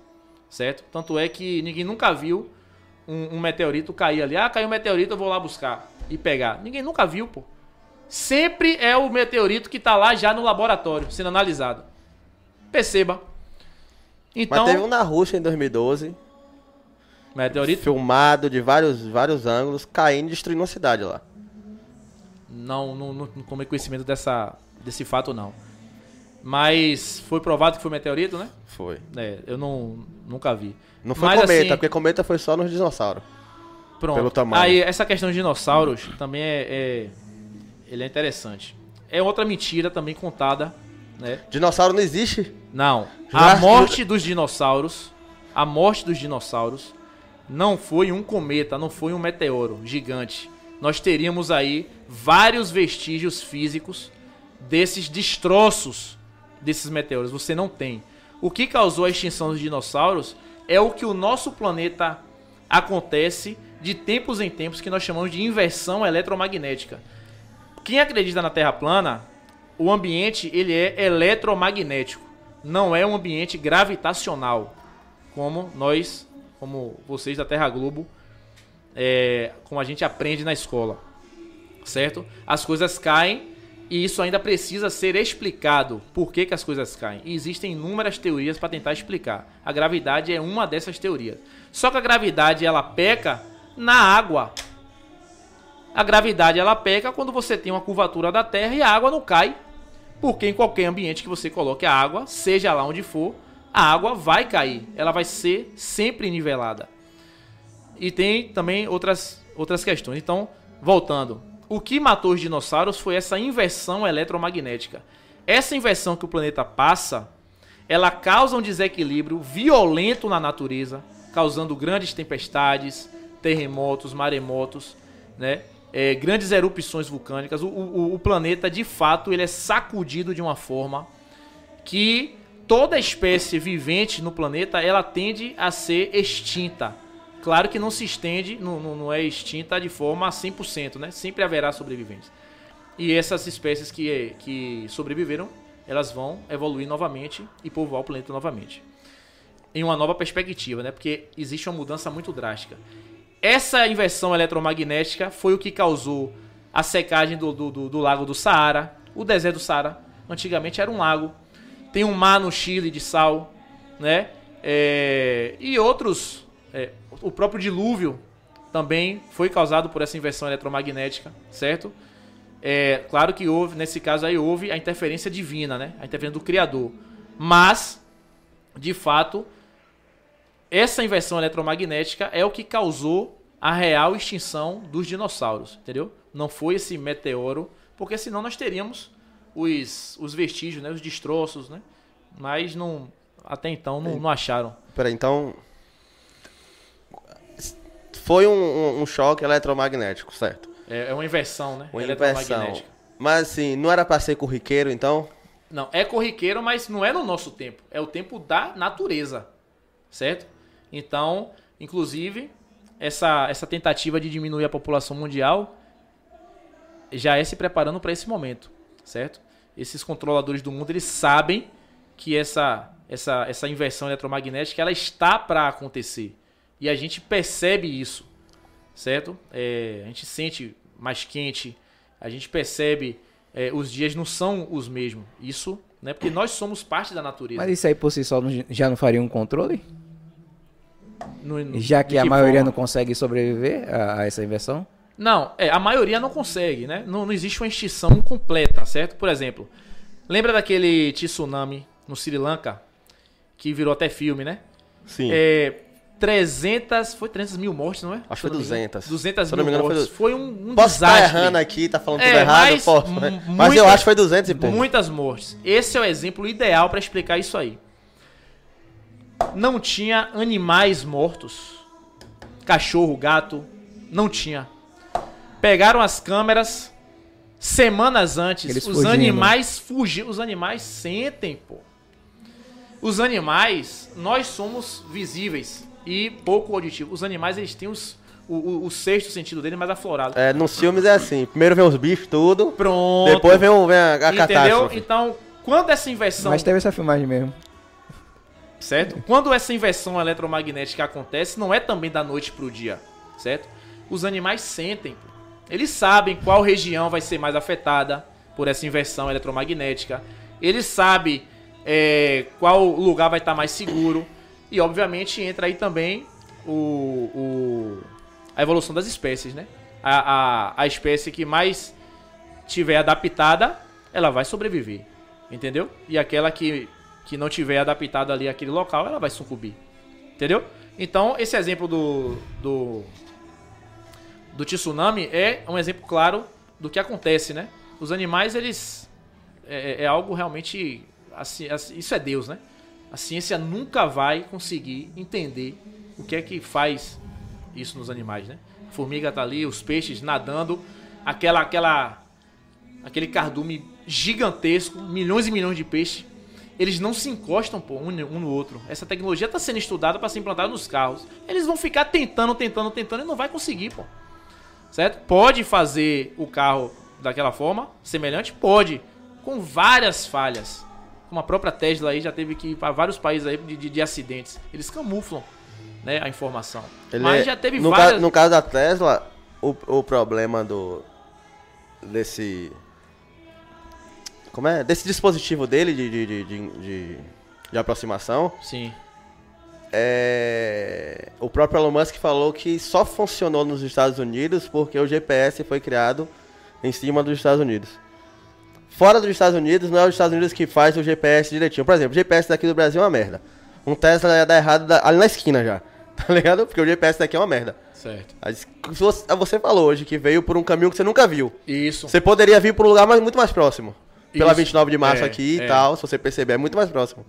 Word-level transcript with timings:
certo? 0.50 0.84
Tanto 0.92 1.18
é 1.18 1.30
que 1.30 1.62
ninguém 1.62 1.84
nunca 1.84 2.12
viu 2.12 2.50
um, 3.08 3.36
um 3.36 3.40
meteorito 3.40 3.94
cair 3.94 4.24
ali. 4.24 4.36
Ah, 4.36 4.50
caiu 4.50 4.66
um 4.68 4.72
meteorito, 4.72 5.14
eu 5.14 5.18
vou 5.18 5.30
lá 5.30 5.40
buscar 5.40 5.90
e 6.10 6.18
pegar. 6.18 6.60
Ninguém 6.64 6.82
nunca 6.82 7.06
viu, 7.06 7.28
pô. 7.28 7.44
Sempre 8.10 8.78
é 8.78 8.98
o 8.98 9.10
meteorito 9.10 9.70
que 9.70 9.80
tá 9.80 9.96
lá 9.96 10.16
já 10.16 10.34
no 10.34 10.42
laboratório, 10.42 11.12
sendo 11.12 11.28
analisado. 11.28 11.84
Perceba. 12.72 13.22
Então, 14.36 14.66
Mas 14.66 14.74
teve 14.74 14.84
um 14.84 14.88
na 14.88 15.04
Rússia 15.04 15.38
em 15.38 15.42
2012, 15.42 16.16
meteorito 17.36 17.84
filmado 17.84 18.50
de 18.50 18.62
vários, 18.62 19.06
vários 19.08 19.46
ângulos, 19.46 19.86
caindo 19.86 20.28
e 20.28 20.30
destruindo 20.32 20.62
uma 20.62 20.68
cidade 20.68 21.04
lá. 21.04 21.22
Não, 22.58 22.96
não, 22.96 23.14
não, 23.14 23.28
tomei 23.28 23.66
conhecimento 23.66 24.04
dessa, 24.04 24.56
desse 24.84 25.06
fato, 25.06 25.34
não. 25.34 25.54
Mas 26.44 27.20
foi 27.20 27.40
provado 27.40 27.78
que 27.78 27.82
foi 27.82 27.92
meteorito, 27.92 28.38
né? 28.38 28.50
Foi. 28.66 29.00
É, 29.16 29.40
eu 29.46 29.58
não, 29.58 30.00
nunca 30.28 30.54
vi. 30.56 30.76
Não 31.04 31.14
foi 31.14 31.28
Mas, 31.30 31.42
cometa, 31.42 31.60
assim, 31.60 31.70
porque 31.70 31.90
cometa 31.90 32.24
foi 32.24 32.38
só 32.38 32.56
nos 32.58 32.72
dinossauros. 32.72 33.24
Pronto. 34.00 34.16
pelo 34.16 34.30
tamanho. 34.30 34.62
Aí, 34.62 34.80
essa 34.80 35.06
questão 35.06 35.30
de 35.30 35.36
dinossauros 35.36 36.10
também 36.18 36.42
é, 36.42 36.68
é- 36.70 37.10
ele 37.88 38.04
é 38.04 38.06
interessante. 38.06 38.76
É 39.10 39.22
outra 39.22 39.44
mentira 39.44 39.90
também 39.90 40.14
contada, 40.14 40.74
né? 41.20 41.40
Dinossauro 41.50 41.94
não 41.94 42.02
existe? 42.02 42.54
Não. 42.74 43.08
A 43.34 43.56
morte 43.56 44.04
dos 44.04 44.22
dinossauros, 44.22 45.12
a 45.56 45.66
morte 45.66 46.06
dos 46.06 46.18
dinossauros 46.18 46.94
não 47.50 47.78
foi 47.78 48.12
um 48.12 48.22
cometa, 48.22 48.78
não 48.78 48.90
foi 48.90 49.14
um 49.14 49.20
meteoro 49.20 49.80
gigante. 49.84 50.50
Nós 50.80 51.00
teríamos 51.00 51.52
aí 51.52 51.90
vários 52.08 52.70
vestígios 52.70 53.42
físicos 53.42 54.12
desses 54.70 55.10
destroços 55.10 56.18
desses 56.62 56.90
meteoros. 56.90 57.32
Você 57.32 57.56
não 57.56 57.68
tem. 57.68 58.04
O 58.42 58.52
que 58.52 58.68
causou 58.68 59.06
a 59.06 59.10
extinção 59.10 59.50
dos 59.50 59.60
dinossauros 59.60 60.36
é 60.68 60.80
o 60.80 60.92
que 60.92 61.06
o 61.06 61.14
nosso 61.14 61.52
planeta 61.52 62.20
acontece 62.70 63.58
de 63.82 63.94
tempos 63.94 64.40
em 64.40 64.50
tempos 64.50 64.82
que 64.82 64.90
nós 64.90 65.04
chamamos 65.04 65.32
de 65.32 65.42
inversão 65.42 66.06
eletromagnética. 66.06 67.00
Quem 67.84 68.00
acredita 68.00 68.42
na 68.42 68.50
Terra 68.50 68.74
plana, 68.74 69.24
o 69.78 69.92
ambiente 69.92 70.50
ele 70.54 70.74
é 70.74 71.06
eletromagnético, 71.06 72.28
não 72.64 72.96
é 72.96 73.06
um 73.06 73.16
ambiente 73.16 73.58
gravitacional, 73.58 74.76
como 75.34 75.72
nós, 75.76 76.28
como 76.60 77.00
vocês 77.08 77.38
da 77.38 77.46
Terra 77.46 77.70
Globo, 77.70 78.08
é, 78.98 79.52
como 79.66 79.80
a 79.80 79.84
gente 79.84 80.04
aprende 80.04 80.44
na 80.44 80.52
escola, 80.52 81.00
certo? 81.86 82.26
As 82.48 82.66
coisas 82.66 82.98
caem 82.98 83.56
e 83.90 84.04
isso 84.04 84.22
ainda 84.22 84.40
precisa 84.40 84.90
ser 84.90 85.16
explicado. 85.16 86.02
Por 86.14 86.34
que, 86.34 86.48
que 86.48 86.54
as 86.54 86.64
coisas 86.64 86.96
caem? 86.96 87.22
E 87.24 87.36
existem 87.36 87.74
inúmeras 87.74 88.18
teorias 88.18 88.58
para 88.58 88.70
tentar 88.70 88.94
explicar. 88.94 89.48
A 89.64 89.72
gravidade 89.72 90.34
é 90.34 90.42
uma 90.42 90.66
dessas 90.66 90.98
teorias. 90.98 91.38
Só 91.72 91.92
que 91.92 91.98
a 91.98 92.02
gravidade 92.02 92.66
ela 92.66 92.82
peca 92.82 93.42
na 93.78 93.94
água. 93.94 94.52
A 95.94 96.04
gravidade 96.04 96.60
ela 96.60 96.76
peca 96.76 97.12
quando 97.12 97.32
você 97.32 97.56
tem 97.56 97.72
uma 97.72 97.82
curvatura 97.82 98.32
da 98.32 98.44
Terra 98.44 98.74
e 98.74 98.82
a 98.82 98.90
água 98.90 99.12
não 99.12 99.22
cai. 99.22 99.56
Porque 100.20 100.48
em 100.48 100.54
qualquer 100.54 100.86
ambiente 100.86 101.22
que 101.22 101.30
você 101.30 101.50
coloque 101.52 101.86
a 101.86 101.94
água, 101.94 102.26
seja 102.26 102.74
lá 102.74 102.84
onde 102.84 103.04
for, 103.04 103.36
a 103.72 103.94
água 103.94 104.16
vai 104.16 104.50
cair. 104.50 104.90
Ela 104.96 105.12
vai 105.12 105.24
ser 105.24 105.72
sempre 105.76 106.32
nivelada. 106.32 106.97
E 108.00 108.12
tem 108.12 108.50
também 108.50 108.88
outras, 108.88 109.44
outras 109.56 109.84
questões. 109.84 110.18
Então, 110.18 110.48
voltando. 110.82 111.42
O 111.70 111.80
que 111.82 112.00
matou 112.00 112.32
os 112.32 112.40
dinossauros 112.40 112.98
foi 113.00 113.16
essa 113.16 113.38
inversão 113.38 114.08
eletromagnética. 114.08 115.02
Essa 115.46 115.76
inversão 115.76 116.16
que 116.16 116.26
o 116.26 116.28
planeta 116.28 116.64
passa, 116.64 117.30
ela 117.90 118.10
causa 118.12 118.56
um 118.56 118.62
desequilíbrio 118.62 119.40
violento 119.40 120.30
na 120.30 120.40
natureza, 120.40 121.04
causando 121.34 121.76
grandes 121.76 122.14
tempestades, 122.14 123.10
terremotos, 123.42 124.14
maremotos, 124.14 124.96
né? 125.38 125.62
É, 125.94 126.14
grandes 126.16 126.52
erupções 126.52 127.08
vulcânicas. 127.08 127.62
O, 127.64 127.68
o- 127.68 128.14
o 128.14 128.20
planeta, 128.20 128.70
de 128.70 128.84
fato, 128.84 129.32
ele 129.32 129.42
é 129.42 129.48
sacudido 129.48 130.36
de 130.36 130.42
uma 130.42 130.56
forma 130.56 131.08
que 131.86 132.36
toda 132.68 133.00
espécie 133.00 133.58
vivente 133.58 134.22
no 134.22 134.32
planeta 134.32 134.82
ela 134.82 135.02
tende 135.02 135.54
a 135.58 135.72
ser 135.72 136.12
extinta. 136.14 136.94
Claro 137.48 137.70
que 137.70 137.80
não 137.80 137.90
se 137.90 138.04
estende, 138.04 138.58
não, 138.60 138.78
não- 138.78 139.14
é 139.14 139.22
extinta 139.24 139.80
de 139.80 139.88
forma 139.88 140.28
a 140.28 140.32
100%, 140.32 140.98
né? 141.00 141.12
Sempre 141.12 141.46
haverá 141.46 141.72
sobreviventes. 141.72 142.30
E 142.98 143.14
essas 143.14 143.48
espécies 143.48 143.90
que, 143.90 144.36
que 144.40 144.86
sobreviveram, 144.90 145.48
elas 145.88 146.12
vão 146.12 146.40
evoluir 146.50 146.86
novamente 146.86 147.48
e 147.64 147.70
povoar 147.70 148.02
o 148.02 148.04
planeta 148.04 148.34
novamente. 148.34 148.84
Em 149.74 149.82
uma 149.82 149.96
nova 149.96 150.14
perspectiva, 150.14 150.84
né? 150.84 150.92
Porque 150.92 151.30
existe 151.38 151.70
uma 151.70 151.78
mudança 151.78 152.12
muito 152.12 152.34
drástica. 152.34 152.76
Essa 153.42 153.88
inversão 153.88 154.36
eletromagnética 154.36 155.32
foi 155.32 155.54
o 155.54 155.58
que 155.58 155.72
causou 155.72 156.34
a 156.74 156.84
secagem 156.84 157.38
do, 157.38 157.54
do, 157.54 157.72
do- 157.72 157.88
do 157.88 158.00
lago 158.00 158.26
do 158.26 158.34
Saara, 158.36 158.94
o 159.16 159.24
deserto 159.24 159.56
do 159.56 159.62
Saara. 159.62 160.02
Antigamente 160.30 160.82
era 160.82 160.92
um 160.92 160.98
lago. 160.98 161.32
Tem 161.94 162.04
um 162.04 162.12
mar 162.14 162.42
no 162.42 162.52
Chile 162.52 162.92
de 162.92 163.00
sal, 163.00 163.54
né? 164.02 164.32
É, 164.62 165.56
e 165.62 165.80
outros. 165.80 166.46
É, 166.74 166.92
o 167.22 167.32
próprio 167.32 167.60
dilúvio 167.60 168.20
também 168.72 169.22
foi 169.32 169.50
causado 169.50 169.90
por 169.90 170.02
essa 170.02 170.18
inversão 170.18 170.48
eletromagnética, 170.48 171.34
certo? 171.50 171.92
É, 172.62 173.06
claro 173.10 173.34
que 173.34 173.48
houve, 173.48 173.76
nesse 173.76 174.00
caso 174.00 174.26
aí, 174.26 174.38
houve 174.38 174.72
a 174.72 174.78
interferência 174.78 175.30
divina, 175.32 175.78
né? 175.78 175.94
A 176.00 176.06
interferência 176.06 176.40
do 176.40 176.46
Criador. 176.46 176.92
Mas, 177.38 178.02
de 178.76 178.94
fato, 178.94 179.46
essa 180.70 181.04
inversão 181.04 181.38
eletromagnética 181.38 182.26
é 182.34 182.44
o 182.44 182.52
que 182.52 182.64
causou 182.64 183.42
a 183.60 183.74
real 183.74 184.16
extinção 184.16 184.82
dos 184.92 185.08
dinossauros, 185.08 185.80
entendeu? 185.82 186.12
Não 186.34 186.50
foi 186.50 186.76
esse 186.76 186.98
meteoro, 186.98 187.72
porque 187.96 188.18
senão 188.18 188.42
nós 188.42 188.56
teríamos 188.56 189.12
os, 189.56 190.18
os 190.20 190.34
vestígios, 190.34 190.84
né? 190.84 190.92
Os 190.92 191.02
destroços, 191.02 191.70
né? 191.70 191.82
Mas 192.38 192.76
não, 192.76 193.12
até 193.44 193.70
então 193.70 194.02
não, 194.02 194.20
não 194.20 194.30
acharam. 194.30 194.76
Peraí, 194.96 195.14
então. 195.14 195.56
Foi 198.28 198.46
um, 198.46 198.52
um- 198.52 199.02
um 199.02 199.06
choque 199.06 199.44
eletromagnético, 199.46 200.36
certo? 200.36 200.70
É, 200.90 201.08
é 201.10 201.14
uma 201.14 201.24
inversão, 201.24 201.78
né? 201.78 201.90
Uma 201.94 202.02
inversão. 202.04 202.84
Mas 203.18 203.44
assim, 203.50 203.78
não 203.78 203.90
era 203.90 204.04
pra 204.04 204.20
ser 204.20 204.36
corriqueiro, 204.36 204.92
então? 204.92 205.30
Não, 205.72 205.88
é 205.94 206.04
corriqueiro, 206.04 206.62
mas 206.62 206.90
não 206.90 207.06
é 207.06 207.14
no 207.14 207.24
nosso 207.24 207.52
tempo. 207.52 207.82
É 207.90 208.02
o 208.02 208.06
tempo 208.06 208.38
da 208.38 208.74
natureza. 208.76 209.48
Certo? 210.12 210.46
Então, 210.92 211.52
inclusive, 211.80 212.52
essa, 213.00 213.48
essa 213.50 213.66
tentativa 213.66 214.20
de 214.20 214.30
diminuir 214.30 214.66
a 214.66 214.70
população 214.70 215.16
mundial 215.16 215.76
já 217.12 217.38
é 217.38 217.44
se 217.46 217.56
preparando 217.56 218.00
para 218.00 218.12
esse 218.12 218.28
momento. 218.28 218.70
Certo? 219.06 219.40
Esses 219.78 220.04
controladores 220.04 220.62
do 220.62 220.72
mundo, 220.72 220.90
eles 220.90 221.04
sabem 221.06 221.70
que 222.18 222.36
essa, 222.36 222.92
essa, 223.08 223.46
essa 223.48 223.68
inversão 223.70 224.10
eletromagnética 224.10 224.82
ela 224.82 224.92
está 224.92 225.40
para 225.40 225.68
acontecer. 225.68 226.36
E 226.80 226.90
a 226.90 226.96
gente 226.96 227.20
percebe 227.22 227.88
isso. 227.88 228.26
Certo? 228.96 229.38
É, 229.52 230.02
a 230.04 230.08
gente 230.08 230.26
sente 230.26 230.76
mais 231.00 231.24
quente, 231.24 231.78
a 232.20 232.30
gente 232.30 232.50
percebe 232.50 233.20
é, 233.54 233.72
os 233.72 233.92
dias 233.92 234.16
não 234.16 234.26
são 234.26 234.68
os 234.72 234.88
mesmos. 234.90 235.24
Isso, 235.40 235.80
né? 236.02 236.14
Porque 236.14 236.30
nós 236.32 236.52
somos 236.52 236.82
parte 236.84 237.14
da 237.14 237.22
natureza. 237.22 237.62
Mas 237.62 237.72
isso 237.72 237.86
aí 237.88 237.94
por 237.94 238.12
si 238.12 238.24
só 238.24 238.42
não- 238.42 238.50
já 238.70 238.90
não 238.90 238.96
faria 238.98 239.22
um 239.22 239.28
controle? 239.28 239.84
No- 241.44 241.64
no- 241.64 241.80
Já 241.80 242.04
que 242.04 242.12
de 242.12 242.18
a 242.18 242.26
maioria 242.26 242.56
forma? 242.56 242.66
não 242.66 242.72
consegue 242.72 243.14
sobreviver 243.16 243.88
a, 243.94 244.22
a 244.22 244.26
essa 244.26 244.44
inversão? 244.44 244.86
Não, 245.18 245.54
é, 245.58 245.70
a 245.70 245.80
maioria 245.80 246.20
não 246.20 246.30
consegue, 246.30 246.86
né? 246.86 247.04
Não, 247.08 247.26
não 247.26 247.32
existe 247.34 247.60
uma 247.62 247.68
extinção 247.68 248.22
completa, 248.22 248.86
certo? 248.86 249.16
Por 249.16 249.30
exemplo, 249.30 249.68
lembra 250.30 250.54
daquele 250.54 251.12
tsunami 251.14 251.86
no 252.08 252.16
Sri 252.16 252.38
Lanka? 252.38 252.82
Que 253.58 253.74
virou 253.74 253.92
até 253.94 254.10
filme, 254.10 254.44
né? 254.44 254.60
Sim. 255.06 255.30
É, 255.32 255.82
300, 256.20 257.14
foi 257.14 257.30
300 257.30 257.58
mil 257.58 257.74
mortes, 257.74 258.04
não 258.04 258.14
é? 258.14 258.22
Acho 258.30 258.42
que 258.42 258.42
foi 258.42 258.50
não 258.50 258.58
me 258.60 258.66
engano. 258.66 258.82
200. 258.82 259.08
200 259.08 259.48
Se 259.48 259.54
eu 259.54 259.58
não 259.58 259.64
mil 259.64 259.72
me 259.72 259.78
engano, 259.78 259.88
foi 259.90 259.96
mortes. 259.98 260.16
Foi, 260.18 260.34
um, 260.34 260.72
um 260.72 260.76
Posso 260.76 260.96
estar 260.96 261.14
desastre. 261.14 261.38
errando 261.40 261.58
aqui, 261.58 261.88
tá 261.90 262.00
falando 262.00 262.22
É, 262.22 262.26
tudo 262.32 262.38
errado, 262.40 262.72
mas 262.72 262.84
posso. 262.86 263.08
mu- 263.12 263.20
né? 263.20 263.44
Mas 263.48 263.76
eu 263.76 263.86
acho 263.88 263.98
que 264.00 264.04
foi 264.06 264.16
200 264.16 264.50
e 264.50 264.56
pouco. 264.56 264.76
Muitas 264.76 265.10
mortes. 265.10 265.56
Esse 265.64 265.98
é 265.98 266.02
o 266.02 266.04
exemplo 266.04 266.48
ideal 266.48 266.90
para 266.90 267.00
explicar 267.00 267.38
isso 267.38 267.58
aí. 267.58 267.78
Não 269.56 269.80
tinha 269.80 270.30
animais 270.34 271.04
mortos. 271.04 271.78
Cachorro, 272.66 273.16
gato, 273.16 273.64
não 274.12 274.28
tinha. 274.28 274.68
Pegaram 275.62 276.02
as 276.02 276.20
câmeras 276.20 276.92
semanas 277.60 278.38
antes. 278.38 278.70
Eles 278.70 278.86
os 278.86 278.96
fugindo. 278.96 279.12
animais 279.12 279.80
fugiram. 279.80 280.30
Os 280.30 280.40
animais 280.40 280.82
sentem, 280.82 281.60
pô. 281.68 281.78
Os 283.00 283.20
animais, 283.20 284.10
nós 284.18 284.48
somos 284.48 285.04
visíveis 285.12 285.87
e 286.10 286.30
pouco 286.30 286.74
auditivos. 286.74 287.16
Os 287.16 287.24
animais, 287.24 287.58
eles 287.58 287.76
têm 287.76 287.90
os, 287.90 288.18
o, 288.48 288.56
o, 288.56 288.86
o 288.86 288.90
sexto 288.92 289.30
sentido 289.30 289.62
dele 289.62 289.76
mais 289.76 289.92
aflorado. 289.92 290.40
É, 290.40 290.54
nos 290.54 290.80
filmes 290.80 291.04
é 291.04 291.12
assim. 291.12 291.46
Primeiro 291.46 291.76
vem 291.76 291.86
os 291.86 291.98
bichos, 291.98 292.28
tudo. 292.28 292.68
Pronto. 292.72 293.34
Depois 293.34 293.60
vem, 293.60 293.68
o- 293.70 293.86
vem 293.86 293.98
a, 293.98 294.14
a 294.14 294.16
Entendeu? 294.18 294.38
catástrofe. 294.38 294.98
Então, 294.98 295.36
quando 295.66 295.90
essa 295.90 296.10
inversão 296.10 296.52
Mas 296.52 296.64
teve 296.64 296.78
essa 296.78 296.92
filmagem 296.94 297.28
mesmo. 297.28 297.54
certo? 298.80 299.22
Quando 299.28 299.54
essa 299.54 299.74
inversão 299.74 300.20
eletromagnética 300.20 301.04
acontece, 301.04 301.60
não 301.60 301.74
é 301.74 301.80
também 301.80 302.10
da 302.10 302.24
noite 302.24 302.52
pro 302.52 302.72
dia, 302.72 303.00
certo? 303.38 303.68
Os 304.10 304.24
animais 304.24 304.62
sentem, 304.62 305.16
eles 305.70 305.90
sabem 305.90 306.38
qual 306.44 306.62
região 306.62 307.10
vai 307.10 307.20
ser 307.20 307.38
mais 307.38 307.56
afetada 307.56 308.26
por 308.56 308.68
essa 308.70 308.86
inversão 308.86 309.30
eletromagnética, 309.30 310.24
eles 310.62 310.86
sabem 310.86 311.44
é, 311.86 312.46
qual 312.60 312.86
lugar 312.86 313.28
vai 313.30 313.40
estar 313.40 313.54
mais 313.54 313.72
seguro 313.72 314.26
e, 314.72 314.80
obviamente, 314.82 315.42
entra 315.42 315.66
aí 315.68 315.76
também 315.76 316.26
o, 316.66 317.30
o- 317.34 318.04
a 318.56 318.62
evolução 318.62 318.94
das 318.94 319.08
espécies, 319.08 319.54
né? 319.54 319.68
A, 320.04 320.20
a, 320.74 320.74
a 320.84 320.88
espécie 320.88 321.32
que 321.32 321.46
mais 321.46 321.94
tiver 322.68 322.98
adaptada, 322.98 323.80
ela 324.14 324.30
vai 324.30 324.46
sobreviver, 324.46 325.02
entendeu? 325.52 325.90
E 326.08 326.18
aquela 326.18 326.52
que 326.52 326.88
que 327.26 327.36
não 327.36 327.50
tiver 327.50 327.78
adaptada 327.78 328.32
ali 328.32 328.48
àquele 328.48 328.72
local, 328.72 329.06
ela 329.06 329.20
vai 329.20 329.30
sucumbir. 329.30 329.74
Entendeu? 330.34 330.64
Então, 330.98 331.36
esse 331.38 331.58
exemplo 331.58 331.86
do, 331.86 332.38
do, 332.62 333.04
do 334.54 334.64
tsunami 334.64 335.26
é 335.34 335.62
um 335.68 335.78
exemplo 335.78 336.08
claro 336.08 336.46
do 336.80 336.90
que 336.90 336.98
acontece, 336.98 337.54
né? 337.54 337.68
Os 338.00 338.14
animais, 338.14 338.56
eles. 338.56 339.10
É, 339.68 340.04
é 340.04 340.08
algo 340.08 340.34
realmente. 340.34 341.04
Assim, 341.36 341.68
assim, 341.70 341.98
isso 341.98 342.16
é 342.16 342.20
Deus, 342.20 342.48
né? 342.48 342.60
A 343.12 343.18
ciência 343.18 343.58
nunca 343.58 344.06
vai 344.06 344.44
conseguir 344.44 345.12
entender 345.16 345.78
o 346.18 346.24
que 346.24 346.36
é 346.36 346.42
que 346.42 346.60
faz 346.60 347.20
isso 347.76 347.98
nos 347.98 348.10
animais, 348.10 348.48
né? 348.48 348.58
A 348.90 348.92
formiga 348.92 349.32
tá 349.32 349.42
ali, 349.42 349.66
os 349.66 349.82
peixes 349.82 350.22
nadando, 350.22 350.82
aquela, 351.26 351.62
aquela, 351.62 352.24
aquele 353.04 353.28
cardume 353.28 353.86
gigantesco, 354.06 355.00
milhões 355.02 355.48
e 355.48 355.52
milhões 355.52 355.78
de 355.78 355.84
peixes 355.84 356.26
eles 356.80 357.00
não 357.00 357.14
se 357.14 357.30
encostam 357.30 357.82
pô, 357.82 357.96
um, 357.96 358.10
um 358.10 358.40
no 358.40 358.50
outro. 358.50 358.82
Essa 358.88 359.06
tecnologia 359.06 359.48
está 359.48 359.58
sendo 359.58 359.80
estudada 359.80 360.20
para 360.20 360.30
ser 360.30 360.40
implantada 360.40 360.68
nos 360.68 360.88
carros. 360.88 361.26
Eles 361.48 361.66
vão 361.66 361.76
ficar 361.76 362.06
tentando, 362.06 362.54
tentando, 362.54 362.92
tentando 362.92 363.24
e 363.24 363.26
não 363.26 363.36
vai 363.36 363.50
conseguir, 363.50 363.90
pô. 363.94 364.04
Certo? 364.92 365.26
Pode 365.26 365.64
fazer 365.64 366.34
o 366.38 366.46
carro 366.46 366.92
daquela 367.22 367.52
forma, 367.52 367.90
semelhante? 368.04 368.54
Pode. 368.54 369.02
Com 369.44 369.60
várias 369.60 370.28
falhas. 370.28 370.86
Como 371.30 371.40
a 371.40 371.44
própria 371.44 371.72
Tesla 371.72 372.12
aí 372.12 372.22
já 372.22 372.32
teve 372.32 372.56
que 372.56 372.70
ir 372.70 372.76
para 372.76 372.92
vários 372.92 373.18
países 373.18 373.48
aí 373.48 373.58
de, 373.58 373.76
de, 373.76 373.90
de 373.90 374.02
acidentes. 374.02 374.60
Eles 374.74 374.90
camuflam 374.90 375.44
né, 376.04 376.22
a 376.24 376.30
informação. 376.30 376.84
Ele 377.12 377.24
Mas 377.24 377.42
é- 377.42 377.44
já 377.46 377.56
teve 377.56 377.80
no, 377.80 377.90
várias. 377.90 378.22
no 378.22 378.32
caso 378.32 378.52
da 378.52 378.62
Tesla, 378.62 379.30
o, 379.62 379.76
o 379.88 380.04
problema 380.04 380.64
do. 380.64 381.02
desse. 382.02 382.72
Como 384.54 384.68
é? 384.68 384.84
Desse 384.84 385.06
dispositivo 385.06 385.68
dele 385.68 385.94
de, 385.94 386.10
de, 386.10 386.26
de, 386.26 386.44
de, 386.46 386.70
de- 386.80 387.20
de 387.72 387.78
aproximação. 387.78 388.52
Sim. 388.62 388.94
É, 389.92 391.32
o 391.40 391.50
próprio 391.50 391.80
Elon 391.80 391.92
Musk 391.92 392.16
falou 392.16 392.52
que 392.54 392.78
só 392.80 393.06
funcionou 393.06 393.64
nos 393.66 393.82
Estados 393.82 394.20
Unidos 394.20 394.68
porque 394.68 394.98
o 395.00 395.08
GPS 395.08 395.64
foi 395.64 395.80
criado 395.80 396.28
em 396.84 396.92
cima 396.92 397.24
dos 397.24 397.38
Estados 397.38 397.60
Unidos. 397.62 397.90
Fora 398.98 399.22
dos 399.22 399.30
Estados 399.30 399.56
Unidos, 399.56 399.92
não 399.92 400.00
é 400.00 400.04
os 400.06 400.10
Estados 400.16 400.34
Unidos 400.34 400.52
que 400.54 400.66
faz 400.66 400.98
o 400.98 401.04
GPS 401.04 401.52
direitinho. 401.52 401.86
Por 401.86 401.94
exemplo, 401.94 402.12
o 402.12 402.16
GPS 402.16 402.50
daqui 402.50 402.66
do 402.66 402.74
Brasil 402.74 403.00
é 403.00 403.04
uma 403.04 403.12
merda. 403.12 403.40
Um 403.86 403.94
Tesla 403.94 404.36
ia 404.36 404.46
dar 404.46 404.58
errado 404.58 404.88
da- 404.88 405.02
ali 405.08 405.18
na 405.18 405.26
esquina 405.28 405.64
já. 405.64 405.82
Tá 406.18 406.34
ligado? 406.34 406.66
Porque 406.66 406.82
o 406.82 406.86
GPS 406.86 407.20
daqui 407.20 407.36
é 407.36 407.40
uma 407.40 407.46
merda. 407.46 407.76
Certo. 407.94 408.34
Se 408.92 409.04
você- 409.36 409.60
falou 409.60 409.86
hoje 409.86 410.04
que 410.04 410.18
veio 410.18 410.42
por 410.42 410.58
um 410.58 410.64
caminho 410.64 410.90
que 410.90 410.98
você 410.98 411.04
nunca 411.04 411.28
viu. 411.28 411.52
Isso. 411.68 412.10
Você 412.10 412.20
poderia 412.20 412.60
vir 412.60 412.74
por 412.74 412.88
um 412.88 412.90
lugar 412.90 413.06
mais, 413.06 413.22
muito 413.22 413.38
mais 413.38 413.52
próximo. 413.52 413.94
Pela 414.34 414.48
Isso. 414.52 414.56
29 414.58 414.90
de 414.90 414.98
março 414.98 415.24
É, 415.24 415.28
aqui 415.28 415.60
é. 415.62 415.66
e 415.66 415.68
tal, 415.68 415.96
se 415.96 416.02
você 416.02 416.18
perceber, 416.18 416.54
é 416.54 416.58
muito 416.58 416.76
mais 416.76 416.90
próximo. 416.90 417.24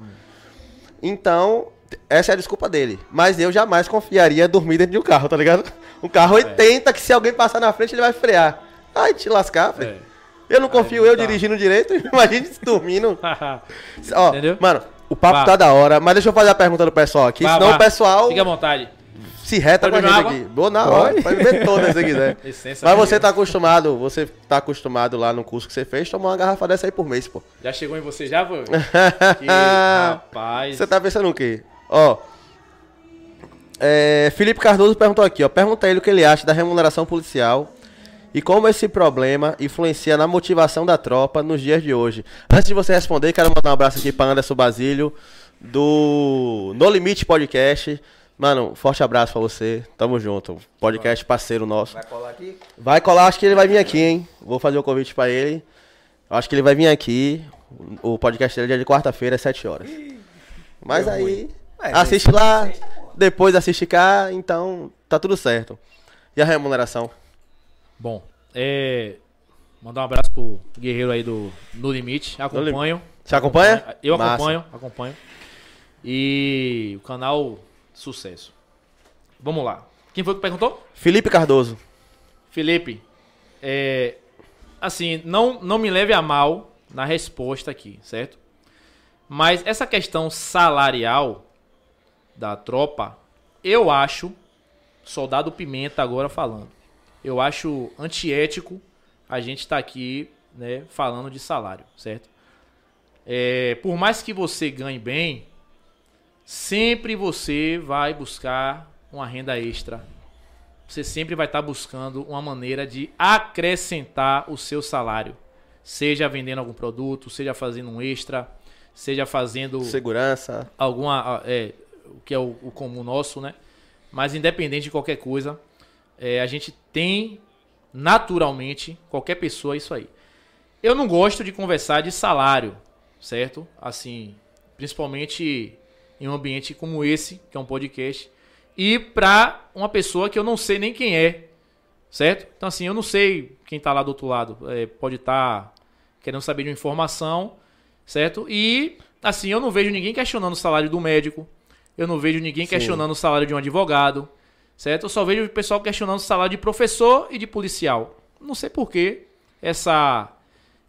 Então, 1.02 1.68
essa 2.08 2.32
é 2.32 2.34
a 2.34 2.36
desculpa 2.36 2.68
dele. 2.68 2.98
Mas 3.10 3.38
eu 3.38 3.52
jamais 3.52 3.86
confiaria 3.88 4.48
dormir 4.48 4.78
dentro 4.78 4.92
de 4.92 4.98
um 4.98 5.02
carro, 5.02 5.28
tá 5.28 5.36
ligado? 5.36 5.70
Um 6.02 6.08
carro 6.08 6.34
80 6.36 6.92
que 6.92 7.00
se 7.00 7.12
alguém 7.12 7.32
passar 7.32 7.60
na 7.60 7.72
frente 7.72 7.94
ele 7.94 8.00
vai 8.02 8.12
frear. 8.12 8.62
Ai, 8.94 9.12
te 9.14 9.28
lascar, 9.28 9.72
filho. 9.74 9.90
É. 9.90 10.07
Eu 10.48 10.60
não 10.60 10.68
confio 10.68 11.04
eu 11.04 11.16
dá. 11.16 11.24
dirigindo 11.26 11.56
direito, 11.56 11.94
imagine 12.12 12.46
se 12.46 12.60
dormindo. 12.62 13.18
Ó, 14.14 14.28
Entendeu? 14.30 14.56
mano, 14.60 14.80
o 15.08 15.16
papo 15.16 15.38
Vá. 15.40 15.44
tá 15.44 15.56
da 15.56 15.72
hora, 15.72 16.00
mas 16.00 16.14
deixa 16.14 16.28
eu 16.28 16.32
fazer 16.32 16.50
a 16.50 16.54
pergunta 16.54 16.84
do 16.84 16.92
pessoal 16.92 17.26
aqui, 17.26 17.44
Vá, 17.44 17.54
senão 17.54 17.68
vá. 17.68 17.74
o 17.74 17.78
pessoal 17.78 18.28
Fique 18.28 18.40
à 18.40 18.44
vontade. 18.44 18.88
se 19.44 19.58
reta 19.58 19.88
Pode 19.90 20.02
com 20.02 20.06
a 20.08 20.10
gente 20.12 20.22
beber 20.24 20.36
aqui. 20.42 20.44
Boa 20.50 20.70
na 20.70 20.86
hora, 20.88 21.22
Pode. 21.22 21.36
beber 21.36 21.64
todas 21.64 21.94
se 21.94 22.04
quiser. 22.04 22.36
Licença, 22.44 22.86
Mas 22.86 22.96
você 22.98 23.18
tá 23.20 23.28
acostumado, 23.30 23.96
você 23.98 24.26
tá 24.48 24.58
acostumado 24.58 25.16
lá 25.16 25.32
no 25.32 25.42
curso 25.44 25.66
que 25.66 25.72
você 25.74 25.84
fez, 25.84 26.08
tomar 26.10 26.30
uma 26.30 26.36
garrafa 26.36 26.68
dessa 26.68 26.86
aí 26.86 26.92
por 26.92 27.06
mês, 27.06 27.26
pô. 27.28 27.42
Já 27.62 27.72
chegou 27.72 27.96
em 27.96 28.00
você 28.00 28.26
já, 28.26 28.44
foi? 28.46 28.64
Que 29.38 29.46
rapaz. 29.46 30.76
Você 30.76 30.86
tá 30.86 31.00
pensando 31.00 31.28
o 31.28 31.34
quê? 31.34 31.62
Ó. 31.90 32.16
é, 33.80 34.32
Felipe 34.36 34.60
Cardoso 34.60 34.94
perguntou 34.94 35.24
aqui, 35.24 35.42
ó. 35.44 35.48
Pergunta 35.48 35.86
a 35.86 35.90
ele 35.90 35.98
o 35.98 36.02
que 36.02 36.10
ele 36.10 36.24
acha 36.24 36.44
da 36.46 36.52
remuneração 36.52 37.06
policial 37.06 37.70
e 38.34 38.42
como 38.42 38.68
esse 38.68 38.88
problema 38.88 39.56
influencia 39.58 40.16
na 40.16 40.26
motivação 40.26 40.84
da 40.84 40.98
tropa 40.98 41.42
nos 41.42 41.60
dias 41.60 41.82
de 41.82 41.94
hoje. 41.94 42.24
Antes 42.50 42.68
de 42.68 42.74
você 42.74 42.94
responder, 42.94 43.32
quero 43.32 43.48
mandar 43.48 43.70
um 43.70 43.72
abraço 43.72 43.98
aqui 43.98 44.12
pra 44.12 44.26
Anderson 44.26 44.54
Basílio, 44.54 45.12
do 45.60 46.72
No 46.76 46.88
Limite 46.90 47.24
Podcast. 47.24 48.00
Mano, 48.36 48.74
forte 48.76 49.02
abraço 49.02 49.32
pra 49.32 49.40
você. 49.42 49.82
Tamo 49.96 50.20
junto. 50.20 50.58
Podcast 50.78 51.24
parceiro 51.24 51.66
nosso. 51.66 51.94
Vai 51.94 52.04
colar 52.04 52.30
aqui? 52.30 52.58
Vai 52.76 53.00
colar, 53.00 53.26
acho 53.26 53.38
que 53.38 53.46
ele 53.46 53.54
vai 53.56 53.66
vir 53.66 53.78
aqui, 53.78 53.98
hein? 53.98 54.28
Vou 54.40 54.58
fazer 54.60 54.78
o 54.78 54.82
convite 54.82 55.14
pra 55.14 55.28
ele. 55.28 55.62
Acho 56.30 56.48
que 56.48 56.54
ele 56.54 56.62
vai 56.62 56.74
vir 56.74 56.86
aqui. 56.86 57.44
O 58.02 58.16
podcast 58.18 58.54
dele 58.56 58.66
é 58.72 58.76
dia 58.76 58.78
de 58.78 58.84
quarta-feira, 58.84 59.34
às 59.34 59.42
7 59.42 59.66
horas. 59.66 59.90
Mas 60.84 61.08
aí, 61.08 61.48
É, 61.82 61.90
assiste 61.92 62.30
lá, 62.30 62.70
depois 63.16 63.54
assiste 63.54 63.84
cá, 63.86 64.28
então 64.32 64.92
tá 65.08 65.18
tudo 65.18 65.36
certo. 65.36 65.76
E 66.36 66.40
a 66.42 66.44
remuneração? 66.44 67.10
Bom, 67.98 68.22
é. 68.54 69.16
Mandar 69.80 70.02
um 70.02 70.04
abraço 70.04 70.30
pro 70.32 70.60
guerreiro 70.78 71.10
aí 71.10 71.22
do 71.22 71.52
No 71.74 71.92
Limite. 71.92 72.40
Acompanho. 72.40 73.00
Você 73.24 73.36
acompanha? 73.36 73.96
Eu 74.02 74.18
Massa. 74.18 74.34
acompanho, 74.34 74.64
acompanho. 74.72 75.16
E 76.04 76.94
o 76.96 77.00
canal 77.00 77.58
Sucesso. 77.98 78.54
Vamos 79.40 79.64
lá. 79.64 79.84
Quem 80.14 80.22
foi 80.22 80.34
que 80.34 80.40
perguntou? 80.40 80.86
Felipe 80.94 81.28
Cardoso. 81.28 81.76
Felipe, 82.50 83.02
é, 83.62 84.16
assim, 84.80 85.20
não, 85.24 85.60
não 85.60 85.78
me 85.78 85.90
leve 85.90 86.12
a 86.12 86.22
mal 86.22 86.70
na 86.92 87.04
resposta 87.04 87.70
aqui, 87.70 87.98
certo? 88.02 88.38
Mas 89.28 89.66
essa 89.66 89.86
questão 89.86 90.30
salarial 90.30 91.44
da 92.34 92.56
tropa, 92.56 93.18
eu 93.62 93.90
acho, 93.90 94.32
soldado 95.04 95.52
Pimenta 95.52 96.02
agora 96.02 96.28
falando, 96.28 96.68
eu 97.24 97.40
acho 97.40 97.90
antiético 97.98 98.80
a 99.28 99.40
gente 99.40 99.60
estar 99.60 99.78
aqui 99.78 100.30
né, 100.54 100.84
falando 100.88 101.30
de 101.30 101.38
salário, 101.38 101.84
certo? 101.96 102.28
É, 103.26 103.74
por 103.82 103.96
mais 103.96 104.22
que 104.22 104.32
você 104.32 104.70
ganhe 104.70 104.98
bem, 104.98 105.46
sempre 106.44 107.14
você 107.14 107.78
vai 107.78 108.14
buscar 108.14 108.90
uma 109.12 109.26
renda 109.26 109.58
extra. 109.58 110.02
Você 110.86 111.04
sempre 111.04 111.34
vai 111.34 111.44
estar 111.44 111.60
buscando 111.60 112.22
uma 112.22 112.40
maneira 112.40 112.86
de 112.86 113.10
acrescentar 113.18 114.50
o 114.50 114.56
seu 114.56 114.80
salário. 114.80 115.36
Seja 115.84 116.28
vendendo 116.28 116.60
algum 116.60 116.72
produto, 116.72 117.28
seja 117.28 117.52
fazendo 117.52 117.90
um 117.90 118.00
extra, 118.00 118.48
seja 118.94 119.26
fazendo 119.26 119.84
Segurança. 119.84 120.70
alguma. 120.78 121.42
É, 121.44 121.74
o 122.06 122.20
que 122.24 122.32
é 122.32 122.38
o, 122.38 122.56
o 122.62 122.70
comum 122.70 123.04
nosso, 123.04 123.40
né? 123.40 123.54
Mas 124.10 124.34
independente 124.34 124.84
de 124.84 124.90
qualquer 124.90 125.16
coisa, 125.16 125.60
é, 126.18 126.40
a 126.40 126.46
gente 126.46 126.72
tem 126.92 127.40
naturalmente, 127.92 128.98
qualquer 129.08 129.36
pessoa, 129.36 129.76
isso 129.76 129.94
aí. 129.94 130.08
Eu 130.82 130.94
não 130.94 131.08
gosto 131.08 131.42
de 131.42 131.52
conversar 131.52 132.02
de 132.02 132.12
salário, 132.12 132.76
certo? 133.20 133.66
Assim, 133.80 134.34
principalmente 134.76 135.76
em 136.20 136.28
um 136.28 136.32
ambiente 136.32 136.74
como 136.74 137.04
esse, 137.04 137.40
que 137.50 137.56
é 137.56 137.60
um 137.60 137.64
podcast, 137.64 138.30
e 138.76 138.98
pra 138.98 139.68
uma 139.74 139.88
pessoa 139.88 140.30
que 140.30 140.38
eu 140.38 140.44
não 140.44 140.56
sei 140.56 140.78
nem 140.78 140.92
quem 140.92 141.16
é, 141.16 141.48
certo? 142.10 142.46
Então, 142.56 142.68
assim, 142.68 142.86
eu 142.86 142.94
não 142.94 143.02
sei 143.02 143.56
quem 143.66 143.80
tá 143.80 143.92
lá 143.92 144.02
do 144.02 144.08
outro 144.08 144.26
lado. 144.26 144.58
É, 144.70 144.86
pode 144.86 145.16
estar 145.16 145.74
querendo 146.20 146.40
saber 146.40 146.62
de 146.62 146.68
uma 146.68 146.74
informação, 146.74 147.56
certo? 148.06 148.46
E, 148.48 148.98
assim, 149.22 149.48
eu 149.48 149.60
não 149.60 149.70
vejo 149.70 149.90
ninguém 149.90 150.14
questionando 150.14 150.52
o 150.52 150.56
salário 150.56 150.88
do 150.88 151.00
médico, 151.00 151.48
eu 151.96 152.06
não 152.06 152.18
vejo 152.18 152.38
ninguém 152.38 152.66
Sim. 152.66 152.70
questionando 152.70 153.10
o 153.10 153.16
salário 153.16 153.46
de 153.46 153.54
um 153.54 153.58
advogado, 153.58 154.28
certo? 154.78 155.02
Eu 155.02 155.08
só 155.08 155.24
vejo 155.24 155.44
o 155.44 155.48
pessoal 155.48 155.82
questionando 155.82 156.18
o 156.18 156.22
salário 156.22 156.52
de 156.52 156.56
professor 156.56 157.26
e 157.30 157.36
de 157.36 157.46
policial. 157.46 158.16
Não 158.40 158.54
sei 158.54 158.70
por 158.70 158.88
que 158.88 159.26
essa, 159.60 160.32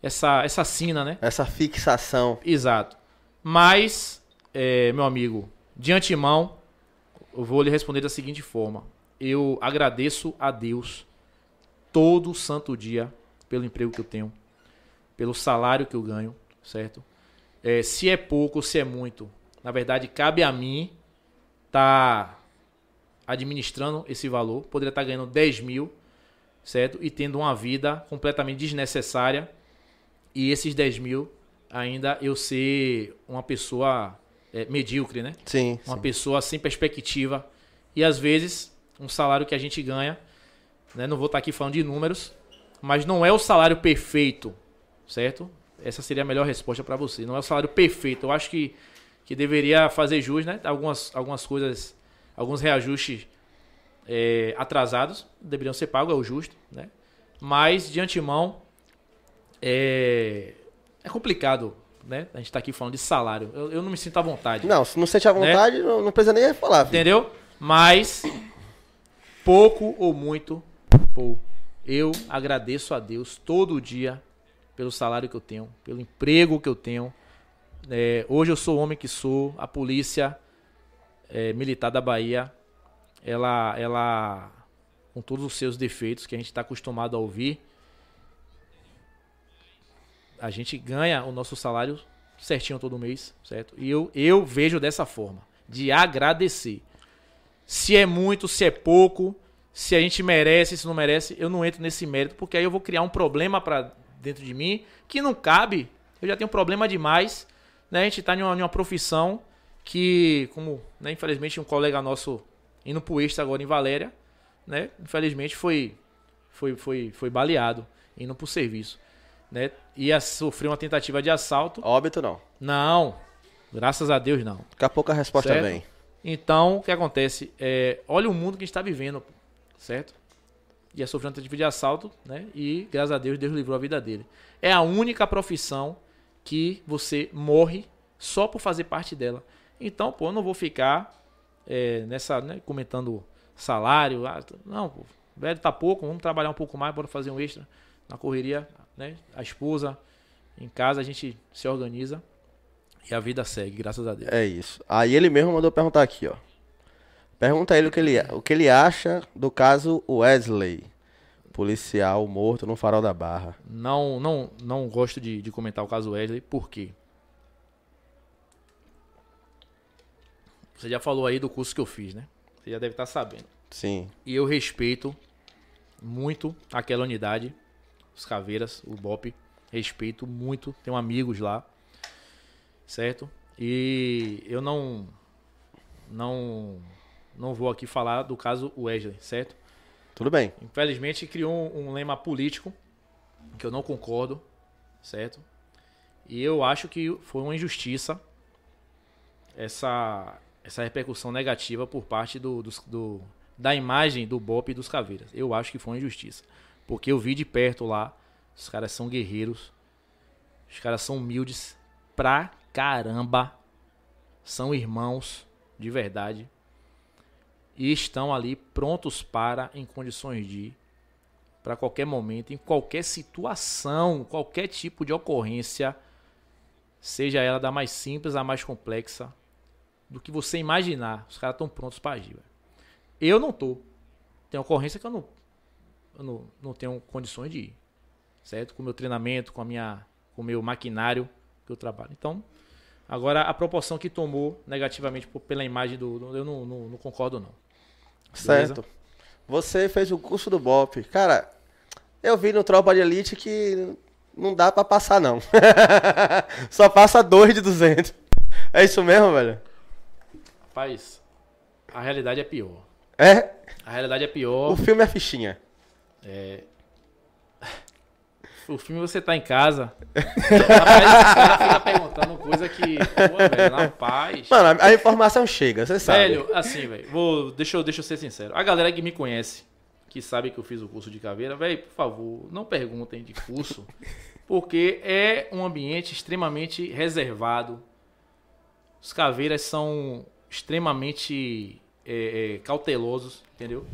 essa, 0.01 0.43
essa 0.43 0.63
sina, 0.63 1.03
né? 1.03 1.17
Essa 1.19 1.43
fixação. 1.43 2.39
Exato. 2.45 2.95
Mas, 3.41 4.23
é, 4.53 4.93
meu 4.93 5.03
amigo, 5.03 5.49
de 5.75 5.91
antemão, 5.91 6.55
eu 7.35 7.43
vou 7.43 7.63
lhe 7.63 7.71
responder 7.71 7.99
da 7.99 8.09
seguinte 8.09 8.43
forma. 8.43 8.83
Eu 9.19 9.57
agradeço 9.59 10.35
a 10.39 10.51
Deus 10.51 11.05
todo 11.91 12.33
santo 12.35 12.77
dia 12.77 13.11
pelo 13.49 13.65
emprego 13.65 13.91
que 13.91 13.99
eu 13.99 14.05
tenho, 14.05 14.31
pelo 15.17 15.33
salário 15.33 15.87
que 15.87 15.95
eu 15.95 16.03
ganho, 16.03 16.35
certo? 16.63 17.03
É, 17.63 17.81
se 17.81 18.07
é 18.07 18.15
pouco, 18.15 18.61
se 18.61 18.77
é 18.77 18.83
muito. 18.83 19.27
Na 19.63 19.71
verdade, 19.71 20.07
cabe 20.07 20.43
a 20.43 20.51
mim 20.51 20.91
estar 21.65 22.38
administrando 23.29 24.03
esse 24.09 24.27
valor. 24.27 24.63
Poderia 24.63 24.89
estar 24.89 25.03
ganhando 25.03 25.27
10 25.27 25.59
mil, 25.61 25.93
certo? 26.63 26.97
E 26.99 27.11
tendo 27.11 27.37
uma 27.37 27.53
vida 27.53 28.03
completamente 28.09 28.57
desnecessária. 28.57 29.47
E 30.33 30.49
esses 30.49 30.73
10 30.73 30.97
mil 30.97 31.31
ainda 31.69 32.17
eu 32.21 32.35
ser 32.35 33.15
uma 33.27 33.43
pessoa 33.43 34.17
é, 34.51 34.65
medíocre, 34.65 35.21
né? 35.21 35.35
Sim. 35.45 35.79
Uma 35.85 35.95
sim. 35.97 36.01
pessoa 36.01 36.41
sem 36.41 36.59
perspectiva. 36.59 37.47
E 37.95 38.03
às 38.03 38.17
vezes, 38.17 38.75
um 38.99 39.07
salário 39.07 39.45
que 39.45 39.53
a 39.53 39.59
gente 39.59 39.79
ganha, 39.83 40.17
né? 40.95 41.05
Não 41.05 41.15
vou 41.15 41.27
estar 41.27 41.37
aqui 41.37 41.51
falando 41.51 41.73
de 41.73 41.83
números, 41.83 42.33
mas 42.81 43.05
não 43.05 43.23
é 43.23 43.31
o 43.31 43.37
salário 43.37 43.77
perfeito, 43.77 44.55
certo? 45.07 45.47
Essa 45.83 46.01
seria 46.01 46.23
a 46.23 46.25
melhor 46.25 46.47
resposta 46.47 46.83
para 46.83 46.95
você. 46.95 47.27
Não 47.27 47.35
é 47.35 47.39
o 47.39 47.43
salário 47.43 47.69
perfeito. 47.69 48.25
Eu 48.25 48.31
acho 48.31 48.49
que, 48.49 48.73
que 49.23 49.35
deveria 49.35 49.87
fazer 49.87 50.19
jus, 50.19 50.47
né? 50.47 50.59
Algumas, 50.63 51.11
algumas 51.13 51.45
coisas, 51.45 51.95
alguns 52.39 52.61
reajustes 52.61 53.27
é, 54.07 54.55
atrasados 54.57 55.27
deveriam 55.41 55.73
ser 55.73 55.87
pagos, 55.87 56.13
é 56.13 56.17
o 56.17 56.23
justo, 56.23 56.55
né? 56.71 56.89
Mas, 57.41 57.91
de 57.91 57.99
antemão, 57.99 58.61
é, 59.61 60.53
é 61.03 61.09
complicado, 61.09 61.75
né? 62.03 62.27
A 62.33 62.37
gente 62.37 62.49
tá 62.49 62.59
aqui 62.59 62.71
falando 62.71 62.93
de 62.93 62.97
salário. 62.97 63.51
Eu, 63.53 63.71
eu 63.73 63.81
não 63.81 63.91
me 63.91 63.97
sinto 63.97 64.17
à 64.17 64.21
vontade. 64.21 64.65
Não, 64.65 64.85
se 64.85 64.97
não 64.97 65.05
sente 65.05 65.27
à 65.27 65.33
vontade, 65.33 65.79
não, 65.79 66.01
não 66.01 66.11
precisa 66.13 66.31
nem 66.31 66.53
falar. 66.53 66.85
filho. 66.85 66.95
Entendeu? 66.95 67.29
Mas, 67.59 68.23
pouco 69.43 69.93
ou 69.99 70.13
muito, 70.13 70.63
pô, 71.13 71.37
eu 71.85 72.13
agradeço 72.29 72.93
a 72.93 73.01
Deus 73.01 73.35
todo 73.35 73.81
dia 73.81 74.23
pelo 74.77 74.93
salário 74.93 75.27
que 75.27 75.35
eu 75.35 75.41
tenho, 75.41 75.69
pelo 75.83 75.99
emprego 75.99 76.59
que 76.59 76.69
eu 76.69 76.75
tenho. 76.75 77.13
É, 77.89 78.25
hoje 78.29 78.49
eu 78.49 78.55
sou 78.55 78.77
o 78.77 78.79
homem 78.79 78.97
que 78.97 79.09
sou, 79.09 79.53
a 79.57 79.67
polícia 79.67 80.37
é, 81.29 81.53
militar 81.53 81.89
da 81.89 82.01
Bahia, 82.01 82.51
ela, 83.23 83.75
ela, 83.77 84.51
com 85.13 85.21
todos 85.21 85.45
os 85.45 85.53
seus 85.53 85.77
defeitos 85.77 86.25
que 86.25 86.35
a 86.35 86.37
gente 86.37 86.47
está 86.47 86.61
acostumado 86.61 87.15
a 87.15 87.19
ouvir, 87.19 87.61
a 90.39 90.49
gente 90.49 90.77
ganha 90.77 91.23
o 91.23 91.31
nosso 91.31 91.55
salário 91.55 91.99
certinho 92.37 92.79
todo 92.79 92.97
mês, 92.97 93.33
certo? 93.43 93.73
E 93.77 93.89
eu, 93.89 94.09
eu 94.15 94.45
vejo 94.45 94.79
dessa 94.79 95.05
forma, 95.05 95.41
de 95.67 95.91
agradecer. 95.91 96.81
Se 97.65 97.95
é 97.95 98.05
muito, 98.05 98.47
se 98.47 98.65
é 98.65 98.71
pouco, 98.71 99.35
se 99.73 99.95
a 99.95 99.99
gente 99.99 100.23
merece, 100.23 100.77
se 100.77 100.87
não 100.87 100.93
merece, 100.93 101.35
eu 101.37 101.49
não 101.49 101.63
entro 101.63 101.81
nesse 101.81 102.05
mérito, 102.05 102.35
porque 102.35 102.57
aí 102.57 102.63
eu 102.63 102.71
vou 102.71 102.81
criar 102.81 103.01
um 103.01 103.09
problema 103.09 103.61
para 103.61 103.93
dentro 104.21 104.43
de 104.43 104.53
mim 104.53 104.85
que 105.07 105.21
não 105.21 105.33
cabe. 105.33 105.89
Eu 106.21 106.27
já 106.27 106.35
tenho 106.35 106.49
problema 106.49 106.87
demais, 106.87 107.45
né? 107.91 108.01
A 108.01 108.03
gente 108.05 108.21
tá 108.23 108.33
uma, 108.35 108.55
em 108.55 108.61
uma 108.61 108.69
profissão 108.69 109.41
que, 109.83 110.49
como, 110.53 110.81
né, 110.99 111.11
infelizmente, 111.11 111.59
um 111.59 111.63
colega 111.63 112.01
nosso 112.01 112.41
indo 112.85 113.01
pro 113.01 113.21
extra 113.21 113.43
agora 113.43 113.61
em 113.61 113.65
Valéria, 113.65 114.13
né? 114.65 114.89
Infelizmente 114.99 115.55
foi 115.55 115.95
foi 116.49 116.75
foi 116.75 117.11
foi 117.11 117.29
baleado 117.29 117.85
indo 118.17 118.35
pro 118.35 118.47
serviço, 118.47 118.99
né? 119.51 119.71
Ia 119.95 120.19
sofrer 120.19 120.67
uma 120.67 120.77
tentativa 120.77 121.21
de 121.21 121.29
assalto. 121.29 121.81
Óbito 121.83 122.21
não. 122.21 122.39
Não. 122.59 123.15
Graças 123.71 124.09
a 124.09 124.17
Deus 124.19 124.43
não. 124.43 124.57
Daqui 124.71 124.85
a 124.85 124.89
pouco 124.89 125.11
a 125.11 125.15
resposta 125.15 125.53
Certo. 125.53 125.63
vem. 125.63 125.83
Então, 126.23 126.77
o 126.77 126.83
que 126.83 126.91
acontece? 126.91 127.51
É, 127.59 127.99
olha 128.07 128.29
o 128.29 128.33
mundo 128.33 128.57
que 128.57 128.63
a 128.63 128.65
gente 128.65 128.71
está 128.71 128.81
vivendo, 128.81 129.23
certo? 129.77 130.13
Ia 130.93 131.07
sofrer 131.07 131.27
uma 131.27 131.33
tentativa 131.33 131.55
de 131.55 131.63
assalto, 131.63 132.11
né? 132.25 132.45
E, 132.53 132.87
graças 132.91 133.11
a 133.11 133.17
Deus, 133.17 133.37
Deus 133.37 133.53
livrou 133.53 133.75
a 133.75 133.79
vida 133.79 134.01
dele. 134.01 134.25
É 134.61 134.71
a 134.71 134.81
única 134.81 135.25
profissão 135.25 135.95
que 136.43 136.83
você 136.85 137.29
morre 137.31 137.85
só 138.17 138.47
por 138.47 138.59
fazer 138.59 138.85
parte 138.85 139.15
dela. 139.15 139.43
Então, 139.79 140.11
pô, 140.11 140.27
eu 140.27 140.31
não 140.31 140.43
vou 140.43 140.53
ficar 140.53 141.15
é, 141.67 142.01
nessa, 142.07 142.41
né, 142.41 142.61
comentando 142.65 143.23
salário. 143.55 144.25
ah, 144.27 144.39
não, 144.65 144.89
pô, 144.89 145.01
velho 145.35 145.59
tá 145.59 145.71
pouco, 145.71 146.05
vamos 146.05 146.21
trabalhar 146.21 146.49
um 146.49 146.53
pouco 146.53 146.77
mais, 146.77 146.93
bora 146.93 147.07
fazer 147.07 147.31
um 147.31 147.39
extra 147.39 147.67
na 148.07 148.17
correria, 148.17 148.67
né? 148.97 149.15
A 149.35 149.41
esposa, 149.41 149.97
em 150.59 150.67
casa, 150.67 150.99
a 150.99 151.03
gente 151.03 151.37
se 151.53 151.67
organiza 151.67 152.21
e 153.09 153.13
a 153.13 153.19
vida 153.19 153.43
segue, 153.45 153.77
graças 153.77 154.05
a 154.07 154.13
Deus. 154.13 154.31
É 154.31 154.45
isso. 154.45 154.83
Aí 154.89 155.15
ele 155.15 155.29
mesmo 155.29 155.53
mandou 155.53 155.71
perguntar 155.71 156.01
aqui, 156.01 156.27
ó. 156.27 156.35
Pergunta 157.37 157.73
a 157.73 157.77
ele 157.77 157.87
o 157.87 157.91
que 157.91 157.99
ele, 157.99 158.19
o 158.33 158.41
que 158.41 158.51
ele 158.51 158.69
acha 158.69 159.23
do 159.33 159.49
caso 159.49 160.03
Wesley, 160.09 160.83
policial 161.53 162.27
morto 162.27 162.67
no 162.67 162.75
farol 162.75 163.01
da 163.01 163.13
Barra. 163.13 163.55
Não, 163.69 164.19
não, 164.19 164.49
não 164.61 164.89
gosto 164.89 165.21
de, 165.21 165.41
de 165.41 165.51
comentar 165.51 165.83
o 165.83 165.87
caso 165.87 166.11
Wesley, 166.11 166.41
por 166.41 166.69
quê? 166.69 166.89
Você 170.79 170.87
já 170.87 170.97
falou 170.97 171.27
aí 171.27 171.39
do 171.39 171.49
curso 171.49 171.75
que 171.75 171.81
eu 171.81 171.85
fiz, 171.85 172.13
né? 172.13 172.25
Você 172.55 172.71
já 172.71 172.79
deve 172.79 172.93
estar 172.93 173.05
sabendo. 173.05 173.43
Sim. 173.69 174.09
E 174.25 174.33
eu 174.33 174.45
respeito 174.45 175.13
muito 176.01 176.55
aquela 176.71 177.03
unidade, 177.03 177.53
os 178.15 178.25
Caveiras, 178.25 178.81
o 178.85 178.95
BOP. 178.95 179.35
Respeito 179.73 180.25
muito, 180.25 180.73
tenho 180.81 180.95
amigos 180.95 181.37
lá, 181.37 181.67
certo? 182.87 183.29
E 183.57 184.41
eu 184.47 184.61
não, 184.61 185.05
não, 186.09 186.81
não 187.35 187.53
vou 187.53 187.69
aqui 187.69 187.85
falar 187.85 188.23
do 188.23 188.37
caso 188.37 188.71
Wesley, 188.77 189.17
certo? 189.19 189.57
Tudo 190.15 190.31
bem. 190.31 190.53
Infelizmente 190.61 191.27
criou 191.27 191.53
um, 191.53 191.89
um 191.89 191.91
lema 191.91 192.15
político 192.15 192.73
que 193.57 193.65
eu 193.65 193.69
não 193.69 193.83
concordo, 193.83 194.41
certo? 195.03 195.41
E 196.25 196.41
eu 196.41 196.63
acho 196.63 196.87
que 196.87 197.13
foi 197.21 197.41
uma 197.41 197.53
injustiça 197.53 198.19
essa, 199.57 200.39
essa 200.69 200.83
repercussão 200.83 201.31
negativa 201.31 201.85
por 201.87 202.03
parte 202.05 202.39
do, 202.39 202.61
dos- 202.63 202.79
do- 202.85 203.21
da 203.57 203.75
imagem 203.75 204.27
do 204.27 204.39
BOP 204.39 204.69
e 204.69 204.73
dos 204.73 204.87
Caveiras. 204.87 205.29
Eu 205.33 205.53
acho 205.53 205.71
que 205.71 205.79
foi 205.79 205.93
uma 205.93 205.97
injustiça. 205.97 206.43
Porque 206.87 207.11
eu 207.11 207.19
vi 207.19 207.35
de 207.35 207.43
perto 207.43 207.85
lá, 207.85 208.15
os 208.55 208.69
caras 208.69 208.91
são 208.91 209.09
guerreiros, 209.09 209.71
os 210.69 210.79
caras 210.79 211.01
são 211.01 211.17
humildes 211.17 211.75
pra 212.15 212.51
caramba, 212.71 213.53
são 214.43 214.73
irmãos 214.73 215.45
de 215.77 215.89
verdade 215.89 216.47
e 217.75 217.91
estão 217.91 218.33
ali 218.33 218.55
prontos 218.55 219.21
para, 219.23 219.69
em 219.73 219.85
condições 219.85 220.45
de, 220.47 220.73
para 221.63 221.75
qualquer 221.75 222.05
momento, 222.05 222.51
em 222.53 222.57
qualquer 222.57 223.03
situação, 223.03 224.23
qualquer 224.23 224.67
tipo 224.67 225.05
de 225.05 225.13
ocorrência, 225.13 225.95
seja 226.99 227.41
ela 227.41 227.59
da 227.59 227.71
mais 227.71 227.89
simples 227.91 228.35
à 228.35 228.43
mais 228.43 228.63
complexa, 228.63 229.33
do 230.09 230.19
que 230.19 230.31
você 230.31 230.57
imaginar, 230.57 231.25
os 231.29 231.37
caras 231.37 231.53
estão 231.55 231.67
prontos 231.67 231.99
para 231.99 232.11
agir. 232.15 232.29
Velho. 232.33 232.43
Eu 233.21 233.39
não 233.39 233.51
tô. 233.51 233.77
Tem 234.49 234.59
ocorrência 234.59 234.99
que 234.99 235.05
eu 235.05 235.11
não, 235.11 235.23
eu 236.17 236.23
não, 236.23 236.41
não 236.61 236.73
tenho 236.73 236.99
condições 237.11 237.51
de 237.51 237.59
ir, 237.59 237.77
certo? 238.43 238.73
Com 238.73 238.81
o 238.81 238.85
meu 238.85 238.93
treinamento, 238.93 239.53
com 239.53 239.61
a 239.61 239.65
minha, 239.65 240.03
com 240.35 240.41
o 240.41 240.45
meu 240.45 240.61
maquinário 240.61 241.29
que 241.65 241.71
eu 241.71 241.77
trabalho. 241.77 242.09
Então, 242.17 242.43
agora 243.07 243.41
a 243.41 243.53
proporção 243.53 243.97
que 243.99 244.09
tomou 244.09 244.59
negativamente 244.65 245.27
pela 245.47 245.63
imagem 245.63 245.97
do, 245.99 246.17
do- 246.17 246.35
eu 246.37 246.43
não, 246.43 246.65
não, 246.65 246.79
não 246.89 246.97
concordo 246.97 247.39
não. 247.39 247.49
Certo. 248.33 248.83
Você 249.47 249.87
fez 249.89 250.11
o 250.11 250.17
curso 250.17 250.49
do 250.49 250.57
BOP. 250.59 251.03
Cara, 251.03 251.47
eu 252.23 252.35
vi 252.37 252.51
no 252.53 252.63
Tropa 252.63 252.93
de 252.95 253.01
Elite 253.01 253.35
que 253.35 253.95
não 254.35 254.55
dá 254.55 254.71
pra 254.71 254.83
passar, 254.83 255.19
não. 255.21 255.39
Só 256.69 256.89
passa 256.89 257.21
dois 257.23 257.53
de 257.53 257.61
200. 257.61 258.13
É 258.73 258.83
isso 258.83 259.03
mesmo, 259.03 259.31
velho? 259.33 259.59
Rapaz, 260.79 261.21
a 261.93 261.99
realidade 261.99 262.39
é 262.39 262.43
pior. 262.45 262.85
É? 263.17 263.49
A 263.85 263.91
realidade 263.91 264.23
é 264.23 264.27
pior. 264.27 264.71
O 264.71 264.77
filme 264.77 265.03
é 265.03 265.07
fichinha. 265.07 265.59
O 268.65 268.77
filme 268.77 269.01
você 269.01 269.19
tá 269.19 269.35
em 269.35 269.41
casa. 269.41 269.91
Rapaz, 270.15 271.03
os 271.03 271.33
caras 271.33 271.61
ficam 271.61 271.81
perguntando 271.81 272.37
coisa 272.37 272.69
que. 272.69 272.97
Pô, 272.97 273.37
velho, 273.37 273.75
na 273.75 273.89
paz. 273.89 274.47
Mano, 274.47 274.79
a, 274.81 274.85
a 274.85 274.93
informação 274.93 275.45
chega, 275.45 275.85
você 275.85 275.99
sabe. 275.99 276.19
Velho, 276.19 276.55
assim, 276.55 276.87
velho. 276.87 277.09
Vou, 277.09 277.51
deixa, 277.51 277.75
eu, 277.75 277.83
deixa 277.83 277.99
eu 277.99 278.03
ser 278.03 278.15
sincero. 278.15 278.55
A 278.55 278.63
galera 278.63 278.89
que 278.89 279.01
me 279.01 279.11
conhece, 279.11 279.65
que 280.07 280.21
sabe 280.21 280.49
que 280.49 280.57
eu 280.57 280.63
fiz 280.63 280.81
o 280.81 280.87
curso 280.87 281.11
de 281.11 281.19
caveira, 281.19 281.57
velho, 281.57 281.79
por 281.79 281.91
favor, 281.91 282.47
não 282.53 282.63
perguntem 282.63 283.21
de 283.21 283.33
curso. 283.33 283.85
Porque 284.47 285.01
é 285.03 285.49
um 285.51 285.65
ambiente 285.65 286.13
extremamente 286.13 286.89
reservado. 286.89 287.83
Os 289.01 289.11
caveiras 289.11 289.61
são 289.61 290.25
extremamente 290.49 291.81
é, 292.05 292.55
é, 292.55 292.57
cautelosos, 292.59 293.43
entendeu? 293.55 293.85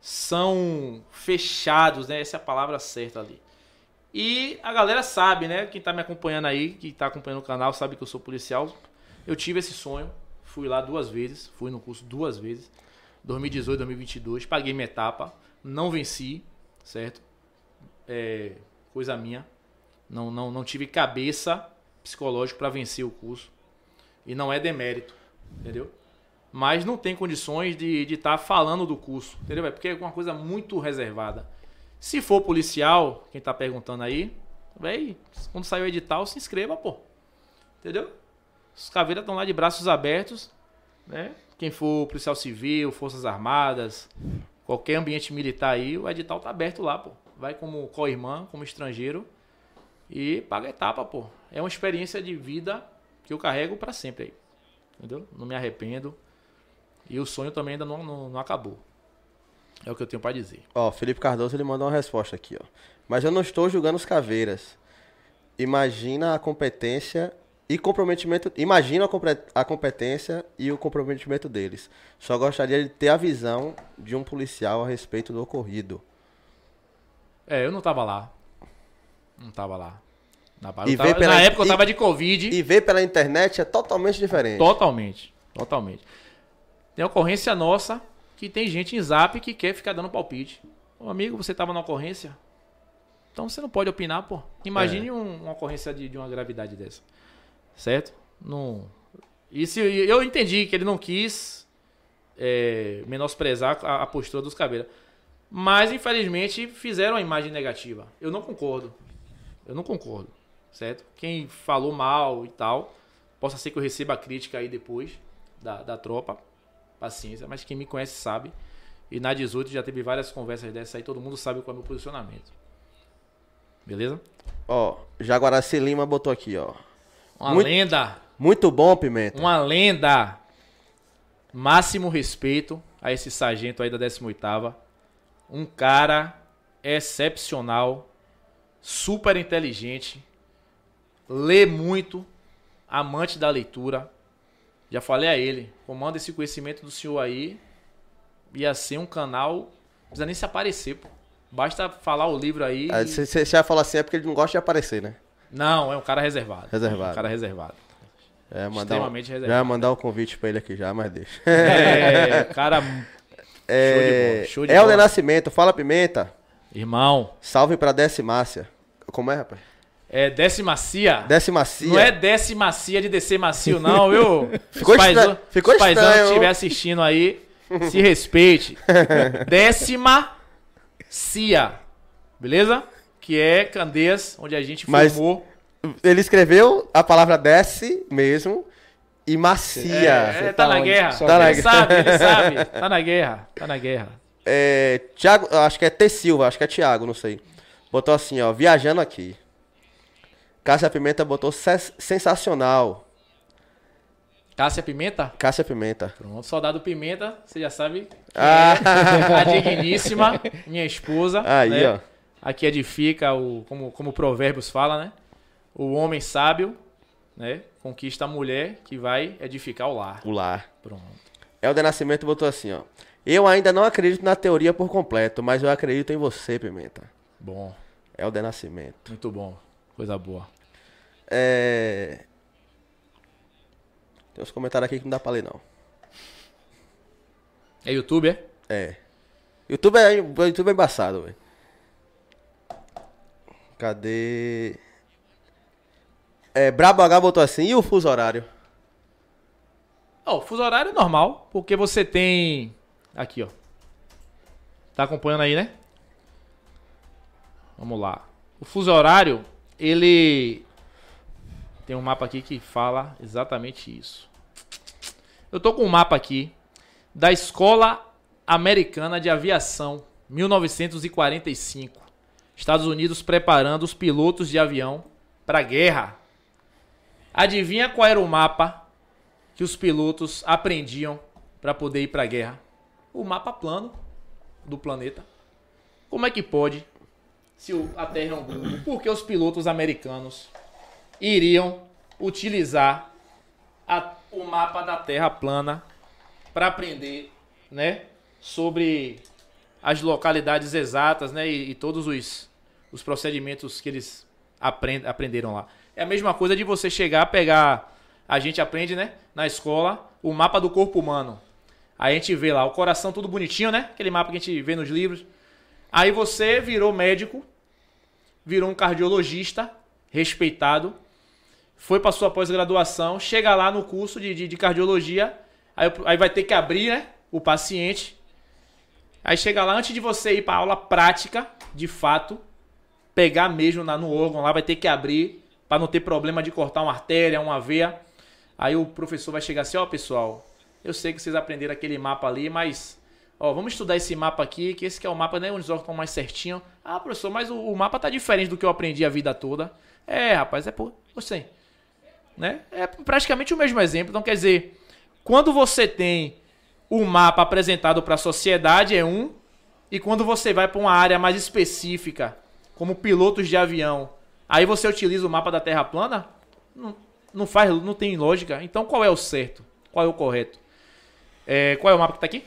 São 0.00 1.02
fechados, 1.10 2.08
né? 2.08 2.20
Essa 2.20 2.36
é 2.36 2.38
a 2.38 2.40
palavra 2.40 2.78
certa 2.78 3.20
ali. 3.20 3.40
E 4.12 4.58
a 4.62 4.72
galera 4.72 5.02
sabe, 5.02 5.48
né? 5.48 5.66
Quem 5.66 5.80
tá 5.80 5.92
me 5.92 6.00
acompanhando 6.00 6.46
aí, 6.46 6.74
que 6.74 6.92
tá 6.92 7.06
acompanhando 7.06 7.40
o 7.40 7.44
canal, 7.44 7.72
sabe 7.72 7.96
que 7.96 8.02
eu 8.02 8.06
sou 8.06 8.20
policial. 8.20 8.76
Eu 9.26 9.34
tive 9.34 9.60
esse 9.60 9.72
sonho, 9.72 10.10
fui 10.42 10.68
lá 10.68 10.80
duas 10.80 11.08
vezes, 11.08 11.50
fui 11.56 11.70
no 11.70 11.80
curso 11.80 12.04
duas 12.04 12.36
vezes. 12.36 12.70
2018, 13.24 13.78
2022, 13.78 14.46
paguei 14.46 14.72
minha 14.72 14.84
etapa, 14.84 15.32
não 15.62 15.90
venci, 15.90 16.42
certo? 16.84 17.22
É, 18.06 18.52
coisa 18.92 19.16
minha. 19.16 19.46
Não, 20.10 20.30
não, 20.30 20.50
não 20.50 20.64
tive 20.64 20.86
cabeça 20.86 21.66
psicológica 22.02 22.58
para 22.58 22.68
vencer 22.68 23.04
o 23.04 23.10
curso. 23.10 23.50
E 24.26 24.34
não 24.34 24.52
é 24.52 24.60
demérito, 24.60 25.14
entendeu? 25.60 25.90
Mas 26.52 26.84
não 26.84 26.96
tem 26.96 27.16
condições 27.16 27.76
de 27.76 28.06
estar 28.12 28.36
falando 28.36 28.84
do 28.84 28.96
curso, 28.96 29.38
entendeu? 29.42 29.62
velho? 29.62 29.74
Porque 29.74 29.88
é 29.88 29.94
uma 29.94 30.12
coisa 30.12 30.34
muito 30.34 30.78
reservada. 30.78 31.48
Se 31.98 32.20
for 32.20 32.40
policial, 32.40 33.26
quem 33.32 33.40
tá 33.40 33.54
perguntando 33.54 34.02
aí, 34.02 34.36
véi, 34.78 35.16
quando 35.52 35.64
sair 35.64 35.82
o 35.82 35.86
edital, 35.86 36.26
se 36.26 36.36
inscreva, 36.36 36.76
pô. 36.76 36.96
Entendeu? 37.80 38.10
Os 38.76 38.90
caveiras 38.90 39.22
estão 39.22 39.34
lá 39.34 39.44
de 39.44 39.52
braços 39.52 39.88
abertos, 39.88 40.50
né? 41.06 41.34
Quem 41.56 41.70
for 41.70 42.06
policial 42.06 42.34
civil, 42.34 42.90
forças 42.90 43.24
armadas, 43.24 44.08
qualquer 44.66 44.96
ambiente 44.96 45.32
militar 45.32 45.70
aí, 45.74 45.96
o 45.96 46.08
edital 46.08 46.40
tá 46.40 46.50
aberto 46.50 46.82
lá, 46.82 46.98
pô. 46.98 47.12
Vai 47.36 47.54
como 47.54 47.86
co-irmã, 47.88 48.46
como 48.50 48.64
estrangeiro 48.64 49.26
e 50.10 50.42
paga 50.42 50.66
a 50.66 50.70
etapa, 50.70 51.04
pô. 51.04 51.26
É 51.50 51.62
uma 51.62 51.68
experiência 51.68 52.22
de 52.22 52.34
vida 52.34 52.84
que 53.24 53.32
eu 53.32 53.38
carrego 53.38 53.76
pra 53.76 53.92
sempre 53.92 54.24
aí. 54.24 54.34
Entendeu? 55.02 55.26
Não 55.36 55.44
me 55.44 55.54
arrependo. 55.54 56.14
E 57.10 57.18
o 57.18 57.26
sonho 57.26 57.50
também 57.50 57.72
ainda 57.72 57.84
não, 57.84 58.04
não, 58.04 58.28
não 58.28 58.38
acabou. 58.38 58.78
É 59.84 59.90
o 59.90 59.96
que 59.96 60.02
eu 60.02 60.06
tenho 60.06 60.20
pra 60.20 60.30
dizer. 60.30 60.62
Ó, 60.72 60.92
Felipe 60.92 61.18
Cardoso 61.18 61.56
ele 61.56 61.64
mandou 61.64 61.88
uma 61.88 61.92
resposta 61.92 62.36
aqui, 62.36 62.56
ó. 62.60 62.64
Mas 63.08 63.24
eu 63.24 63.32
não 63.32 63.40
estou 63.40 63.68
julgando 63.68 63.96
os 63.96 64.04
caveiras. 64.04 64.78
Imagina 65.58 66.34
a 66.34 66.38
competência 66.38 67.32
e 67.68 67.76
comprometimento. 67.76 68.52
Imagina 68.56 69.08
a 69.54 69.64
competência 69.64 70.46
e 70.56 70.70
o 70.70 70.78
comprometimento 70.78 71.48
deles. 71.48 71.90
Só 72.18 72.38
gostaria 72.38 72.82
de 72.84 72.90
ter 72.90 73.08
a 73.08 73.16
visão 73.16 73.74
de 73.98 74.14
um 74.14 74.22
policial 74.22 74.84
a 74.84 74.88
respeito 74.88 75.32
do 75.32 75.42
ocorrido. 75.42 76.00
É, 77.44 77.66
eu 77.66 77.72
não 77.72 77.80
tava 77.80 78.04
lá. 78.04 78.32
Não 79.36 79.50
tava 79.50 79.76
lá. 79.76 80.00
Na, 80.62 80.68
E 80.86 80.96
tava- 80.96 81.14
pela- 81.16 81.34
na 81.34 81.40
época 81.42 81.62
eu 81.62 81.66
e- 81.66 81.68
tava 81.68 81.84
de 81.84 81.92
Covid. 81.92 82.48
E 82.54 82.62
ver 82.62 82.82
pela 82.82 83.02
internet 83.02 83.60
é 83.60 83.64
totalmente 83.64 84.18
diferente. 84.18 84.58
Totalmente. 84.58 85.34
Totalmente. 85.52 86.02
Tem 86.94 87.04
ocorrência 87.04 87.52
nossa 87.54 88.00
que 88.36 88.48
tem 88.48 88.68
gente 88.68 88.94
em 88.96 89.02
zap 89.02 89.38
que 89.40 89.52
quer 89.54 89.74
ficar 89.74 89.92
dando 89.92 90.08
palpite. 90.08 90.62
Ô 91.00 91.10
amigo, 91.10 91.36
você 91.36 91.52
tava 91.52 91.72
na 91.72 91.80
ocorrência? 91.80 92.36
Então 93.32 93.48
você 93.48 93.60
não 93.60 93.68
pode 93.68 93.90
opinar, 93.90 94.22
pô. 94.28 94.40
Imagine 94.64 95.08
É. 95.08 95.12
um- 95.12 95.42
uma 95.42 95.52
ocorrência 95.52 95.92
de, 95.92 96.08
de 96.08 96.16
uma 96.16 96.28
gravidade 96.28 96.76
dessa. 96.76 97.02
Certo? 97.74 98.12
Não. 98.40 98.86
Se, 99.66 99.80
eu 99.80 100.22
entendi 100.22 100.66
que 100.66 100.76
ele 100.76 100.84
não 100.84 100.96
quis 100.96 101.66
é, 102.38 103.02
menosprezar 103.06 103.78
a, 103.84 104.02
a 104.02 104.06
postura 104.06 104.42
dos 104.42 104.54
caveiras. 104.54 104.86
Mas, 105.50 105.92
infelizmente, 105.92 106.66
fizeram 106.66 107.16
a 107.16 107.20
imagem 107.20 107.52
negativa. 107.52 108.06
Eu 108.20 108.30
não 108.30 108.40
concordo. 108.40 108.92
Eu 109.66 109.74
não 109.74 109.82
concordo. 109.82 110.28
Certo? 110.72 111.04
Quem 111.16 111.46
falou 111.46 111.92
mal 111.92 112.44
e 112.44 112.48
tal, 112.48 112.94
possa 113.38 113.56
ser 113.56 113.70
que 113.70 113.78
eu 113.78 113.82
receba 113.82 114.14
a 114.14 114.16
crítica 114.16 114.58
aí 114.58 114.68
depois 114.68 115.12
da, 115.60 115.82
da 115.82 115.96
tropa. 115.98 116.38
Paciência. 116.98 117.46
Mas 117.46 117.64
quem 117.64 117.76
me 117.76 117.84
conhece 117.84 118.14
sabe. 118.14 118.52
E 119.10 119.20
na 119.20 119.34
18 119.34 119.70
já 119.70 119.82
teve 119.82 120.02
várias 120.02 120.30
conversas 120.32 120.72
dessas 120.72 120.94
aí. 120.94 121.02
Todo 121.02 121.20
mundo 121.20 121.36
sabe 121.36 121.60
qual 121.60 121.74
é 121.74 121.78
o 121.78 121.80
meu 121.80 121.86
posicionamento. 121.86 122.52
Beleza? 123.84 124.20
Ó, 124.66 124.96
Jaguaraci 125.20 125.78
Lima 125.78 126.06
botou 126.06 126.32
aqui, 126.32 126.56
ó. 126.56 126.72
Uma 127.38 127.54
Muito- 127.54 127.66
lenda. 127.66 128.18
Muito 128.38 128.70
bom, 128.70 128.96
Pimenta. 128.96 129.38
Uma 129.38 129.58
lenda. 129.58 130.38
Máximo 131.52 132.08
respeito 132.08 132.82
a 133.00 133.12
esse 133.12 133.30
sargento 133.30 133.82
aí 133.82 133.90
da 133.90 133.98
18ª. 133.98 134.74
Um 135.50 135.66
cara 135.66 136.40
excepcional, 136.82 138.08
super 138.80 139.36
inteligente, 139.36 140.24
lê 141.32 141.64
muito, 141.66 142.24
amante 142.88 143.38
da 143.38 143.48
leitura. 143.50 144.10
Já 144.90 145.00
falei 145.00 145.28
a 145.28 145.36
ele, 145.36 145.72
comanda 145.86 146.16
esse 146.18 146.32
conhecimento 146.32 146.82
do 146.84 146.90
senhor 146.90 147.18
aí. 147.18 147.58
Ia 148.54 148.74
ser 148.74 148.98
um 148.98 149.06
canal, 149.06 149.54
não 149.56 149.66
precisa 150.08 150.26
nem 150.26 150.34
se 150.34 150.44
aparecer, 150.44 150.96
pô. 150.96 151.08
Basta 151.50 151.88
falar 151.88 152.26
o 152.26 152.38
livro 152.38 152.64
aí. 152.64 152.88
e- 152.90 153.06
Você 153.06 153.44
já 153.44 153.62
fala 153.62 153.80
assim, 153.82 153.98
é 153.98 154.02
porque 154.02 154.16
ele 154.16 154.26
não 154.26 154.34
gosta 154.34 154.52
de 154.52 154.58
aparecer, 154.58 155.00
né? 155.02 155.14
Não, 155.50 155.92
é 155.92 155.96
um 155.96 156.00
cara 156.02 156.20
reservado. 156.20 156.68
Reservado. 156.70 157.12
Um 157.12 157.14
cara 157.14 157.28
reservado. 157.28 157.74
É, 158.50 158.68
mandar 158.68 158.78
um, 158.78 158.82
Extremamente 158.98 159.28
já 159.28 159.34
reservado. 159.34 159.58
ia 159.60 159.64
mandar 159.64 159.92
um 159.92 159.96
convite 159.96 160.36
pra 160.36 160.48
ele 160.50 160.58
aqui 160.58 160.76
já, 160.76 160.92
mas 160.92 161.10
deixa. 161.10 161.40
É, 161.50 162.44
cara 162.44 162.82
É, 163.68 164.44
show 164.48 164.66
de 164.66 164.72
Helder 164.72 164.90
bola. 164.96 165.02
Nascimento, 165.04 165.50
fala 165.50 165.72
Pimenta. 165.72 166.32
Irmão, 166.74 167.32
Salve 167.40 167.76
pra 167.76 167.92
Decimácia. 167.92 168.68
Como 169.06 169.30
é, 169.30 169.36
rapaz? 169.36 169.60
É 170.12 170.28
decimacia. 170.30 171.24
Decimacia. 171.26 171.88
Não 171.88 171.98
é 171.98 172.12
decimacia 172.12 173.00
de 173.00 173.08
descer 173.08 173.38
macio, 173.38 173.80
não, 173.80 174.10
viu? 174.10 174.50
Ficou 174.70 174.94
Os 174.94 175.00
paizão- 175.00 175.32
estra- 175.32 175.42
ficou 175.50 175.74
estranho. 175.74 175.94
que 175.96 176.22
estiver 176.28 176.48
assistindo 176.48 177.00
aí, 177.02 177.42
se 177.90 178.00
respeite. 178.00 178.76
Décima 179.48 180.32
cia. 181.08 181.72
Beleza? 182.38 182.82
Que 183.20 183.40
é 183.40 183.64
Candeias, 183.64 184.36
onde 184.38 184.54
a 184.54 184.62
gente 184.62 184.88
Mas- 184.90 185.12
formou. 185.14 185.46
Ele 186.02 186.20
escreveu 186.20 186.88
a 186.94 187.02
palavra 187.02 187.36
desce 187.36 188.04
mesmo 188.08 188.64
e 189.26 189.36
macia. 189.36 189.92
É, 189.94 190.32
Você 190.32 190.44
tá, 190.52 190.52
tá 190.52 190.68
na 190.68 190.74
onde? 190.76 190.84
guerra. 190.90 191.10
Só 191.12 191.26
Tá 191.26 191.38
na 191.38 191.50
ele 191.50 191.60
guerra. 191.62 191.72
sabe, 191.80 191.94
ele 191.94 192.18
sabe. 192.18 192.64
Tá 192.80 192.88
na 192.88 193.00
guerra. 193.00 193.48
Tá 193.54 193.66
na 193.66 193.78
guerra. 193.78 194.08
É, 194.46 195.00
Thiago, 195.16 195.48
acho 195.56 195.78
que 195.78 195.84
é 195.84 195.90
T 195.90 196.08
Silva, 196.08 196.46
acho 196.46 196.56
que 196.58 196.62
é 196.64 196.66
Thiago, 196.68 197.04
não 197.06 197.14
sei. 197.14 197.40
Botou 197.90 198.14
assim, 198.14 198.40
ó, 198.40 198.52
viajando 198.52 199.00
aqui. 199.00 199.34
Cássia 200.64 200.88
Pimenta 200.90 201.24
botou 201.24 201.50
"Ses- 201.52 201.92
sensacional. 201.98 203.06
Cássia 204.56 204.82
Pimenta? 204.82 205.32
Cássia 205.38 205.64
Pimenta. 205.64 206.14
Pronto, 206.18 206.42
soldado 206.46 206.80
Pimenta, 206.80 207.38
você 207.46 207.58
já 207.60 207.70
sabe. 207.70 208.06
Ah. 208.34 208.74
é 208.84 209.34
a 209.40 209.44
digníssima, 209.44 210.40
minha 210.66 210.84
esposa. 210.84 211.42
Aí, 211.44 211.70
né? 211.70 211.88
ó. 211.94 211.98
Aqui 212.40 212.66
edifica 212.66 213.32
o, 213.32 213.64
como, 213.68 213.90
como 213.92 214.12
Provérbios 214.12 214.68
fala, 214.68 215.04
né? 215.04 215.12
O 215.74 215.94
homem 215.94 216.20
sábio, 216.20 216.76
né? 217.36 217.62
Conquista 217.82 218.24
a 218.26 218.28
mulher 218.28 218.80
que 218.84 218.98
vai 218.98 219.36
edificar 219.40 219.88
o 219.88 219.94
lar. 219.94 220.20
O 220.24 220.30
lar. 220.30 220.68
Pronto. 220.82 221.02
Helder 221.60 221.82
Nascimento 221.84 222.26
botou 222.26 222.46
assim, 222.46 222.72
ó. 222.72 222.82
Eu 223.24 223.46
ainda 223.46 223.72
não 223.72 223.84
acredito 223.84 224.24
na 224.24 224.34
teoria 224.36 224.74
por 224.74 224.88
completo, 224.88 225.42
mas 225.42 225.62
eu 225.62 225.70
acredito 225.70 226.12
em 226.12 226.16
você, 226.16 226.58
Pimenta. 226.58 227.02
Bom, 227.40 227.74
É 228.18 228.26
o 228.26 228.30
de 228.30 228.42
nascimento. 228.42 229.08
muito 229.08 229.30
bom. 229.30 229.56
Coisa 230.02 230.18
boa. 230.18 230.48
É... 231.30 232.24
Tem 234.34 234.42
uns 234.42 234.50
comentários 234.50 234.86
aqui 234.86 234.98
que 234.98 235.04
não 235.04 235.10
dá 235.10 235.20
pra 235.20 235.30
ler, 235.30 235.44
não. 235.44 235.60
É 237.84 237.92
YouTube, 237.92 238.28
é? 238.28 238.44
É. 238.68 238.96
YouTube 239.68 239.96
é, 239.98 240.14
YouTube 240.16 240.68
é 240.68 240.72
embaçado, 240.72 241.22
velho. 241.22 241.36
Cadê? 243.78 244.76
É, 246.52 246.72
Brabo 246.72 247.02
H 247.02 247.20
botou 247.20 247.40
assim, 247.40 247.66
e 247.66 247.74
o 247.76 247.80
fuso 247.80 248.08
horário? 248.08 248.44
Ó, 250.26 250.38
o 250.38 250.40
fuso 250.40 250.64
horário 250.64 250.90
é 250.90 250.94
normal, 250.94 251.48
porque 251.52 251.76
você 251.76 252.04
tem. 252.04 252.74
Aqui, 253.14 253.40
ó. 253.44 253.48
Tá 254.96 255.04
acompanhando 255.04 255.42
aí, 255.42 255.54
né? 255.54 255.72
Vamos 257.78 258.00
lá. 258.00 258.26
O 258.58 258.64
fuso 258.64 258.90
horário, 258.90 259.44
ele. 259.78 260.64
Tem 261.86 261.96
um 261.96 262.02
mapa 262.02 262.24
aqui 262.24 262.42
que 262.42 262.60
fala 262.60 263.16
exatamente 263.22 263.96
isso. 263.96 264.28
Eu 265.50 265.60
tô 265.60 265.74
com 265.74 265.84
um 265.84 265.88
mapa 265.88 266.16
aqui 266.16 266.52
da 267.14 267.30
Escola 267.30 268.12
Americana 268.46 269.20
de 269.20 269.28
Aviação, 269.28 270.04
1945. 270.28 272.00
Estados 272.56 272.86
Unidos 272.86 273.22
preparando 273.22 273.82
os 273.82 273.92
pilotos 273.92 274.48
de 274.48 274.58
avião 274.58 275.04
para 275.44 275.62
guerra. 275.62 276.16
Adivinha 277.34 277.88
qual 277.88 278.06
era 278.06 278.20
o 278.20 278.28
mapa 278.28 278.86
que 279.54 279.64
os 279.64 279.74
pilotos 279.76 280.42
aprendiam 280.46 281.18
para 281.60 281.74
poder 281.74 282.02
ir 282.02 282.08
para 282.08 282.22
a 282.22 282.26
guerra? 282.26 282.60
O 283.12 283.24
mapa 283.24 283.52
plano 283.52 283.92
do 284.64 284.78
planeta. 284.78 285.24
Como 286.08 286.26
é 286.26 286.30
que 286.30 286.42
pode, 286.42 286.84
se 287.62 287.72
a 287.96 288.04
Terra 288.06 288.32
é 288.32 288.34
um 288.34 288.42
globo, 288.42 288.78
por 288.80 289.00
que 289.00 289.08
os 289.08 289.22
pilotos 289.22 289.68
americanos 289.68 290.48
iriam 291.20 291.82
utilizar 292.18 293.12
a- 293.86 294.14
o 294.32 294.42
mapa 294.42 294.82
da 294.82 294.96
Terra 294.96 295.30
plana 295.30 295.80
para 296.52 296.66
aprender, 296.66 297.30
né, 297.70 298.02
sobre 298.40 299.20
as 299.80 300.02
localidades 300.02 300.74
exatas, 300.74 301.30
né, 301.30 301.48
e, 301.48 301.70
e 301.70 301.74
todos 301.76 302.08
os, 302.08 302.50
os 302.90 303.00
procedimentos 303.00 303.80
que 303.80 303.88
eles 303.88 304.26
aprend, 304.60 305.06
aprenderam 305.06 305.54
lá. 305.54 305.68
É 305.94 306.02
a 306.02 306.06
mesma 306.06 306.34
coisa 306.34 306.56
de 306.56 306.64
você 306.64 306.90
chegar, 306.90 307.26
pegar, 307.26 307.96
a 308.26 308.40
gente 308.40 308.60
aprende, 308.60 308.96
né, 308.96 309.12
na 309.36 309.46
escola, 309.46 310.10
o 310.20 310.32
mapa 310.32 310.60
do 310.60 310.68
corpo 310.68 310.98
humano. 310.98 311.40
Aí 311.96 312.16
a 312.16 312.18
gente 312.18 312.34
vê 312.34 312.52
lá 312.52 312.64
o 312.64 312.72
coração 312.72 313.12
tudo 313.12 313.28
bonitinho, 313.28 313.70
né, 313.70 313.90
aquele 313.92 314.10
mapa 314.10 314.32
que 314.32 314.36
a 314.36 314.40
gente 314.40 314.60
vê 314.62 314.74
nos 314.74 314.88
livros. 314.88 315.24
Aí 315.92 316.10
você 316.10 316.58
virou 316.58 316.92
médico, 316.92 317.46
virou 318.44 318.70
um 318.70 318.74
cardiologista 318.74 319.70
respeitado, 320.10 320.94
foi 321.76 321.98
para 321.98 322.12
sua 322.12 322.30
pós-graduação, 322.30 323.18
chega 323.18 323.54
lá 323.54 323.70
no 323.70 323.82
curso 323.82 324.20
de, 324.20 324.34
de, 324.34 324.46
de 324.46 324.56
cardiologia, 324.56 325.36
aí, 325.76 325.92
aí 326.04 326.16
vai 326.16 326.30
ter 326.30 326.44
que 326.44 326.54
abrir, 326.54 326.90
né, 326.90 327.08
o 327.30 327.40
paciente. 327.40 328.16
Aí 329.24 329.36
chega 329.36 329.64
lá, 329.64 329.74
antes 329.74 329.92
de 329.92 330.00
você 330.00 330.34
ir 330.34 330.42
para 330.42 330.54
aula 330.54 330.76
prática, 330.76 331.48
de 331.74 331.88
fato, 331.88 332.40
pegar 333.14 333.48
mesmo 333.48 333.82
na, 333.82 333.98
no 333.98 334.12
órgão 334.12 334.42
lá, 334.42 334.52
vai 334.52 334.62
ter 334.62 334.76
que 334.76 334.86
abrir, 334.86 335.42
para 335.68 335.78
não 335.78 335.86
ter 335.86 336.00
problema 336.00 336.42
de 336.42 336.50
cortar 336.50 336.82
uma 336.82 336.92
artéria, 336.92 337.40
uma 337.40 337.60
veia. 337.60 337.98
Aí 338.58 338.76
o 338.76 338.86
professor 338.86 339.32
vai 339.32 339.40
chegar 339.40 339.62
assim, 339.62 339.76
ó 339.76 339.86
pessoal, 339.86 340.46
eu 340.84 340.92
sei 340.92 341.12
que 341.12 341.22
vocês 341.22 341.34
aprenderam 341.34 341.72
aquele 341.72 341.96
mapa 341.98 342.28
ali, 342.28 342.50
mas 342.50 343.00
ó, 343.42 343.52
vamos 343.52 343.72
estudar 343.72 343.96
esse 343.96 344.14
mapa 344.14 344.40
aqui, 344.40 344.72
que 344.72 344.86
esse 344.86 345.00
que 345.00 345.06
é 345.06 345.10
o 345.10 345.16
mapa, 345.16 345.40
né, 345.40 345.50
onde 345.50 345.62
os 345.62 345.68
órgãos 345.68 345.82
estão 345.82 345.94
mais 345.96 346.10
certinho. 346.10 346.62
Ah, 346.84 347.00
professor, 347.00 347.28
mas 347.28 347.50
o, 347.50 347.58
o 347.58 347.76
mapa 347.76 347.98
tá 347.98 348.08
diferente 348.08 348.48
do 348.48 348.56
que 348.56 348.64
eu 348.64 348.70
aprendi 348.70 349.04
a 349.04 349.08
vida 349.08 349.34
toda. 349.34 349.72
É, 350.06 350.34
rapaz, 350.34 350.68
é 350.68 350.70
por 350.70 350.92
você. 351.12 351.46
Né? 352.38 352.60
É 352.70 352.86
praticamente 352.86 353.52
o 353.52 353.56
mesmo 353.56 353.80
exemplo. 353.80 354.10
Então, 354.10 354.22
quer 354.22 354.34
dizer, 354.34 354.80
quando 355.24 355.52
você 355.52 355.88
tem 355.88 356.36
o 356.88 357.04
mapa 357.04 357.42
apresentado 357.42 358.00
para 358.00 358.14
a 358.14 358.18
sociedade 358.18 358.96
é 358.96 359.04
um, 359.04 359.32
e 359.90 359.98
quando 359.98 360.24
você 360.24 360.52
vai 360.52 360.68
para 360.68 360.80
uma 360.80 360.92
área 360.92 361.18
mais 361.18 361.34
específica, 361.34 362.36
como 362.76 362.94
pilotos 362.94 363.48
de 363.48 363.56
avião, 363.56 364.10
aí 364.48 364.64
você 364.64 364.86
utiliza 364.86 365.26
o 365.26 365.30
mapa 365.30 365.50
da 365.50 365.58
Terra 365.58 365.82
plana, 365.82 366.28
não, 366.76 366.94
não 367.34 367.46
faz, 367.46 367.70
não 367.82 367.92
tem 367.92 368.16
lógica. 368.16 368.62
Então, 368.62 368.84
qual 368.84 369.02
é 369.02 369.10
o 369.10 369.16
certo? 369.16 369.64
Qual 369.90 370.06
é 370.06 370.08
o 370.08 370.12
correto? 370.12 370.60
É, 371.44 371.74
qual 371.76 371.92
é 371.92 371.96
o 371.96 371.98
mapa 371.98 372.12
que 372.12 372.20
tá 372.20 372.26
aqui? 372.26 372.44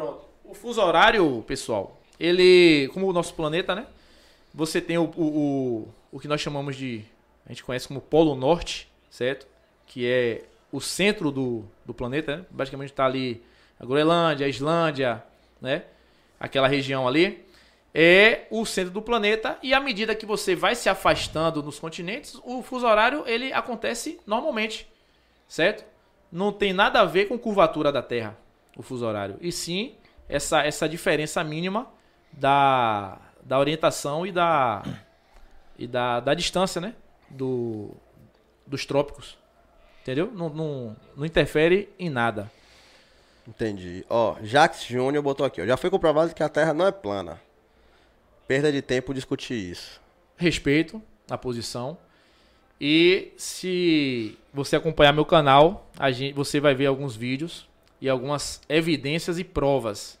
Pronto. 0.00 0.24
O 0.44 0.54
fuso 0.54 0.80
horário, 0.80 1.44
pessoal, 1.46 2.00
ele, 2.18 2.88
como 2.94 3.06
o 3.06 3.12
nosso 3.12 3.34
planeta, 3.34 3.74
né? 3.74 3.86
Você 4.54 4.80
tem 4.80 4.96
o, 4.96 5.04
o, 5.14 5.22
o, 5.22 5.88
o 6.12 6.18
que 6.18 6.26
nós 6.26 6.40
chamamos 6.40 6.74
de, 6.74 7.04
a 7.44 7.50
gente 7.50 7.62
conhece 7.62 7.86
como 7.86 8.00
Polo 8.00 8.34
Norte, 8.34 8.90
certo? 9.10 9.46
Que 9.86 10.06
é 10.06 10.44
o 10.72 10.80
centro 10.80 11.30
do, 11.30 11.64
do 11.84 11.92
planeta, 11.92 12.38
né? 12.38 12.46
Basicamente 12.50 12.92
está 12.92 13.04
ali 13.04 13.42
a 13.78 13.84
Groenlândia, 13.84 14.46
a 14.46 14.48
Islândia, 14.48 15.22
né? 15.60 15.84
Aquela 16.40 16.66
região 16.66 17.06
ali. 17.06 17.44
É 17.92 18.46
o 18.50 18.64
centro 18.64 18.92
do 18.92 19.02
planeta 19.02 19.58
e 19.62 19.74
à 19.74 19.80
medida 19.80 20.14
que 20.14 20.24
você 20.24 20.54
vai 20.54 20.74
se 20.74 20.88
afastando 20.88 21.62
nos 21.62 21.78
continentes, 21.78 22.40
o 22.42 22.62
fuso 22.62 22.86
horário 22.86 23.24
ele 23.26 23.52
acontece 23.52 24.18
normalmente, 24.26 24.90
certo? 25.46 25.84
Não 26.32 26.50
tem 26.52 26.72
nada 26.72 27.02
a 27.02 27.04
ver 27.04 27.28
com 27.28 27.38
curvatura 27.38 27.92
da 27.92 28.00
Terra, 28.00 28.38
o 28.80 28.82
fuso 28.82 29.06
horário. 29.06 29.36
E 29.40 29.52
sim 29.52 29.94
essa, 30.28 30.62
essa 30.62 30.88
diferença 30.88 31.42
mínima 31.44 31.86
da, 32.32 33.18
da 33.42 33.58
orientação 33.58 34.26
e 34.26 34.32
da, 34.32 34.82
e 35.78 35.86
da, 35.86 36.20
da 36.20 36.34
distância, 36.34 36.80
né? 36.80 36.94
Do, 37.28 37.90
dos 38.66 38.86
trópicos. 38.86 39.38
Entendeu? 40.02 40.30
Não, 40.32 40.48
não, 40.48 40.96
não 41.16 41.26
interfere 41.26 41.88
em 41.98 42.08
nada. 42.08 42.50
Entendi. 43.46 44.04
Ó, 44.08 44.36
Jax 44.42 44.84
Júnior 44.84 45.22
botou 45.22 45.44
aqui, 45.44 45.60
ó. 45.60 45.66
Já 45.66 45.76
foi 45.76 45.90
comprovado 45.90 46.34
que 46.34 46.42
a 46.42 46.48
Terra 46.48 46.72
não 46.72 46.86
é 46.86 46.92
plana. 46.92 47.40
Perda 48.46 48.72
de 48.72 48.80
tempo 48.80 49.12
discutir 49.12 49.54
isso. 49.54 50.00
Respeito 50.36 51.02
a 51.28 51.36
posição. 51.36 51.98
E 52.80 53.32
se 53.36 54.38
você 54.54 54.76
acompanhar 54.76 55.12
meu 55.12 55.24
canal, 55.24 55.90
a 55.98 56.10
gente, 56.10 56.32
você 56.32 56.58
vai 56.58 56.74
ver 56.74 56.86
alguns 56.86 57.14
vídeos 57.14 57.68
e 58.00 58.08
algumas 58.08 58.60
evidências 58.68 59.38
e 59.38 59.44
provas. 59.44 60.18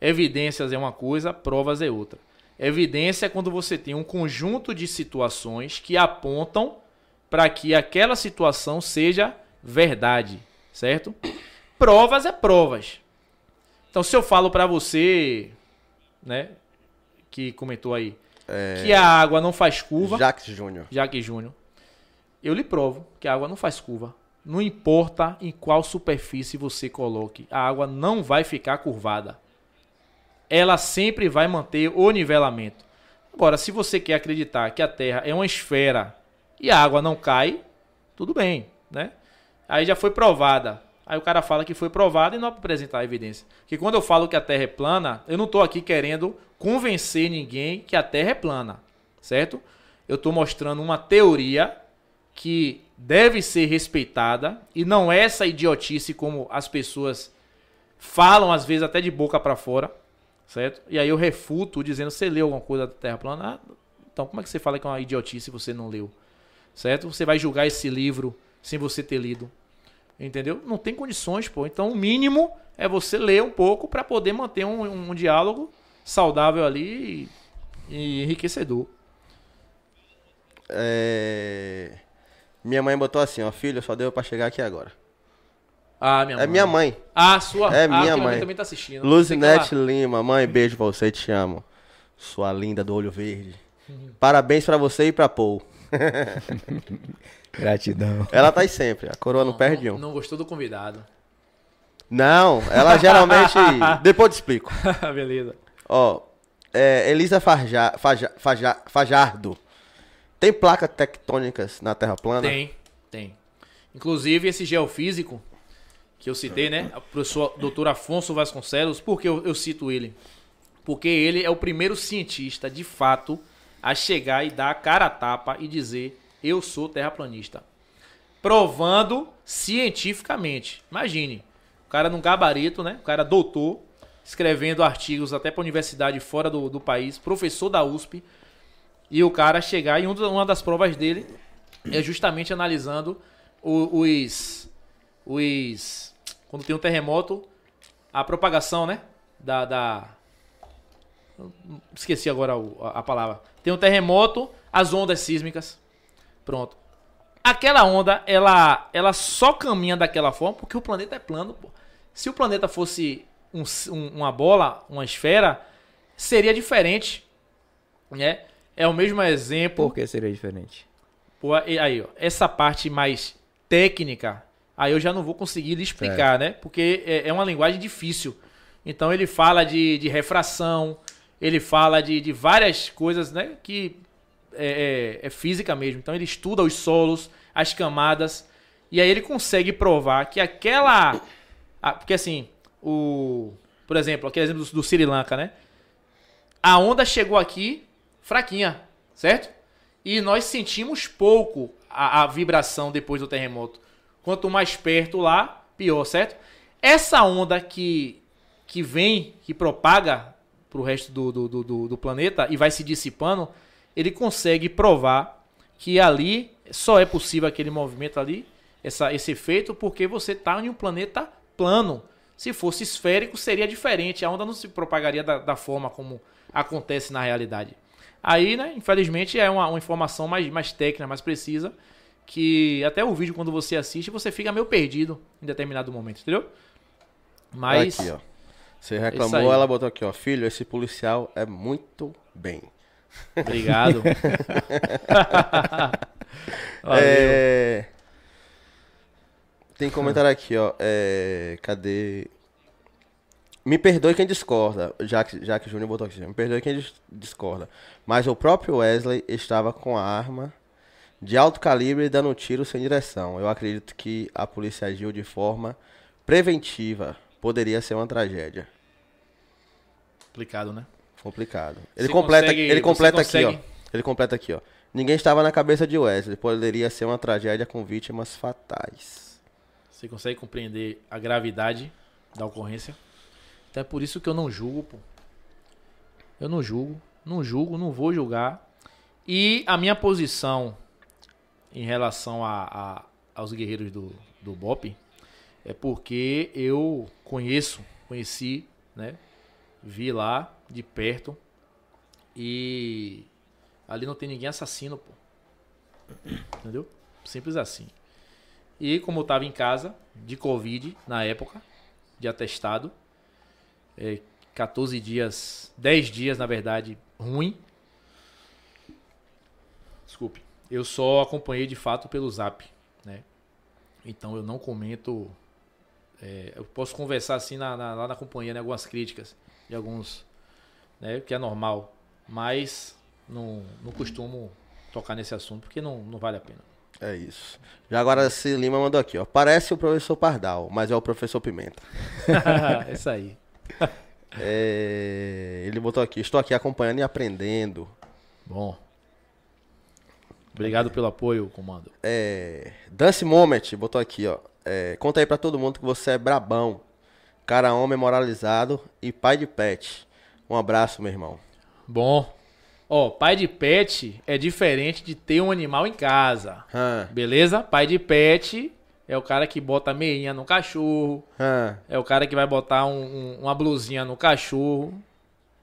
Evidências 0.00 0.72
é 0.72 0.78
uma 0.78 0.92
coisa, 0.92 1.32
provas 1.32 1.80
é 1.80 1.90
outra. 1.90 2.18
Evidência 2.58 3.26
é 3.26 3.28
quando 3.28 3.50
você 3.50 3.78
tem 3.78 3.94
um 3.94 4.04
conjunto 4.04 4.74
de 4.74 4.86
situações 4.86 5.78
que 5.78 5.96
apontam 5.96 6.76
para 7.30 7.48
que 7.48 7.74
aquela 7.74 8.14
situação 8.14 8.80
seja 8.80 9.34
verdade, 9.62 10.38
certo? 10.72 11.14
Provas 11.78 12.26
é 12.26 12.32
provas. 12.32 13.00
Então, 13.90 14.02
se 14.02 14.14
eu 14.14 14.22
falo 14.22 14.50
para 14.50 14.66
você, 14.66 15.50
né, 16.22 16.50
que 17.30 17.52
comentou 17.52 17.94
aí, 17.94 18.16
que 18.82 18.92
a 18.92 19.04
água 19.04 19.40
não 19.40 19.52
faz 19.52 19.80
curva, 19.80 20.18
Jax 20.18 20.44
Júnior. 20.46 20.86
Jaque 20.90 21.22
Júnior, 21.22 21.52
eu 22.42 22.54
lhe 22.54 22.64
provo 22.64 23.06
que 23.18 23.26
a 23.26 23.34
água 23.34 23.48
não 23.48 23.56
faz 23.56 23.80
curva. 23.80 24.14
Não 24.44 24.60
importa 24.60 25.36
em 25.40 25.52
qual 25.52 25.82
superfície 25.82 26.56
você 26.56 26.88
coloque, 26.88 27.46
a 27.50 27.60
água 27.60 27.86
não 27.86 28.22
vai 28.22 28.42
ficar 28.42 28.78
curvada. 28.78 29.38
Ela 30.50 30.76
sempre 30.76 31.28
vai 31.28 31.46
manter 31.46 31.92
o 31.94 32.10
nivelamento. 32.10 32.84
Agora, 33.32 33.56
se 33.56 33.70
você 33.70 33.98
quer 33.98 34.14
acreditar 34.14 34.70
que 34.72 34.82
a 34.82 34.88
Terra 34.88 35.22
é 35.24 35.32
uma 35.32 35.46
esfera 35.46 36.14
e 36.60 36.70
a 36.70 36.78
água 36.78 37.00
não 37.00 37.16
cai, 37.16 37.60
tudo 38.16 38.34
bem, 38.34 38.66
né? 38.90 39.12
Aí 39.68 39.86
já 39.86 39.94
foi 39.96 40.10
provada. 40.10 40.82
Aí 41.06 41.16
o 41.16 41.22
cara 41.22 41.40
fala 41.40 41.64
que 41.64 41.74
foi 41.74 41.88
provada 41.88 42.36
e 42.36 42.38
não 42.38 42.48
apresentar 42.48 42.98
a 42.98 43.04
evidência. 43.04 43.46
Porque 43.60 43.78
quando 43.78 43.94
eu 43.94 44.02
falo 44.02 44.28
que 44.28 44.36
a 44.36 44.40
Terra 44.40 44.64
é 44.64 44.66
plana, 44.66 45.22
eu 45.26 45.38
não 45.38 45.46
estou 45.46 45.62
aqui 45.62 45.80
querendo 45.80 46.36
convencer 46.58 47.30
ninguém 47.30 47.80
que 47.80 47.96
a 47.96 48.02
Terra 48.02 48.30
é 48.30 48.34
plana, 48.34 48.80
certo? 49.20 49.60
Eu 50.06 50.16
estou 50.16 50.32
mostrando 50.32 50.82
uma 50.82 50.98
teoria 50.98 51.76
que 52.34 52.82
deve 52.96 53.42
ser 53.42 53.66
respeitada 53.66 54.60
e 54.74 54.84
não 54.84 55.10
é 55.10 55.20
essa 55.20 55.46
idiotice 55.46 56.14
como 56.14 56.46
as 56.50 56.68
pessoas 56.68 57.32
falam 57.98 58.52
às 58.52 58.64
vezes 58.64 58.82
até 58.82 59.00
de 59.00 59.10
boca 59.10 59.38
para 59.38 59.56
fora, 59.56 59.94
certo? 60.46 60.80
E 60.88 60.98
aí 60.98 61.08
eu 61.08 61.16
refuto 61.16 61.82
dizendo 61.82 62.10
você 62.10 62.28
leu 62.28 62.46
alguma 62.46 62.60
coisa 62.60 62.86
da 62.86 62.92
Terra 62.92 63.18
plana? 63.18 63.44
Ah, 63.54 63.72
então 64.12 64.26
como 64.26 64.40
é 64.40 64.44
que 64.44 64.50
você 64.50 64.58
fala 64.58 64.78
que 64.78 64.86
é 64.86 64.90
uma 64.90 65.00
idiotice 65.00 65.44
se 65.44 65.50
você 65.50 65.72
não 65.72 65.88
leu? 65.88 66.10
Certo? 66.74 67.12
Você 67.12 67.24
vai 67.24 67.38
julgar 67.38 67.66
esse 67.66 67.88
livro 67.88 68.36
sem 68.62 68.78
você 68.78 69.02
ter 69.02 69.18
lido. 69.18 69.50
Entendeu? 70.18 70.62
Não 70.64 70.78
tem 70.78 70.94
condições, 70.94 71.48
pô. 71.48 71.66
Então 71.66 71.90
o 71.90 71.96
mínimo 71.96 72.50
é 72.78 72.88
você 72.88 73.18
ler 73.18 73.42
um 73.42 73.50
pouco 73.50 73.88
para 73.88 74.04
poder 74.04 74.32
manter 74.32 74.64
um, 74.64 75.10
um 75.10 75.14
diálogo 75.14 75.70
saudável 76.04 76.64
ali 76.64 77.28
e, 77.88 77.94
e 77.94 78.22
enriquecedor. 78.22 78.86
É... 80.68 81.98
Minha 82.64 82.82
mãe 82.82 82.96
botou 82.96 83.20
assim, 83.20 83.42
ó, 83.42 83.50
filho, 83.50 83.82
só 83.82 83.94
deu 83.94 84.12
pra 84.12 84.22
chegar 84.22 84.46
aqui 84.46 84.62
agora. 84.62 84.92
Ah, 86.00 86.24
minha 86.24 86.36
É 86.36 86.38
mãe. 86.38 86.46
minha 86.48 86.66
mãe. 86.66 86.96
Ah, 87.14 87.38
sua. 87.40 87.74
É 87.76 87.84
ah, 87.84 87.88
minha 87.88 88.16
mãe. 88.16 88.40
também 88.40 88.56
tá 88.56 88.62
assistindo. 88.62 89.06
Luzinete 89.06 89.74
Lima, 89.74 90.22
mãe, 90.22 90.46
beijo 90.46 90.76
pra 90.76 90.86
você, 90.86 91.10
te 91.10 91.30
amo. 91.30 91.62
Sua 92.16 92.52
linda 92.52 92.82
do 92.82 92.94
olho 92.94 93.10
verde. 93.10 93.54
Parabéns 94.18 94.64
pra 94.64 94.76
você 94.76 95.08
e 95.08 95.12
pra 95.12 95.28
Paul. 95.28 95.62
Gratidão. 97.52 98.26
Ela 98.32 98.50
tá 98.50 98.62
aí 98.62 98.68
sempre, 98.68 99.08
a 99.08 99.14
coroa 99.14 99.44
não 99.44 99.52
perde 99.52 99.88
não, 99.88 99.96
um. 99.96 99.98
não 99.98 100.12
gostou 100.12 100.38
do 100.38 100.44
convidado. 100.44 101.04
Não, 102.08 102.62
ela 102.70 102.96
geralmente. 102.98 103.54
Depois 104.02 104.26
eu 104.26 104.30
te 104.30 104.34
explico. 104.34 104.72
Beleza. 105.14 105.54
Ó, 105.88 106.20
é, 106.72 107.10
Elisa 107.10 107.40
Fajardo. 107.40 109.56
Tem 110.42 110.52
placas 110.52 110.88
tectônicas 110.88 111.80
na 111.80 111.94
Terra 111.94 112.16
plana? 112.16 112.48
Tem, 112.48 112.72
tem. 113.08 113.32
Inclusive, 113.94 114.48
esse 114.48 114.64
geofísico 114.64 115.40
que 116.18 116.28
eu 116.28 116.34
citei, 116.34 116.68
né? 116.68 116.90
O 116.96 117.00
professor 117.00 117.54
doutor 117.58 117.86
Afonso 117.86 118.34
Vasconcelos, 118.34 119.00
por 119.00 119.20
que 119.20 119.28
eu, 119.28 119.46
eu 119.46 119.54
cito 119.54 119.88
ele? 119.88 120.12
Porque 120.84 121.06
ele 121.06 121.44
é 121.44 121.48
o 121.48 121.54
primeiro 121.54 121.94
cientista, 121.94 122.68
de 122.68 122.82
fato, 122.82 123.38
a 123.80 123.94
chegar 123.94 124.44
e 124.44 124.50
dar 124.50 124.70
a 124.70 124.74
cara 124.74 125.06
a 125.06 125.10
tapa 125.10 125.58
e 125.60 125.68
dizer: 125.68 126.20
Eu 126.42 126.60
sou 126.60 126.88
terraplanista. 126.88 127.62
Provando 128.42 129.28
cientificamente. 129.44 130.82
Imagine, 130.90 131.44
o 131.86 131.88
cara 131.88 132.10
num 132.10 132.20
gabarito, 132.20 132.82
né? 132.82 132.98
O 133.00 133.04
cara 133.04 133.22
doutor, 133.22 133.78
escrevendo 134.24 134.82
artigos 134.82 135.32
até 135.32 135.52
para 135.52 135.60
universidade 135.60 136.18
fora 136.18 136.50
do, 136.50 136.68
do 136.68 136.80
país, 136.80 137.16
professor 137.16 137.68
da 137.68 137.84
USP, 137.84 138.24
e 139.12 139.22
o 139.22 139.30
cara 139.30 139.60
chegar 139.60 140.02
e 140.02 140.06
um 140.06 140.14
uma 140.14 140.46
das 140.46 140.62
provas 140.62 140.96
dele 140.96 141.26
é 141.92 142.00
justamente 142.02 142.50
analisando 142.50 143.20
os, 143.62 144.70
os. 145.26 146.14
Quando 146.48 146.64
tem 146.64 146.74
um 146.74 146.78
terremoto, 146.78 147.46
a 148.10 148.24
propagação, 148.24 148.86
né? 148.86 149.02
Da. 149.38 149.66
da 149.66 150.08
esqueci 151.94 152.30
agora 152.30 152.54
a, 152.80 153.00
a 153.00 153.02
palavra. 153.02 153.42
Tem 153.62 153.70
um 153.70 153.76
terremoto, 153.76 154.48
as 154.72 154.94
ondas 154.94 155.20
sísmicas. 155.20 155.78
Pronto. 156.42 156.74
Aquela 157.44 157.84
onda, 157.84 158.22
ela, 158.26 158.88
ela 158.94 159.12
só 159.12 159.52
caminha 159.52 159.94
daquela 159.96 160.32
forma 160.32 160.54
porque 160.54 160.76
o 160.76 160.80
planeta 160.80 161.16
é 161.16 161.18
plano, 161.18 161.52
pô. 161.52 161.68
Se 162.14 162.30
o 162.30 162.32
planeta 162.32 162.66
fosse 162.66 163.26
um 163.52 163.62
um- 163.90 164.08
uma 164.16 164.32
bola, 164.32 164.82
uma 164.88 165.04
esfera, 165.04 165.60
seria 166.16 166.54
diferente. 166.54 167.28
Né? 168.10 168.44
É 168.76 168.86
o 168.86 168.92
mesmo 168.92 169.20
exemplo. 169.22 169.88
Por 169.88 169.94
que 169.94 170.06
seria 170.06 170.30
diferente? 170.32 170.86
Pô, 171.40 171.54
aí, 171.54 172.00
ó, 172.00 172.06
essa 172.16 172.48
parte 172.48 172.88
mais 172.88 173.34
técnica, 173.68 174.42
aí 174.76 174.92
eu 174.92 175.00
já 175.00 175.12
não 175.12 175.22
vou 175.22 175.34
conseguir 175.34 175.74
lhe 175.74 175.82
explicar, 175.82 176.38
né? 176.38 176.50
Porque 176.52 177.02
é, 177.06 177.28
é 177.28 177.32
uma 177.32 177.44
linguagem 177.44 177.80
difícil. 177.80 178.36
Então 178.84 179.12
ele 179.12 179.26
fala 179.26 179.64
de, 179.64 179.98
de 179.98 180.08
refração, 180.08 180.96
ele 181.40 181.58
fala 181.60 182.00
de, 182.02 182.20
de 182.20 182.32
várias 182.32 182.88
coisas, 182.90 183.32
né? 183.32 183.52
Que 183.62 183.96
é, 184.54 185.20
é- 185.22 185.26
é 185.26 185.30
física 185.30 185.74
mesmo. 185.74 185.98
Então 186.00 186.14
ele 186.14 186.24
estuda 186.24 186.62
os 186.62 186.74
solos, 186.74 187.30
as 187.54 187.74
camadas, 187.74 188.48
e 188.90 189.00
aí 189.00 189.08
ele 189.08 189.20
consegue 189.22 189.72
provar 189.72 190.26
que 190.26 190.40
aquela. 190.40 191.20
a- 191.82 191.92
porque 191.92 192.14
assim, 192.14 192.48
o. 192.82 193.52
Por 193.86 193.96
exemplo, 193.96 194.28
aquele 194.28 194.44
exemplo 194.44 194.64
do, 194.64 194.72
do 194.72 194.82
Sri 194.82 195.04
Lanka, 195.04 195.36
né? 195.36 195.50
A 196.62 196.78
onda 196.78 197.04
chegou 197.04 197.36
aqui 197.36 197.84
fraquinha, 198.22 198.80
certo? 199.14 199.50
E 200.04 200.20
nós 200.20 200.44
sentimos 200.44 201.06
pouco 201.06 201.70
a, 201.90 202.22
a 202.22 202.26
vibração 202.26 202.90
depois 202.90 203.20
do 203.20 203.28
terremoto. 203.28 203.80
Quanto 204.22 204.48
mais 204.48 204.76
perto 204.76 205.18
lá, 205.18 205.64
pior, 205.76 206.04
certo? 206.04 206.36
Essa 206.80 207.22
onda 207.22 207.60
que, 207.60 208.22
que 208.66 208.82
vem, 208.82 209.34
que 209.42 209.52
propaga 209.52 210.34
para 210.70 210.80
o 210.80 210.84
resto 210.84 211.12
do, 211.12 211.30
do, 211.30 211.48
do- 211.48 211.88
do, 211.88 211.98
planeta 211.98 212.46
e 212.50 212.56
vai 212.56 212.70
se 212.70 212.82
dissipando, 212.82 213.48
ele 213.94 214.10
consegue 214.10 214.68
provar 214.68 215.44
que 215.78 216.00
ali 216.00 216.50
só 216.70 216.98
é 216.98 217.04
possível 217.04 217.48
aquele 217.48 217.70
movimento 217.70 218.18
ali, 218.18 218.46
essa, 218.82 219.12
esse 219.12 219.32
efeito, 219.32 219.74
porque 219.74 220.06
você 220.06 220.32
está 220.32 220.60
em 220.64 220.68
um 220.68 220.74
planeta 220.74 221.28
plano. 221.56 222.02
Se 222.36 222.52
fosse 222.52 222.82
esférico, 222.82 223.36
seria 223.36 223.68
diferente. 223.68 224.24
A 224.24 224.30
onda 224.30 224.44
não 224.44 224.52
se 224.52 224.66
propagaria 224.66 225.22
da, 225.22 225.38
da 225.38 225.54
forma 225.54 225.90
como 225.90 226.20
acontece 226.52 227.12
na 227.12 227.20
realidade. 227.22 227.76
Aí, 228.22 228.56
né, 228.56 228.72
infelizmente, 228.76 229.38
é 229.38 229.50
uma, 229.50 229.68
uma 229.68 229.78
informação 229.78 230.28
mais, 230.28 230.48
mais 230.48 230.72
técnica, 230.72 231.06
mais 231.06 231.20
precisa, 231.20 231.72
que 232.24 232.84
até 232.84 233.04
o 233.04 233.14
vídeo, 233.14 233.34
quando 233.34 233.50
você 233.50 233.76
assiste, 233.76 234.10
você 234.10 234.30
fica 234.30 234.52
meio 234.52 234.66
perdido 234.66 235.20
em 235.42 235.46
determinado 235.46 235.90
momento, 235.90 236.20
entendeu? 236.20 236.46
Mas. 237.52 237.98
Aqui, 237.98 238.10
ó. 238.10 238.18
Você 238.80 238.96
Isso 238.96 239.04
reclamou, 239.04 239.52
ela 239.52 239.66
botou 239.66 239.86
aqui, 239.86 240.04
ó. 240.04 240.12
Filho, 240.12 240.46
esse 240.46 240.64
policial 240.64 241.30
é 241.36 241.46
muito 241.46 242.14
bem. 242.34 242.62
Obrigado. 243.36 244.02
É... 246.84 247.84
Tem 249.76 249.90
comentário 249.90 250.30
aqui, 250.30 250.56
ó. 250.56 250.72
É... 250.78 251.58
Cadê? 251.60 252.26
Me 253.64 253.78
perdoe 253.78 254.14
quem 254.14 254.26
discorda. 254.26 254.94
Já 255.00 255.22
que, 255.22 255.44
já 255.44 255.58
que 255.58 255.70
Júnior 255.70 255.88
botou 255.88 256.06
aqui. 256.06 256.20
Me 256.20 256.34
perdoe 256.34 256.60
quem 256.60 256.76
dis- 256.78 256.94
discorda. 257.10 257.68
Mas 258.04 258.26
o 258.26 258.34
próprio 258.34 258.76
Wesley 258.78 259.24
estava 259.28 259.72
com 259.72 259.96
a 259.96 260.02
arma 260.02 260.52
de 261.20 261.36
alto 261.36 261.60
calibre 261.60 262.08
dando 262.08 262.34
tiro 262.34 262.64
sem 262.64 262.80
direção. 262.80 263.38
Eu 263.38 263.48
acredito 263.48 263.94
que 263.94 264.28
a 264.34 264.46
polícia 264.46 264.88
agiu 264.88 265.12
de 265.12 265.22
forma 265.22 265.76
preventiva. 266.26 267.16
Poderia 267.40 267.80
ser 267.80 267.94
uma 267.94 268.06
tragédia. 268.06 268.66
Complicado, 270.26 270.72
né? 270.72 270.86
Complicado. 271.22 271.76
Ele 271.96 272.06
Você 272.08 272.12
completa, 272.12 272.46
consegue- 272.46 272.60
ele 272.62 272.80
completa 272.80 273.20
aqui, 273.20 273.30
consegue- 273.32 273.58
ó. 273.58 273.72
Ele 273.94 274.02
completa 274.02 274.34
aqui, 274.34 274.52
ó. 274.52 274.60
Ninguém 274.92 275.14
estava 275.14 275.42
na 275.42 275.52
cabeça 275.52 275.86
de 275.86 275.96
Wesley. 275.96 276.36
Poderia 276.36 276.90
ser 276.90 277.04
uma 277.04 277.18
tragédia 277.18 277.64
com 277.64 277.84
vítimas 277.84 278.34
fatais. 278.34 279.40
Você 279.90 280.08
consegue 280.08 280.38
compreender 280.38 281.00
a 281.10 281.18
gravidade 281.18 281.92
da 282.34 282.44
ocorrência? 282.44 282.94
Então 283.72 283.80
é 283.80 283.84
por 283.84 284.02
isso 284.02 284.20
que 284.20 284.28
eu 284.28 284.34
não 284.34 284.50
julgo, 284.50 284.82
pô. 284.84 284.98
Eu 286.38 286.48
não 286.48 286.62
julgo, 286.62 287.00
não 287.24 287.42
julgo, 287.42 287.78
não 287.78 287.90
vou 287.90 288.12
julgar. 288.12 288.70
E 289.26 289.64
a 289.66 289.76
minha 289.78 289.96
posição 289.96 290.76
em 291.72 291.84
relação 291.84 292.44
a, 292.44 292.64
a- 292.64 293.04
aos 293.34 293.52
guerreiros 293.52 293.90
do, 293.90 294.12
do 294.42 294.52
BOP 294.52 294.94
é 295.64 295.72
porque 295.72 296.50
eu 296.54 297.08
conheço, 297.24 297.80
conheci, 298.08 298.66
né? 298.94 299.16
Vi 299.82 300.12
lá 300.12 300.52
de 300.68 300.82
perto 300.82 301.36
e 302.36 303.24
ali 303.88 304.04
não 304.06 304.14
tem 304.14 304.28
ninguém 304.28 304.48
assassino, 304.48 304.98
pô. 304.98 305.12
Entendeu? 306.58 306.86
Simples 307.24 307.56
assim. 307.56 307.86
E 308.78 308.98
como 309.00 309.20
eu 309.20 309.24
tava 309.24 309.44
em 309.44 309.52
casa, 309.52 309.94
de 310.14 310.36
Covid, 310.36 310.96
na 311.06 311.24
época, 311.24 311.62
de 312.18 312.26
atestado, 312.28 312.90
é, 313.96 314.20
14 314.54 314.98
dias, 315.00 315.72
10 315.76 316.08
dias, 316.08 316.38
na 316.38 316.46
verdade, 316.46 316.96
ruim. 317.18 317.56
Desculpe. 320.06 320.42
Eu 320.70 320.84
só 320.84 321.22
acompanhei 321.22 321.66
de 321.66 321.76
fato 321.76 322.08
pelo 322.08 322.30
zap, 322.30 322.64
né? 323.04 323.22
Então 324.04 324.36
eu 324.36 324.42
não 324.42 324.58
comento. 324.58 325.30
é, 326.22 326.52
eu 326.56 326.64
posso 326.64 326.94
conversar 326.94 327.34
assim 327.36 327.56
na, 327.56 327.76
na- 327.76 327.94
lá 327.94 328.08
na 328.08 328.16
companhia, 328.16 328.52
né? 328.54 328.60
Algumas 328.60 328.86
críticas 328.86 329.34
de 329.68 329.74
alguns, 329.74 330.24
né? 331.00 331.20
Que 331.20 331.34
é 331.34 331.38
normal. 331.38 331.94
Mas 332.28 332.96
não, 333.28 333.62
não 333.82 333.92
costumo 333.92 334.50
tocar 334.92 335.14
nesse 335.14 335.34
assunto 335.34 335.62
porque 335.62 335.80
não, 335.80 335.98
não 336.04 336.18
vale 336.18 336.36
a 336.36 336.40
pena. 336.40 336.60
É 337.00 337.16
isso. 337.16 337.58
Já 337.90 338.00
agora 338.00 338.28
C. 338.30 338.56
Lima 338.56 338.78
mandou 338.78 339.00
aqui, 339.00 339.18
ó. 339.18 339.24
Parece 339.24 339.74
o 339.74 339.76
professor 339.76 340.16
Pardal, 340.16 340.68
mas 340.70 340.90
é 340.90 340.96
o 340.96 341.02
professor 341.02 341.40
Pimenta. 341.40 341.82
é 342.88 342.92
isso 342.92 343.10
aí. 343.10 343.36
É, 344.40 345.64
Ele 345.66 345.78
botou 345.78 346.02
aqui, 346.02 346.20
estou 346.20 346.40
aqui 346.40 346.54
acompanhando 346.54 347.00
e 347.00 347.02
aprendendo. 347.02 347.86
Bom. 348.46 348.74
Obrigado 350.54 350.90
pelo 350.90 351.06
apoio, 351.06 351.50
comando. 351.54 351.90
É... 352.02 352.72
Dance 352.90 353.24
Moment 353.24 353.60
botou 353.76 354.00
aqui, 354.00 354.26
ó. 354.26 354.38
É, 354.64 354.96
Conta 354.96 355.20
aí 355.20 355.26
pra 355.26 355.36
todo 355.36 355.58
mundo 355.58 355.78
que 355.78 355.84
você 355.84 356.12
é 356.12 356.18
brabão. 356.18 356.80
Cara 357.44 357.74
homem 357.74 357.98
moralizado 357.98 358.80
e 359.00 359.12
pai 359.12 359.36
de 359.36 359.46
pet. 359.46 360.06
Um 360.48 360.56
abraço, 360.56 361.02
meu 361.02 361.10
irmão. 361.10 361.38
Bom. 361.86 362.32
Ó, 362.88 363.10
pai 363.10 363.34
de 363.36 363.48
pet 363.48 364.22
é 364.26 364.36
diferente 364.36 365.02
de 365.02 365.14
ter 365.14 365.40
um 365.40 365.50
animal 365.50 365.86
em 365.86 365.92
casa. 365.92 366.64
Hã, 366.74 367.08
Beleza? 367.10 367.60
Pai 367.60 367.86
de 367.86 367.98
pet 367.98 368.70
é 369.08 369.16
o 369.16 369.22
cara 369.22 369.46
que 369.46 369.60
bota 369.60 369.92
meinha 369.92 370.32
no 370.32 370.44
cachorro. 370.44 371.22
hã. 371.38 371.76
É 371.88 371.98
o 371.98 372.04
cara 372.04 372.26
que 372.26 372.34
vai 372.34 372.46
botar 372.46 372.86
um- 372.86 373.02
um- 373.04 373.38
uma 373.42 373.54
blusinha 373.54 374.04
no 374.04 374.16
cachorro. 374.16 374.94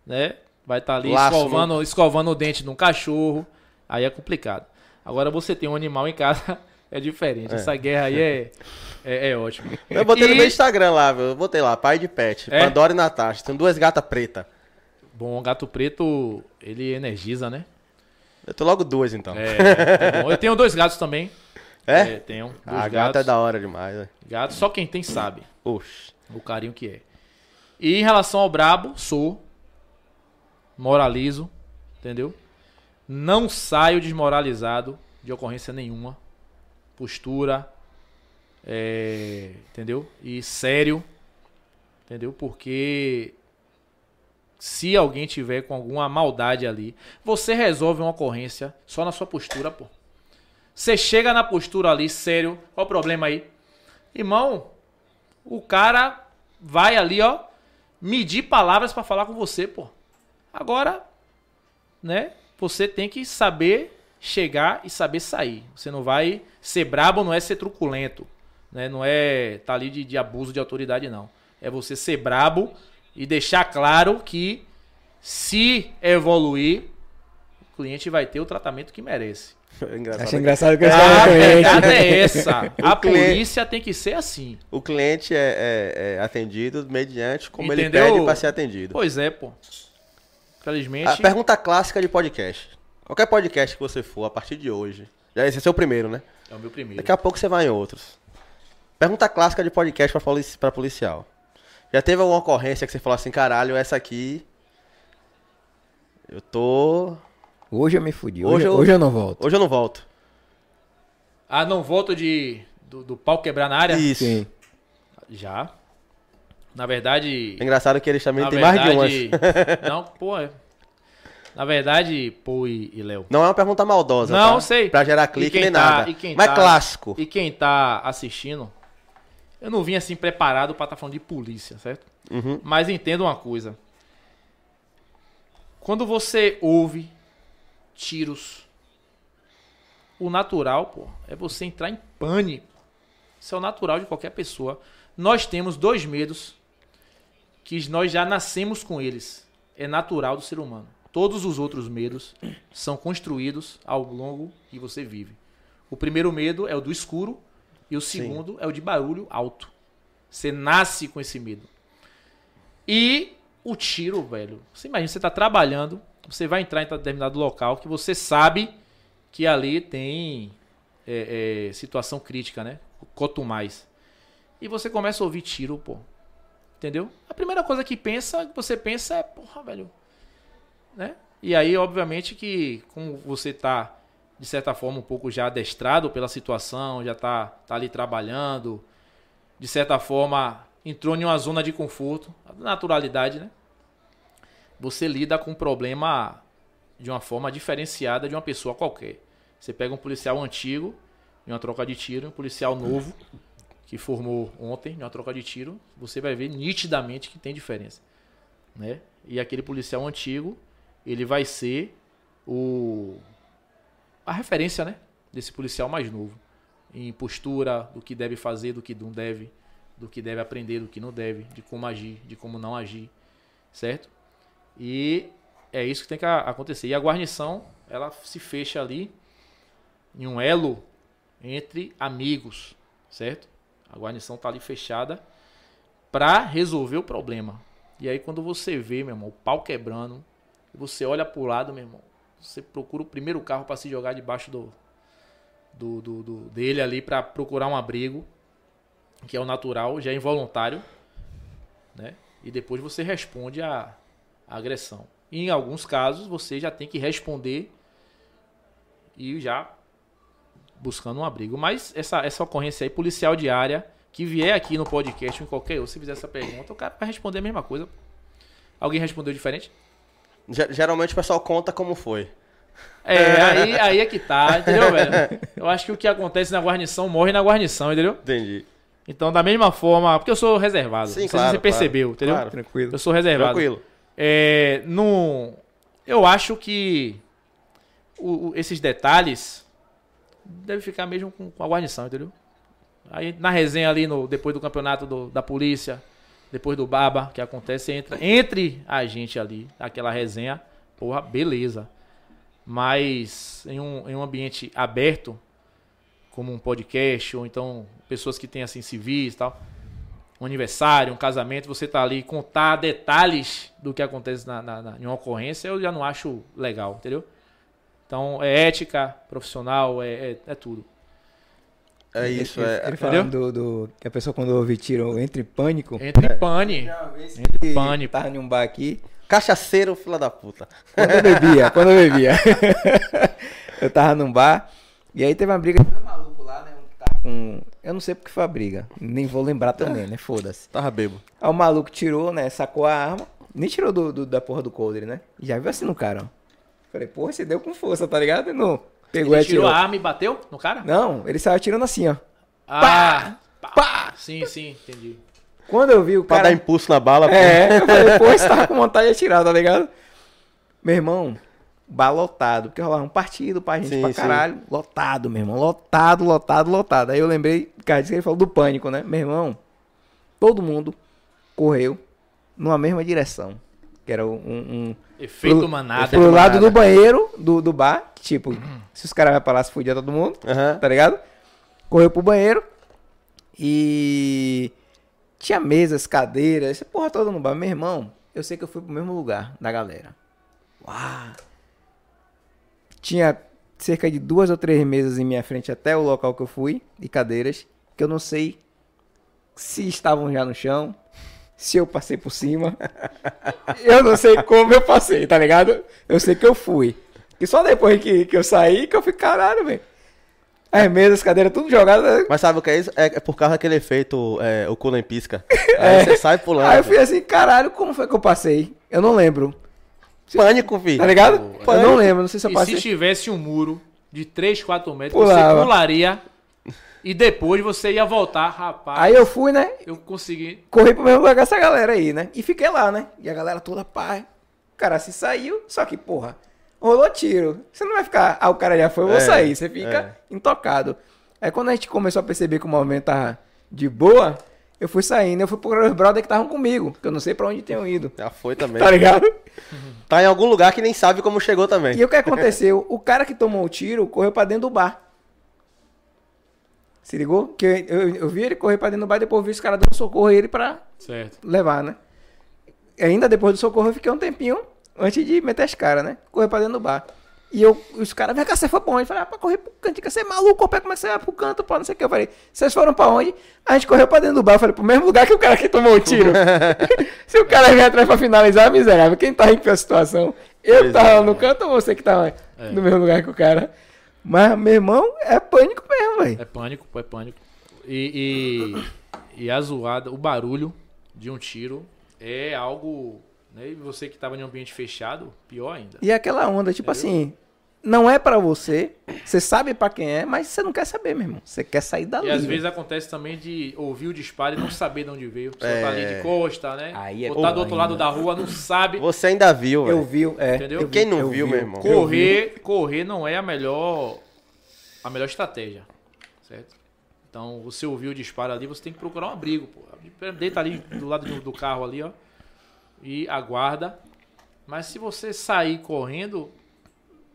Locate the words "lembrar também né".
339.42-340.16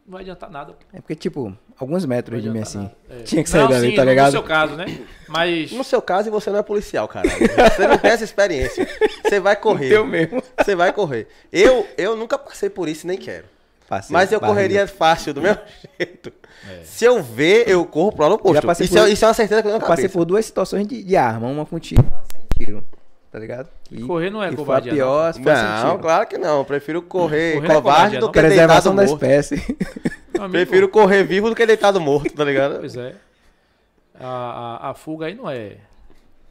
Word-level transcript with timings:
não 0.07 0.13
vai 0.13 0.23
adiantar 0.23 0.51
nada. 0.51 0.77
É 0.93 1.01
porque, 1.01 1.15
tipo, 1.17 1.53
alguns 1.79 2.05
metros 2.07 2.41
de 2.43 2.49
mim 2.51 2.61
assim. 2.61 2.89
É. 3.11 3.23
Tinha 3.23 3.43
que 3.43 3.51
sair 3.51 3.63
Não, 3.63 3.69
dali, 3.71 3.91
sim, 3.91 3.97
tá 3.97 4.05
no- 4.05 4.11
ligado? 4.11 4.27
No 4.27 4.33
seu 4.33 4.43
caso, 4.43 4.75
né? 4.77 4.85
Mas 5.29 5.73
No 5.73 5.83
seu 5.83 6.01
caso, 6.01 6.31
você 6.31 6.51
não 6.51 6.59
é 6.61 6.63
policial, 6.63 7.09
caralho. 7.09 7.33
Você 7.39 7.87
não 7.89 7.99
tem 7.99 8.11
essa 8.13 8.23
experiência. 8.25 8.87
Você 9.25 9.41
vai 9.41 9.57
correr. 9.57 9.89
Teu 9.89 10.07
mesmo. 10.07 10.43
Você 10.59 10.77
vai 10.77 10.93
correr. 10.93 11.27
Eu, 11.53 11.87
eu 11.99 12.17
nunca 12.17 12.39
passei 12.39 12.71
por 12.71 12.89
isso 12.89 13.07
nem 13.07 13.19
quero. 13.19 13.47
Passei, 13.89 14.13
Mas 14.15 14.33
eu 14.33 14.41
barriga. 14.41 14.55
correria 14.57 14.87
fácil 14.87 15.35
do 15.35 15.43
mesmo 15.43 15.61
jeito. 15.99 16.33
Se 16.85 17.05
eu 17.05 17.23
ver, 17.23 17.69
eu 17.69 17.85
corro 17.85 18.13
pro 18.13 18.23
lado 18.23 18.35
oposto. 18.37 18.57
Isso, 18.83 18.95
por- 18.95 19.09
é, 19.09 19.11
isso 19.11 19.25
é 19.25 19.29
uma 19.29 19.35
certeza 19.35 19.61
que 19.63 19.69
eu 19.69 19.73
não 19.73 19.81
Passei 19.81 20.09
por 20.09 20.25
duas 20.25 20.47
situações 20.47 20.87
de, 20.87 21.03
de 21.03 21.17
arma, 21.17 21.49
uma 21.49 21.67
com 21.67 21.79
tiro 21.79 22.01
e 22.03 22.07
uma 22.07 22.23
sem 22.33 22.41
tiro. 22.67 22.85
Tá 23.35 23.41
ligado? 23.41 23.69
E, 23.91 24.01
Correr 24.03 24.31
não 24.31 24.41
é 24.41 24.49
que 24.51 24.55
covardia, 24.55 24.93
Foi 24.93 25.01
a 25.01 25.05
pior, 25.05 25.35
Não, 25.83 25.91
tiro. 25.91 25.99
claro 25.99 26.27
que 26.29 26.39
não. 26.39 26.65
Prefiro 26.65 27.03
correr 27.03 27.55
Correr 27.55 27.67
não 27.69 27.75
é 27.75 27.75
covarde 27.75 27.81
covardia, 27.81 28.21
do 28.21 28.27
não. 28.27 28.33
que 28.33 28.41
deitado 28.41 28.55
Preservação 28.55 28.95
da 28.95 29.03
morto. 29.03 29.15
espécie. 29.25 29.77
Prefiro 30.53 30.89
correr 30.89 31.25
vivo 31.25 31.49
do 31.49 31.57
que 31.57 31.67
deitado 31.67 32.01
morto, 32.01 32.33
tá 32.33 32.45
ligado? 32.45 32.79
Pois 32.79 32.97
é. 32.97 33.17
A, 34.21 34.87
a, 34.87 34.91
a 34.91 34.95
fuga 34.95 35.27
aí 35.27 35.35
não 35.35 35.51
é. 35.51 35.79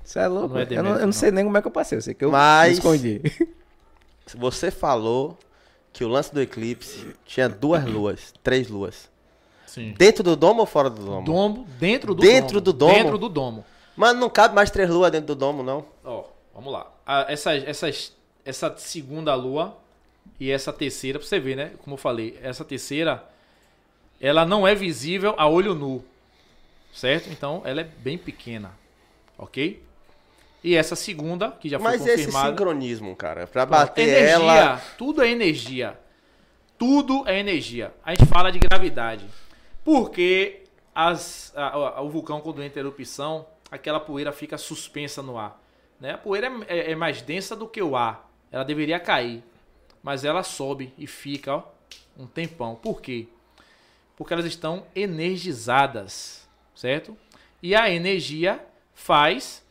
Isso 0.04 0.20
é 0.20 0.28
louco. 0.28 0.56
Não 0.56 0.60
é 0.60 0.68
eu, 0.70 0.84
não, 0.84 0.92
eu 1.00 1.06
não 1.06 1.14
sei 1.14 1.32
nem 1.32 1.46
como 1.46 1.58
é 1.58 1.62
que 1.62 1.68
eu 1.68 1.72
passei. 1.72 1.98
Eu 1.98 2.02
sei 2.02 2.14
que 2.14 2.26
eu 2.26 2.32
Mas- 2.32 2.72
me 2.72 2.74
escondi. 2.80 3.22
Você 4.36 4.70
falou 4.70 5.38
que 5.94 6.04
o 6.04 6.10
lance 6.10 6.34
do 6.34 6.42
eclipse 6.42 7.16
tinha 7.26 7.48
duas 7.48 7.86
luas, 7.86 8.34
três 8.44 8.68
luas. 8.68 9.10
Sim. 9.66 9.94
Dentro 9.98 10.22
do 10.22 10.36
domo 10.36 10.60
ou 10.60 10.66
fora 10.66 10.90
do 10.90 11.02
domo? 11.02 11.24
Domo, 11.26 11.68
dentro 11.80 12.14
do 12.14 12.22
Dentro 12.22 12.60
domo. 12.60 12.62
do 12.62 12.74
domo? 12.74 12.94
Dentro 12.94 13.18
do 13.18 13.30
domo. 13.30 13.66
Mas 13.96 14.14
não 14.18 14.30
cabe 14.30 14.54
mais 14.54 14.70
três 14.70 14.90
luas 14.90 15.10
dentro 15.14 15.28
do 15.28 15.36
domo, 15.36 15.64
não. 15.64 15.86
Ó, 16.04 16.26
vamos 16.54 16.72
lá. 16.72 16.92
Essa, 17.28 17.56
essas, 17.56 18.14
essa 18.46 18.76
segunda 18.78 19.34
lua 19.36 19.78
e 20.40 20.50
essa 20.52 20.72
terceira, 20.74 21.20
pra 21.20 21.28
você 21.28 21.40
ver, 21.40 21.56
né? 21.56 21.72
Como 21.84 21.94
eu 21.96 21.98
falei, 21.98 22.38
essa 22.42 22.64
terceira, 22.64 23.24
ela 24.22 24.46
não 24.46 24.68
é 24.68 24.74
visível 24.76 25.34
a 25.38 25.48
olho 25.48 25.74
nu. 25.76 26.04
Certo? 26.94 27.30
Então, 27.30 27.62
ela 27.66 27.82
é 27.82 27.84
bem 27.84 28.18
pequena. 28.18 28.72
Ok? 29.38 29.82
E 30.64 30.76
essa 30.76 30.96
segunda, 30.96 31.52
que 31.52 31.68
já 31.68 31.78
foi 31.80 31.92
Mas 31.92 32.06
esse 32.06 32.26
confirmada. 32.26 32.50
sincronismo, 32.50 33.16
cara, 33.16 33.48
pra 33.48 33.66
bater 33.66 34.08
energia, 34.08 34.32
ela. 34.32 34.82
tudo 34.98 35.22
é 35.22 35.28
energia. 35.30 36.00
Tudo 36.78 37.28
é 37.28 37.38
energia. 37.40 37.94
A 38.06 38.12
gente 38.14 38.26
fala 38.28 38.52
de 38.52 38.60
gravidade. 38.60 39.26
Porque 39.84 40.62
as, 40.96 41.52
a- 41.56 41.68
a- 41.98 42.02
o 42.02 42.10
vulcão, 42.10 42.40
quando 42.40 42.64
entra 42.64 42.80
em 42.80 42.84
erupção, 42.86 43.46
aquela 43.72 44.00
poeira 44.00 44.32
fica 44.32 44.58
suspensa 44.58 45.22
no 45.22 45.38
ar. 45.38 45.62
Né? 46.04 46.12
A 46.12 46.18
poeira 46.18 46.52
é, 46.68 46.80
é- 46.80 46.92
é 46.92 46.96
mais 46.96 47.22
densa 47.22 47.56
do 47.56 47.66
que 47.66 47.82
o 47.82 47.96
ar. 47.96 48.30
Ela 48.52 48.66
deveria 48.66 49.00
cair. 49.00 49.42
Mas 50.04 50.26
ela 50.26 50.44
sobe 50.44 50.94
e 50.98 51.08
fica 51.08 51.56
ó, 51.56 51.64
um 52.18 52.28
tempão. 52.28 52.76
Por 52.76 53.02
quê? 53.02 53.26
Porque 54.18 54.34
elas 54.34 54.46
estão 54.46 54.86
energizadas, 54.94 56.46
certo? 56.76 57.18
E 57.62 57.74
a 57.74 57.90
energia 57.90 58.62
faz 58.94 59.66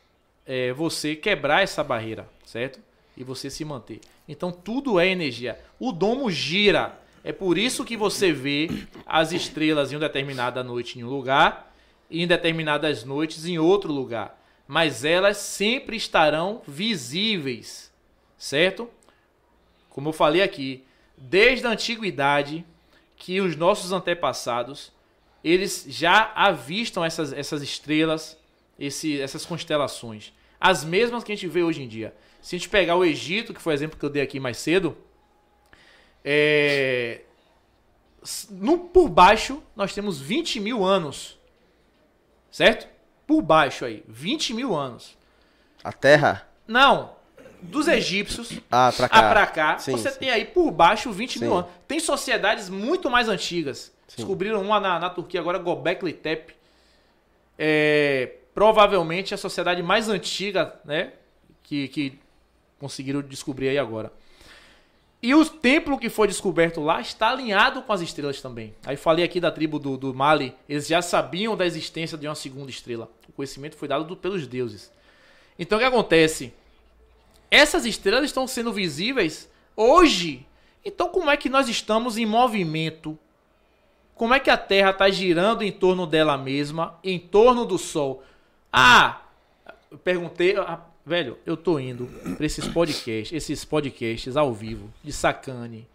é, 0.47 0.73
você 0.73 1.15
quebrar 1.15 1.63
essa 1.63 1.85
barreira, 1.85 2.27
certo? 2.47 2.81
E 3.15 3.23
você 3.23 3.51
se 3.51 3.63
manter. 3.63 4.01
Então 4.27 4.51
tudo 4.51 4.99
é 4.99 5.07
energia. 5.09 5.61
O 5.79 5.93
domo 5.93 6.31
gira. 6.31 6.99
É 7.23 7.31
por 7.31 7.59
isso 7.59 7.85
que 7.85 7.95
você 7.95 8.33
vê 8.33 8.71
as 9.05 9.33
estrelas 9.33 9.93
em 9.93 9.97
uma 9.97 10.01
determinada 10.01 10.65
noite 10.65 10.99
em 10.99 11.05
um 11.05 11.11
lugar 11.11 11.75
e 12.09 12.23
em 12.23 12.27
determinadas 12.27 13.05
noites 13.05 13.45
em 13.45 13.59
outro 13.59 13.93
lugar. 13.93 14.42
Mas 14.67 15.05
elas 15.05 15.37
sempre 15.39 15.97
estarão 15.97 16.63
visíveis, 16.67 17.93
certo? 18.39 18.89
Como 19.91 20.09
eu 20.09 20.13
falei 20.13 20.43
aqui, 20.43 20.85
desde 21.17 21.67
a 21.67 21.71
antiguidade 21.71 22.65
que 23.17 23.41
os 23.41 23.55
nossos 23.57 23.93
antepassados 23.93 24.93
eles 25.45 25.85
já 25.89 26.33
avistam 26.35 27.05
essas, 27.05 27.33
essas 27.33 27.63
estrelas, 27.63 28.39
esse, 28.79 29.21
essas 29.21 29.45
constelações. 29.45 30.33
As 30.61 30.85
mesmas 30.85 31.25
que 31.25 31.33
a 31.33 31.35
gente 31.35 31.49
vê 31.49 31.63
hoje 31.63 31.83
em 31.83 31.89
dia. 31.89 32.15
Se 32.41 32.55
a 32.55 32.59
gente 32.59 32.69
pegar 32.69 32.97
o 32.97 33.05
Egito, 33.05 33.53
que 33.53 33.61
foi 33.61 33.73
o 33.73 33.77
exemplo 33.77 33.99
que 33.99 34.05
eu 34.05 34.11
dei 34.11 34.23
aqui 34.23 34.39
mais 34.39 34.57
cedo, 34.57 34.97
é, 36.25 37.23
no, 38.51 38.79
por 38.79 39.09
baixo 39.09 39.63
nós 39.75 39.93
temos 39.93 40.21
20 40.21 40.61
mil 40.61 40.85
anos. 40.85 41.39
Certo? 42.51 42.89
Por 43.33 43.41
baixo 43.41 43.87
aí, 43.87 44.05
20 44.07 44.53
mil 44.53 44.77
anos. 44.77 45.17
A 45.83 45.91
Terra? 45.91 46.47
Não, 46.69 47.13
dos 47.63 47.89
egípcios 47.89 48.61
Ah, 48.71 48.93
pra 48.95 49.09
cá. 49.09 49.19
ah, 49.19 49.31
pra 49.33 49.47
cá, 49.47 49.79
Sim, 49.79 49.93
você 49.93 50.11
sim. 50.11 50.19
tem 50.19 50.31
aí 50.31 50.45
por 50.45 50.71
baixo 50.71 51.11
20 51.11 51.41
mil 51.41 51.51
Sim. 51.51 51.57
anos. 51.57 51.71
Tem 51.89 51.99
sociedades 51.99 52.69
muito 52.69 53.09
mais 53.09 53.31
antigas. 53.31 53.91
Descobriram 54.15 54.61
uma 54.61 54.79
na, 54.79 54.99
na 54.99 55.09
Turquia 55.09 55.41
agora, 55.41 55.57
Gobekli 55.57 56.13
Tepe. 56.13 56.55
É, 57.59 58.35
provavelmente 58.55 59.33
a 59.33 59.39
sociedade 59.39 59.83
mais 59.83 60.11
antiga, 60.11 60.79
né? 60.85 61.15
Que, 61.63 61.89
que 61.89 62.19
conseguiram 62.79 63.23
descobrir 63.23 63.71
aí 63.71 63.79
agora. 63.79 64.13
E 65.23 65.35
o 65.37 65.45
templo 65.45 65.97
que 65.99 66.11
foi 66.11 66.27
descoberto 66.27 66.81
lá 66.81 67.01
está 67.01 67.31
alinhado 67.31 67.81
com 67.83 67.93
as 67.93 68.01
estrelas 68.01 68.41
também. 68.43 68.75
Aí 68.85 68.97
falei 68.97 69.25
aqui 69.25 69.39
da 69.39 69.53
tribo 69.53 69.79
do, 69.79 69.97
do 69.97 70.13
Mali, 70.13 70.53
eles 70.69 70.89
já 70.89 71.01
sabiam 71.01 71.57
da 71.57 71.65
existência 71.65 72.19
de 72.19 72.27
uma 72.27 72.35
segunda 72.35 72.71
estrela. 72.71 73.09
O 73.29 73.33
conhecimento 73.33 73.77
foi 73.77 73.87
dado 73.87 74.05
do- 74.05 74.17
pelos 74.17 74.47
deuses. 74.49 74.91
Então 75.57 75.79
o 75.79 75.81
que 75.81 75.87
acontece? 75.87 76.53
Essas 77.51 77.85
estrelas 77.87 78.25
estão 78.25 78.49
sendo 78.49 78.73
visíveis 78.73 79.49
hoje. 79.77 80.45
Então 80.85 81.09
como 81.09 81.31
é 81.31 81.37
que 81.37 81.49
nós 81.49 81.69
estamos 81.69 82.19
em 82.19 82.27
movimento? 82.27 83.17
Como 84.17 84.35
é 84.35 84.41
que 84.41 84.51
a 84.51 84.57
Terra 84.57 84.91
está 84.91 85.09
girando 85.09 85.63
em 85.63 85.71
torno 85.71 86.05
dela 86.07 86.37
mesma, 86.37 86.99
em 87.05 87.19
torno 87.19 87.65
do 87.65 87.79
Sol? 87.79 88.25
Ah, 88.73 89.21
eu 89.91 89.99
perguntei, 89.99 90.57
ah, 90.57 90.81
velho, 91.05 91.39
eu 91.45 91.57
tô 91.57 91.79
indo 91.79 92.07
para 92.37 92.47
esses 92.47 92.67
podcasts, 92.69 93.33
esses 93.33 93.65
podcasts 93.65 94.37
ao 94.37 94.53
vivo 94.53 94.93
de 95.03 95.13
Sacane, 95.13 95.87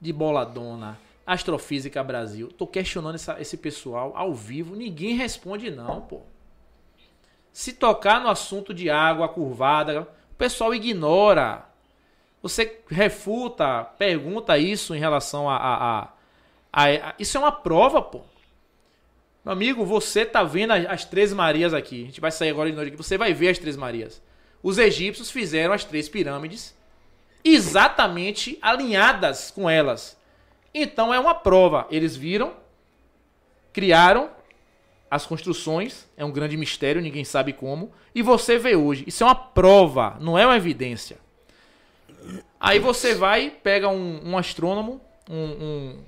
de 0.00 0.12
Boladona, 0.12 0.98
Astrofísica 1.26 2.02
Brasil. 2.02 2.48
Tô 2.48 2.66
questionando 2.66 3.14
essa- 3.14 3.40
esse 3.40 3.56
pessoal 3.56 4.12
ao 4.16 4.34
vivo, 4.34 4.74
ninguém 4.74 5.14
responde 5.14 5.70
não, 5.70 6.00
pô. 6.02 6.20
Se 7.52 7.72
tocar 7.72 8.20
no 8.20 8.28
assunto 8.28 8.72
de 8.72 8.88
água 8.90 9.28
curvada, 9.28 10.02
o 10.32 10.34
pessoal 10.36 10.74
ignora. 10.74 11.66
Você 12.42 12.80
refuta, 12.88 13.84
pergunta 13.98 14.56
isso 14.56 14.94
em 14.94 14.98
relação 14.98 15.48
a, 15.50 15.56
a, 15.56 15.74
a- 16.00 16.08
a- 16.72 16.84
a- 17.10 17.14
Isso 17.18 17.36
é 17.36 17.40
uma 17.40 17.52
prova, 17.52 18.00
pô. 18.00 18.22
Meu 19.44 19.52
amigo, 19.52 19.84
você 19.84 20.24
tá 20.24 20.42
vendo 20.42 20.72
as, 20.72 20.86
as 20.86 21.04
Três 21.04 21.32
Marias 21.32 21.74
aqui. 21.74 22.02
A 22.02 22.06
gente 22.06 22.20
vai 22.20 22.30
sair 22.30 22.50
agora 22.50 22.70
de 22.70 22.76
noite 22.76 22.88
aqui. 22.88 22.96
Você 22.96 23.18
vai 23.18 23.32
ver 23.34 23.48
as 23.50 23.58
Três 23.58 23.76
Marias. 23.76 24.22
Os 24.62 24.78
egípcios 24.78 25.30
fizeram 25.30 25.72
as 25.72 25.84
três 25.84 26.08
pirâmides 26.08 26.74
exatamente 27.44 28.58
alinhadas 28.60 29.50
com 29.50 29.68
elas. 29.68 30.16
Então 30.74 31.12
é 31.12 31.18
uma 31.18 31.34
prova. 31.34 31.86
Eles 31.90 32.16
viram, 32.16 32.54
criaram 33.72 34.30
as 35.10 35.26
construções, 35.26 36.06
é 36.16 36.24
um 36.24 36.30
grande 36.30 36.56
mistério, 36.56 37.02
ninguém 37.02 37.24
sabe 37.24 37.52
como, 37.52 37.90
e 38.14 38.22
você 38.22 38.58
vê 38.58 38.76
hoje. 38.76 39.04
Isso 39.06 39.24
é 39.24 39.26
uma 39.26 39.34
prova, 39.34 40.16
não 40.20 40.38
é 40.38 40.46
uma 40.46 40.56
evidência. 40.56 41.18
Aí 42.60 42.78
você 42.78 43.14
vai, 43.14 43.50
pega 43.50 43.88
um, 43.88 44.20
um 44.30 44.38
astrônomo, 44.38 45.00
um, 45.28 45.44
um 45.44 45.98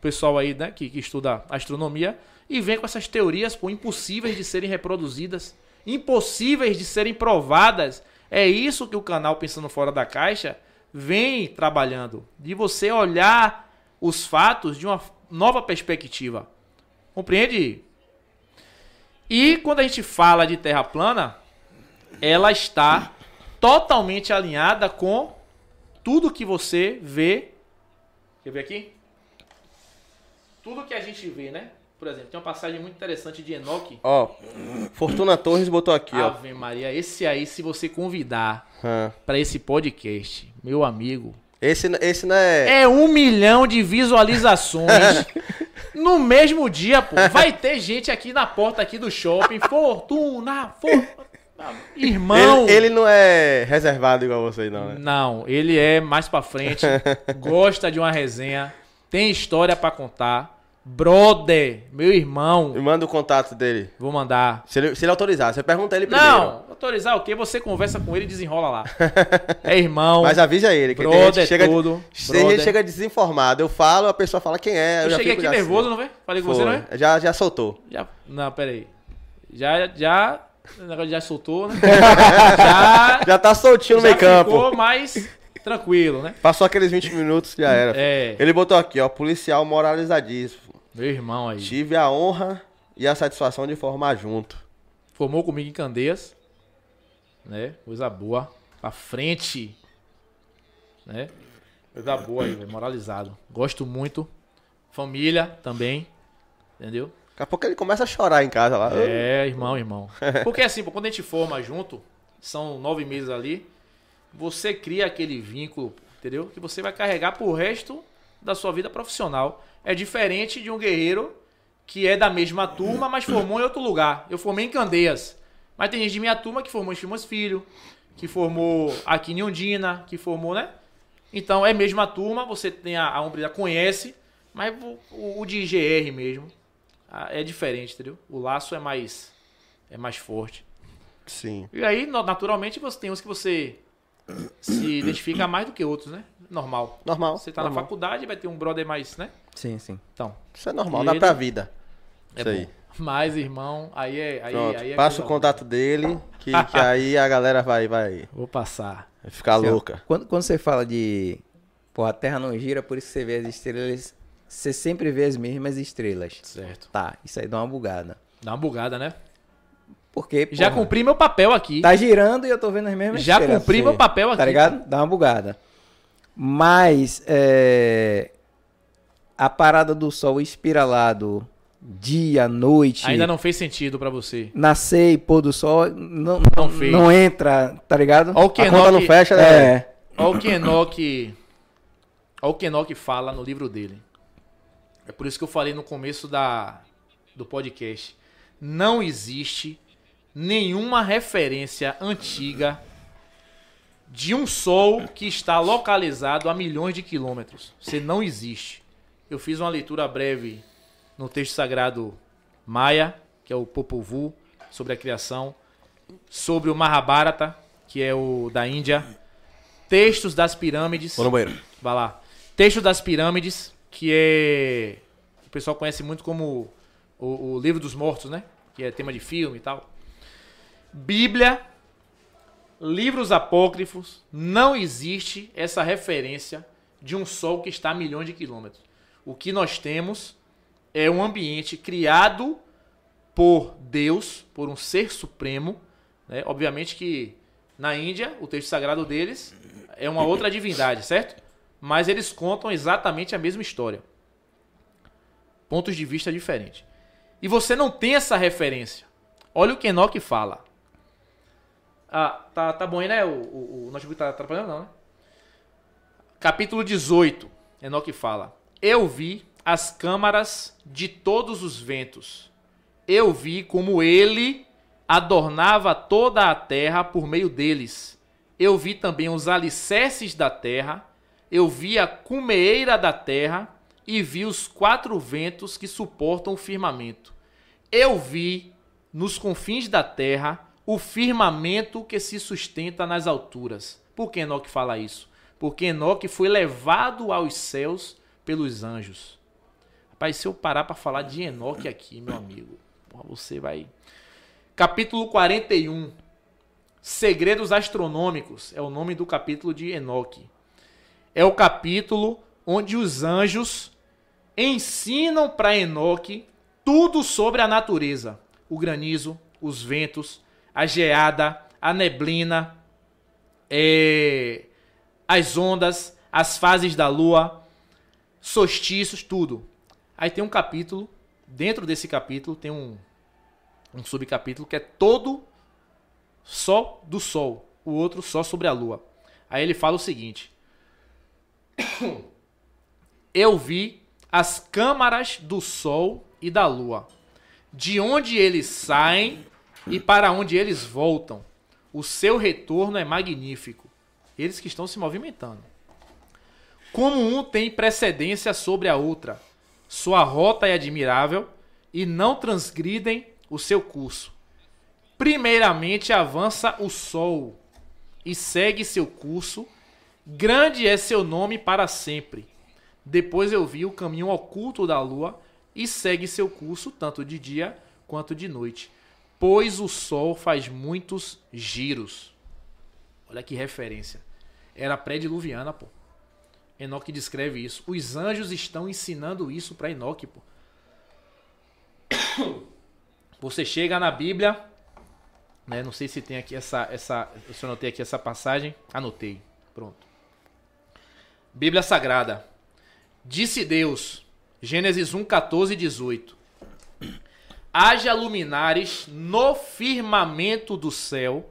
pessoal 0.00 0.36
aí 0.36 0.52
né, 0.52 0.70
que, 0.70 0.90
que 0.90 0.98
estuda 0.98 1.44
astronomia, 1.48 2.18
e 2.50 2.60
vem 2.60 2.78
com 2.78 2.84
essas 2.84 3.08
teorias 3.08 3.56
pô, 3.56 3.70
impossíveis 3.70 4.36
de 4.36 4.44
serem 4.44 4.68
reproduzidas, 4.68 5.54
impossíveis 5.86 6.76
de 6.76 6.84
serem 6.84 7.14
provadas. 7.14 8.02
É 8.30 8.46
isso 8.46 8.88
que 8.88 8.96
o 8.96 9.02
canal 9.02 9.36
Pensando 9.36 9.68
Fora 9.68 9.92
da 9.92 10.04
Caixa 10.04 10.58
vem 10.92 11.46
trabalhando, 11.46 12.26
de 12.38 12.54
você 12.54 12.90
olhar 12.90 13.70
os 14.00 14.26
fatos 14.26 14.76
de 14.78 14.86
uma 14.86 15.00
nova 15.30 15.62
perspectiva. 15.62 16.48
Compreende? 17.14 17.82
E 19.28 19.58
quando 19.58 19.80
a 19.80 19.82
gente 19.82 20.02
fala 20.02 20.46
de 20.46 20.56
Terra 20.56 20.84
plana, 20.84 21.36
ela 22.20 22.50
está 22.50 23.12
totalmente 23.60 24.32
alinhada 24.32 24.88
com 24.88 25.36
tudo 26.02 26.32
que 26.32 26.44
você 26.44 26.98
vê. 27.02 27.48
Quer 28.44 28.50
ver 28.50 28.60
aqui? 28.60 28.92
Tudo 30.62 30.84
que 30.84 30.94
a 30.94 31.00
gente 31.00 31.28
vê, 31.28 31.50
né? 31.50 31.70
Por 31.98 32.08
exemplo, 32.08 32.28
tem 32.30 32.38
uma 32.38 32.44
passagem 32.44 32.78
muito 32.78 32.94
interessante 32.94 33.42
de 33.42 33.54
Enoque. 33.54 33.98
Ó, 34.02 34.28
Fortuna 34.92 35.36
Torres 35.36 35.68
botou 35.68 35.94
aqui, 35.94 36.14
ó. 36.14 36.26
Ave 36.26 36.52
Maria, 36.52 36.92
esse 36.92 37.26
aí, 37.26 37.46
se 37.46 37.62
você 37.62 37.88
convidar 37.88 38.70
Hã. 38.84 39.10
para 39.24 39.38
esse 39.38 39.58
podcast, 39.58 40.52
meu 40.62 40.84
amigo, 40.84 41.34
Esse, 41.60 41.90
esse 42.02 42.26
não 42.26 42.36
é... 42.36 42.82
é 42.82 42.88
um 42.88 43.08
milhão 43.08 43.66
de 43.66 43.82
visualizações 43.82 45.24
no 45.94 46.18
mesmo 46.18 46.68
dia, 46.68 47.00
pô. 47.00 47.16
Vai 47.32 47.50
ter 47.52 47.80
gente 47.80 48.10
aqui 48.10 48.30
na 48.30 48.46
porta 48.46 48.82
aqui 48.82 48.98
do 48.98 49.10
shopping, 49.10 49.58
Fortuna, 49.60 50.74
Fortuna. 50.78 51.26
Irmão. 51.96 52.64
Ele, 52.64 52.72
ele 52.72 52.90
não 52.90 53.08
é 53.08 53.64
reservado 53.64 54.26
igual 54.26 54.42
vocês, 54.42 54.70
não, 54.70 54.88
né? 54.88 54.96
Não, 54.98 55.44
ele 55.48 55.78
é 55.78 55.98
mais 56.00 56.28
pra 56.28 56.42
frente, 56.42 56.84
gosta 57.40 57.90
de 57.90 57.98
uma 57.98 58.12
resenha, 58.12 58.74
tem 59.08 59.30
história 59.30 59.74
pra 59.74 59.90
contar. 59.90 60.55
Brother, 60.88 61.82
meu 61.92 62.10
Me 62.10 62.16
irmão, 62.16 62.72
manda 62.80 63.04
o 63.04 63.08
contato 63.08 63.56
dele. 63.56 63.90
vou 63.98 64.12
mandar. 64.12 64.62
Se 64.68 64.78
ele, 64.78 64.94
se 64.94 65.04
ele 65.04 65.10
autorizar, 65.10 65.52
você 65.52 65.60
pergunta 65.60 65.96
ele 65.96 66.06
primeiro. 66.06 66.32
Não, 66.32 66.64
autorizar 66.70 67.16
o 67.16 67.20
quê? 67.20 67.34
Você 67.34 67.58
conversa 67.60 67.98
com 67.98 68.14
ele 68.14 68.24
e 68.24 68.28
desenrola 68.28 68.68
lá. 68.70 68.84
É 69.64 69.76
irmão. 69.76 70.22
Mas 70.22 70.38
avisa 70.38 70.72
ele, 70.72 70.94
que 70.94 71.02
tem 71.02 71.10
brother 71.10 71.42
que 71.42 71.46
chega, 71.48 71.66
tudo, 71.66 71.94
tem 72.14 72.24
gente 72.24 72.38
brother. 72.38 72.58
que 72.58 72.62
chega 72.64 72.84
desinformado. 72.84 73.60
Eu 73.62 73.68
falo, 73.68 74.06
a 74.06 74.14
pessoa 74.14 74.40
fala 74.40 74.60
quem 74.60 74.78
é. 74.78 75.02
Eu, 75.04 75.10
Eu 75.10 75.16
cheguei 75.16 75.32
aqui 75.32 75.48
nervoso, 75.48 75.88
assim. 75.88 75.96
não 75.96 76.04
é? 76.04 76.10
Falei 76.24 76.40
com 76.40 76.48
Foi. 76.48 76.54
você, 76.56 76.64
não 76.64 76.72
é? 76.72 76.84
Já, 76.92 77.18
já 77.18 77.32
soltou. 77.32 77.82
Já, 77.90 78.06
não, 78.28 78.52
peraí. 78.52 78.86
Já, 79.52 79.88
já, 79.88 80.40
o 80.78 80.82
negócio 80.84 81.10
já 81.10 81.20
soltou, 81.20 81.66
né? 81.66 81.74
já, 82.56 83.20
Já 83.26 83.38
tá 83.38 83.54
soltinho 83.56 83.96
no 83.96 84.02
meio 84.04 84.16
campo. 84.16 84.52
ficou 84.52 84.76
mais 84.76 85.28
tranquilo, 85.64 86.22
né? 86.22 86.32
Passou 86.40 86.64
aqueles 86.64 86.92
20 86.92 87.12
minutos, 87.12 87.56
já 87.58 87.70
era. 87.72 87.92
É, 87.96 88.36
Ele 88.38 88.52
botou 88.52 88.76
aqui, 88.78 89.00
ó, 89.00 89.08
policial 89.08 89.64
moralizadíssimo. 89.64 90.75
Meu 90.96 91.10
irmão 91.10 91.48
aí. 91.48 91.58
Tive 91.58 91.94
a 91.94 92.10
honra 92.10 92.62
e 92.96 93.06
a 93.06 93.14
satisfação 93.14 93.66
de 93.66 93.76
formar 93.76 94.16
junto. 94.16 94.56
Formou 95.12 95.44
comigo 95.44 95.68
em 95.68 95.72
Candeias, 95.72 96.34
né? 97.44 97.74
Coisa 97.84 98.08
boa. 98.08 98.50
Pra 98.80 98.90
frente, 98.90 99.76
né? 101.04 101.28
Coisa 101.92 102.16
boa 102.16 102.44
aí, 102.44 102.54
velho. 102.54 102.70
Moralizado. 102.70 103.36
Gosto 103.50 103.84
muito. 103.84 104.26
Família 104.90 105.58
também, 105.62 106.06
entendeu? 106.80 107.12
Daqui 107.30 107.42
a 107.42 107.46
pouco 107.46 107.66
ele 107.66 107.74
começa 107.74 108.04
a 108.04 108.06
chorar 108.06 108.42
em 108.42 108.48
casa 108.48 108.78
lá. 108.78 108.90
É, 108.94 109.46
irmão, 109.46 109.76
irmão. 109.76 110.08
Porque 110.44 110.62
assim, 110.62 110.82
pô, 110.82 110.90
quando 110.90 111.04
a 111.04 111.10
gente 111.10 111.22
forma 111.22 111.60
junto, 111.62 112.00
são 112.40 112.78
nove 112.78 113.04
meses 113.04 113.28
ali, 113.28 113.68
você 114.32 114.72
cria 114.72 115.04
aquele 115.04 115.42
vínculo, 115.42 115.94
entendeu? 116.18 116.46
Que 116.46 116.58
você 116.58 116.80
vai 116.80 116.92
carregar 116.94 117.32
pro 117.32 117.52
resto 117.52 118.02
da 118.40 118.54
sua 118.54 118.72
vida 118.72 118.90
profissional. 118.90 119.64
É 119.84 119.94
diferente 119.94 120.62
de 120.62 120.70
um 120.70 120.78
guerreiro 120.78 121.34
que 121.86 122.06
é 122.06 122.16
da 122.16 122.28
mesma 122.28 122.66
turma, 122.66 123.08
mas 123.08 123.24
formou 123.24 123.60
em 123.60 123.62
outro 123.62 123.80
lugar. 123.80 124.26
Eu 124.28 124.38
formei 124.38 124.66
em 124.66 124.68
Candeias. 124.68 125.38
Mas 125.76 125.90
tem 125.90 126.00
gente 126.00 126.12
de 126.12 126.20
minha 126.20 126.34
turma 126.34 126.62
que 126.62 126.70
formou 126.70 126.92
em 126.92 126.96
Chimões 126.96 127.24
Filho, 127.24 127.64
que 128.16 128.26
formou 128.26 128.94
aqui 129.04 129.32
em 129.32 129.42
Ondina, 129.42 130.04
que 130.08 130.16
formou, 130.16 130.54
né? 130.54 130.70
Então 131.32 131.64
é 131.64 131.72
mesma 131.72 132.06
turma, 132.06 132.44
você 132.44 132.70
tem 132.70 132.96
a, 132.96 133.08
a 133.08 133.48
conhece, 133.48 134.14
mas 134.54 134.74
o, 135.10 135.40
o 135.40 135.44
de 135.44 135.60
IGR 135.60 136.12
mesmo, 136.12 136.48
ah, 137.10 137.28
é 137.30 137.42
diferente, 137.42 137.94
entendeu? 137.94 138.18
O 138.28 138.38
laço 138.38 138.74
é 138.74 138.78
mais 138.78 139.32
é 139.90 139.96
mais 139.96 140.16
forte. 140.16 140.64
Sim. 141.26 141.68
E 141.72 141.84
aí, 141.84 142.06
naturalmente, 142.06 142.80
você 142.80 142.98
tem 142.98 143.10
uns 143.10 143.20
que 143.20 143.26
você 143.26 143.76
se 144.60 144.98
identifica 144.98 145.46
mais 145.46 145.66
do 145.66 145.72
que 145.72 145.84
outros, 145.84 146.10
né? 146.10 146.24
Normal. 146.50 147.00
Normal. 147.04 147.36
Você 147.38 147.50
tá 147.52 147.62
na 147.62 147.68
normal. 147.68 147.84
faculdade, 147.84 148.26
vai 148.26 148.36
ter 148.36 148.46
um 148.48 148.56
brother 148.56 148.86
mais, 148.86 149.16
né? 149.16 149.30
Sim, 149.54 149.78
sim. 149.78 149.98
Então, 150.14 150.34
Isso 150.54 150.68
é 150.68 150.72
normal, 150.72 151.04
dá 151.04 151.12
ele- 151.12 151.20
pra 151.20 151.32
vida. 151.32 151.70
é 152.34 152.40
Isso 152.40 152.48
aí. 152.48 152.64
bom. 152.66 152.70
Mas, 152.98 153.36
irmão, 153.36 153.90
aí 153.94 154.18
é. 154.18 154.42
Aí, 154.42 154.52
Pronto, 154.52 154.78
aí 154.78 154.92
é 154.92 154.96
passa 154.96 155.20
o 155.22 155.26
contato 155.26 155.64
dele, 155.64 156.18
que, 156.38 156.50
que 156.64 156.78
aí 156.78 157.18
a 157.18 157.28
galera 157.28 157.62
vai, 157.62 157.86
vai. 157.86 158.26
Vou 158.32 158.48
passar. 158.48 159.10
vai 159.22 159.30
ficar 159.30 159.56
louca. 159.56 160.02
Quando, 160.06 160.24
quando 160.26 160.42
você 160.42 160.56
fala 160.56 160.84
de. 160.86 161.38
Pô, 161.92 162.04
a 162.04 162.12
Terra 162.12 162.38
não 162.38 162.58
gira, 162.58 162.82
por 162.82 162.96
isso 162.96 163.06
que 163.08 163.12
você 163.12 163.24
vê 163.24 163.36
as 163.36 163.46
estrelas. 163.48 164.14
Você 164.48 164.72
sempre 164.72 165.10
vê 165.10 165.24
as 165.24 165.36
mesmas 165.36 165.76
estrelas. 165.76 166.38
Certo. 166.42 166.88
Tá, 166.90 167.16
isso 167.24 167.38
aí 167.40 167.46
dá 167.48 167.58
uma 167.58 167.66
bugada. 167.66 168.16
Dá 168.42 168.52
uma 168.52 168.56
bugada, 168.56 168.98
né? 168.98 169.12
Porque. 170.12 170.48
Já 170.52 170.70
porra, 170.70 170.82
cumpri 170.82 171.04
meu 171.04 171.14
papel 171.16 171.52
aqui. 171.52 171.82
Tá 171.82 171.94
girando 171.96 172.46
e 172.46 172.50
eu 172.50 172.58
tô 172.58 172.70
vendo 172.70 172.88
as 172.88 172.94
mesmas 172.94 173.22
Já 173.22 173.34
estrelas. 173.34 173.58
cumpri 173.62 173.82
meu 173.82 173.94
papel 173.94 174.28
aqui. 174.28 174.38
Tá 174.38 174.44
ligado? 174.46 174.88
Dá 174.88 174.98
uma 174.98 175.06
bugada. 175.06 175.58
Mas. 176.36 177.22
É... 177.26 178.30
A 179.38 179.50
parada 179.50 179.94
do 179.94 180.10
sol 180.10 180.40
espiralado, 180.40 181.46
dia, 181.80 182.48
noite. 182.48 183.06
Ainda 183.06 183.26
não 183.26 183.36
fez 183.36 183.56
sentido 183.56 183.98
pra 183.98 184.08
você. 184.08 184.50
Nascer 184.54 185.12
e 185.12 185.18
pôr 185.18 185.42
do 185.42 185.52
sol, 185.52 185.90
não, 185.90 186.40
Não 186.40 186.42
não, 186.56 186.70
fez. 186.70 186.90
não 186.90 187.12
entra, 187.12 187.76
tá 187.86 187.96
ligado? 187.96 188.32
Olha 188.34 188.46
o 188.46 188.50
que 188.50 188.62
A 188.62 188.70
conta 188.70 188.90
não 188.90 189.02
fecha, 189.02 189.36
né? 189.36 189.42
É. 189.42 189.94
Olha 190.16 190.36
o 190.36 190.38
que 190.38 190.48
Enoque. 190.48 191.34
Olha 192.40 192.50
o 192.50 192.54
que 192.54 192.66
Enoque 192.66 192.94
fala 192.94 193.30
no 193.30 193.42
livro 193.42 193.68
dele. 193.68 194.00
É 195.06 195.12
por 195.12 195.26
isso 195.26 195.38
que 195.38 195.44
eu 195.44 195.48
falei 195.48 195.74
no 195.74 195.82
começo 195.82 196.26
da, 196.26 196.80
do 197.34 197.44
podcast. 197.44 198.16
Não 198.60 199.02
existe 199.02 199.78
nenhuma 200.34 201.02
referência 201.02 201.94
antiga 202.00 202.80
de 204.08 204.34
um 204.34 204.46
sol 204.46 205.06
que 205.08 205.26
está 205.26 205.60
localizado 205.60 206.48
a 206.48 206.54
milhões 206.54 206.94
de 206.94 207.02
quilômetros. 207.02 207.72
Você 207.80 208.00
não 208.00 208.22
existe. 208.22 208.82
Eu 209.30 209.38
fiz 209.38 209.60
uma 209.60 209.68
leitura 209.68 210.06
breve 210.06 210.62
no 211.18 211.28
texto 211.28 211.52
sagrado 211.52 212.16
Maia, 212.64 213.14
que 213.44 213.52
é 213.52 213.56
o 213.56 213.66
Popol 213.66 214.02
Vuh, 214.02 214.32
sobre 214.70 214.92
a 214.92 214.96
criação, 214.96 215.54
sobre 216.28 216.70
o 216.70 216.74
Mahabharata, 216.74 217.56
que 217.88 218.02
é 218.02 218.14
o 218.14 218.50
da 218.52 218.66
Índia, 218.66 219.04
textos 219.88 220.34
das 220.34 220.54
pirâmides. 220.54 221.16
Vou 221.16 221.24
no 221.24 221.30
banheiro. 221.30 221.58
Vai 221.80 221.94
lá. 221.94 222.20
Texto 222.56 222.80
das 222.80 223.00
Pirâmides, 223.00 223.74
que 223.90 224.10
é. 224.10 224.96
O 225.46 225.50
pessoal 225.50 225.76
conhece 225.76 226.02
muito 226.02 226.24
como 226.24 226.72
o, 227.18 227.54
o 227.54 227.60
Livro 227.60 227.78
dos 227.78 227.94
Mortos, 227.94 228.30
né? 228.30 228.42
Que 228.74 228.84
é 228.84 228.90
tema 228.90 229.12
de 229.12 229.20
filme 229.20 229.58
e 229.58 229.60
tal. 229.60 229.90
Bíblia, 230.92 231.60
livros 232.80 233.32
apócrifos, 233.32 234.22
não 234.32 234.76
existe 234.76 235.50
essa 235.54 235.82
referência 235.82 236.66
de 237.00 237.16
um 237.16 237.24
sol 237.24 237.62
que 237.62 237.68
está 237.68 237.90
a 237.90 237.94
milhões 237.94 238.26
de 238.26 238.32
quilômetros. 238.32 238.82
O 239.24 239.34
que 239.34 239.52
nós 239.52 239.78
temos 239.78 240.36
é 240.92 241.10
um 241.10 241.22
ambiente 241.22 241.76
criado 241.76 242.58
por 243.34 243.74
Deus, 243.80 244.44
por 244.54 244.68
um 244.68 244.76
ser 244.76 245.12
supremo. 245.12 245.80
Né? 246.28 246.42
Obviamente 246.46 246.96
que 246.96 247.36
na 247.78 247.94
Índia, 247.94 248.36
o 248.40 248.46
texto 248.46 248.68
sagrado 248.68 249.04
deles 249.04 249.54
é 249.96 250.08
uma 250.08 250.24
outra 250.24 250.50
divindade, 250.50 251.04
certo? 251.04 251.42
Mas 251.80 252.08
eles 252.08 252.32
contam 252.32 252.70
exatamente 252.70 253.34
a 253.34 253.38
mesma 253.38 253.60
história. 253.60 254.02
Pontos 255.68 255.94
de 255.94 256.04
vista 256.04 256.32
diferentes. 256.32 256.84
E 257.42 257.48
você 257.48 257.76
não 257.76 257.90
tem 257.90 258.14
essa 258.14 258.36
referência. 258.36 259.06
Olha 259.54 259.74
o 259.74 259.76
que 259.76 259.88
Enoque 259.88 260.20
fala. 260.20 260.64
Ah, 262.18 262.46
tá, 262.54 262.72
tá 262.72 262.86
bom 262.86 263.00
aí, 263.00 263.08
né? 263.08 263.26
O, 263.26 263.28
o, 263.28 263.88
o 263.88 263.90
notebook 263.90 264.16
tá 264.16 264.30
atrapalhando, 264.30 264.68
não, 264.68 264.80
né? 264.80 264.86
Capítulo 266.40 266.82
18. 266.82 267.46
Enoque 267.82 268.10
fala: 268.10 268.56
Eu 268.80 269.06
vi 269.06 269.44
as 269.62 269.90
câmaras 269.90 270.74
de 270.86 271.08
todos 271.08 271.62
os 271.62 271.78
ventos. 271.78 272.50
Eu 273.06 273.34
vi 273.34 273.62
como 273.62 274.02
ele 274.02 274.66
adornava 275.06 275.94
toda 275.94 276.50
a 276.50 276.54
terra 276.54 277.04
por 277.04 277.26
meio 277.26 277.50
deles. 277.50 278.18
Eu 278.58 278.78
vi 278.78 278.94
também 278.94 279.28
os 279.28 279.46
alicerces 279.46 280.34
da 280.34 280.48
terra. 280.48 281.06
Eu 281.50 281.68
vi 281.68 281.98
a 281.98 282.06
cumeeira 282.06 282.96
da 282.96 283.12
terra 283.12 283.68
e 284.06 284.22
vi 284.22 284.46
os 284.46 284.66
quatro 284.66 285.20
ventos 285.20 285.76
que 285.76 285.86
suportam 285.86 286.54
o 286.54 286.56
firmamento. 286.56 287.34
Eu 287.92 288.18
vi 288.18 288.72
nos 289.12 289.36
confins 289.36 289.86
da 289.86 290.02
terra 290.02 290.65
o 290.86 290.98
firmamento 290.98 292.04
que 292.04 292.20
se 292.20 292.38
sustenta 292.38 293.04
nas 293.06 293.26
alturas. 293.26 294.00
Por 294.14 294.30
que 294.30 294.40
Enoque 294.40 294.70
fala 294.70 294.96
isso? 294.96 295.28
Porque 295.58 295.86
Enoque 295.86 296.28
foi 296.28 296.48
levado 296.48 297.32
aos 297.32 297.54
céus 297.54 298.16
pelos 298.44 298.84
anjos. 298.84 299.36
Rapaz, 300.10 300.36
se 300.36 300.46
eu 300.46 300.54
parar 300.54 300.84
para 300.84 300.94
falar 300.94 301.22
de 301.22 301.42
Enoque 301.42 301.88
aqui, 301.88 302.20
meu 302.20 302.36
amigo, 302.36 302.78
você 303.24 303.58
vai. 303.58 303.86
Capítulo 304.76 305.26
41. 305.28 306.12
Segredos 307.02 307.72
astronômicos 307.72 308.72
é 308.74 308.80
o 308.80 308.90
nome 308.90 309.14
do 309.14 309.26
capítulo 309.26 309.74
de 309.74 309.90
Enoque. 309.90 310.48
É 311.34 311.44
o 311.44 311.52
capítulo 311.52 312.38
onde 312.64 312.96
os 312.96 313.22
anjos 313.22 313.92
ensinam 314.56 315.50
para 315.50 315.76
Enoque 315.76 316.46
tudo 316.84 317.22
sobre 317.22 317.60
a 317.60 317.68
natureza: 317.68 318.38
o 318.70 318.78
granizo, 318.78 319.38
os 319.60 319.82
ventos, 319.82 320.40
a 320.76 320.84
geada, 320.84 321.58
a 321.80 321.94
neblina, 321.94 322.76
é, 323.70 324.66
as 325.26 325.56
ondas, 325.56 326.14
as 326.30 326.58
fases 326.58 326.94
da 326.94 327.08
lua, 327.08 327.66
solstícios, 328.42 329.22
tudo. 329.22 329.66
Aí 330.18 330.28
tem 330.28 330.44
um 330.44 330.50
capítulo, 330.50 331.08
dentro 331.46 331.86
desse 331.86 332.06
capítulo 332.06 332.54
tem 332.54 332.70
um, 332.70 332.98
um 333.94 334.04
subcapítulo 334.04 334.68
que 334.68 334.76
é 334.76 334.80
todo 334.80 335.42
só 336.44 337.00
do 337.04 337.18
sol, 337.18 337.66
o 337.82 337.92
outro 337.92 338.20
só 338.20 338.42
sobre 338.42 338.68
a 338.68 338.72
lua. 338.72 339.02
Aí 339.48 339.62
ele 339.62 339.72
fala 339.72 339.96
o 339.96 339.98
seguinte: 339.98 340.52
Eu 343.32 343.56
vi 343.56 344.02
as 344.30 344.60
câmaras 344.70 345.38
do 345.40 345.58
sol 345.58 346.22
e 346.38 346.50
da 346.50 346.66
lua, 346.66 347.08
de 347.72 347.98
onde 347.98 348.36
eles 348.36 348.66
saem 348.66 349.46
e 349.86 350.00
para 350.00 350.32
onde 350.32 350.56
eles 350.56 350.84
voltam. 350.84 351.44
O 351.92 352.02
seu 352.02 352.36
retorno 352.36 352.98
é 352.98 353.04
magnífico. 353.04 353.88
Eles 354.38 354.60
que 354.60 354.68
estão 354.68 354.86
se 354.86 354.98
movimentando. 354.98 355.62
Como 356.92 357.20
um 357.20 357.42
tem 357.42 357.70
precedência 357.70 358.52
sobre 358.52 358.88
a 358.88 358.96
outra, 358.96 359.40
sua 359.88 360.22
rota 360.22 360.66
é 360.66 360.74
admirável 360.74 361.48
e 361.92 362.04
não 362.04 362.34
transgridem 362.34 363.26
o 363.48 363.58
seu 363.58 363.80
curso. 363.80 364.32
Primeiramente 365.16 366.12
avança 366.12 366.76
o 366.78 366.90
sol 366.90 367.58
e 368.24 368.34
segue 368.34 368.84
seu 368.84 369.06
curso. 369.06 369.66
Grande 370.26 370.86
é 370.86 370.96
seu 370.96 371.22
nome 371.22 371.56
para 371.56 371.86
sempre. 371.86 372.46
Depois 373.04 373.52
eu 373.52 373.64
vi 373.64 373.86
o 373.86 373.92
caminho 373.92 374.28
oculto 374.28 374.86
da 374.86 375.00
lua 375.00 375.40
e 375.74 375.86
segue 375.86 376.26
seu 376.26 376.48
curso 376.48 376.90
tanto 376.90 377.24
de 377.24 377.38
dia 377.38 377.78
quanto 378.06 378.34
de 378.34 378.48
noite. 378.48 378.90
Pois 379.38 379.80
o 379.80 379.88
sol 379.88 380.34
faz 380.34 380.68
muitos 380.68 381.38
giros. 381.52 382.34
Olha 383.28 383.42
que 383.42 383.54
referência. 383.54 384.20
Era 384.74 384.96
pré-diluviana, 384.96 385.72
pô. 385.72 385.86
Enoque 386.78 387.10
descreve 387.10 387.64
isso. 387.64 387.82
Os 387.86 388.16
anjos 388.16 388.52
estão 388.52 388.88
ensinando 388.88 389.50
isso 389.50 389.74
para 389.74 389.90
Enoque, 389.90 390.26
pô. 390.26 390.40
Você 393.40 393.64
chega 393.64 393.98
na 393.98 394.10
Bíblia, 394.10 394.58
né? 395.66 395.82
Não 395.82 395.92
sei 395.92 396.08
se 396.08 396.22
tem 396.22 396.36
aqui 396.36 396.54
essa 396.54 396.88
essa, 396.90 397.30
se 397.52 397.64
eu 397.64 397.68
anotei 397.68 397.90
aqui 397.90 398.00
essa 398.00 398.18
passagem, 398.18 398.74
anotei. 398.92 399.40
Pronto. 399.74 400.06
Bíblia 401.52 401.82
Sagrada. 401.82 402.46
Disse 403.24 403.64
Deus, 403.64 404.24
Gênesis 404.62 405.14
1, 405.14 405.24
14 405.24 405.72
e 405.72 405.76
18. 405.76 406.35
Haja 407.78 408.14
luminares 408.14 409.06
no 409.06 409.54
firmamento 409.54 410.78
do 410.78 410.90
céu 410.90 411.46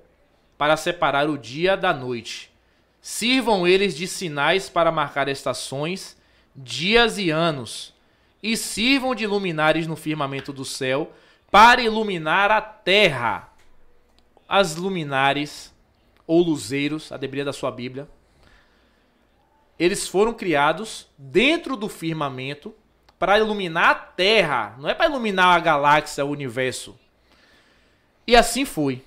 para 0.58 0.76
separar 0.76 1.30
o 1.30 1.38
dia 1.38 1.78
da 1.78 1.94
noite. 1.94 2.52
Sirvam 3.00 3.68
eles 3.68 3.96
de 3.96 4.08
sinais 4.08 4.68
para 4.68 4.92
marcar 4.92 5.28
estações, 5.28 6.18
dias 6.56 7.20
e 7.20 7.30
anos. 7.30 7.94
E 8.42 8.58
sirvam 8.58 9.14
de 9.14 9.28
luminares 9.28 9.86
no 9.86 9.96
firmamento 9.96 10.52
do 10.52 10.66
céu 10.66 11.14
para 11.52 11.84
iluminar 11.84 12.50
a 12.50 12.60
terra. 12.60 13.54
As 14.50 14.78
luminares 14.78 15.72
ou 16.26 16.42
luzeiros, 16.42 17.12
a 17.12 17.18
debria 17.18 17.46
da 17.46 17.54
sua 17.54 17.70
Bíblia, 17.70 18.10
eles 19.78 20.08
foram 20.08 20.34
criados 20.34 21.08
dentro 21.20 21.78
do 21.78 21.88
firmamento 21.88 22.74
para 23.18 23.40
iluminar 23.40 23.92
a 23.92 23.96
Terra, 23.96 24.76
não 24.78 24.90
é 24.90 24.94
para 24.94 25.08
iluminar 25.08 25.56
a 25.56 25.60
galáxia, 25.60 26.26
o 26.26 26.30
universo. 26.30 26.98
E 28.28 28.36
assim 28.36 28.66
foi. 28.66 29.04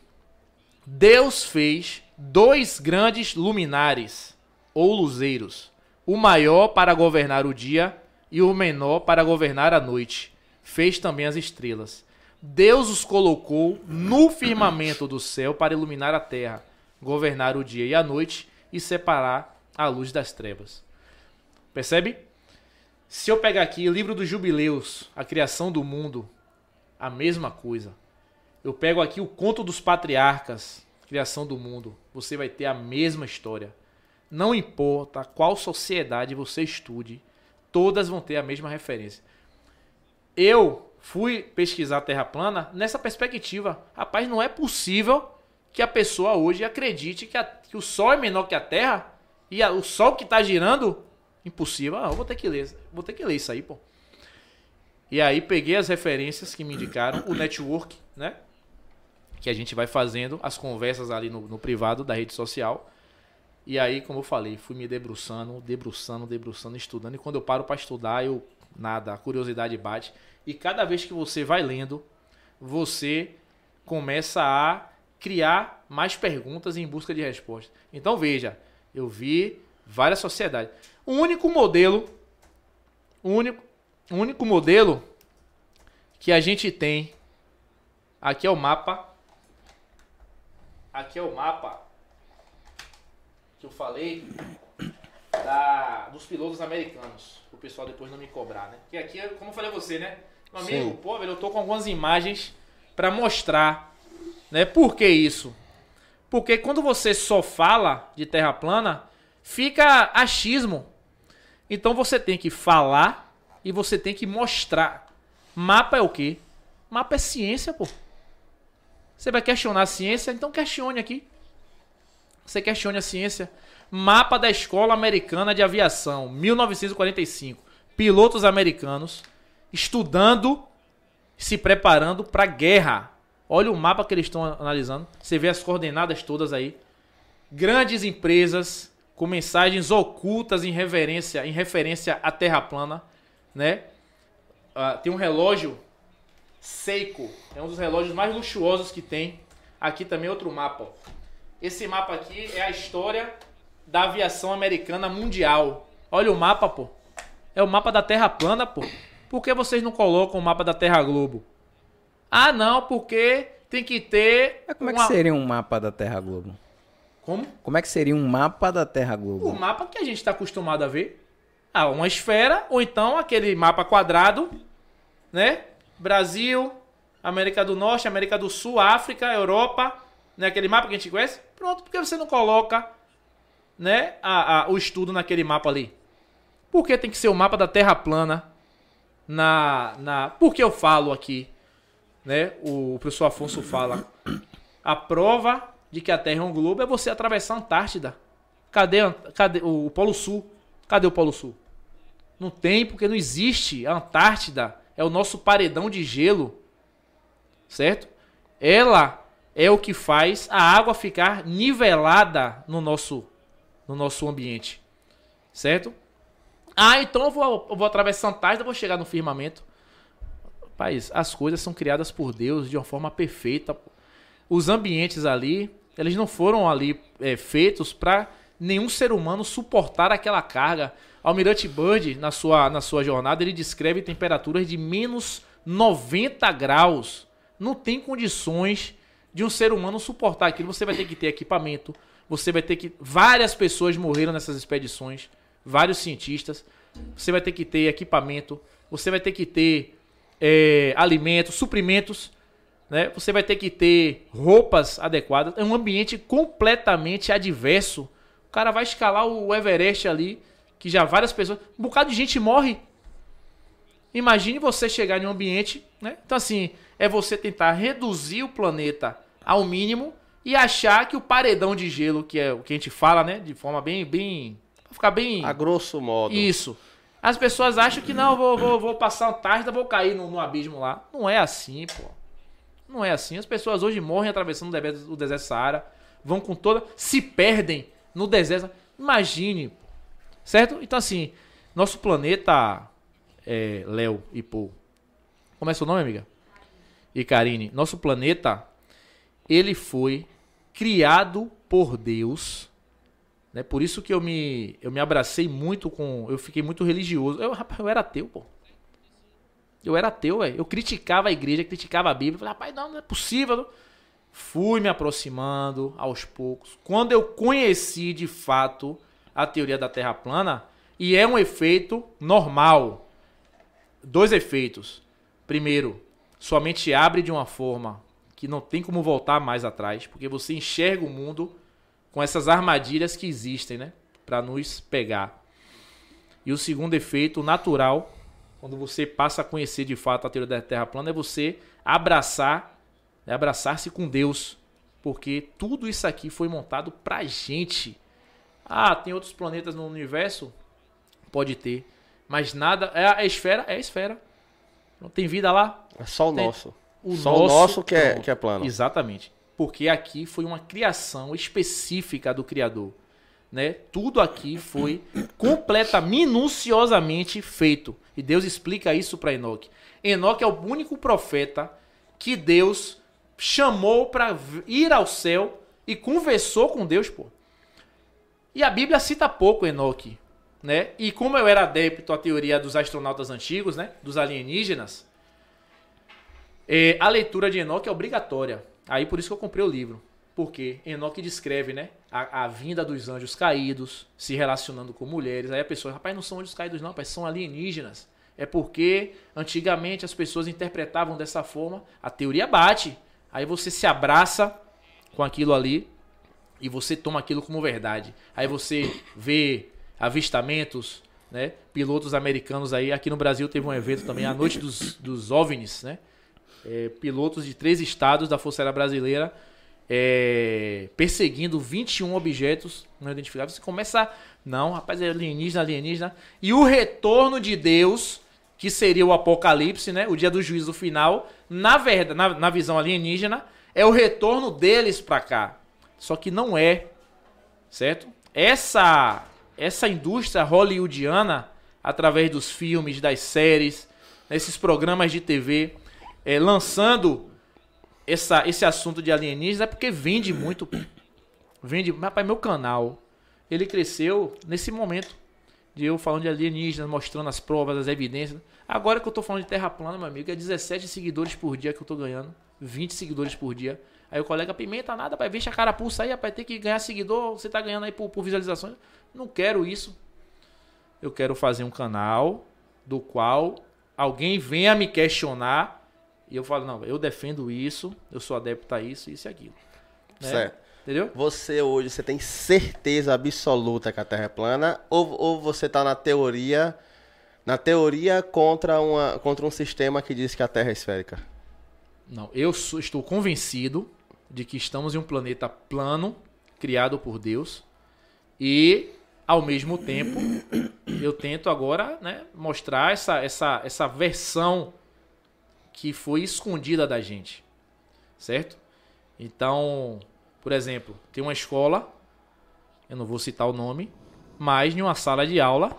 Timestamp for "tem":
86.71-87.15, 112.19-112.39, 113.99-114.15, 144.95-145.13, 149.03-149.41, 163.69-163.83, 186.97-187.11, 202.51-202.85, 237.75-238.01, 328.61-328.83, 348.95-349.13, 355.09-355.27, 356.35-356.45, 466.35-466.45, 482.03-482.19, 511.13-511.23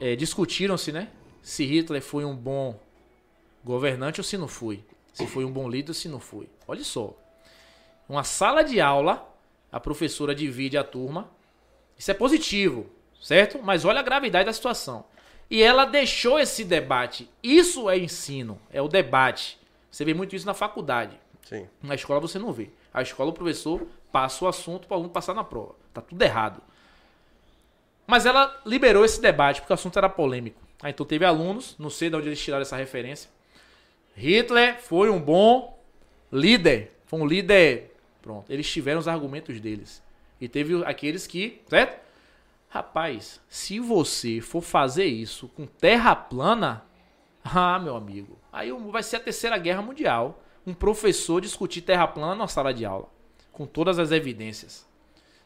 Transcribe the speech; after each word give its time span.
eh, 0.00 0.16
discutiram-se, 0.16 0.92
né, 0.92 1.10
se 1.42 1.66
Hitler 1.66 2.00
foi 2.00 2.24
um 2.24 2.34
bom 2.34 2.80
governante 3.62 4.18
ou 4.18 4.24
se 4.24 4.38
não 4.38 4.48
foi. 4.48 4.82
Se 5.12 5.26
foi 5.26 5.44
um 5.44 5.52
bom 5.52 5.68
líder 5.68 5.90
ou 5.90 5.94
se 5.94 6.08
não 6.08 6.20
foi. 6.20 6.48
Olha 6.66 6.82
só. 6.82 7.14
Uma 8.08 8.24
sala 8.24 8.62
de 8.62 8.80
aula, 8.80 9.30
a 9.70 9.78
professora 9.78 10.34
divide 10.34 10.78
a 10.78 10.84
turma. 10.84 11.30
Isso 11.98 12.10
é 12.10 12.14
positivo, 12.14 12.86
certo? 13.20 13.60
Mas 13.62 13.84
olha 13.84 14.00
a 14.00 14.02
gravidade 14.02 14.46
da 14.46 14.52
situação. 14.54 15.04
E 15.50 15.62
ela 15.62 15.84
deixou 15.84 16.38
esse 16.38 16.64
debate. 16.64 17.30
Isso 17.42 17.88
é 17.88 17.98
ensino, 17.98 18.60
é 18.70 18.82
o 18.82 18.88
debate. 18.88 19.58
Você 19.90 20.04
vê 20.04 20.12
muito 20.12 20.34
isso 20.34 20.46
na 20.46 20.54
faculdade. 20.54 21.18
Sim. 21.44 21.66
Na 21.82 21.94
escola 21.94 22.20
você 22.20 22.38
não 22.38 22.52
vê. 22.52 22.70
A 22.92 23.02
escola 23.02 23.30
o 23.30 23.32
professor 23.32 23.86
passa 24.10 24.44
o 24.44 24.48
assunto 24.48 24.86
para 24.86 24.94
o 24.94 24.98
aluno 24.98 25.10
passar 25.10 25.34
na 25.34 25.44
prova. 25.44 25.74
Tá 25.94 26.00
tudo 26.00 26.20
errado. 26.20 26.60
Mas 28.06 28.26
ela 28.26 28.60
liberou 28.64 29.04
esse 29.04 29.20
debate 29.20 29.60
porque 29.60 29.72
o 29.72 29.74
assunto 29.74 29.98
era 29.98 30.08
polêmico. 30.08 30.60
Aí 30.82 30.90
então 30.90 31.06
teve 31.06 31.24
alunos, 31.24 31.74
não 31.78 31.90
sei 31.90 32.10
de 32.10 32.16
onde 32.16 32.28
eles 32.28 32.40
tiraram 32.40 32.62
essa 32.62 32.76
referência. 32.76 33.30
Hitler 34.14 34.80
foi 34.80 35.10
um 35.10 35.20
bom 35.20 35.78
líder. 36.32 36.92
Foi 37.06 37.20
um 37.20 37.26
líder. 37.26 37.94
Pronto. 38.22 38.50
Eles 38.50 38.68
tiveram 38.70 38.98
os 38.98 39.08
argumentos 39.08 39.60
deles. 39.60 40.02
E 40.40 40.48
teve 40.48 40.84
aqueles 40.84 41.26
que. 41.26 41.60
Certo? 41.68 42.05
Rapaz, 42.68 43.40
se 43.48 43.78
você 43.78 44.40
for 44.40 44.60
fazer 44.60 45.06
isso 45.06 45.48
com 45.48 45.66
terra 45.66 46.14
plana. 46.14 46.84
Ah, 47.48 47.78
meu 47.78 47.94
amigo. 47.94 48.36
Aí 48.52 48.72
vai 48.90 49.04
ser 49.04 49.16
a 49.16 49.20
terceira 49.20 49.56
guerra 49.56 49.80
mundial. 49.80 50.42
Um 50.66 50.74
professor 50.74 51.40
discutir 51.40 51.80
terra 51.80 52.04
plana 52.08 52.34
na 52.34 52.48
sala 52.48 52.74
de 52.74 52.84
aula. 52.84 53.08
Com 53.52 53.66
todas 53.66 54.00
as 54.00 54.10
evidências. 54.10 54.84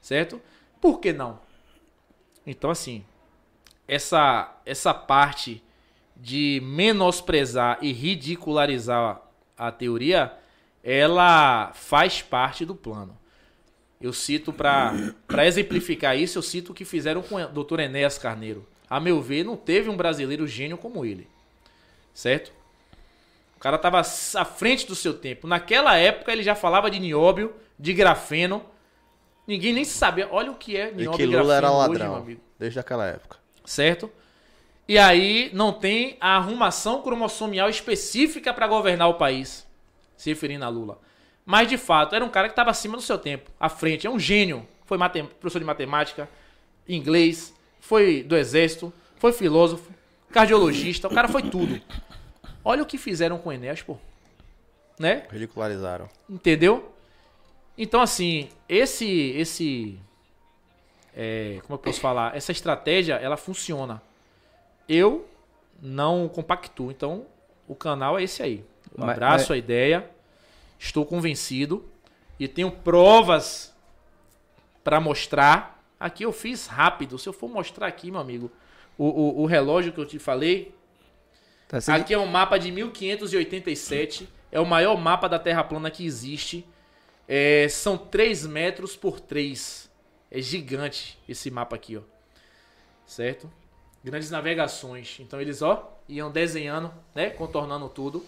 Certo? 0.01 0.41
Por 0.81 0.99
que 0.99 1.13
não? 1.13 1.39
Então, 2.47 2.71
assim. 2.71 3.05
Essa, 3.87 4.59
essa 4.65 4.95
parte 4.95 5.63
de 6.17 6.61
menosprezar 6.65 7.77
e 7.83 7.93
ridicularizar 7.93 9.21
a 9.59 9.71
teoria, 9.71 10.33
ela 10.83 11.71
faz 11.75 12.23
parte 12.23 12.65
do 12.65 12.75
plano. 12.75 13.20
Eu 14.01 14.13
cito 14.13 14.53
para 14.53 15.47
exemplificar 15.47 16.17
isso, 16.19 16.39
eu 16.39 16.43
cito 16.43 16.73
o 16.73 16.75
que 16.75 16.85
fizeram 16.85 17.23
com 17.23 17.37
o 17.37 17.47
Dr. 17.65 17.81
Enéas 17.81 18.17
Carneiro. 18.19 18.67
a 18.89 18.99
meu 18.99 19.21
ver, 19.21 19.45
não 19.45 19.57
teve 19.57 19.89
um 19.91 19.97
brasileiro 19.97 20.47
gênio 20.47 20.79
como 20.79 21.05
ele. 21.05 21.29
Certo? 22.15 22.51
O 23.57 23.61
cara 23.61 23.77
tava 23.77 24.01
à 24.01 24.45
frente 24.45 24.87
do 24.87 24.95
seu 24.95 25.13
tempo. 25.15 25.47
Naquela 25.47 25.97
época 25.99 26.33
ele 26.33 26.43
já 26.43 26.55
falava 26.55 26.91
de 26.91 26.99
nióbio, 26.99 27.55
de 27.79 27.93
grafeno. 27.93 28.65
Ninguém 29.47 29.73
nem 29.75 29.85
sabia. 29.85 30.29
Olha 30.31 30.51
o 30.51 30.55
que 30.57 30.77
é 30.77 30.91
E 30.91 30.95
nióbio 30.95 31.17
que 31.19 31.23
e 31.25 31.27
grafeno 31.27 31.43
Lula 31.43 31.57
era 31.57 31.71
hoje, 31.71 31.79
ladrão. 31.89 32.17
amigo. 32.17 32.41
desde 32.59 32.79
aquela 32.81 33.07
época. 33.07 33.37
Certo? 33.65 34.11
E 34.89 34.99
aí 34.99 35.51
não 35.53 35.73
tem 35.75 36.17
a 36.21 36.37
arrumação 36.37 37.03
cromossomial 37.03 37.69
específica 37.69 38.53
para 38.53 38.67
governar 38.67 39.09
o 39.09 39.15
país. 39.15 39.67
Se 40.17 40.31
referindo 40.31 40.65
a 40.65 40.69
Lula. 40.69 40.99
Mas 41.45 41.69
de 41.69 41.77
fato, 41.79 42.15
era 42.15 42.25
um 42.25 42.29
cara 42.29 42.49
que 42.49 42.53
estava 42.53 42.71
acima 42.71 42.97
do 42.97 43.03
seu 43.03 43.19
tempo, 43.19 43.51
à 43.59 43.69
frente, 43.69 44.07
é 44.07 44.11
um 44.11 44.19
gênio. 44.19 44.67
Foi 44.85 44.99
matem- 44.99 45.27
professor 45.27 45.59
de 45.59 45.65
matemática, 45.65 46.29
inglês, 46.89 47.55
foi 47.81 48.23
do 48.23 48.37
exército, 48.37 48.93
foi 49.17 49.33
filósofo, 49.33 49.91
cardiologista, 50.31 51.09
o 51.09 51.15
cara 51.15 51.29
foi 51.29 51.43
tudo. 51.43 51.81
Olha 52.65 52.83
o 52.83 52.87
que 52.87 52.99
fizeram 52.99 53.39
com 53.39 53.49
o 53.49 53.53
Enéas, 53.53 53.83
pô. 53.83 53.97
Né? 54.99 55.27
Ridicularizaram. 55.31 56.09
Entendeu? 56.29 56.93
Então, 57.79 58.01
assim, 58.03 58.51
esse. 58.69 59.07
esse 59.31 59.99
é, 61.17 61.59
como 61.63 61.75
eu 61.75 61.79
posso 61.79 62.01
falar? 62.01 62.37
Essa 62.37 62.53
estratégia, 62.53 63.15
ela 63.15 63.37
funciona. 63.37 64.03
Eu 64.89 65.27
não 65.81 66.29
compactuo. 66.29 66.91
Então, 66.91 67.25
o 67.67 67.75
canal 67.75 68.19
é 68.19 68.25
esse 68.25 68.43
aí. 68.43 68.59
Eu 68.97 69.05
Mas- 69.07 69.11
abraço 69.11 69.45
mas- 69.45 69.51
a 69.53 69.57
ideia. 69.57 70.11
Estou 70.81 71.07
convencido. 71.07 71.89
E 72.41 72.49
tenho 72.49 72.73
provas 72.73 73.73
para 74.83 74.99
mostrar. 74.99 75.81
Aqui 76.01 76.25
eu 76.25 76.33
fiz 76.33 76.67
rápido. 76.67 77.19
Se 77.19 77.29
eu 77.29 77.33
for 77.33 77.49
mostrar 77.49 77.87
aqui, 77.87 78.11
meu 78.11 78.19
amigo, 78.19 78.51
o, 78.99 79.05
o, 79.05 79.43
o 79.43 79.47
relógio 79.47 79.93
que 79.93 80.01
eu 80.01 80.07
te 80.07 80.19
falei, 80.19 80.75
Tá? 81.71 81.79
Aqui 81.95 82.13
é 82.13 82.19
um 82.19 82.27
mapa 82.27 82.59
de 82.59 82.73
1587. 82.73 84.29
É 84.51 84.59
o 84.59 84.67
maior 84.67 84.97
mapa 84.97 85.29
da 85.29 85.39
Terra 85.39 85.63
plana 85.63 85.89
que 85.89 86.05
existe. 86.05 86.67
É, 87.29 87.69
são 87.69 87.97
3 87.97 88.45
metros 88.47 88.97
por 88.97 89.21
3. 89.21 89.89
É 90.33 90.41
gigante 90.41 91.17
esse 91.29 91.49
mapa 91.49 91.77
aqui, 91.77 91.97
ó. 91.97 92.01
Certo? 93.07 93.49
Grandes 94.03 94.33
navegações. 94.33 95.19
Então 95.21 95.41
eles, 95.41 95.63
ó, 95.63 95.97
iam 96.09 96.33
desenhando, 96.33 96.93
né? 97.15 97.31
Contornando 97.31 97.89
tudo. 97.89 98.27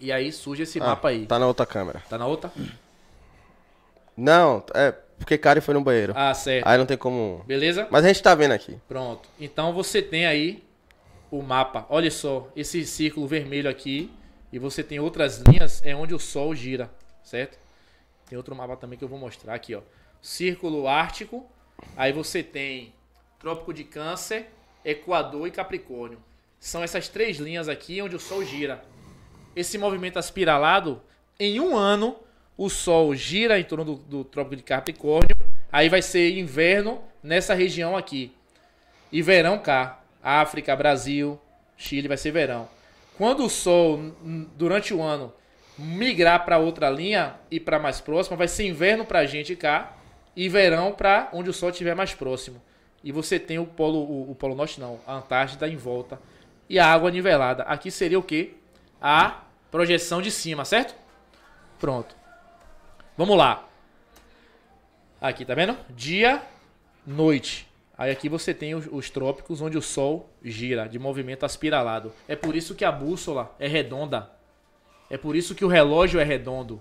E 0.00 0.12
aí 0.12 0.30
surge 0.32 0.62
esse 0.62 0.78
Ah, 0.80 0.86
mapa 0.86 1.08
aí. 1.08 1.22
Tá. 1.22 1.34
Tá 1.34 1.38
na 1.38 1.46
outra 1.46 1.66
câmera. 1.66 2.02
na 2.10 2.26
outra? 2.26 2.52
Não, 4.16 4.64
é 4.74 4.92
porque 5.18 5.36
Karen 5.38 5.60
foi 5.60 5.74
no 5.74 5.80
banheiro. 5.80 6.12
Ah, 6.16 6.32
certo. 6.34 6.66
Aí 6.66 6.78
não 6.78 6.86
tem 6.86 6.96
como. 6.96 7.42
Beleza? 7.46 7.86
Mas 7.90 8.04
a 8.04 8.08
gente 8.08 8.22
tá 8.22 8.34
vendo 8.34 8.52
aqui. 8.52 8.78
Pronto. 8.88 9.28
Então 9.38 9.72
você 9.72 10.00
tem 10.00 10.26
aí 10.26 10.62
o 11.30 11.42
mapa. 11.42 11.86
Olha 11.88 12.10
só, 12.10 12.48
esse 12.54 12.84
círculo 12.86 13.26
vermelho 13.26 13.68
aqui. 13.68 14.10
E 14.50 14.58
você 14.58 14.82
tem 14.82 14.98
outras 14.98 15.38
linhas, 15.40 15.84
é 15.84 15.94
onde 15.94 16.14
o 16.14 16.18
Sol 16.18 16.54
gira, 16.54 16.90
certo? 17.22 17.58
Tem 18.26 18.36
outro 18.38 18.56
mapa 18.56 18.76
também 18.76 18.98
que 18.98 19.04
eu 19.04 19.08
vou 19.08 19.18
mostrar 19.18 19.54
aqui, 19.54 19.74
ó. 19.74 19.82
Círculo 20.22 20.88
Ártico. 20.88 21.46
Aí 21.94 22.12
você 22.12 22.42
tem 22.42 22.94
Trópico 23.38 23.74
de 23.74 23.84
Câncer, 23.84 24.46
Equador 24.82 25.46
e 25.46 25.50
Capricórnio. 25.50 26.18
São 26.58 26.82
essas 26.82 27.08
três 27.08 27.36
linhas 27.36 27.68
aqui 27.68 28.00
onde 28.00 28.16
o 28.16 28.18
Sol 28.18 28.42
gira. 28.42 28.82
Esse 29.54 29.78
movimento 29.78 30.18
aspiralado, 30.18 31.00
em 31.38 31.60
um 31.60 31.76
ano, 31.76 32.16
o 32.56 32.68
Sol 32.68 33.14
gira 33.14 33.58
em 33.58 33.64
torno 33.64 33.84
do, 33.84 33.94
do 33.94 34.24
Trópico 34.24 34.56
de 34.56 34.62
Capricórnio. 34.62 35.36
Aí 35.70 35.88
vai 35.88 36.02
ser 36.02 36.36
inverno 36.36 37.00
nessa 37.22 37.54
região 37.54 37.96
aqui. 37.96 38.32
E 39.12 39.22
verão 39.22 39.58
cá. 39.58 40.00
África, 40.22 40.74
Brasil, 40.74 41.40
Chile 41.76 42.08
vai 42.08 42.16
ser 42.16 42.32
verão. 42.32 42.68
Quando 43.16 43.44
o 43.44 43.48
Sol, 43.48 44.12
durante 44.56 44.92
o 44.92 45.02
ano, 45.02 45.32
migrar 45.78 46.44
para 46.44 46.58
outra 46.58 46.90
linha 46.90 47.36
e 47.50 47.60
para 47.60 47.78
mais 47.78 48.00
próxima, 48.00 48.36
vai 48.36 48.48
ser 48.48 48.66
inverno 48.66 49.04
pra 49.04 49.24
gente 49.26 49.54
cá 49.54 49.96
e 50.36 50.48
verão 50.48 50.92
para 50.92 51.28
onde 51.32 51.48
o 51.50 51.52
Sol 51.52 51.70
estiver 51.70 51.94
mais 51.94 52.14
próximo. 52.14 52.60
E 53.02 53.12
você 53.12 53.38
tem 53.38 53.58
o 53.58 53.66
polo, 53.66 53.98
o, 53.98 54.32
o 54.32 54.34
polo 54.34 54.54
norte 54.54 54.80
não, 54.80 55.00
a 55.06 55.14
Antártida 55.14 55.68
em 55.68 55.76
volta 55.76 56.20
e 56.68 56.78
a 56.78 56.86
água 56.86 57.10
nivelada. 57.10 57.62
Aqui 57.62 57.90
seria 57.90 58.18
o 58.18 58.22
quê? 58.22 58.54
A 59.00 59.42
projeção 59.70 60.20
de 60.20 60.30
cima, 60.30 60.64
certo? 60.64 60.94
Pronto. 61.78 62.14
Vamos 63.16 63.36
lá. 63.36 63.66
Aqui, 65.20 65.44
tá 65.44 65.54
vendo? 65.54 65.76
Dia, 65.90 66.42
noite. 67.06 67.68
Aí 67.96 68.10
aqui 68.10 68.28
você 68.28 68.54
tem 68.54 68.74
os, 68.74 68.88
os 68.90 69.10
trópicos 69.10 69.60
onde 69.60 69.76
o 69.76 69.82
Sol 69.82 70.30
gira, 70.42 70.88
de 70.88 70.98
movimento 70.98 71.44
aspiralado. 71.44 72.12
É 72.28 72.36
por 72.36 72.54
isso 72.54 72.74
que 72.74 72.84
a 72.84 72.92
bússola 72.92 73.54
é 73.58 73.66
redonda. 73.66 74.30
É 75.10 75.18
por 75.18 75.34
isso 75.34 75.54
que 75.54 75.64
o 75.64 75.68
relógio 75.68 76.20
é 76.20 76.24
redondo. 76.24 76.80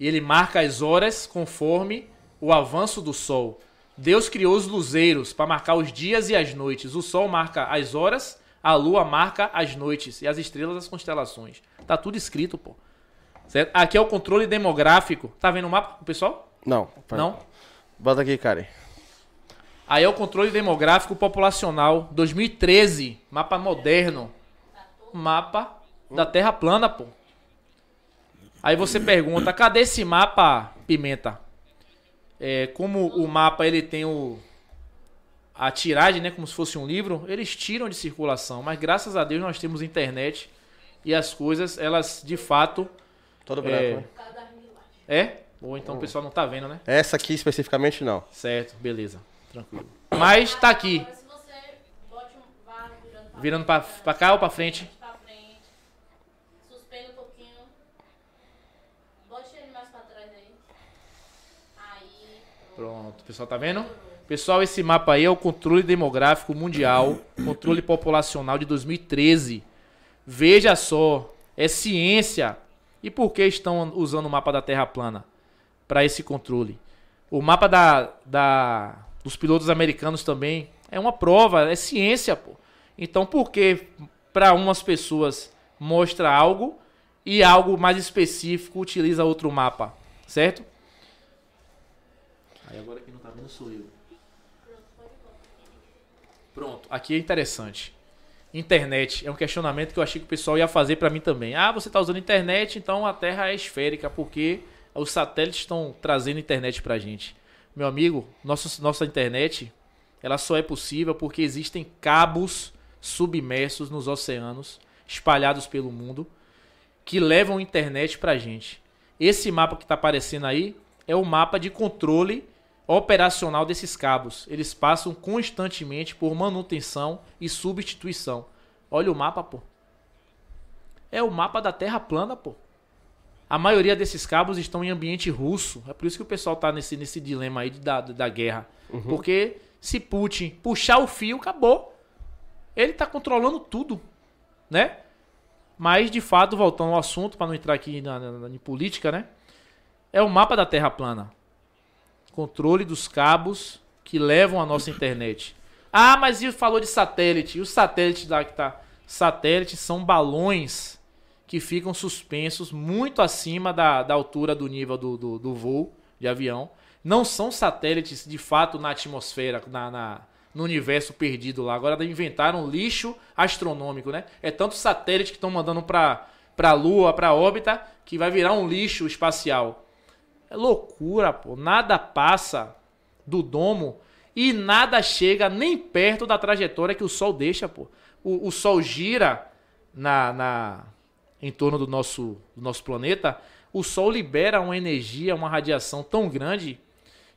E 0.00 0.06
ele 0.06 0.20
marca 0.20 0.60
as 0.60 0.80
horas 0.80 1.26
conforme 1.26 2.08
o 2.40 2.52
avanço 2.52 3.02
do 3.02 3.12
Sol. 3.12 3.60
Deus 3.96 4.28
criou 4.28 4.56
os 4.56 4.66
luzeiros 4.66 5.32
para 5.32 5.46
marcar 5.46 5.74
os 5.74 5.92
dias 5.92 6.30
e 6.30 6.36
as 6.36 6.54
noites. 6.54 6.94
O 6.94 7.02
Sol 7.02 7.28
marca 7.28 7.64
as 7.64 7.94
horas, 7.94 8.40
a 8.68 8.74
Lua 8.74 9.02
marca 9.02 9.48
as 9.54 9.74
noites 9.74 10.20
e 10.20 10.28
as 10.28 10.36
estrelas 10.36 10.76
as 10.76 10.86
constelações. 10.86 11.62
Tá 11.86 11.96
tudo 11.96 12.18
escrito, 12.18 12.58
pô. 12.58 12.76
Certo? 13.46 13.70
Aqui 13.72 13.96
é 13.96 14.00
o 14.00 14.04
controle 14.04 14.46
demográfico. 14.46 15.32
Tá 15.40 15.50
vendo 15.50 15.64
o 15.66 15.70
mapa, 15.70 16.04
pessoal? 16.04 16.52
Não. 16.66 16.90
Não? 17.12 17.38
Bota 17.98 18.20
aqui, 18.20 18.36
Karen. 18.36 18.66
Aí 19.88 20.04
é 20.04 20.08
o 20.08 20.12
controle 20.12 20.50
demográfico 20.50 21.16
populacional 21.16 22.10
2013, 22.10 23.18
mapa 23.30 23.56
moderno. 23.56 24.30
Mapa 25.14 25.72
da 26.10 26.26
Terra 26.26 26.52
plana, 26.52 26.90
pô. 26.90 27.06
Aí 28.62 28.76
você 28.76 29.00
pergunta, 29.00 29.50
cadê 29.50 29.80
esse 29.80 30.04
mapa, 30.04 30.74
Pimenta? 30.86 31.40
É, 32.38 32.66
como 32.66 33.06
o 33.06 33.26
mapa 33.26 33.66
ele 33.66 33.80
tem 33.80 34.04
o 34.04 34.38
a 35.58 35.72
tiragem, 35.72 36.22
né, 36.22 36.30
como 36.30 36.46
se 36.46 36.54
fosse 36.54 36.78
um 36.78 36.86
livro, 36.86 37.24
eles 37.26 37.56
tiram 37.56 37.88
de 37.88 37.96
circulação, 37.96 38.62
mas 38.62 38.78
graças 38.78 39.16
a 39.16 39.24
Deus 39.24 39.42
nós 39.42 39.58
temos 39.58 39.82
internet 39.82 40.48
e 41.04 41.12
as 41.12 41.34
coisas, 41.34 41.76
elas 41.78 42.22
de 42.24 42.36
fato 42.36 42.88
Todo 43.44 43.60
É. 43.66 43.94
branco, 43.94 43.96
né? 43.96 44.04
é, 45.08 45.36
ou 45.60 45.76
então 45.76 45.96
o 45.96 45.98
pessoal 45.98 46.22
não 46.22 46.30
tá 46.30 46.46
vendo, 46.46 46.68
né? 46.68 46.80
Essa 46.86 47.16
aqui 47.16 47.34
especificamente 47.34 48.04
não. 48.04 48.22
Certo, 48.30 48.76
beleza, 48.76 49.20
tranquilo. 49.52 49.88
Mas 50.16 50.54
tá 50.54 50.70
aqui, 50.70 51.00
Agora, 51.00 51.16
se 51.16 51.24
você 51.24 51.54
bote 52.08 52.36
um, 52.36 52.64
vá 52.64 52.90
virando 53.02 53.64
pra, 53.64 53.78
virando 53.80 54.02
pra, 54.04 54.14
cá 54.14 54.32
ou 54.34 54.38
pra 54.38 54.50
frente. 54.50 54.88
pra 55.00 55.14
frente, 55.24 55.60
suspende 56.70 57.10
um 57.10 57.14
pouquinho, 57.14 57.56
bote 59.28 59.56
ele 59.56 59.72
mais 59.72 59.88
pra 59.88 60.00
trás 60.00 60.30
aí. 60.30 60.54
Aí, 61.78 62.40
Pronto, 62.76 63.24
pessoal, 63.24 63.48
tá 63.48 63.56
vendo? 63.56 63.84
Pessoal, 64.28 64.62
esse 64.62 64.82
mapa 64.82 65.14
aí 65.14 65.24
é 65.24 65.30
o 65.30 65.34
controle 65.36 65.82
demográfico 65.82 66.54
mundial, 66.54 67.16
controle 67.44 67.80
populacional 67.80 68.58
de 68.58 68.66
2013. 68.66 69.64
Veja 70.26 70.76
só, 70.76 71.34
é 71.56 71.66
ciência. 71.66 72.58
E 73.02 73.10
por 73.10 73.30
que 73.30 73.42
estão 73.46 73.90
usando 73.96 74.26
o 74.26 74.30
mapa 74.30 74.52
da 74.52 74.60
Terra 74.60 74.84
plana 74.84 75.24
para 75.86 76.04
esse 76.04 76.22
controle? 76.22 76.78
O 77.30 77.40
mapa 77.40 77.66
da, 77.66 78.12
da- 78.26 78.96
dos 79.24 79.34
pilotos 79.34 79.70
americanos 79.70 80.22
também 80.22 80.68
é 80.90 81.00
uma 81.00 81.12
prova, 81.12 81.70
é 81.70 81.74
ciência, 81.74 82.36
pô. 82.36 82.50
Então, 82.98 83.24
por 83.24 83.50
que 83.50 83.86
para 84.32 84.52
umas 84.52 84.82
pessoas 84.82 85.50
mostra 85.80 86.30
algo 86.30 86.78
e 87.24 87.42
algo 87.42 87.78
mais 87.78 87.96
específico 87.96 88.80
utiliza 88.80 89.24
outro 89.24 89.50
mapa, 89.50 89.94
certo? 90.26 90.62
Aí 92.70 92.78
agora 92.78 93.00
quem 93.00 93.14
não 93.14 93.20
tá 93.20 93.30
vendo 93.34 93.48
sou 93.48 93.70
eu. 93.70 93.97
Pronto, 96.58 96.88
aqui 96.90 97.14
é 97.14 97.18
interessante. 97.18 97.94
Internet 98.52 99.24
é 99.24 99.30
um 99.30 99.36
questionamento 99.36 99.92
que 99.92 99.98
eu 100.00 100.02
achei 100.02 100.20
que 100.20 100.24
o 100.24 100.28
pessoal 100.28 100.58
ia 100.58 100.66
fazer 100.66 100.96
pra 100.96 101.08
mim 101.08 101.20
também. 101.20 101.54
Ah, 101.54 101.70
você 101.70 101.88
tá 101.88 102.00
usando 102.00 102.18
internet, 102.18 102.80
então 102.80 103.06
a 103.06 103.12
Terra 103.12 103.48
é 103.48 103.54
esférica, 103.54 104.10
porque 104.10 104.58
os 104.92 105.12
satélites 105.12 105.60
estão 105.60 105.94
trazendo 106.02 106.40
internet 106.40 106.82
pra 106.82 106.98
gente. 106.98 107.36
Meu 107.76 107.86
amigo, 107.86 108.26
nossa, 108.42 108.82
nossa 108.82 109.04
internet, 109.04 109.72
ela 110.20 110.36
só 110.36 110.56
é 110.56 110.62
possível 110.62 111.14
porque 111.14 111.42
existem 111.42 111.86
cabos 112.00 112.72
submersos 113.00 113.88
nos 113.88 114.08
oceanos, 114.08 114.80
espalhados 115.06 115.68
pelo 115.68 115.92
mundo, 115.92 116.26
que 117.04 117.20
levam 117.20 117.60
internet 117.60 118.18
pra 118.18 118.36
gente. 118.36 118.82
Esse 119.20 119.52
mapa 119.52 119.76
que 119.76 119.86
tá 119.86 119.94
aparecendo 119.94 120.46
aí 120.46 120.74
é 121.06 121.14
o 121.14 121.24
mapa 121.24 121.56
de 121.56 121.70
controle 121.70 122.44
operacional 122.88 123.64
desses 123.66 123.96
cabos. 123.96 124.46
Eles 124.50 124.72
passam 124.74 125.14
constantemente 125.14 126.16
por 126.16 126.34
manutenção 126.34 127.20
e 127.40 127.48
substituição. 127.48 128.46
Olha 128.90 129.12
o 129.12 129.14
mapa, 129.14 129.42
pô. 129.44 129.60
É 131.12 131.22
o 131.22 131.30
mapa 131.30 131.60
da 131.60 131.72
Terra 131.72 132.00
plana, 132.00 132.34
pô. 132.34 132.54
A 133.48 133.58
maioria 133.58 133.94
desses 133.94 134.26
cabos 134.26 134.58
estão 134.58 134.82
em 134.82 134.90
ambiente 134.90 135.30
russo. 135.30 135.82
É 135.88 135.92
por 135.92 136.06
isso 136.06 136.16
que 136.16 136.22
o 136.22 136.26
pessoal 136.26 136.56
tá 136.56 136.72
nesse, 136.72 136.96
nesse 136.96 137.20
dilema 137.20 137.60
aí 137.60 137.70
de- 137.70 137.80
da, 137.80 138.00
da 138.00 138.28
guerra. 138.28 138.66
Porque 139.08 139.58
se 139.80 140.00
Putin 140.00 140.50
puxar 140.62 140.98
o 140.98 141.06
fio, 141.06 141.36
acabou. 141.36 141.94
Ele 142.74 142.92
tá 142.92 143.06
controlando 143.06 143.60
tudo, 143.60 144.00
né? 144.70 144.98
Mas, 145.78 146.10
de 146.10 146.20
fato, 146.20 146.56
voltando 146.56 146.92
ao 146.92 146.98
assunto, 146.98 147.36
para 147.38 147.46
não 147.46 147.54
entrar 147.54 147.72
aqui 147.74 148.00
na, 148.00 148.18
na, 148.18 148.32
na- 148.32 148.48
em 148.50 148.58
política, 148.58 149.10
né? 149.12 149.26
É 150.12 150.20
o 150.22 150.28
mapa 150.28 150.56
da 150.56 150.66
Terra 150.66 150.90
plana. 150.90 151.30
Controle 152.38 152.84
dos 152.84 153.08
cabos 153.08 153.80
que 154.04 154.16
levam 154.16 154.60
a 154.60 154.64
nossa 154.64 154.90
internet. 154.90 155.56
Ah, 155.92 156.16
mas 156.16 156.40
e 156.40 156.52
falou 156.52 156.78
de 156.78 156.86
satélite? 156.86 157.58
E 157.58 157.60
os 157.60 157.68
satélites 157.68 158.28
lá 158.28 158.44
que 158.44 158.52
tá? 158.52 158.80
Satélites 159.08 159.80
são 159.80 160.04
balões 160.04 161.00
que 161.48 161.58
ficam 161.58 161.92
suspensos 161.92 162.70
muito 162.70 163.20
acima 163.22 163.72
da, 163.72 164.04
da 164.04 164.14
altura 164.14 164.54
do 164.54 164.68
nível 164.68 164.96
do, 164.96 165.16
do, 165.16 165.38
do 165.40 165.52
voo 165.52 165.92
de 166.20 166.28
avião. 166.28 166.70
Não 167.02 167.24
são 167.24 167.50
satélites 167.50 168.24
de 168.24 168.38
fato 168.38 168.78
na 168.78 168.90
atmosfera, 168.90 169.60
na, 169.66 169.90
na- 169.90 170.20
no 170.54 170.62
universo 170.62 171.12
perdido 171.12 171.64
lá. 171.64 171.74
Agora 171.74 172.04
inventaram 172.04 172.70
lixo 172.70 173.16
astronômico, 173.36 174.12
né? 174.12 174.22
É 174.40 174.52
tanto 174.52 174.76
satélite 174.76 175.32
que 175.32 175.38
estão 175.38 175.50
mandando 175.50 175.82
para 175.82 176.28
a 176.56 176.72
Lua, 176.72 177.12
para 177.12 177.34
órbita, 177.34 177.82
que 178.04 178.16
vai 178.16 178.30
virar 178.30 178.52
um 178.52 178.68
lixo 178.68 179.08
espacial. 179.08 179.87
É 180.50 180.56
loucura, 180.56 181.32
pô. 181.32 181.56
Nada 181.56 181.98
passa 181.98 182.74
do 183.26 183.42
domo 183.42 183.98
e 184.34 184.52
nada 184.52 185.02
chega 185.02 185.48
nem 185.48 185.76
perto 185.76 186.26
da 186.26 186.38
trajetória 186.38 186.94
que 186.94 187.04
o 187.04 187.08
Sol 187.08 187.32
deixa, 187.32 187.68
pô. 187.68 187.86
O, 188.24 188.48
o 188.48 188.50
Sol 188.50 188.80
gira 188.82 189.50
na, 189.94 190.32
na 190.32 190.84
em 191.40 191.52
torno 191.52 191.78
do 191.78 191.86
nosso, 191.86 192.36
do 192.56 192.62
nosso 192.62 192.82
planeta. 192.82 193.40
O 193.72 193.82
Sol 193.82 194.10
libera 194.10 194.60
uma 194.60 194.76
energia, 194.76 195.34
uma 195.34 195.48
radiação 195.48 196.02
tão 196.02 196.28
grande 196.28 196.78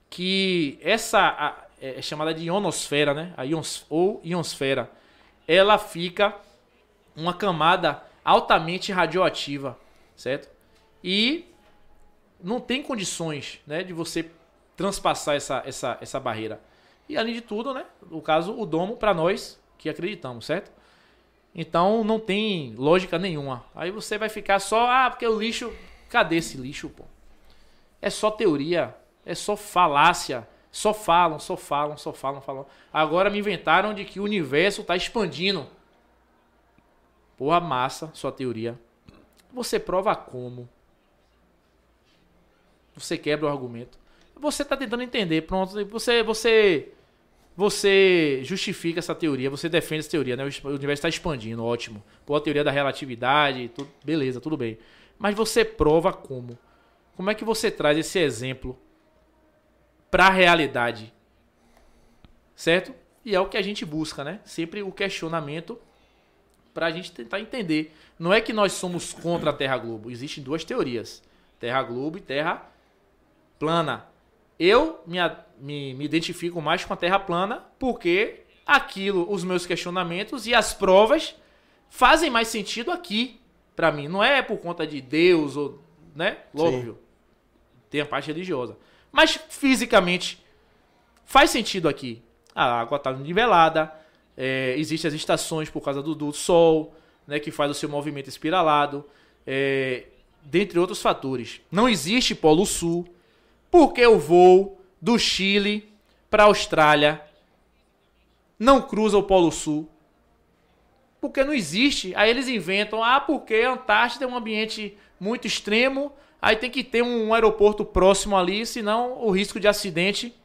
que 0.09 0.77
essa 0.81 1.19
a- 1.19 1.56
é 1.81 2.01
chamada 2.01 2.33
de 2.33 2.45
ionosfera, 2.45 3.14
né? 3.14 3.33
A 3.35 3.43
ions, 3.45 3.85
ou 3.90 4.22
ionosfera, 4.23 4.90
ela 5.48 5.77
fica 5.77 6.35
uma 7.15 7.33
camada 7.33 8.03
altamente 8.23 8.91
radioativa, 8.91 9.77
certo? 10.15 10.48
E 11.03 11.45
não 12.44 12.60
tem 12.60 12.82
condições, 12.82 13.60
né, 13.66 13.84
de 13.84 13.94
você 13.94 14.30
transpassar 14.76 15.36
essa, 15.36 15.64
essa, 15.66 15.98
essa 16.02 16.20
barreira. 16.20 16.61
E 17.08 17.18
além 17.18 17.34
de 17.34 17.42
tudo, 17.42 17.74
né, 17.74 17.86
no 18.10 18.22
caso, 18.22 18.58
o 18.58 18.66
domo 18.66 18.95
para 18.95 19.14
nós 19.14 19.61
que 19.78 19.90
acreditamos, 19.90 20.45
certo? 20.45 20.72
Então 21.53 22.03
não 22.03 22.20
tem 22.20 22.74
lógica 22.76 23.20
nenhuma. 23.20 23.66
Aí 23.76 23.92
você 23.92 24.18
vai 24.18 24.30
ficar 24.30 24.60
só, 24.60 24.90
ah, 24.90 25.10
porque 25.10 25.28
o 25.28 25.38
lixo, 25.38 25.74
cadê 26.10 26.38
esse 26.38 26.58
lixo, 26.58 26.90
pô? 26.90 27.03
É 28.02 28.10
só 28.10 28.32
teoria, 28.32 28.95
é 29.26 29.36
só 29.36 29.56
falácia, 29.56 30.48
só 30.72 30.94
falam, 30.94 31.38
só 31.38 31.58
falam, 31.58 31.98
só 31.98 32.14
falam, 32.14 32.42
falam. 32.42 32.66
Agora 32.92 33.30
me 33.30 33.40
inventaram 33.40 33.94
de 33.94 34.06
que 34.06 34.20
o 34.20 34.24
universo 34.24 34.84
tá 34.84 34.95
expandindo. 34.95 35.68
Porra, 37.38 37.60
massa, 37.60 38.10
sua 38.14 38.32
teoria. 38.32 38.80
Você 39.52 39.80
prova 39.80 40.16
como? 40.16 40.70
Você 42.95 43.18
quebra 43.18 43.48
o 43.48 43.50
argumento. 43.50 43.98
Você 44.36 44.66
tá 44.66 44.76
tentando 44.76 45.03
entender, 45.03 45.42
pronto. 45.44 45.86
Você, 45.86 46.24
você, 46.24 46.90
você 47.56 48.42
justifica 48.44 49.00
essa 49.00 49.14
teoria, 49.14 49.50
você 49.50 49.70
defende 49.70 50.00
essa 50.00 50.10
teoria, 50.10 50.36
né? 50.36 50.44
O 50.44 50.70
universo 50.70 51.00
está 51.00 51.10
expandindo, 51.10 51.64
ótimo. 51.64 52.03
Pô, 52.26 52.36
a 52.36 52.42
teoria 52.42 52.64
da 52.64 52.72
relatividade, 52.72 53.70
tudo, 53.70 53.90
beleza, 54.03 54.42
tudo 54.42 54.58
bem. 54.58 54.78
Mas 55.20 55.36
você 55.36 55.64
prova 55.64 56.11
como? 56.11 56.58
Como 57.16 57.30
é 57.30 57.36
que 57.36 57.45
você 57.45 57.70
traz 57.70 57.98
esse 57.98 58.18
exemplo 58.18 58.78
para 60.10 60.26
a 60.26 60.32
realidade? 60.32 61.14
Certo? 62.56 62.94
E 63.24 63.36
é 63.36 63.40
o 63.40 63.48
que 63.48 63.58
a 63.58 63.61
gente 63.61 63.86
busca, 63.86 64.24
né? 64.24 64.40
Sempre 64.44 64.82
o 64.82 64.92
questionamento 64.92 65.78
para 66.74 66.88
a 66.88 66.92
gente 66.92 67.11
tentar 67.11 67.40
entender. 67.40 67.94
Não 68.18 68.34
é 68.34 68.42
que 68.42 68.53
nós 68.53 68.72
somos 68.74 69.14
contra 69.14 69.52
a 69.52 69.53
Terra 69.53 69.78
Globo. 69.78 70.10
Existem 70.10 70.44
duas 70.44 70.64
teorias: 70.64 71.22
Terra 71.60 71.84
Globo 71.84 72.18
e 72.18 72.22
Terra 72.22 72.72
plana. 73.61 74.07
Eu 74.57 75.01
me, 75.06 75.17
me, 75.59 75.93
me 75.93 76.06
identifico 76.06 76.59
mais 76.59 76.83
com 76.83 76.93
a 76.93 76.98
Terra 76.98 77.19
plana 77.19 77.64
porque 77.77 78.41
aquilo, 78.65 79.31
os 79.31 79.43
meus 79.43 79.67
questionamentos 79.67 80.48
e 80.48 80.56
as 80.56 80.73
provas 80.73 81.35
fazem 81.88 82.31
mais 82.31 82.48
sentido 82.48 82.91
aqui 82.91 83.40
para 83.75 83.91
mim. 83.91 84.07
Não 84.07 84.23
é 84.23 84.41
por 84.41 84.57
conta 84.57 84.88
de 84.88 84.99
Deus 84.99 85.56
ou, 85.56 85.80
né? 86.15 86.38
Óbvio. 86.56 86.98
Tem 87.88 88.01
a 88.01 88.06
parte 88.06 88.27
religiosa. 88.27 88.75
Mas 89.11 89.40
fisicamente 89.49 90.43
faz 91.23 91.51
sentido 91.51 91.88
aqui. 91.88 92.23
A 92.56 92.81
água 92.81 92.98
está 92.98 93.14
nivelada, 93.14 93.93
é, 94.35 94.73
existem 94.75 95.07
as 95.07 95.14
estações 95.14 95.69
por 95.69 95.81
causa 95.81 96.01
do, 96.01 96.15
do 96.15 96.33
sol, 96.33 96.95
né, 97.27 97.40
que 97.40 97.51
faz 97.51 97.69
o 97.69 97.73
seu 97.75 97.88
movimento 97.88 98.27
espiralado, 98.27 99.06
é, 99.45 100.06
dentre 100.41 100.80
outros 100.80 101.01
fatores. 101.01 101.61
Não 101.72 101.88
existe 101.88 102.33
Polo 102.33 102.65
Sul, 102.65 103.07
porque 103.72 104.06
o 104.06 104.19
voo 104.19 104.77
do 105.01 105.17
Chile 105.17 105.91
para 106.30 106.43
a 106.43 106.48
Austrália 106.48 107.22
não 108.59 108.82
cruza 108.82 109.17
o 109.17 109.24
Polo 109.24 109.51
Sul. 109.51 109.90
Porque 111.19 111.43
não 111.43 111.53
existe. 111.53 112.14
Aí 112.16 112.30
eles 112.30 112.48
inventam, 112.48 113.03
ah, 113.03 113.19
porque 113.19 113.56
a 113.56 113.72
Antártida 113.72 114.25
é 114.25 114.27
um 114.27 114.35
ambiente 114.35 114.98
muito 115.19 115.48
extremo, 115.48 116.11
aí 116.41 116.56
tem 116.56 116.69
que 116.69 116.83
ter 116.83 117.03
um 117.03 117.33
aeroporto 117.33 117.85
próximo 117.85 118.35
ali, 118.35 118.66
senão 118.66 119.24
o 119.24 119.32
risco 119.32 119.59
de 119.59 119.67
acidente 119.67 120.35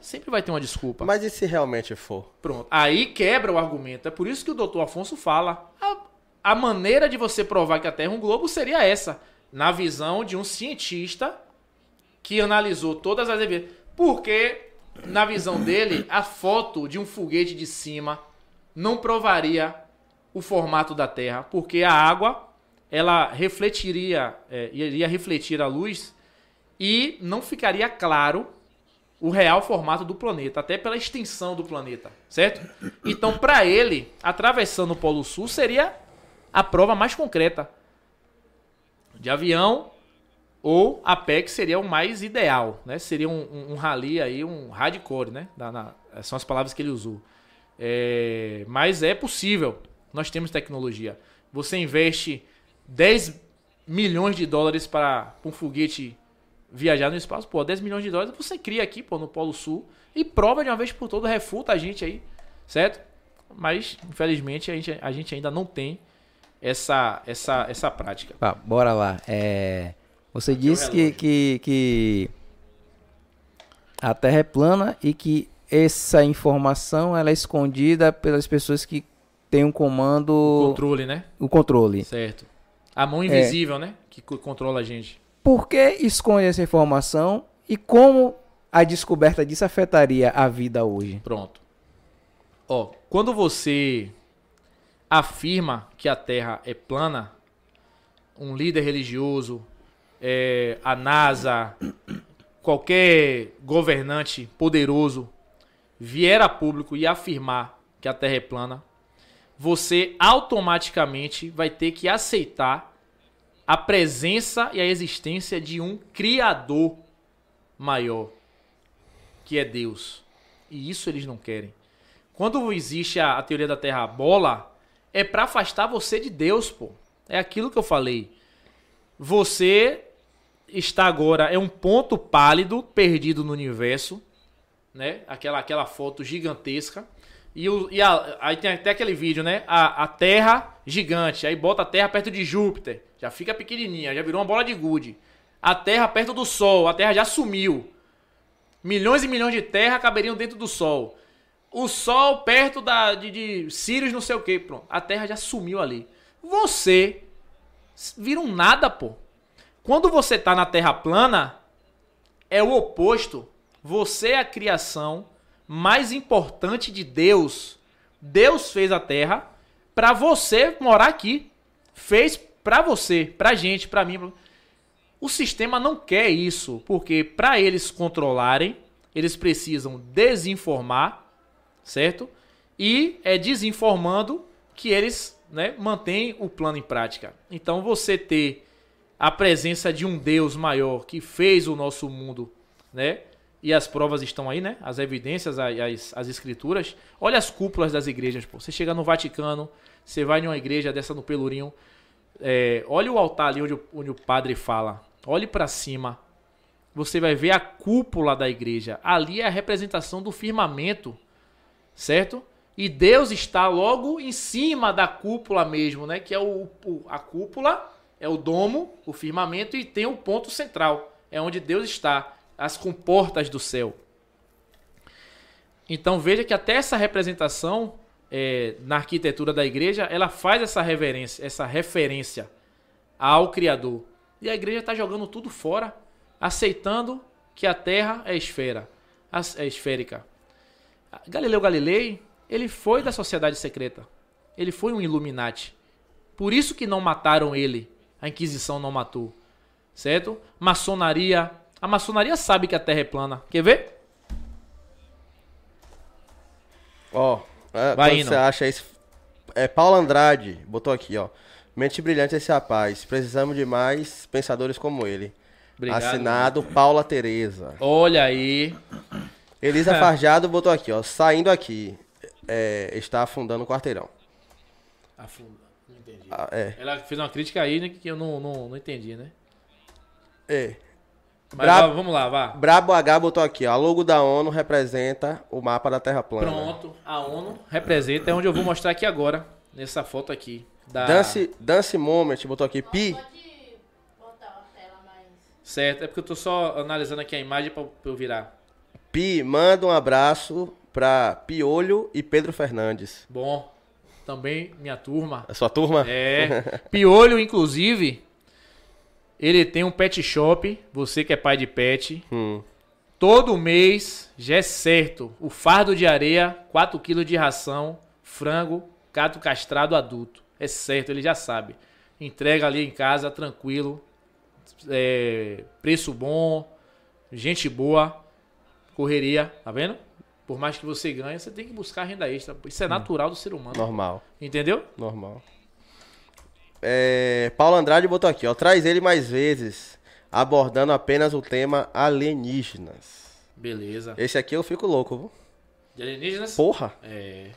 sempre 0.00 0.30
vai 0.30 0.42
ter 0.42 0.50
uma 0.50 0.60
desculpa. 0.60 1.04
Mas 1.04 1.22
e 1.22 1.30
se 1.30 1.44
realmente 1.44 1.94
for? 1.94 2.32
Pronto. 2.40 2.66
Aí 2.70 3.06
quebra 3.06 3.52
o 3.52 3.58
argumento. 3.58 4.08
É 4.08 4.10
por 4.10 4.26
isso 4.26 4.44
que 4.44 4.50
o 4.50 4.54
doutor 4.54 4.80
Afonso 4.80 5.16
fala. 5.16 5.72
A, 5.80 5.96
a 6.42 6.54
maneira 6.54 7.08
de 7.08 7.16
você 7.16 7.44
provar 7.44 7.80
que 7.80 7.86
a 7.86 7.92
Terra 7.92 8.12
é 8.12 8.16
um 8.16 8.20
globo 8.20 8.48
seria 8.48 8.84
essa. 8.84 9.20
Na 9.52 9.70
visão 9.70 10.24
de 10.24 10.36
um 10.36 10.44
cientista 10.44 11.36
que 12.22 12.40
analisou 12.40 12.94
todas 12.94 13.28
as 13.28 13.40
evidências. 13.40 13.76
Porque, 13.96 14.70
na 15.06 15.24
visão 15.24 15.62
dele, 15.62 16.06
a 16.08 16.22
foto 16.22 16.88
de 16.88 16.98
um 16.98 17.06
foguete 17.06 17.54
de 17.54 17.66
cima 17.66 18.20
não 18.74 18.96
provaria 18.96 19.74
o 20.32 20.40
formato 20.40 20.94
da 20.94 21.06
Terra. 21.06 21.42
Porque 21.42 21.82
a 21.82 21.92
água, 21.92 22.48
ela 22.90 23.30
refletiria, 23.30 24.34
é, 24.50 24.70
iria 24.72 25.08
refletir 25.08 25.60
a 25.60 25.66
luz 25.66 26.14
e 26.78 27.18
não 27.20 27.42
ficaria 27.42 27.88
claro 27.88 28.46
o 29.20 29.30
real 29.30 29.62
formato 29.62 30.04
do 30.04 30.16
planeta, 30.16 30.58
até 30.58 30.76
pela 30.76 30.96
extensão 30.96 31.54
do 31.54 31.62
planeta, 31.62 32.10
certo? 32.28 32.68
Então, 33.04 33.38
para 33.38 33.64
ele, 33.64 34.12
atravessando 34.20 34.94
o 34.94 34.96
Polo 34.96 35.22
Sul 35.22 35.46
seria 35.46 35.94
a 36.52 36.64
prova 36.64 36.96
mais 36.96 37.14
concreta 37.14 37.70
de 39.14 39.30
avião 39.30 39.91
ou 40.62 41.00
a 41.04 41.16
que 41.16 41.50
seria 41.50 41.78
o 41.78 41.88
mais 41.88 42.22
ideal, 42.22 42.80
né? 42.86 42.98
Seria 42.98 43.28
um, 43.28 43.42
um, 43.52 43.72
um 43.72 43.74
rally 43.74 44.20
aí, 44.20 44.44
um 44.44 44.70
hardcore, 44.70 45.30
né? 45.30 45.48
Da- 45.56 45.72
na- 45.72 45.94
são 46.22 46.36
as 46.36 46.44
palavras 46.44 46.72
que 46.72 46.80
ele 46.82 46.90
usou. 46.90 47.20
É, 47.78 48.64
mas 48.68 49.02
é 49.02 49.14
possível. 49.14 49.78
Nós 50.12 50.30
temos 50.30 50.50
tecnologia. 50.50 51.18
Você 51.52 51.76
investe 51.78 52.44
10 52.86 53.40
milhões 53.86 54.36
de 54.36 54.46
dólares 54.46 54.86
para 54.86 55.34
um 55.44 55.50
foguete 55.50 56.16
viajar 56.70 57.10
no 57.10 57.16
espaço, 57.16 57.48
pô, 57.48 57.62
10 57.64 57.80
milhões 57.80 58.02
de 58.04 58.10
dólares 58.10 58.32
você 58.36 58.56
cria 58.56 58.82
aqui, 58.82 59.02
pô, 59.02 59.18
no 59.18 59.28
Polo 59.28 59.52
Sul 59.52 59.86
e 60.14 60.24
prova 60.24 60.62
de 60.64 60.70
uma 60.70 60.76
vez 60.76 60.90
por 60.92 61.08
todas, 61.08 61.30
refuta 61.30 61.72
a 61.72 61.76
gente 61.76 62.02
aí, 62.04 62.22
certo? 62.66 63.00
Mas, 63.54 63.98
infelizmente, 64.08 64.70
a 64.70 64.74
gente, 64.74 64.98
a 65.02 65.12
gente 65.12 65.34
ainda 65.34 65.50
não 65.50 65.66
tem 65.66 65.98
essa, 66.62 67.20
essa, 67.26 67.66
essa 67.68 67.90
prática. 67.90 68.34
Tá, 68.38 68.54
bora 68.54 68.94
lá. 68.94 69.20
É, 69.28 69.92
você 70.32 70.54
disse 70.54 70.90
que, 70.90 71.12
que, 71.12 71.60
que 71.62 72.30
a 74.00 74.14
Terra 74.14 74.38
é 74.38 74.42
plana 74.42 74.96
e 75.02 75.12
que 75.14 75.48
essa 75.70 76.24
informação 76.24 77.16
ela 77.16 77.30
é 77.30 77.32
escondida 77.32 78.12
pelas 78.12 78.46
pessoas 78.46 78.84
que 78.84 79.04
têm 79.50 79.64
um 79.64 79.72
comando, 79.72 80.32
Controle, 80.68 81.06
né? 81.06 81.24
o 81.38 81.48
controle. 81.48 82.04
Certo. 82.04 82.44
A 82.94 83.06
mão 83.06 83.22
invisível, 83.24 83.78
né? 83.78 83.94
Que 84.10 84.20
co- 84.20 84.38
controla 84.38 84.80
a 84.80 84.82
gente. 84.82 85.20
Por 85.42 85.66
que 85.68 85.96
esconde 86.00 86.44
essa 86.46 86.62
informação 86.62 87.44
e 87.68 87.76
como 87.76 88.34
a 88.70 88.84
descoberta 88.84 89.44
disso 89.44 89.64
afetaria 89.64 90.30
a 90.30 90.48
vida 90.48 90.84
hoje? 90.84 91.20
Pronto. 91.24 91.60
Ó, 92.68 92.90
quando 93.08 93.34
você 93.34 94.10
afirma 95.08 95.88
que 95.96 96.08
a 96.08 96.16
Terra 96.16 96.60
é 96.64 96.72
plana, 96.74 97.32
um 98.38 98.54
líder 98.56 98.82
religioso, 98.82 99.62
é, 100.22 100.78
a 100.84 100.94
NASA, 100.94 101.76
qualquer 102.62 103.56
governante 103.60 104.48
poderoso 104.56 105.28
vier 105.98 106.40
a 106.40 106.48
público 106.48 106.96
e 106.96 107.04
afirmar 107.04 107.80
que 108.00 108.08
a 108.08 108.14
Terra 108.14 108.36
é 108.36 108.40
plana, 108.40 108.84
você 109.58 110.14
automaticamente 110.18 111.50
vai 111.50 111.68
ter 111.68 111.90
que 111.90 112.08
aceitar 112.08 112.96
a 113.66 113.76
presença 113.76 114.70
e 114.72 114.80
a 114.80 114.86
existência 114.86 115.60
de 115.60 115.80
um 115.80 115.98
Criador 116.12 116.96
maior, 117.76 118.30
que 119.44 119.58
é 119.58 119.64
Deus. 119.64 120.22
E 120.70 120.88
isso 120.88 121.10
eles 121.10 121.26
não 121.26 121.36
querem. 121.36 121.74
Quando 122.32 122.72
existe 122.72 123.18
a, 123.18 123.38
a 123.38 123.42
teoria 123.42 123.68
da 123.68 123.76
Terra 123.76 124.06
bola, 124.06 124.74
é 125.12 125.22
pra 125.22 125.44
afastar 125.44 125.86
você 125.86 126.18
de 126.18 126.30
Deus, 126.30 126.70
pô. 126.70 126.90
É 127.28 127.38
aquilo 127.38 127.70
que 127.70 127.78
eu 127.78 127.82
falei. 127.82 128.32
Você 129.18 130.04
está 130.72 131.04
agora 131.06 131.44
é 131.44 131.58
um 131.58 131.68
ponto 131.68 132.16
pálido 132.18 132.82
perdido 132.82 133.44
no 133.44 133.52
universo, 133.52 134.22
né? 134.94 135.20
Aquela 135.26 135.58
aquela 135.58 135.86
foto 135.86 136.22
gigantesca. 136.24 137.06
E, 137.54 137.68
o, 137.68 137.88
e 137.90 138.00
a- 138.00 138.38
aí 138.40 138.56
tem 138.56 138.72
até 138.72 138.90
aquele 138.90 139.14
vídeo, 139.14 139.42
né? 139.42 139.62
A, 139.66 140.04
a 140.04 140.06
Terra 140.08 140.74
gigante. 140.86 141.46
Aí 141.46 141.54
bota 141.54 141.82
a 141.82 141.84
Terra 141.84 142.08
perto 142.08 142.30
de 142.30 142.44
Júpiter. 142.44 143.02
Já 143.18 143.30
fica 143.30 143.52
pequenininha, 143.54 144.14
já 144.14 144.22
virou 144.22 144.40
uma 144.40 144.46
bola 144.46 144.64
de 144.64 144.74
gude. 144.74 145.16
A 145.60 145.74
Terra 145.74 146.08
perto 146.08 146.32
do 146.32 146.44
Sol. 146.44 146.88
A 146.88 146.94
Terra 146.94 147.12
já 147.12 147.24
sumiu. 147.24 147.90
Milhões 148.82 149.22
e 149.22 149.28
milhões 149.28 149.54
de 149.54 149.62
Terra 149.62 149.98
caberiam 149.98 150.34
dentro 150.34 150.56
do 150.58 150.66
Sol. 150.66 151.16
O 151.70 151.86
Sol 151.88 152.38
perto 152.38 152.80
da, 152.80 153.14
de, 153.14 153.30
de 153.30 153.70
Sirius, 153.70 154.12
não 154.12 154.20
sei 154.20 154.34
o 154.36 154.42
que. 154.42 154.58
Pronto. 154.58 154.86
A 154.90 155.00
Terra 155.00 155.26
já 155.26 155.36
sumiu 155.36 155.78
ali. 155.80 156.08
Você 156.42 157.22
vira 158.16 158.40
um 158.40 158.52
nada, 158.52 158.90
pô. 158.90 159.12
Quando 159.82 160.08
você 160.08 160.38
tá 160.38 160.54
na 160.54 160.64
Terra 160.64 160.94
plana, 160.94 161.58
é 162.48 162.62
o 162.62 162.72
oposto. 162.72 163.48
Você 163.82 164.28
é 164.28 164.38
a 164.38 164.44
criação 164.44 165.26
mais 165.66 166.12
importante 166.12 166.92
de 166.92 167.02
Deus. 167.02 167.78
Deus 168.20 168.70
fez 168.70 168.92
a 168.92 169.00
Terra 169.00 169.50
pra 169.94 170.12
você 170.12 170.76
morar 170.80 171.08
aqui. 171.08 171.50
Fez 171.94 172.36
pra 172.36 172.80
você, 172.80 173.34
pra 173.36 173.54
gente, 173.54 173.88
pra 173.88 174.04
mim. 174.04 174.32
O 175.20 175.28
sistema 175.28 175.80
não 175.80 175.96
quer 175.96 176.28
isso, 176.28 176.82
porque 176.86 177.24
pra 177.24 177.60
eles 177.60 177.90
controlarem, 177.90 178.76
eles 179.14 179.36
precisam 179.36 180.00
desinformar, 180.12 181.24
certo? 181.82 182.28
E 182.78 183.20
é 183.24 183.36
desinformando 183.36 184.44
que 184.74 184.88
eles, 184.90 185.38
né, 185.50 185.74
mantêm 185.78 186.36
o 186.38 186.48
plano 186.48 186.78
em 186.78 186.82
prática. 186.82 187.34
Então 187.50 187.82
você 187.82 188.16
ter 188.16 188.66
a 189.22 189.30
presença 189.30 189.92
de 189.92 190.04
um 190.04 190.18
Deus 190.18 190.56
maior 190.56 191.06
que 191.06 191.20
fez 191.20 191.68
o 191.68 191.76
nosso 191.76 192.08
mundo, 192.10 192.52
né? 192.92 193.20
E 193.62 193.72
as 193.72 193.86
provas 193.86 194.20
estão 194.20 194.50
aí, 194.50 194.60
né? 194.60 194.76
As 194.82 194.98
evidências, 194.98 195.56
as, 195.60 196.12
as 196.16 196.26
escrituras. 196.26 196.96
Olha 197.20 197.38
as 197.38 197.48
cúpulas 197.48 197.92
das 197.92 198.08
igrejas, 198.08 198.44
pô. 198.44 198.58
Você 198.58 198.72
chega 198.72 198.92
no 198.92 199.04
Vaticano, 199.04 199.68
você 200.04 200.24
vai 200.24 200.40
em 200.40 200.48
uma 200.48 200.56
igreja 200.56 200.92
dessa 200.92 201.14
no 201.14 201.22
Pelourinho, 201.22 201.72
é, 202.40 202.84
olha 202.88 203.12
o 203.12 203.16
altar 203.18 203.50
ali 203.50 203.62
onde 203.62 203.78
onde 203.94 204.10
o 204.10 204.14
padre 204.14 204.56
fala. 204.56 205.00
Olhe 205.24 205.46
pra 205.46 205.68
cima. 205.68 206.18
Você 206.92 207.20
vai 207.20 207.36
ver 207.36 207.52
a 207.52 207.60
cúpula 207.60 208.34
da 208.34 208.50
igreja. 208.50 208.98
Ali 209.04 209.40
é 209.40 209.46
a 209.46 209.50
representação 209.50 210.20
do 210.20 210.32
firmamento, 210.32 211.16
certo? 211.94 212.42
E 212.76 212.88
Deus 212.88 213.30
está 213.30 213.68
logo 213.68 214.18
em 214.18 214.32
cima 214.32 214.92
da 214.92 215.06
cúpula 215.06 215.64
mesmo, 215.64 216.08
né? 216.08 216.18
Que 216.18 216.34
é 216.34 216.38
o, 216.40 216.68
o- 216.84 217.04
a 217.08 217.20
cúpula, 217.20 217.91
é 218.22 218.28
o 218.28 218.36
domo, 218.36 218.94
o 219.04 219.12
firmamento 219.12 219.76
e 219.76 219.84
tem 219.84 220.06
o 220.06 220.16
ponto 220.16 220.48
central, 220.48 221.18
é 221.28 221.42
onde 221.42 221.58
Deus 221.58 221.84
está, 221.84 222.36
as 222.56 222.76
comportas 222.76 223.48
do 223.48 223.58
céu. 223.58 223.96
Então 225.90 226.20
veja 226.20 226.44
que 226.44 226.54
até 226.54 226.74
essa 226.74 226.96
representação 226.96 227.94
é, 228.30 228.76
na 228.78 228.96
arquitetura 228.96 229.52
da 229.52 229.66
igreja, 229.66 230.04
ela 230.04 230.28
faz 230.28 230.62
essa 230.62 230.80
reverência, 230.80 231.44
essa 231.44 231.66
referência 231.66 232.48
ao 233.18 233.50
Criador. 233.50 234.04
E 234.40 234.48
a 234.48 234.54
igreja 234.54 234.78
está 234.78 234.94
jogando 234.94 235.26
tudo 235.26 235.50
fora, 235.50 235.92
aceitando 236.40 237.20
que 237.56 237.66
a 237.66 237.74
Terra 237.74 238.22
é 238.24 238.36
esfera, 238.36 238.88
é 239.56 239.66
esférica. 239.66 240.24
Galileu 241.26 241.60
Galilei, 241.60 242.22
ele 242.48 242.68
foi 242.68 243.02
da 243.02 243.10
sociedade 243.10 243.56
secreta. 243.56 244.06
Ele 244.56 244.70
foi 244.70 244.92
um 244.92 245.00
Illuminati. 245.00 245.74
Por 246.36 246.52
isso 246.52 246.74
que 246.74 246.86
não 246.86 247.00
mataram 247.00 247.54
ele. 247.54 247.91
A 248.22 248.28
Inquisição 248.28 248.78
não 248.78 248.92
matou. 248.92 249.34
Certo? 249.92 250.38
Maçonaria. 250.58 251.50
A 251.80 251.88
maçonaria 251.88 252.36
sabe 252.36 252.68
que 252.68 252.74
a 252.76 252.78
Terra 252.78 253.00
é 253.00 253.04
plana. 253.04 253.42
Quer 253.50 253.62
ver? 253.62 253.98
Ó, 257.12 257.40
é, 257.74 257.94
Vai 257.96 258.22
você 258.22 258.34
acha 258.34 258.68
isso. 258.68 258.84
É 259.54 259.66
Paulo 259.68 259.96
Andrade, 259.96 260.58
botou 260.66 260.92
aqui, 260.92 261.16
ó. 261.18 261.28
Mente 261.74 262.00
brilhante 262.00 262.36
esse 262.36 262.50
rapaz. 262.50 263.04
Precisamos 263.04 263.56
de 263.56 263.66
mais 263.66 264.24
pensadores 264.26 264.78
como 264.78 265.06
ele. 265.06 265.32
Obrigado. 265.76 266.02
Assinado 266.04 266.62
Paula 266.62 267.02
Tereza. 267.02 267.74
Olha 267.80 268.24
aí. 268.24 268.74
Elisa 269.60 269.94
Farjado 269.98 270.48
botou 270.48 270.70
aqui, 270.70 270.92
ó. 270.92 271.02
Saindo 271.02 271.50
aqui. 271.50 271.98
é, 272.46 272.90
está 272.94 273.22
afundando 273.22 273.64
o 273.64 273.66
quarteirão. 273.66 274.08
Afunda. 275.18 275.61
Ah, 276.34 276.48
é. 276.50 276.74
Ela 276.78 276.98
fez 276.98 277.18
uma 277.20 277.28
crítica 277.28 277.60
aí 277.60 277.78
né, 277.80 277.88
que 277.88 278.08
eu 278.08 278.16
não, 278.16 278.40
não, 278.40 278.68
não 278.68 278.76
entendi, 278.76 279.16
né? 279.16 279.30
É. 280.48 280.76
Mas 281.54 281.66
Bra- 281.66 281.86
vamos 281.88 282.12
lá, 282.12 282.28
vá. 282.28 282.46
Brabo 282.48 282.92
H 282.92 283.20
botou 283.20 283.42
aqui, 283.42 283.66
ó. 283.66 283.72
A 283.72 283.76
logo 283.76 284.02
da 284.02 284.22
ONU 284.22 284.48
representa 284.50 285.44
o 285.50 285.60
mapa 285.60 285.90
da 285.90 286.00
Terra 286.00 286.22
plana. 286.22 286.50
Pronto. 286.50 286.96
A 287.04 287.20
ONU 287.20 287.58
representa. 287.68 288.30
É 288.30 288.34
onde 288.34 288.46
eu 288.48 288.52
vou 288.52 288.64
mostrar 288.64 288.90
aqui 288.90 289.04
agora. 289.04 289.46
Nessa 289.74 290.02
foto 290.02 290.32
aqui. 290.32 290.66
Da... 290.90 291.04
Dance, 291.06 291.50
Dance 291.60 291.96
Moment 291.98 292.38
botou 292.46 292.64
aqui. 292.64 292.80
Pi. 292.82 293.12
Pode 293.12 293.26
botar 294.18 294.46
a 294.46 294.78
tela 294.78 294.98
mais. 295.04 295.26
Certo. 295.62 296.04
É 296.04 296.06
porque 296.06 296.20
eu 296.20 296.24
tô 296.24 296.34
só 296.34 296.78
analisando 296.78 297.20
aqui 297.20 297.36
a 297.36 297.38
imagem 297.40 297.70
pra 297.70 297.84
pra 297.84 298.10
eu 298.10 298.16
virar. 298.16 298.58
Pi, 299.10 299.42
manda 299.42 299.86
um 299.86 299.90
abraço 299.90 300.72
pra 300.90 301.34
Piolho 301.46 302.10
e 302.14 302.22
Pedro 302.22 302.52
Fernandes. 302.52 303.26
Bom. 303.28 303.70
Também 304.24 304.72
minha 304.80 304.96
turma. 304.96 305.44
A 305.48 305.54
sua 305.54 305.68
turma? 305.68 306.04
É. 306.08 306.78
Piolho, 306.90 307.38
inclusive, 307.38 308.22
ele 309.38 309.64
tem 309.64 309.82
um 309.82 309.90
pet 309.90 310.22
shop. 310.22 310.78
Você 310.92 311.24
que 311.24 311.32
é 311.32 311.36
pai 311.36 311.56
de 311.56 311.66
pet. 311.66 312.24
Hum. 312.30 312.62
Todo 313.18 313.56
mês, 313.56 314.32
já 314.36 314.56
é 314.56 314.62
certo. 314.62 315.32
O 315.40 315.48
fardo 315.48 315.94
de 315.94 316.06
areia, 316.06 316.56
4 316.72 316.98
kg 316.98 317.24
de 317.24 317.36
ração, 317.36 317.98
frango, 318.22 318.82
gato 319.12 319.38
castrado 319.38 319.94
adulto. 319.94 320.42
É 320.58 320.66
certo, 320.66 321.10
ele 321.10 321.22
já 321.22 321.34
sabe. 321.34 321.76
Entrega 322.20 322.66
ali 322.66 322.84
em 322.84 322.90
casa, 322.90 323.30
tranquilo. 323.30 324.02
é, 324.88 325.64
preço 325.80 326.12
bom, 326.12 326.76
gente 327.32 327.68
boa, 327.68 328.24
correria, 328.94 329.52
tá 329.64 329.70
vendo? 329.72 329.96
Por 330.46 330.58
mais 330.58 330.76
que 330.76 330.84
você 330.84 331.12
ganhe, 331.12 331.38
você 331.38 331.50
tem 331.50 331.64
que 331.66 331.72
buscar 331.72 332.04
renda 332.04 332.28
extra. 332.30 332.56
Isso 332.66 332.82
é 332.84 332.88
natural 332.88 333.30
do 333.30 333.36
ser 333.36 333.54
humano. 333.54 333.76
Normal, 333.76 334.22
Entendeu? 334.40 334.84
normal. 334.96 335.40
É, 336.80 337.52
Paulo 337.56 337.76
Andrade 337.76 338.08
botou 338.08 338.28
aqui, 338.28 338.46
ó. 338.46 338.54
Traz 338.54 338.84
ele 338.84 339.00
mais 339.00 339.28
vezes, 339.30 339.98
abordando 340.30 340.92
apenas 340.92 341.32
o 341.32 341.40
tema 341.40 341.88
alienígenas. 341.94 343.22
Beleza. 343.56 344.14
Esse 344.18 344.36
aqui 344.36 344.56
eu 344.56 344.62
fico 344.62 344.86
louco, 344.86 345.16
viu? 345.16 345.32
De 345.94 346.02
alienígenas? 346.02 346.56
Porra, 346.56 346.92
É. 347.02 347.50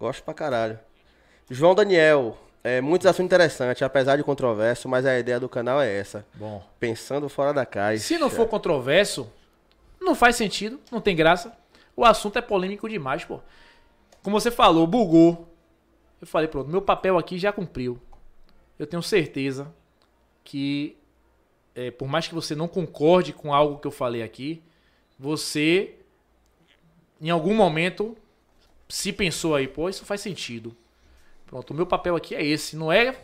gosto 0.00 0.22
pra 0.22 0.32
caralho. 0.32 0.78
João 1.50 1.74
Daniel, 1.74 2.38
é, 2.62 2.80
muitos 2.80 3.06
assuntos 3.06 3.26
interessantes, 3.26 3.82
apesar 3.82 4.16
de 4.16 4.24
controverso, 4.24 4.88
mas 4.88 5.04
a 5.04 5.18
ideia 5.18 5.38
do 5.38 5.48
canal 5.48 5.80
é 5.82 5.92
essa. 5.94 6.24
Bom. 6.34 6.64
Pensando 6.80 7.28
fora 7.28 7.52
da 7.52 7.66
caixa. 7.66 8.02
Se 8.04 8.16
não 8.16 8.30
for 8.30 8.48
controverso, 8.48 9.30
não 10.00 10.14
faz 10.14 10.36
sentido, 10.36 10.80
não 10.90 11.02
tem 11.02 11.14
graça. 11.14 11.52
O 11.96 12.04
assunto 12.04 12.38
é 12.38 12.42
polêmico 12.42 12.88
demais, 12.88 13.24
pô. 13.24 13.40
Como 14.22 14.38
você 14.38 14.50
falou, 14.50 14.86
bugou. 14.86 15.48
Eu 16.20 16.26
falei, 16.26 16.48
pronto, 16.48 16.70
meu 16.70 16.82
papel 16.82 17.18
aqui 17.18 17.38
já 17.38 17.52
cumpriu. 17.52 18.00
Eu 18.78 18.86
tenho 18.86 19.02
certeza 19.02 19.72
que, 20.42 20.96
é, 21.74 21.90
por 21.90 22.08
mais 22.08 22.26
que 22.26 22.34
você 22.34 22.54
não 22.54 22.66
concorde 22.66 23.32
com 23.32 23.52
algo 23.52 23.78
que 23.78 23.86
eu 23.86 23.90
falei 23.90 24.22
aqui, 24.22 24.62
você, 25.18 25.96
em 27.20 27.30
algum 27.30 27.54
momento, 27.54 28.16
se 28.88 29.12
pensou 29.12 29.54
aí, 29.54 29.68
pô, 29.68 29.88
isso 29.88 30.04
faz 30.04 30.20
sentido. 30.20 30.74
Pronto, 31.46 31.70
o 31.70 31.74
meu 31.74 31.86
papel 31.86 32.16
aqui 32.16 32.34
é 32.34 32.44
esse. 32.44 32.76
Não 32.76 32.90
é 32.90 33.16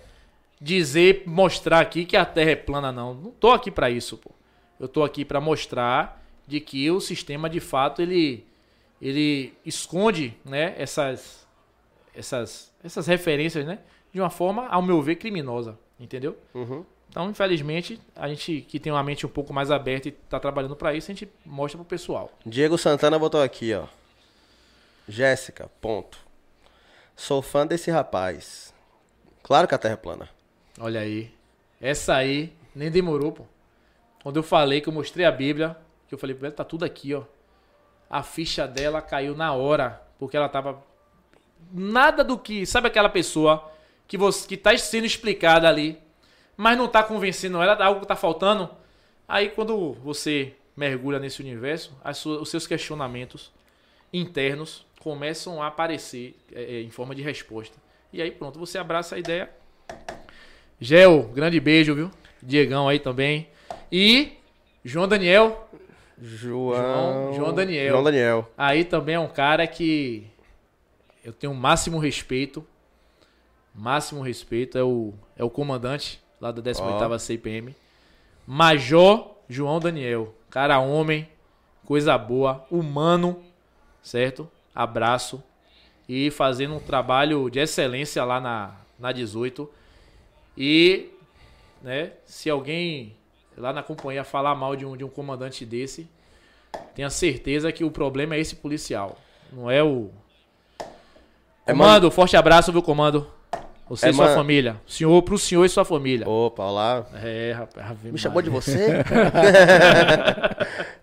dizer, 0.60 1.24
mostrar 1.26 1.80
aqui 1.80 2.04
que 2.04 2.16
a 2.16 2.24
Terra 2.24 2.50
é 2.50 2.56
plana, 2.56 2.92
não. 2.92 3.14
Não 3.14 3.30
tô 3.30 3.50
aqui 3.50 3.70
pra 3.70 3.90
isso, 3.90 4.16
pô. 4.18 4.30
Eu 4.78 4.88
tô 4.88 5.02
aqui 5.02 5.24
pra 5.24 5.40
mostrar 5.40 6.22
de 6.46 6.60
que 6.60 6.90
o 6.90 7.00
sistema, 7.00 7.48
de 7.48 7.60
fato, 7.60 8.02
ele, 8.02 8.46
ele 9.00 9.54
esconde, 9.64 10.36
né, 10.44 10.74
essas, 10.76 11.46
essas, 12.14 12.72
essas 12.82 13.06
referências, 13.06 13.64
né, 13.64 13.78
de 14.12 14.20
uma 14.20 14.30
forma, 14.30 14.66
ao 14.68 14.82
meu 14.82 15.00
ver, 15.00 15.16
criminosa, 15.16 15.78
entendeu? 15.98 16.36
Uhum. 16.54 16.84
Então, 17.08 17.28
infelizmente, 17.28 18.00
a 18.14 18.28
gente 18.28 18.60
que 18.68 18.78
tem 18.78 18.92
uma 18.92 19.02
mente 19.02 19.26
um 19.26 19.28
pouco 19.28 19.52
mais 19.52 19.70
aberta 19.70 20.08
e 20.08 20.12
tá 20.12 20.38
trabalhando 20.38 20.76
pra 20.76 20.94
isso, 20.94 21.10
a 21.10 21.14
gente 21.14 21.28
mostra 21.44 21.76
pro 21.76 21.84
pessoal. 21.84 22.30
Diego 22.46 22.78
Santana 22.78 23.18
botou 23.18 23.42
aqui, 23.42 23.74
ó. 23.74 23.86
Jéssica, 25.08 25.68
ponto. 25.80 26.18
Sou 27.16 27.42
fã 27.42 27.66
desse 27.66 27.90
rapaz. 27.90 28.72
Claro 29.42 29.66
que 29.66 29.74
a 29.74 29.78
Terra 29.78 29.94
é 29.94 29.96
plana. 29.96 30.28
Olha 30.78 31.00
aí. 31.00 31.34
Essa 31.80 32.14
aí 32.14 32.52
nem 32.74 32.90
demorou, 32.90 33.32
pô. 33.32 33.44
Quando 34.22 34.36
eu 34.36 34.42
falei 34.42 34.80
que 34.80 34.88
eu 34.88 34.92
mostrei 34.92 35.26
a 35.26 35.32
Bíblia, 35.32 35.76
que 36.06 36.14
eu 36.14 36.18
falei, 36.18 36.36
velho, 36.36 36.52
tá 36.52 36.62
tudo 36.62 36.84
aqui, 36.84 37.12
ó. 37.12 37.24
A 38.10 38.22
ficha 38.24 38.66
dela 38.66 39.00
caiu 39.00 39.36
na 39.36 39.52
hora, 39.54 40.02
porque 40.18 40.36
ela 40.36 40.48
tava 40.48 40.82
nada 41.72 42.24
do 42.24 42.36
que. 42.36 42.66
Sabe 42.66 42.88
aquela 42.88 43.08
pessoa 43.08 43.70
que 44.08 44.18
você 44.18 44.46
que 44.48 44.56
tá 44.56 44.76
sendo 44.76 45.06
explicada 45.06 45.68
ali, 45.68 45.96
mas 46.56 46.76
não 46.76 46.88
tá 46.88 47.02
convencendo 47.04 47.62
ela, 47.62 47.82
algo 47.84 48.04
tá 48.04 48.16
faltando? 48.16 48.68
Aí 49.28 49.50
quando 49.50 49.92
você 49.94 50.54
mergulha 50.76 51.20
nesse 51.20 51.40
universo, 51.40 51.96
as 52.02 52.18
suas- 52.18 52.40
os 52.42 52.50
seus 52.50 52.66
questionamentos 52.66 53.52
internos 54.12 54.84
começam 54.98 55.62
a 55.62 55.68
aparecer 55.68 56.36
é, 56.52 56.62
é, 56.62 56.82
em 56.82 56.90
forma 56.90 57.14
de 57.14 57.22
resposta. 57.22 57.76
E 58.12 58.20
aí 58.20 58.30
pronto, 58.32 58.58
você 58.58 58.76
abraça 58.76 59.14
a 59.14 59.18
ideia. 59.18 59.48
Gel, 60.80 61.22
grande 61.34 61.60
beijo, 61.60 61.94
viu? 61.94 62.10
Diegão 62.42 62.88
aí 62.88 62.98
também. 62.98 63.48
E 63.92 64.32
João 64.84 65.06
Daniel, 65.06 65.68
João... 66.20 66.74
João- 66.74 67.32
João 67.34 67.54
Daniel. 67.54 67.92
João 67.92 68.04
Daniel. 68.04 68.50
Aí 68.56 68.84
também 68.84 69.14
é 69.14 69.20
um 69.20 69.28
cara 69.28 69.66
que 69.66 70.26
eu 71.24 71.32
tenho 71.32 71.52
o 71.52 71.56
máximo 71.56 71.98
respeito. 71.98 72.66
Máximo 73.74 74.20
respeito. 74.20 74.76
É 74.76 74.82
o, 74.84 75.14
é 75.36 75.44
o 75.44 75.50
comandante 75.50 76.20
lá 76.40 76.50
da 76.52 76.60
18ª 76.62 77.18
CPM. 77.18 77.74
Major 78.46 79.36
João 79.48 79.78
Daniel. 79.80 80.34
Cara 80.50 80.78
homem, 80.80 81.28
coisa 81.84 82.16
boa, 82.18 82.66
humano, 82.70 83.42
certo? 84.02 84.48
Abraço. 84.74 85.42
E 86.08 86.30
fazendo 86.30 86.74
um 86.74 86.80
trabalho 86.80 87.48
de 87.48 87.60
excelência 87.60 88.24
lá 88.24 88.40
na, 88.40 88.74
na 88.98 89.12
18. 89.12 89.70
E, 90.58 91.10
né, 91.80 92.12
se 92.24 92.50
alguém 92.50 93.14
lá 93.60 93.72
na 93.72 93.82
companhia 93.82 94.24
falar 94.24 94.54
mal 94.54 94.74
de 94.74 94.84
um, 94.86 94.96
de 94.96 95.04
um 95.04 95.08
comandante 95.08 95.64
desse, 95.64 96.08
Tenha 96.94 97.10
certeza 97.10 97.72
que 97.72 97.82
o 97.82 97.90
problema 97.90 98.36
é 98.36 98.38
esse 98.40 98.54
policial. 98.54 99.18
Não 99.52 99.68
é 99.68 99.82
o. 99.82 100.08
É 101.66 101.72
Comando, 101.72 102.08
forte 102.12 102.36
abraço, 102.36 102.70
viu, 102.70 102.80
comando? 102.80 103.26
Você 103.88 104.06
É 104.06 104.10
e 104.10 104.14
sua 104.14 104.26
man- 104.26 104.34
família. 104.36 104.76
Senhor, 104.86 105.20
pro 105.22 105.36
senhor 105.36 105.64
e 105.64 105.68
sua 105.68 105.84
família. 105.84 106.28
Opa, 106.28 106.62
olá. 106.62 107.06
É, 107.24 107.52
rapaz. 107.56 107.98
Me 108.04 108.16
chamou 108.16 108.40
de 108.40 108.48
você? 108.50 108.86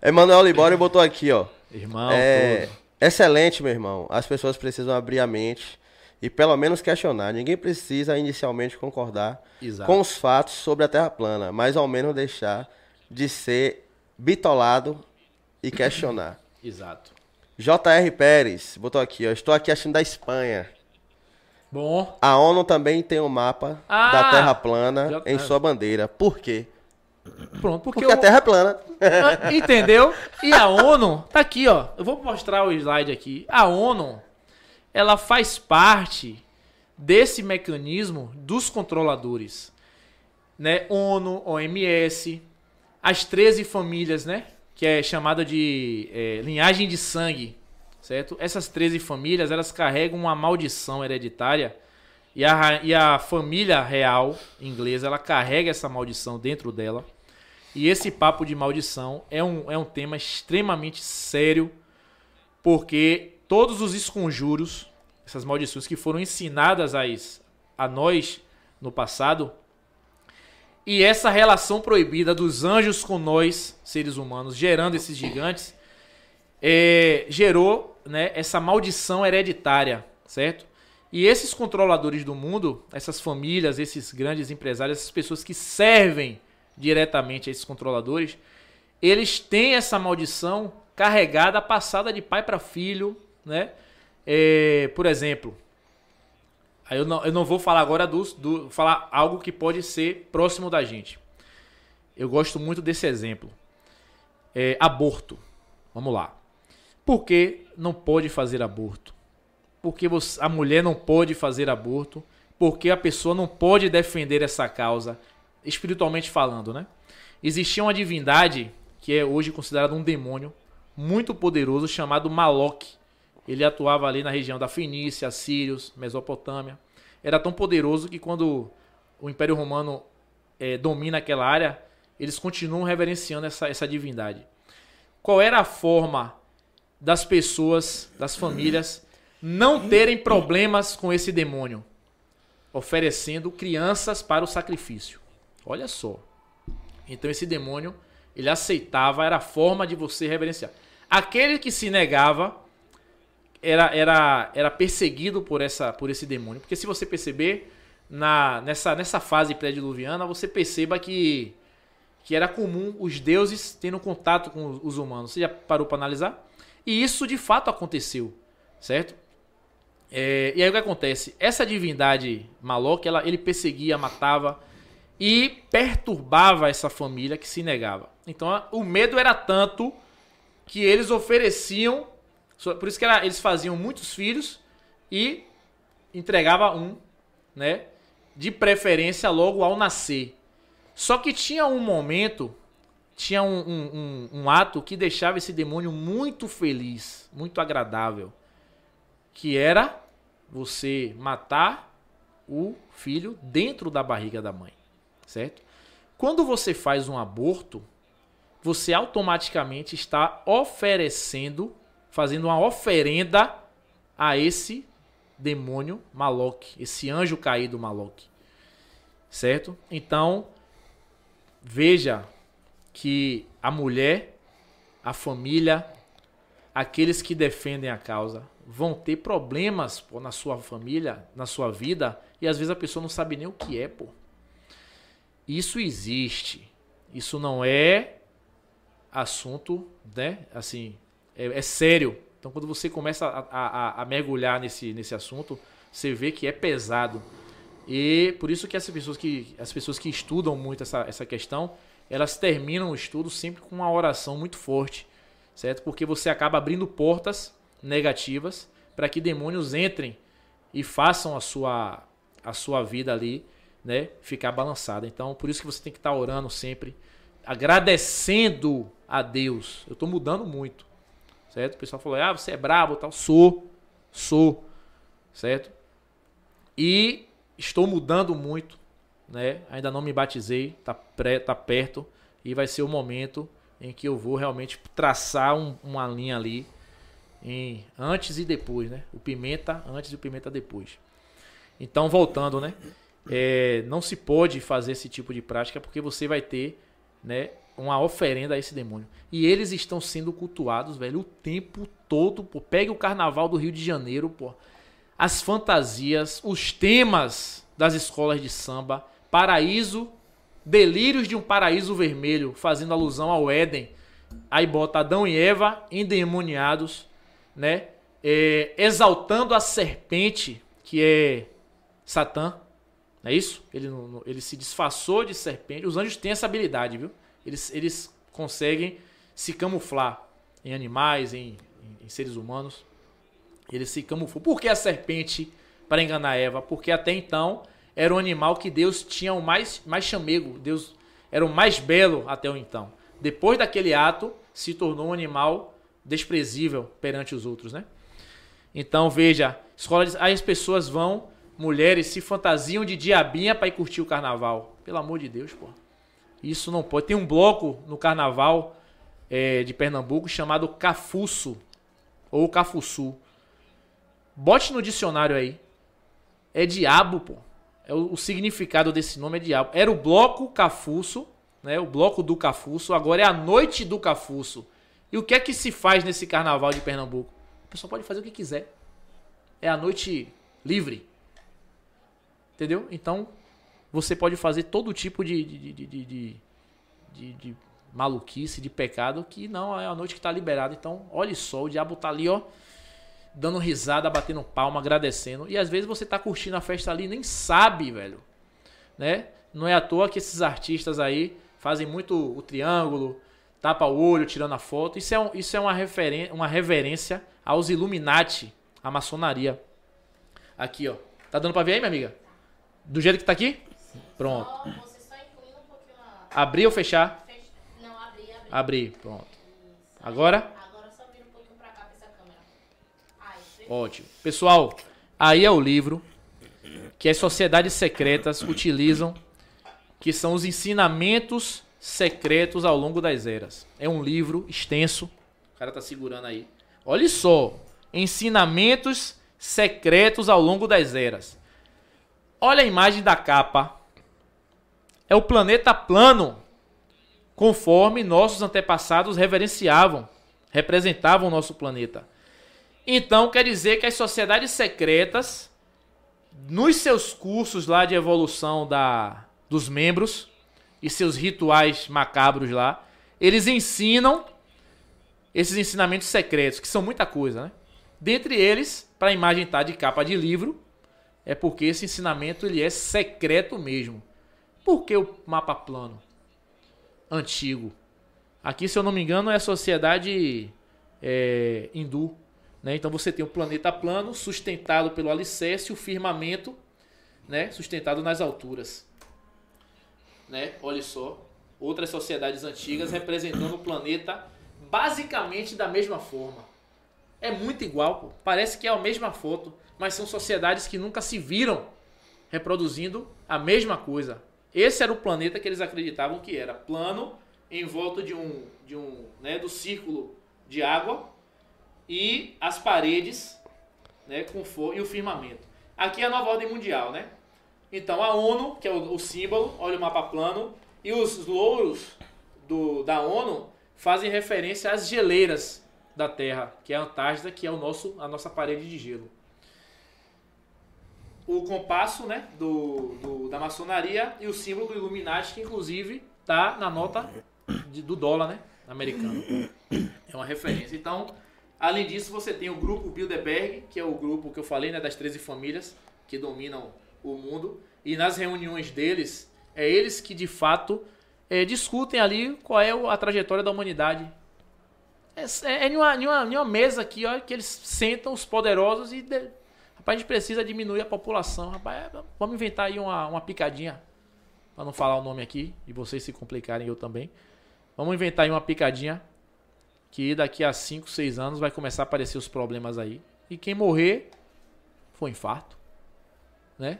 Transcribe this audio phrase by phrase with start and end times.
[0.02, 1.44] Emanuel Libório botou aqui, ó.
[1.70, 2.76] Irmão, É, todo.
[3.00, 4.06] excelente, meu irmão.
[4.08, 5.78] As pessoas precisam abrir a mente
[6.20, 7.32] e pelo menos questionar.
[7.32, 9.86] Ninguém precisa inicialmente concordar Exato.
[9.90, 12.68] com os fatos sobre a Terra plana, mas ao menos deixar
[13.10, 14.98] de ser bitolado
[15.62, 16.38] e questionar.
[16.62, 17.12] Exato.
[17.56, 18.10] J.R.
[18.12, 19.30] Pérez botou aqui, ó.
[19.32, 20.68] Estou aqui assistindo da Espanha.
[21.70, 24.10] Bom, A ONU também tem um mapa Ah!
[24.12, 26.08] da Terra plana Já- em sua bandeira.
[26.08, 26.66] Por quê?
[27.60, 28.78] pronto, porque, Porque a o- Terra é plana.
[29.00, 30.14] Ah, Entendeu?
[30.42, 31.88] E a ONU, tá aqui, ó.
[31.98, 33.44] Eu vou mostrar o slide aqui.
[33.48, 34.20] A ONU,
[34.92, 36.44] ela faz parte
[36.96, 39.72] desse mecanismo dos controladores.
[40.58, 40.86] Né?
[40.88, 42.42] ONU, OMS,
[43.02, 44.46] as 13 famílias, né?
[44.74, 47.56] Que é chamada de é, linhagem de sangue,
[48.00, 48.36] certo?
[48.40, 51.76] Essas 13 famílias, elas carregam uma maldição hereditária
[52.34, 57.04] e a, e a família real inglesa, ela carrega essa maldição dentro dela.
[57.74, 61.70] E esse papo de maldição é um, é um tema extremamente sério,
[62.62, 64.86] porque todos os esconjuros,
[65.26, 67.40] essas maldições que foram ensinadas às,
[67.76, 68.40] a nós
[68.80, 69.50] no passado,
[70.86, 75.74] e essa relação proibida dos anjos com nós, seres humanos, gerando esses gigantes,
[76.62, 80.66] é, gerou né, essa maldição hereditária, certo?
[81.12, 86.40] E esses controladores do mundo, essas famílias, esses grandes empresários, essas pessoas que servem
[86.76, 88.38] diretamente a esses controladores,
[89.00, 93.16] eles têm essa maldição carregada, passada de pai para filho,
[93.48, 93.72] né?
[94.26, 95.56] É, por exemplo,
[96.90, 100.70] eu não, eu não vou falar agora dos, do, falar algo que pode ser próximo
[100.70, 101.18] da gente.
[102.16, 103.50] Eu gosto muito desse exemplo.
[104.54, 105.38] É, aborto.
[105.94, 106.34] Vamos lá.
[107.04, 109.14] Por que não pode fazer aborto?
[109.80, 112.22] Porque você- a mulher não pode fazer aborto?
[112.58, 115.18] Porque a pessoa não pode defender essa causa,
[115.64, 116.86] espiritualmente falando, né?
[117.42, 118.70] Existia uma divindade
[119.00, 120.52] que é hoje considerada um demônio
[120.96, 122.97] muito poderoso chamado Maloc.
[123.48, 126.78] Ele atuava ali na região da Fenícia, Sírios, Mesopotâmia.
[127.24, 128.70] Era tão poderoso que quando
[129.18, 130.02] o Império Romano
[130.60, 131.80] eh, domina aquela área,
[132.20, 134.46] eles continuam reverenciando essa, essa divindade.
[135.22, 136.34] Qual era a forma
[137.00, 139.06] das pessoas, das famílias,
[139.40, 141.82] não terem problemas com esse demônio?
[142.70, 145.20] Oferecendo crianças para o sacrifício.
[145.64, 146.22] Olha só.
[147.08, 147.94] Então esse demônio,
[148.36, 150.70] ele aceitava, era a forma de você reverenciar.
[151.08, 152.67] Aquele que se negava
[153.62, 156.60] era, era, era perseguido por, essa, por esse demônio.
[156.60, 157.72] Porque se você perceber,
[158.08, 161.54] na, nessa, nessa fase pré-diluviana, você perceba que,
[162.24, 165.32] que era comum os deuses tendo contato com os- os humanos.
[165.32, 166.46] Você já parou para analisar?
[166.86, 168.32] E isso de fato aconteceu,
[168.80, 169.14] certo?
[170.10, 171.34] É, e aí o que acontece?
[171.38, 174.58] Essa divindade Maloc, ela, ele perseguia, matava
[175.20, 178.08] e perturbava essa família que se negava.
[178.26, 179.92] Então o medo era tanto
[180.64, 182.06] que eles ofereciam,
[182.62, 184.60] por isso que era- eles faziam muitos filhos
[185.10, 185.44] e
[186.12, 186.96] entregava um,
[187.54, 187.86] né?
[188.36, 190.36] De preferência logo ao nascer.
[190.94, 192.54] Só que tinha um momento,
[193.16, 193.90] tinha um, um-
[194.32, 198.32] um- um ato que deixava esse demônio muito feliz, muito agradável,
[199.32, 200.00] que era
[200.48, 201.94] você matar
[202.48, 204.72] o filho dentro da barriga da mãe,
[205.26, 205.62] certo?
[206.16, 207.82] Quando você faz um aborto,
[208.62, 211.72] você automaticamente está oferecendo,
[212.18, 213.54] fazendo uma oferenda
[214.18, 214.84] a esse
[215.38, 218.22] demônio Maloc, esse anjo caído Maloc.
[219.30, 219.78] Certo?
[219.88, 220.48] Então,
[221.62, 222.26] veja
[222.92, 224.36] que a mulher,
[225.00, 225.86] a família,
[226.74, 232.20] aqueles que defendem a causa vão ter problemas pô, na sua família, na sua vida,
[232.40, 234.08] e às vezes a pessoa não sabe nem o que é, pô.
[235.46, 236.68] Isso existe.
[237.14, 238.16] Isso não é
[239.12, 240.48] assunto, né?
[240.52, 240.98] Assim,
[241.38, 242.18] é, é sério.
[242.40, 245.58] Então, quando você começa a, a- a mergulhar nesse, nesse assunto,
[245.92, 247.22] você vê que é pesado.
[247.86, 251.72] E por isso que as pessoas que, as pessoas que estudam muito essa, essa questão,
[252.10, 255.06] elas terminam o estudo sempre com uma oração muito forte,
[255.54, 255.82] certo?
[255.82, 260.18] Porque você acaba abrindo portas negativas para que demônios entrem
[260.74, 262.02] e façam a sua,
[262.44, 263.44] a sua vida ali,
[263.84, 265.06] né, ficar balançada.
[265.06, 266.94] Então, por isso que você tem que estar orando sempre,
[267.46, 269.84] agradecendo a Deus.
[269.86, 270.84] Eu estou mudando muito,
[271.50, 271.74] certo?
[271.74, 273.12] O pessoal falou, ah, você é brabo, tal.
[273.12, 273.66] Sou,
[274.12, 274.64] sou,
[275.32, 275.70] certo?
[276.76, 278.78] E estou mudando muito,
[279.28, 279.60] né?
[279.70, 282.06] Ainda não me batizei, tá, pré, tá perto
[282.44, 283.48] e vai ser o momento
[283.80, 286.66] em que eu vou realmente traçar um- uma linha ali
[287.42, 289.04] em antes e depois, né?
[289.12, 290.98] O pimenta antes e o pimenta depois.
[291.78, 292.74] Então, voltando, né?
[293.30, 296.80] É, não se pode fazer esse tipo de prática porque você vai ter,
[297.22, 297.50] né?
[297.78, 299.06] Uma oferenda a esse demônio.
[299.30, 302.42] E eles estão sendo cultuados, velho, o tempo todo.
[302.42, 302.60] Pô.
[302.60, 304.52] Pegue o carnaval do Rio de Janeiro, pô.
[305.16, 310.10] As fantasias, os temas das escolas de samba, paraíso,
[310.64, 313.90] delírios de um paraíso vermelho, fazendo alusão ao Éden.
[314.50, 317.08] Aí bota Adão e Eva endemoniados,
[317.54, 317.88] né?
[318.22, 321.46] É, exaltando a serpente, que é
[322.04, 322.54] Satã.
[323.22, 323.62] Não é isso?
[323.72, 323.88] Ele,
[324.26, 325.86] ele se disfarçou de serpente.
[325.86, 327.10] Os anjos têm essa habilidade, viu?
[327.48, 328.98] Eles, eles conseguem
[329.34, 330.22] se camuflar
[330.64, 332.84] em animais, em, em- em seres humanos.
[333.72, 334.42] Eles se camuflam.
[334.42, 335.52] Por que a serpente
[335.88, 336.60] para enganar Eva?
[336.62, 337.62] Porque até então
[337.96, 340.58] era um animal que Deus tinha o mais, mais chamego.
[340.58, 340.94] Deus
[341.32, 342.92] era o mais belo até o então.
[343.20, 347.84] Depois daquele ato, se tornou um animal desprezível perante os outros, né?
[348.74, 350.16] Então veja, escola de...
[350.18, 354.76] aí as pessoas vão, mulheres se fantasiam de diabinha para ir curtir o carnaval.
[354.84, 355.68] Pelo amor de Deus, pô.
[356.42, 357.06] Isso não pode.
[357.06, 358.76] Tem um bloco no carnaval
[359.30, 361.56] eh, de Pernambuco chamado Cafuço
[362.30, 363.16] ou Cafuçu.
[364.34, 365.58] Bote no dicionário aí.
[366.54, 367.34] É diabo, pô.
[367.86, 369.70] É o, o significado desse nome é diabo.
[369.72, 371.26] Era o bloco Cafuço,
[371.62, 371.78] né?
[371.80, 372.94] O bloco do Cafuço.
[372.94, 374.66] Agora é a noite do Cafuço.
[375.10, 377.32] E o que é que se faz nesse carnaval de Pernambuco?
[377.64, 378.72] A pessoa pode fazer o que quiser.
[379.60, 380.32] É a noite
[380.64, 381.06] livre.
[382.54, 382.86] Entendeu?
[382.90, 383.28] Então,
[383.92, 386.04] você pode fazer todo tipo de, de, de,
[387.32, 387.56] de,
[387.92, 390.74] maluquice, de pecado, que não é a noite que está liberada.
[390.74, 392.42] Então, olhe só, o diabo tá ali, ó,
[393.34, 395.48] dando risada, batendo palma, agradecendo.
[395.48, 398.22] E às vezes você tá curtindo a festa ali e nem sabe, velho.
[398.96, 399.26] Né?
[399.52, 403.20] Não é à toa que esses artistas aí fazem muito o triângulo,
[403.60, 404.98] tapa o olho, tirando a foto.
[404.98, 405.74] Isso é, um- isso é uma,
[406.32, 408.52] uma reverência aos Illuminati,
[408.82, 409.60] a maçonaria.
[410.56, 410.96] Aqui, ó.
[411.30, 412.14] Tá dando pra ver aí, minha amiga?
[412.84, 413.60] Do jeito que tá aqui?
[414.16, 414.48] Pronto.
[414.48, 415.96] Só, você só inclina um pouquinho
[416.30, 416.42] a.
[416.42, 417.24] Abrir ou fechar?
[417.26, 417.40] Fecha.
[417.80, 418.48] Não, abrir, abrir.
[418.50, 418.90] Abrir.
[419.02, 419.26] Pronto.
[420.02, 420.52] Agora?
[420.68, 422.38] Agora só vira um pouquinho pra cá pra essa câmera.
[423.20, 423.36] Ai.
[423.68, 424.08] Ótimo.
[424.22, 424.76] Pessoal,
[425.18, 426.02] aí é o livro
[426.98, 429.14] que as sociedades secretas utilizam,
[430.00, 433.66] que são os ensinamentos secretos ao longo das eras.
[433.78, 435.06] É um livro extenso.
[435.54, 436.46] O cara tá segurando aí.
[436.84, 437.54] Olha só,
[437.92, 441.38] ensinamentos secretos ao longo das eras.
[442.40, 443.77] Olha a imagem da capa.
[445.08, 446.42] É o planeta plano,
[447.34, 450.08] conforme nossos antepassados reverenciavam,
[450.50, 452.06] representavam o nosso planeta.
[452.86, 455.50] Então quer dizer que as sociedades secretas,
[456.48, 460.28] nos seus cursos lá de evolução da, dos membros
[460.82, 462.84] e seus rituais macabros lá,
[463.20, 464.24] eles ensinam
[465.34, 467.52] esses ensinamentos secretos, que são muita coisa, né?
[468.00, 470.60] Dentre eles, para a imagem estar de capa de livro,
[471.26, 474.02] é porque esse ensinamento ele é secreto mesmo.
[474.68, 475.98] Por que o mapa plano?
[477.10, 477.72] Antigo.
[478.44, 480.52] Aqui, se eu não me engano, é a sociedade
[481.02, 482.14] é, hindu.
[482.62, 482.76] Né?
[482.76, 486.54] Então você tem o planeta plano, sustentado pelo alicerce, o firmamento,
[487.26, 487.50] né?
[487.50, 488.86] sustentado nas alturas.
[490.28, 490.52] Né?
[490.62, 491.18] Olha só.
[491.58, 494.26] Outras sociedades antigas representando o planeta
[494.70, 496.44] basicamente da mesma forma.
[497.22, 498.08] É muito igual, pô.
[498.22, 501.68] parece que é a mesma foto, mas são sociedades que nunca se viram
[502.28, 504.27] reproduzindo a mesma coisa.
[504.54, 507.18] Esse era o planeta que eles acreditavam que era plano
[507.50, 510.14] em volta de um, de um, né, do círculo
[510.48, 511.08] de água
[511.88, 513.38] e as paredes,
[514.06, 515.46] né, com fogo e o firmamento.
[515.76, 517.08] Aqui é a nova ordem mundial, né?
[517.70, 521.96] Então a ONU, que é o, o símbolo, olha o mapa plano, e os louros
[522.46, 527.50] do, da ONU fazem referência às geleiras da Terra, que é a Antártida, que é
[527.50, 529.10] o nosso, a nossa parede de gelo.
[531.28, 536.56] O compasso né, do, do- da maçonaria e o símbolo do Illuminati, que inclusive está
[536.56, 537.08] na nota
[537.70, 539.22] de- do dólar né, americano.
[539.70, 540.74] É uma referência.
[540.74, 541.14] Então,
[541.60, 544.80] além disso, você tem o grupo Bilderberg, que é o grupo que eu falei, né,
[544.80, 545.76] das 13 famílias
[546.08, 546.72] que dominam
[547.04, 547.60] o mundo.
[547.84, 550.82] E nas reuniões deles, é eles que de fato
[551.28, 554.10] eh, discutem ali qual é a trajetória da humanidade.
[555.14, 558.14] É, é, é em, uma, em uma- em uma mesa aqui, ó, que eles sentam
[558.14, 559.02] os poderosos e.
[559.02, 559.36] de-
[559.88, 561.50] rapaz, a gente precisa diminuir a população.
[561.50, 563.80] Rapaz, é, vamos inventar aí uma, uma picadinha.
[564.54, 567.10] Pra não falar o nome aqui e vocês se complicarem, eu também.
[567.76, 569.00] Vamos inventar aí uma picadinha
[569.90, 573.00] que daqui a 5, 6 anos vai começar a aparecer os problemas aí.
[573.30, 574.10] E quem morrer
[574.94, 575.56] foi infarto,
[576.58, 576.78] né?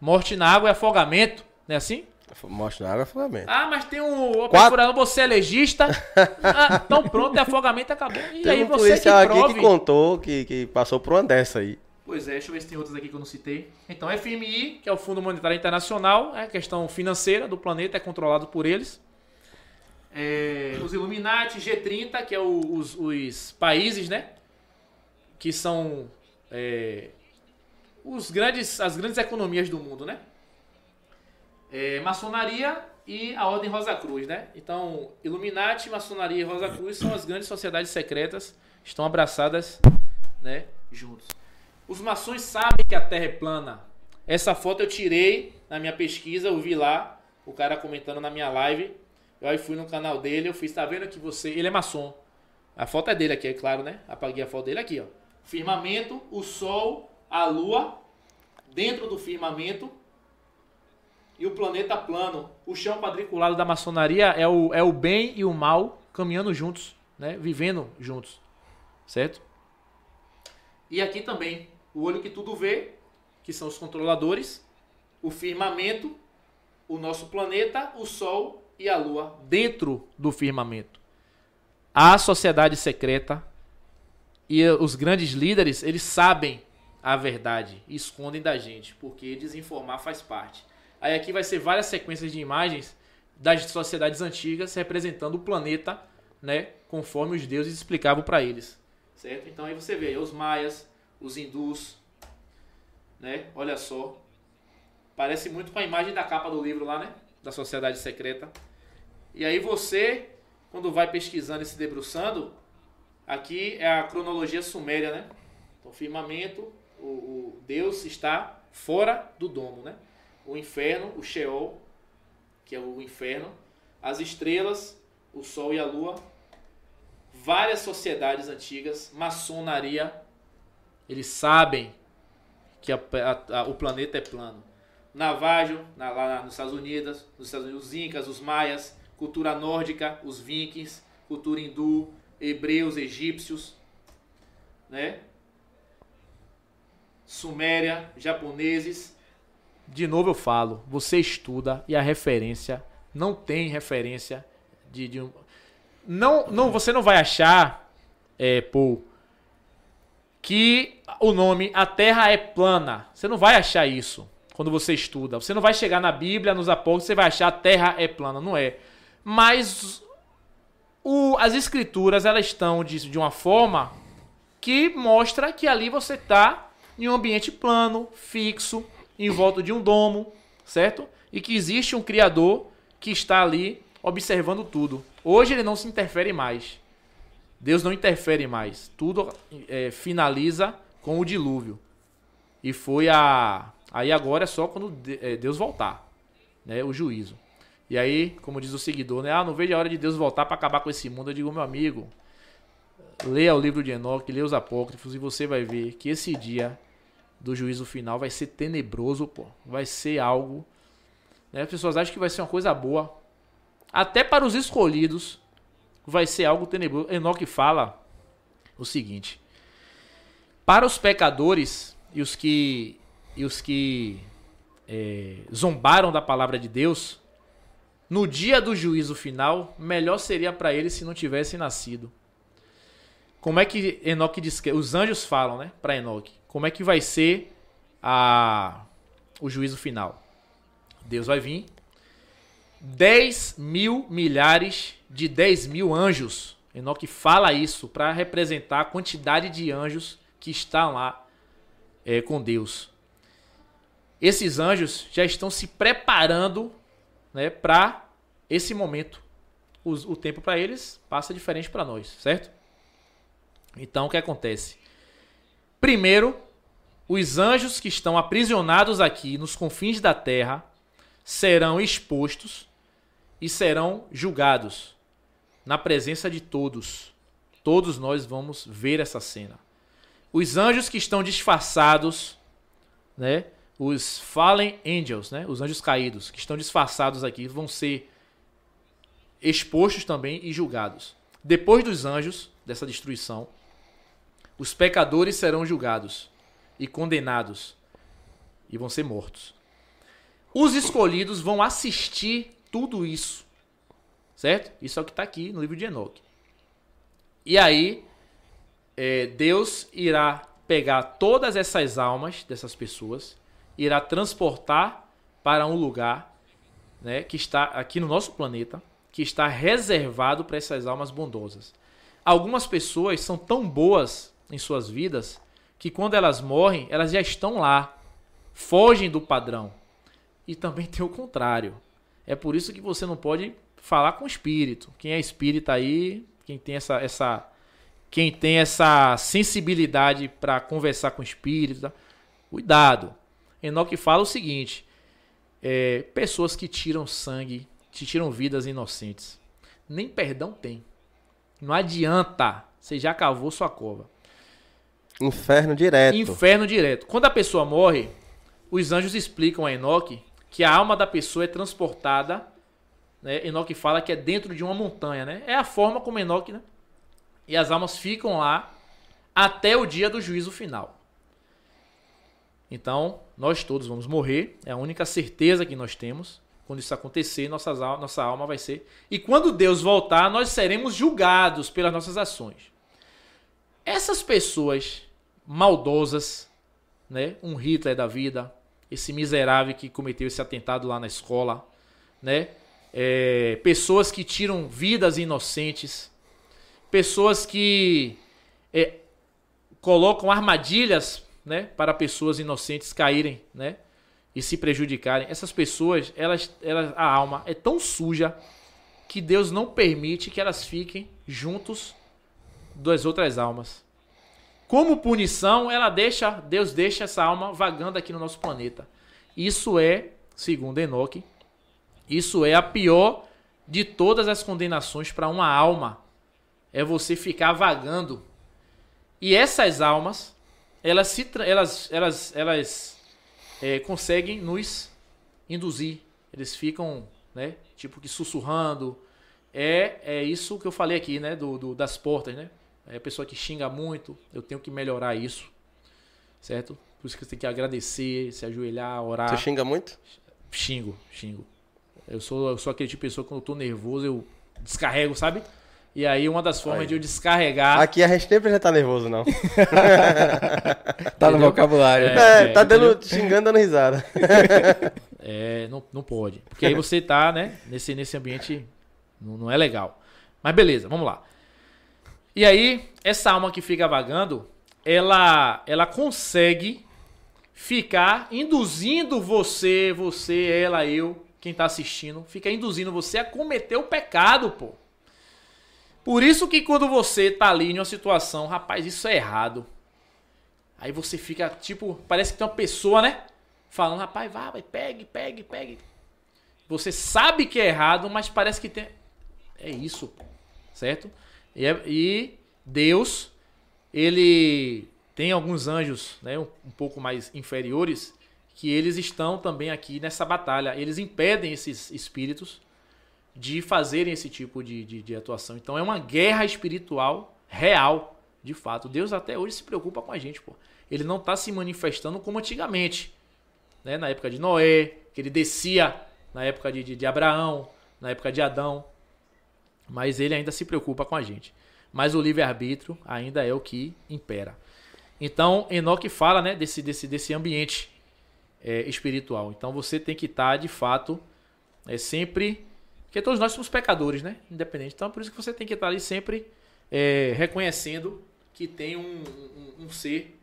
[0.00, 2.04] Morte na água é afogamento, não é assim?
[2.44, 3.46] Mostra na água afogamento.
[3.48, 5.86] Ah, mas tem um Quatro- você é legista.
[6.42, 8.22] ah, então pronto, é afogamento acabou.
[8.32, 9.54] E Tem aí um você que policial aqui prove.
[9.54, 11.78] que contou que, que passou por uma dessa aí.
[12.10, 13.70] Pois é, deixa eu ver se tem outras aqui que eu não citei.
[13.88, 18.00] Então, FMI, que é o Fundo Monetário Internacional, é a questão financeira do planeta, é
[18.00, 19.00] controlado por eles.
[20.12, 24.30] É, os Illuminati, G30, que é o- os, os países, né?
[25.38, 26.10] Que são
[26.50, 27.10] é,
[28.04, 30.18] os grandes, as grandes economias do mundo, né?
[31.70, 34.48] É, maçonaria e a Ordem Rosa Cruz, né?
[34.56, 38.52] Então, Illuminati, maçonaria e Rosa Cruz são as grandes sociedades secretas,
[38.84, 39.80] estão abraçadas,
[40.42, 41.28] né, juntos.
[41.90, 43.82] Os maçons sabem que a Terra é plana.
[44.24, 48.48] Essa foto eu tirei na minha pesquisa, eu vi lá o cara comentando na minha
[48.48, 48.94] live.
[49.40, 52.16] Eu aí fui no canal dele, eu fiz, tá vendo que você, ele é maçom.
[52.76, 53.98] A foto é dele aqui, é claro, né?
[54.06, 55.06] Apaguei a foto dele aqui, ó.
[55.42, 57.98] Firmamento, o sol, a lua,
[58.72, 59.90] dentro do firmamento,
[61.40, 62.52] e o planeta plano.
[62.64, 66.94] O chão quadriculado da maçonaria é o, é o bem e o mal caminhando juntos,
[67.18, 67.36] né?
[67.36, 68.40] Vivendo juntos.
[69.08, 69.42] Certo?
[70.88, 72.92] E aqui também, o olho que tudo vê,
[73.42, 74.64] que são os controladores,
[75.22, 76.16] o firmamento,
[76.88, 81.00] o nosso planeta, o sol e a lua dentro do firmamento.
[81.94, 83.44] A sociedade secreta
[84.48, 86.62] e os grandes líderes, eles sabem
[87.02, 90.64] a verdade escondem da gente, porque desinformar faz parte.
[91.00, 92.96] Aí aqui vai ser várias sequências de imagens
[93.36, 96.00] das sociedades antigas representando o planeta,
[96.42, 98.78] né, conforme os deuses explicavam para eles.
[99.14, 99.48] Certo?
[99.48, 100.89] Então aí você vê aí os maias,
[101.20, 101.96] os hindus,
[103.18, 103.46] né?
[103.54, 104.18] Olha só.
[105.14, 107.14] Parece muito com a imagem da capa do livro lá, né?
[107.42, 108.50] Da sociedade secreta.
[109.34, 110.30] E aí você,
[110.70, 112.54] quando vai pesquisando e se debruçando,
[113.26, 115.28] aqui é a cronologia suméria, né?
[115.78, 119.94] Então, firmamento, o, o Deus está fora do domo, né?
[120.46, 121.80] O inferno, o Sheol,
[122.64, 123.52] que é o inferno,
[124.02, 124.98] as estrelas,
[125.32, 126.16] o sol e a lua,
[127.32, 130.19] várias sociedades antigas, maçonaria,
[131.10, 131.92] eles sabem
[132.80, 134.62] que a- a- a- o planeta é plano.
[135.12, 140.18] Navajo, na- lá nos Estados Unidos, nos Estados Unidos, os Incas, os Maias, cultura nórdica,
[140.24, 142.08] os Vikings, cultura hindu,
[142.40, 143.74] hebreus, egípcios,
[144.88, 145.18] né?
[147.26, 149.14] Suméria, japoneses.
[149.86, 152.82] De novo eu falo, você estuda e a referência
[153.12, 154.44] não tem referência
[154.90, 155.30] de, de um,
[156.06, 157.92] não, não, você não vai achar,
[158.38, 159.04] é, Paul,
[160.42, 163.06] que o nome A Terra é plana.
[163.14, 165.40] Você não vai achar isso quando você estuda.
[165.40, 168.40] Você não vai chegar na Bíblia, nos apóstolos, você vai achar a Terra é plana.
[168.40, 168.76] Não é.
[169.24, 170.02] Mas
[171.04, 173.92] o- as escrituras elas estão de, de uma forma
[174.60, 178.84] que mostra que ali você está em um ambiente plano, fixo,
[179.18, 180.32] em volta de um domo,
[180.64, 181.06] certo?
[181.32, 182.66] E que existe um Criador
[182.98, 185.04] que está ali observando tudo.
[185.22, 186.79] Hoje ele não se interfere mais.
[187.60, 188.90] Deus não interfere mais.
[188.96, 189.32] Tudo
[189.68, 191.78] é, finaliza com o dilúvio.
[192.64, 193.70] E foi a.
[193.92, 196.08] Aí agora é só quando é, Deus voltar.
[196.64, 197.36] Né, o juízo.
[197.88, 199.32] E aí, como diz o seguidor, né?
[199.32, 201.30] Ah, não vejo a hora de Deus voltar para acabar com esse mundo.
[201.30, 202.06] Eu digo, meu amigo,
[203.24, 206.78] leia o livro de Enoque, leia os apócrifos e você vai ver que esse dia
[207.40, 209.46] do juízo final vai ser tenebroso, pô.
[209.66, 210.64] Vai ser algo.
[211.52, 211.62] Né?
[211.62, 213.12] As pessoas acham que vai ser uma coisa boa.
[213.92, 215.39] Até para os escolhidos
[216.10, 217.10] vai ser algo tenebroso.
[217.10, 218.04] Enoque fala
[218.76, 219.40] o seguinte:
[220.66, 222.98] para os pecadores e os que
[223.36, 224.20] e os que
[224.88, 227.20] é, zombaram da palavra de Deus,
[228.08, 232.12] no dia do juízo final, melhor seria para eles se não tivessem nascido.
[233.40, 236.32] Como é que Enoque diz que os anjos falam, né, para Enoque?
[236.46, 237.52] Como é que vai ser
[238.02, 238.84] a
[239.40, 240.22] o juízo final?
[241.06, 241.66] Deus vai vir
[242.80, 249.72] 10 mil milhares de 10 mil anjos Enoque fala isso para representar a quantidade de
[249.72, 251.26] anjos que estão lá
[252.04, 252.90] é, com Deus.
[254.20, 256.72] Esses anjos já estão se preparando
[257.34, 258.08] né, para
[258.48, 259.22] esse momento.
[259.84, 262.50] O, o tempo para eles passa diferente para nós, certo?
[263.76, 264.76] Então o que acontece?
[265.80, 266.38] Primeiro,
[267.08, 270.64] os anjos que estão aprisionados aqui nos confins da terra
[271.24, 272.68] serão expostos
[273.40, 274.99] e serão julgados
[275.64, 277.12] na presença de todos.
[277.62, 279.58] Todos nós vamos ver essa cena.
[280.32, 282.38] Os anjos que estão disfarçados,
[283.16, 283.46] né?
[283.78, 285.44] Os fallen angels, né?
[285.48, 288.10] Os anjos caídos que estão disfarçados aqui vão ser
[289.40, 291.16] expostos também e julgados.
[291.42, 293.48] Depois dos anjos dessa destruição,
[294.58, 296.30] os pecadores serão julgados
[296.78, 297.74] e condenados
[298.68, 299.54] e vão ser mortos.
[300.52, 303.44] Os escolhidos vão assistir tudo isso.
[304.40, 304.72] Certo?
[304.80, 306.22] Isso é o que está aqui no livro de Enoque.
[307.44, 308.02] E aí,
[308.96, 313.36] é, Deus irá pegar todas essas almas dessas pessoas,
[313.76, 315.06] irá transportar
[315.42, 316.34] para um lugar
[317.02, 321.74] né, que está aqui no nosso planeta, que está reservado para essas almas bondosas.
[322.24, 325.38] Algumas pessoas são tão boas em suas vidas
[325.78, 327.94] que quando elas morrem, elas já estão lá,
[328.54, 329.70] fogem do padrão.
[330.48, 331.74] E também tem o contrário.
[332.30, 334.94] É por isso que você não pode falar com o espírito.
[334.96, 337.44] Quem é espírita aí, quem tem essa, essa
[338.08, 341.92] quem tem essa sensibilidade para conversar com o espírito, tá?
[342.48, 343.12] cuidado.
[343.60, 344.86] Enoque fala o seguinte:
[345.60, 349.36] é, pessoas que tiram sangue, que tiram vidas inocentes,
[349.88, 350.84] nem perdão tem.
[351.60, 352.64] Não adianta.
[352.80, 354.08] Você já cavou sua cova.
[355.20, 356.16] Inferno direto.
[356.16, 357.06] Inferno direto.
[357.06, 358.08] Quando a pessoa morre,
[358.70, 362.46] os anjos explicam a Enoque que a alma da pessoa é transportada
[363.22, 363.46] né?
[363.46, 365.42] Enoque fala que é dentro de uma montanha, né?
[365.46, 366.62] É a forma como Enoque, né?
[367.46, 368.72] E as almas ficam lá
[369.34, 370.98] até o dia do juízo final.
[372.70, 376.40] Então, nós todos vamos morrer, é a única certeza que nós temos.
[376.66, 378.88] Quando isso acontecer, nossas, nossa alma vai ser.
[379.10, 382.72] E quando Deus voltar, nós seremos julgados pelas nossas ações.
[383.84, 385.02] Essas pessoas
[385.44, 386.48] maldosas,
[387.08, 387.34] né?
[387.42, 388.54] Um Hitler da vida,
[388.90, 391.66] esse miserável que cometeu esse atentado lá na escola,
[392.22, 392.48] né?
[392.92, 396.10] é, pessoas que tiram vidas inocentes,
[396.90, 398.18] pessoas que
[398.72, 398.94] é,
[399.80, 403.76] colocam armadilhas né, para pessoas inocentes caírem né,
[404.34, 405.26] e se prejudicarem.
[405.30, 408.36] Essas pessoas, elas, elas, a alma é tão suja
[409.08, 411.94] que Deus não permite que elas fiquem juntos
[412.74, 413.84] das outras almas.
[414.70, 418.88] Como punição, ela deixa, Deus deixa essa alma vagando aqui no nosso planeta.
[419.36, 421.24] Isso é, segundo Enoque,
[422.08, 423.26] isso é a pior
[423.66, 425.98] de todas as condenações para uma alma.
[426.72, 428.22] É você ficar vagando.
[429.20, 430.36] E essas almas,
[430.84, 432.96] elas se elas elas elas
[433.60, 434.88] é, conseguem nos
[435.48, 435.98] induzir.
[436.32, 438.96] Eles ficam, né, tipo que sussurrando.
[439.52, 442.50] É é isso que eu falei aqui, né, do, do das portas, né?
[442.88, 445.50] É a pessoa que xinga muito, eu tenho que melhorar isso.
[446.40, 446.76] Certo?
[447.00, 449.30] Por isso que você tem que agradecer, se ajoelhar, orar.
[449.30, 449.98] Você xinga muito?
[450.50, 451.46] Xingo, xingo.
[452.08, 454.26] Eu sou, eu sou aquele tipo de pessoa que quando eu tô nervoso, eu
[454.62, 455.42] descarrego, sabe?
[455.94, 456.86] E aí uma das formas Aí.
[456.86, 457.80] de eu descarregar.
[457.80, 459.24] Aqui a gente nem precisa estar nervoso, não.
[461.18, 462.06] Tá no vocabulário.
[462.06, 462.44] É.
[462.44, 464.04] É, tá dando, xingando, dando risada.
[465.22, 466.42] É, não, não pode.
[466.48, 468.64] Porque aí você tá, né, nesse, nesse ambiente.
[469.20, 470.00] Não, não é legal.
[470.42, 471.22] Mas beleza, vamos lá.
[472.34, 474.48] E aí, essa alma que fica vagando,
[474.84, 476.86] ela, ela consegue
[477.52, 483.82] ficar induzindo você, você, ela, eu, quem tá assistindo, fica induzindo você a cometer o
[483.82, 484.72] pecado, pô.
[486.04, 489.66] Por isso que quando você tá ali em uma situação, rapaz, isso é errado.
[490.78, 493.24] Aí você fica, tipo, parece que tem uma pessoa, né?
[493.68, 495.78] Falando, rapaz, vai, vai, pegue, pegue, pegue.
[496.66, 498.88] Você sabe que é errado, mas parece que tem.
[499.58, 500.10] É isso,
[500.72, 501.10] certo?
[501.54, 503.30] E, é- e Deus,
[503.92, 508.14] ele tem alguns anjos, né, um, um pouco mais inferiores,
[508.54, 510.76] que eles estão também aqui nessa batalha.
[510.76, 512.60] Eles impedem esses espíritos
[513.34, 515.56] de fazerem esse tipo de, de, de atuação.
[515.56, 518.88] Então é uma guerra espiritual real, de fato.
[518.88, 520.54] Deus até hoje se preocupa com a gente, pô.
[520.90, 523.14] Ele não está se manifestando como antigamente,
[523.84, 523.96] né?
[523.96, 525.94] Na época de Noé, que ele descia
[526.34, 527.68] na época de, de, de Abraão,
[528.00, 528.84] na época de Adão.
[529.90, 531.52] Mas ele ainda se preocupa com a gente.
[531.92, 534.56] Mas o livre-arbítrio ainda é o que impera.
[535.20, 537.90] Então, Enoque fala né, desse, desse, desse ambiente
[538.64, 539.50] é, espiritual.
[539.50, 541.20] Então, você tem que estar, de fato,
[541.86, 542.64] é, sempre...
[543.06, 544.36] Porque todos nós somos pecadores, né?
[544.48, 544.94] Independente.
[544.94, 546.46] Então, por isso que você tem que estar ali sempre
[546.92, 548.22] é, reconhecendo
[548.54, 549.24] que tem um,
[549.80, 550.38] um- um ser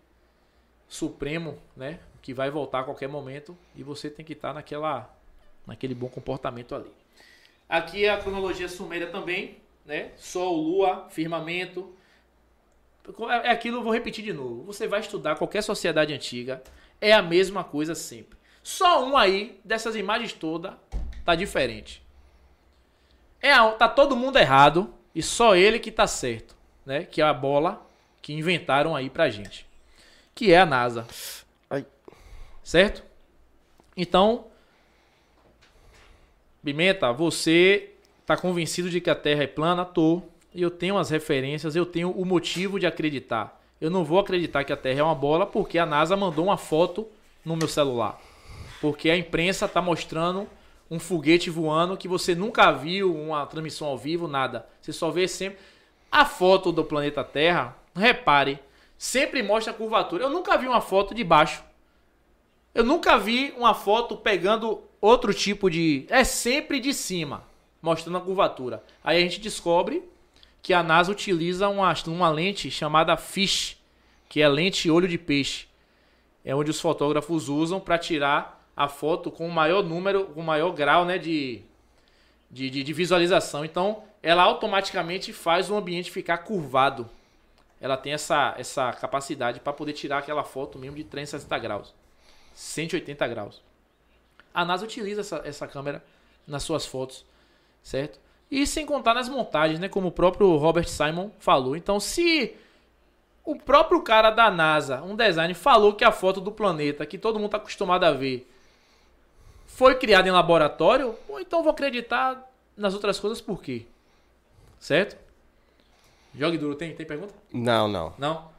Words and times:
supremo, 0.88 1.58
né? 1.76 2.00
Que 2.22 2.34
vai 2.34 2.50
voltar 2.50 2.82
a 2.82 2.84
qualquer 2.84 3.08
momento 3.08 3.58
e 3.76 3.84
você 3.84 4.10
tem 4.10 4.26
que 4.26 4.34
estar 4.34 4.54
naquela, 4.54 5.10
naquele 5.66 5.96
bom 5.96 6.10
comportamento 6.10 6.76
ali. 6.76 6.92
Aqui 7.70 8.06
é 8.06 8.10
a 8.10 8.18
cronologia 8.18 8.70
suméria 8.70 9.08
também, 9.08 9.58
né? 9.86 10.12
Sol, 10.16 10.56
lua, 10.56 11.08
firmamento. 11.10 11.94
É 13.30 13.48
é 13.48 13.52
aquilo, 13.52 13.78
eu 13.78 13.84
vou 13.84 13.94
repetir 13.94 14.24
de 14.24 14.34
novo. 14.34 14.64
Você 14.64 14.88
vai 14.88 15.00
estudar 15.00 15.36
qualquer 15.36 15.62
sociedade 15.62 16.14
antiga, 16.14 16.62
é 17.00 17.14
a 17.14 17.22
mesma 17.22 17.64
coisa 17.64 17.96
sempre. 17.96 18.38
Só 18.64 19.06
um 19.06 19.16
aí, 19.16 19.60
dessas 19.64 19.96
imagens 19.96 20.34
todas, 20.34 20.74
tá 21.24 21.36
diferente. 21.36 22.04
É 23.42 23.54
tá 23.74 23.88
todo 23.88 24.16
mundo 24.16 24.38
errado 24.38 24.94
e 25.16 25.24
só 25.24 25.56
ele 25.56 25.80
que 25.80 25.92
tá 25.92 26.06
certo, 26.06 26.56
né? 26.86 27.04
Que 27.06 27.22
é 27.22 27.26
a 27.26 27.34
bola 27.34 27.86
que 28.22 28.34
inventaram 28.34 28.96
aí 28.96 29.10
pra 29.10 29.30
gente. 29.30 29.66
Que 30.36 30.52
é 30.52 30.60
a 30.60 30.66
NASA. 30.66 31.08
Ai. 31.70 31.86
Certo? 32.62 33.04
Então, 33.96 34.47
Pimenta, 36.68 37.14
você 37.14 37.92
tá 38.26 38.36
convencido 38.36 38.90
de 38.90 39.00
que 39.00 39.10
a 39.10 39.16
Terra 39.16 39.44
é 39.44 39.48
plana? 39.48 39.86
Tô. 39.86 40.22
Eu 40.54 40.70
tenho 40.70 40.98
as 40.98 41.10
referências, 41.10 41.78
eu 41.78 41.86
tenho 41.86 42.12
o 42.12 42.26
motivo 42.26 42.78
de 42.78 42.86
acreditar. 42.86 43.58
Eu 43.80 43.90
não 43.90 44.04
vou 44.04 44.20
acreditar 44.20 44.66
que 44.66 44.74
a 44.74 44.76
Terra 44.76 45.00
é 45.00 45.04
uma 45.04 45.16
bola 45.16 45.46
porque 45.46 45.80
a 45.80 45.86
NASA 45.86 46.18
mandou 46.18 46.44
uma 46.44 46.58
foto 46.58 47.08
no 47.46 47.56
meu 47.56 47.70
celular. 47.70 48.20
Porque 48.82 49.10
a 49.10 49.16
imprensa 49.16 49.66
tá 49.66 49.82
mostrando 49.82 50.46
um 50.92 51.00
foguete 51.00 51.50
voando 51.50 51.96
que 51.96 52.06
você 52.06 52.36
nunca 52.36 52.70
viu, 52.74 53.16
uma 53.16 53.46
transmissão 53.46 53.88
ao 53.88 53.98
vivo, 53.98 54.28
nada. 54.28 54.68
Você 54.82 54.92
só 54.92 55.10
vê 55.10 55.26
sempre. 55.26 55.60
A 56.12 56.26
foto 56.26 56.74
do 56.74 56.84
planeta 56.84 57.24
Terra, 57.24 57.78
repare, 57.96 58.60
sempre 58.98 59.42
mostra 59.42 59.72
a 59.72 59.74
curvatura. 59.74 60.26
Eu 60.26 60.30
nunca 60.30 60.58
vi 60.58 60.68
uma 60.68 60.82
foto 60.82 61.16
de 61.16 61.24
baixo. 61.24 61.64
Eu 62.76 62.84
nunca 62.84 63.18
vi 63.18 63.54
uma 63.58 63.74
foto 63.74 64.18
pegando 64.18 64.84
outro 65.02 65.34
tipo 65.34 65.70
de. 65.70 66.06
É 66.10 66.24
sempre 66.24 66.80
de 66.80 66.94
cima, 66.94 67.44
mostrando 67.82 68.18
a 68.18 68.22
curvatura. 68.22 68.84
Aí 69.04 69.18
a 69.18 69.22
gente 69.22 69.40
descobre 69.40 70.04
que 70.62 70.74
a 70.74 70.84
NASA 70.84 71.12
utiliza 71.12 71.70
uma, 71.70 71.94
uma 72.08 72.30
lente 72.30 72.70
chamada 72.70 73.16
FISH, 73.16 73.78
que 74.28 74.42
é 74.42 74.48
lente 74.48 74.90
olho 74.90 75.08
de 75.08 75.18
peixe. 75.18 75.68
É 76.44 76.56
onde 76.56 76.72
os 76.72 76.80
fotógrafos 76.80 77.50
usam 77.50 77.80
para 77.80 77.98
tirar 77.98 78.66
a 78.76 78.88
foto 78.88 79.32
com 79.32 79.48
o 79.48 79.52
maior 79.52 79.84
número, 79.84 80.26
com 80.26 80.42
o 80.42 80.44
maior 80.44 80.72
grau 80.72 81.04
né, 81.06 81.18
de, 81.18 81.62
de, 82.50 82.70
de, 82.70 82.84
de 82.84 82.94
visualização. 82.94 83.66
Então, 83.66 84.04
ela 84.22 84.44
automaticamente 84.44 85.34
faz 85.34 85.70
o 85.70 85.76
ambiente 85.76 86.12
ficar 86.12 86.40
curvado. 86.40 87.10
Ela 87.80 87.98
tem 87.98 88.14
essa, 88.14 88.56
essa 88.58 88.92
capacidade 88.94 89.60
para 89.60 89.74
poder 89.74 89.94
tirar 89.94 90.20
aquela 90.20 90.44
foto 90.44 90.78
mesmo 90.78 90.96
de 90.96 91.04
360 91.04 91.60
graus. 91.60 91.94
180 92.54 93.28
graus. 93.28 93.62
A 94.58 94.66
NASA 94.66 94.86
utiliza 94.86 95.22
essa, 95.22 95.42
essa 95.46 95.68
câmera 95.68 96.04
nas 96.48 96.64
suas 96.64 96.84
fotos, 96.84 97.24
certo? 97.84 98.20
E 98.50 98.66
sem 98.66 98.88
contar 98.88 99.14
nas 99.14 99.30
montagens, 99.30 99.80
né? 99.80 99.88
Como 99.88 100.08
o 100.08 100.12
próprio 100.12 100.56
Robert 100.56 100.88
Simon 100.88 101.30
falou. 101.38 101.76
Então, 101.76 102.00
se 102.00 102.56
o 103.46 103.56
próprio 103.56 104.02
cara 104.02 104.32
da 104.32 104.50
NASA, 104.50 105.04
um 105.04 105.16
design, 105.16 105.54
falou 105.54 105.94
que 105.94 106.04
a 106.04 106.12
foto 106.12 106.42
do 106.42 106.52
planeta, 106.52 107.06
que 107.06 107.20
todo 107.20 107.36
mundo 107.36 107.50
está 107.50 107.58
acostumado 107.58 108.04
a 108.06 108.12
ver, 108.12 108.52
foi 109.68 109.94
criada 109.94 110.28
em 110.28 110.32
laboratório, 110.32 111.16
ou 111.30 111.40
então 111.40 111.62
vou 111.62 111.72
acreditar 111.72 112.52
nas 112.76 112.96
outras 112.96 113.20
coisas 113.20 113.40
por 113.40 113.62
quê? 113.62 113.86
Certo? 114.80 115.16
Jogue 116.34 116.58
duro, 116.58 116.74
tem, 116.74 116.96
tem 116.96 117.06
pergunta? 117.06 117.36
Não, 117.54 117.88
não. 117.88 118.12
Não? 118.18 118.50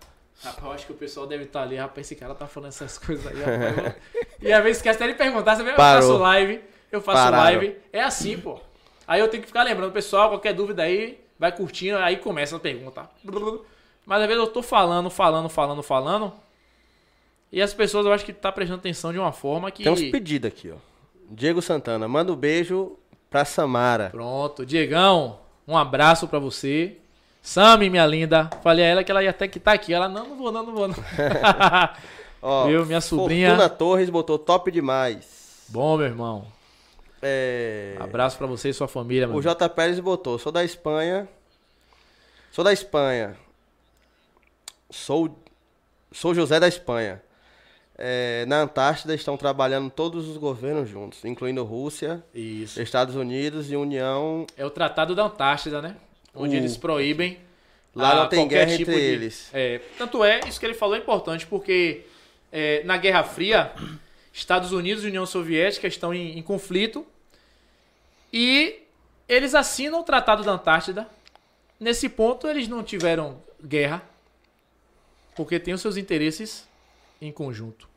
Rapaz, 0.42 0.65
eu 0.65 0.73
acho 0.73 0.86
que 0.86 0.92
o 0.92 0.97
pessoal 0.97 1.26
deve 1.26 1.44
estar 1.44 1.62
ali, 1.62 1.76
rapaz, 1.76 2.07
esse 2.07 2.15
cara 2.15 2.34
tá 2.34 2.47
falando 2.47 2.68
essas 2.68 2.97
coisas 2.99 3.26
aí, 3.26 3.39
rapaz. 3.41 3.97
E 4.41 4.52
às 4.52 4.62
vezes 4.62 4.78
esquece 4.78 5.02
até 5.02 5.12
de 5.12 5.18
perguntar, 5.18 5.57
você 5.57 5.65
vê, 5.65 5.73
eu 5.73 5.76
faço 5.76 6.17
live, 6.17 6.60
eu 6.92 7.00
faço 7.00 7.23
Pararam. 7.25 7.42
live, 7.44 7.76
é 7.92 8.02
assim, 8.02 8.39
pô. 8.39 8.60
Aí 9.07 9.20
eu 9.20 9.28
tenho 9.28 9.42
que 9.42 9.49
ficar 9.49 9.65
lembrando, 9.65 9.92
pessoal, 9.92 10.28
qualquer 10.28 10.55
dúvida 10.55 10.83
aí, 10.83 11.18
vai 11.39 11.50
curtindo, 11.50 11.99
aí 11.99 12.18
começa 12.18 12.57
a 12.57 12.60
pergunta. 12.60 13.10
Mas 14.07 14.20
às 14.23 14.28
vezes 14.28 14.42
eu 14.42 14.49
tô 14.49 14.62
falando, 14.62 15.10
falando, 15.10 15.49
falando, 15.49 15.83
falando, 15.83 16.33
e 17.50 17.60
as 17.60 17.75
pessoas 17.75 18.07
eu 18.07 18.12
acho 18.12 18.25
que 18.25 18.33
tá 18.33 18.52
prestando 18.52 18.78
atenção 18.78 19.12
de 19.12 19.18
uma 19.18 19.33
forma 19.33 19.70
que... 19.70 19.83
Tem 19.83 19.92
uns 19.92 20.02
pedidos 20.02 20.49
aqui, 20.49 20.70
ó. 20.70 20.76
Diego 21.31 21.60
Santana, 21.60 22.07
manda 22.07 22.33
um 22.33 22.36
beijo 22.36 22.97
pra 23.28 23.44
Samara. 23.44 24.10
Pronto, 24.10 24.65
Diegão, 24.65 25.41
um 25.67 25.76
abraço 25.76 26.28
pra 26.28 26.39
você. 26.39 26.97
Sami, 27.42 27.89
minha 27.89 28.07
linda, 28.07 28.50
falei 28.62 28.84
a 28.84 28.89
ela 28.89 29.05
que 29.05 29.10
ela 29.10 29.23
ia 29.23 29.31
até 29.31 29.49
que 29.49 29.58
tá 29.58 29.73
aqui. 29.73 29.92
Ela, 29.94 30.08
não, 30.08 30.28
não 30.28 30.36
vou 30.36 30.52
não, 30.52 30.65
não 30.65 30.75
vou 30.75 30.89
não. 30.89 30.97
Ó, 32.42 32.67
Viu, 32.67 32.86
minha 32.86 33.00
sobrinha. 33.00 33.49
Fortuna 33.49 33.68
Torres 33.68 34.10
botou 34.10 34.39
top 34.39 34.70
demais. 34.70 35.65
Bom, 35.68 35.97
meu 35.97 36.07
irmão. 36.07 36.47
É... 37.20 37.97
Abraço 37.99 38.39
pra 38.39 38.47
você 38.47 38.68
e 38.68 38.75
sua 38.75 38.86
família, 38.86 39.26
meu 39.26 39.36
O. 39.36 39.42
J. 39.42 39.68
Pérez 39.68 39.99
botou, 39.99 40.39
sou 40.39 40.52
da 40.52 40.65
Espanha. 40.65 41.28
Sou 42.52 42.65
da 42.65 42.73
Espanha. 42.73 43.36
Sou, 44.91 45.36
sou 46.12 46.34
José 46.34 46.60
da 46.60 46.68
Espanha. 46.68 47.20
É, 48.00 48.47
na 48.47 48.60
Antártida 48.60 49.12
estão 49.12 49.36
trabalhando 49.36 49.91
todos 49.91 50.28
os 50.28 50.36
governos 50.36 50.89
juntos, 50.89 51.25
incluindo 51.25 51.65
Rússia, 51.65 52.23
Isso. 52.33 52.81
Estados 52.81 53.17
Unidos 53.17 53.73
e 53.73 53.76
União. 53.76 54.47
É 54.57 54.65
o 54.65 54.70
Tratado 54.70 55.17
da 55.17 55.25
Antártida, 55.25 55.83
né? 55.83 55.97
Onde 56.39 56.57
eles 56.57 56.76
proíbem. 56.76 57.39
Lá 57.94 58.15
não 58.15 58.28
tem 58.28 58.47
guerra 58.47 58.76
tipo 58.76 58.91
entre 58.91 59.00
de- 59.00 59.07
eles. 59.07 59.50
É, 59.52 59.81
tanto 59.97 60.23
é, 60.23 60.41
isso 60.47 60.60
que 60.60 60.67
ele 60.67 60.75
falou 60.75 60.94
é 60.94 60.99
importante, 60.99 61.47
porque 61.47 62.02
é, 62.52 62.83
na 62.84 62.97
Guerra 62.97 63.25
Fria, 63.25 63.73
Estados 64.33 64.70
Unidos 64.73 65.02
e 65.05 65.08
União 65.08 65.26
Soviética 65.26 65.86
estão 65.89 66.15
em, 66.15 66.39
em 66.39 66.42
conflito 66.42 67.05
e 68.33 68.81
eles 69.28 69.55
assinam 69.55 70.00
o 70.00 70.05
Tratado 70.05 70.44
da 70.44 70.52
Antártida. 70.52 71.08
Nesse 71.81 72.08
ponto, 72.08 72.47
eles 72.47 72.67
não 72.68 72.83
tiveram 72.83 73.41
guerra, 73.65 74.02
porque 75.36 75.58
têm 75.58 75.75
os 75.75 75.81
seus 75.81 75.97
interesses 75.97 76.67
em 77.20 77.31
conjunto. 77.33 77.89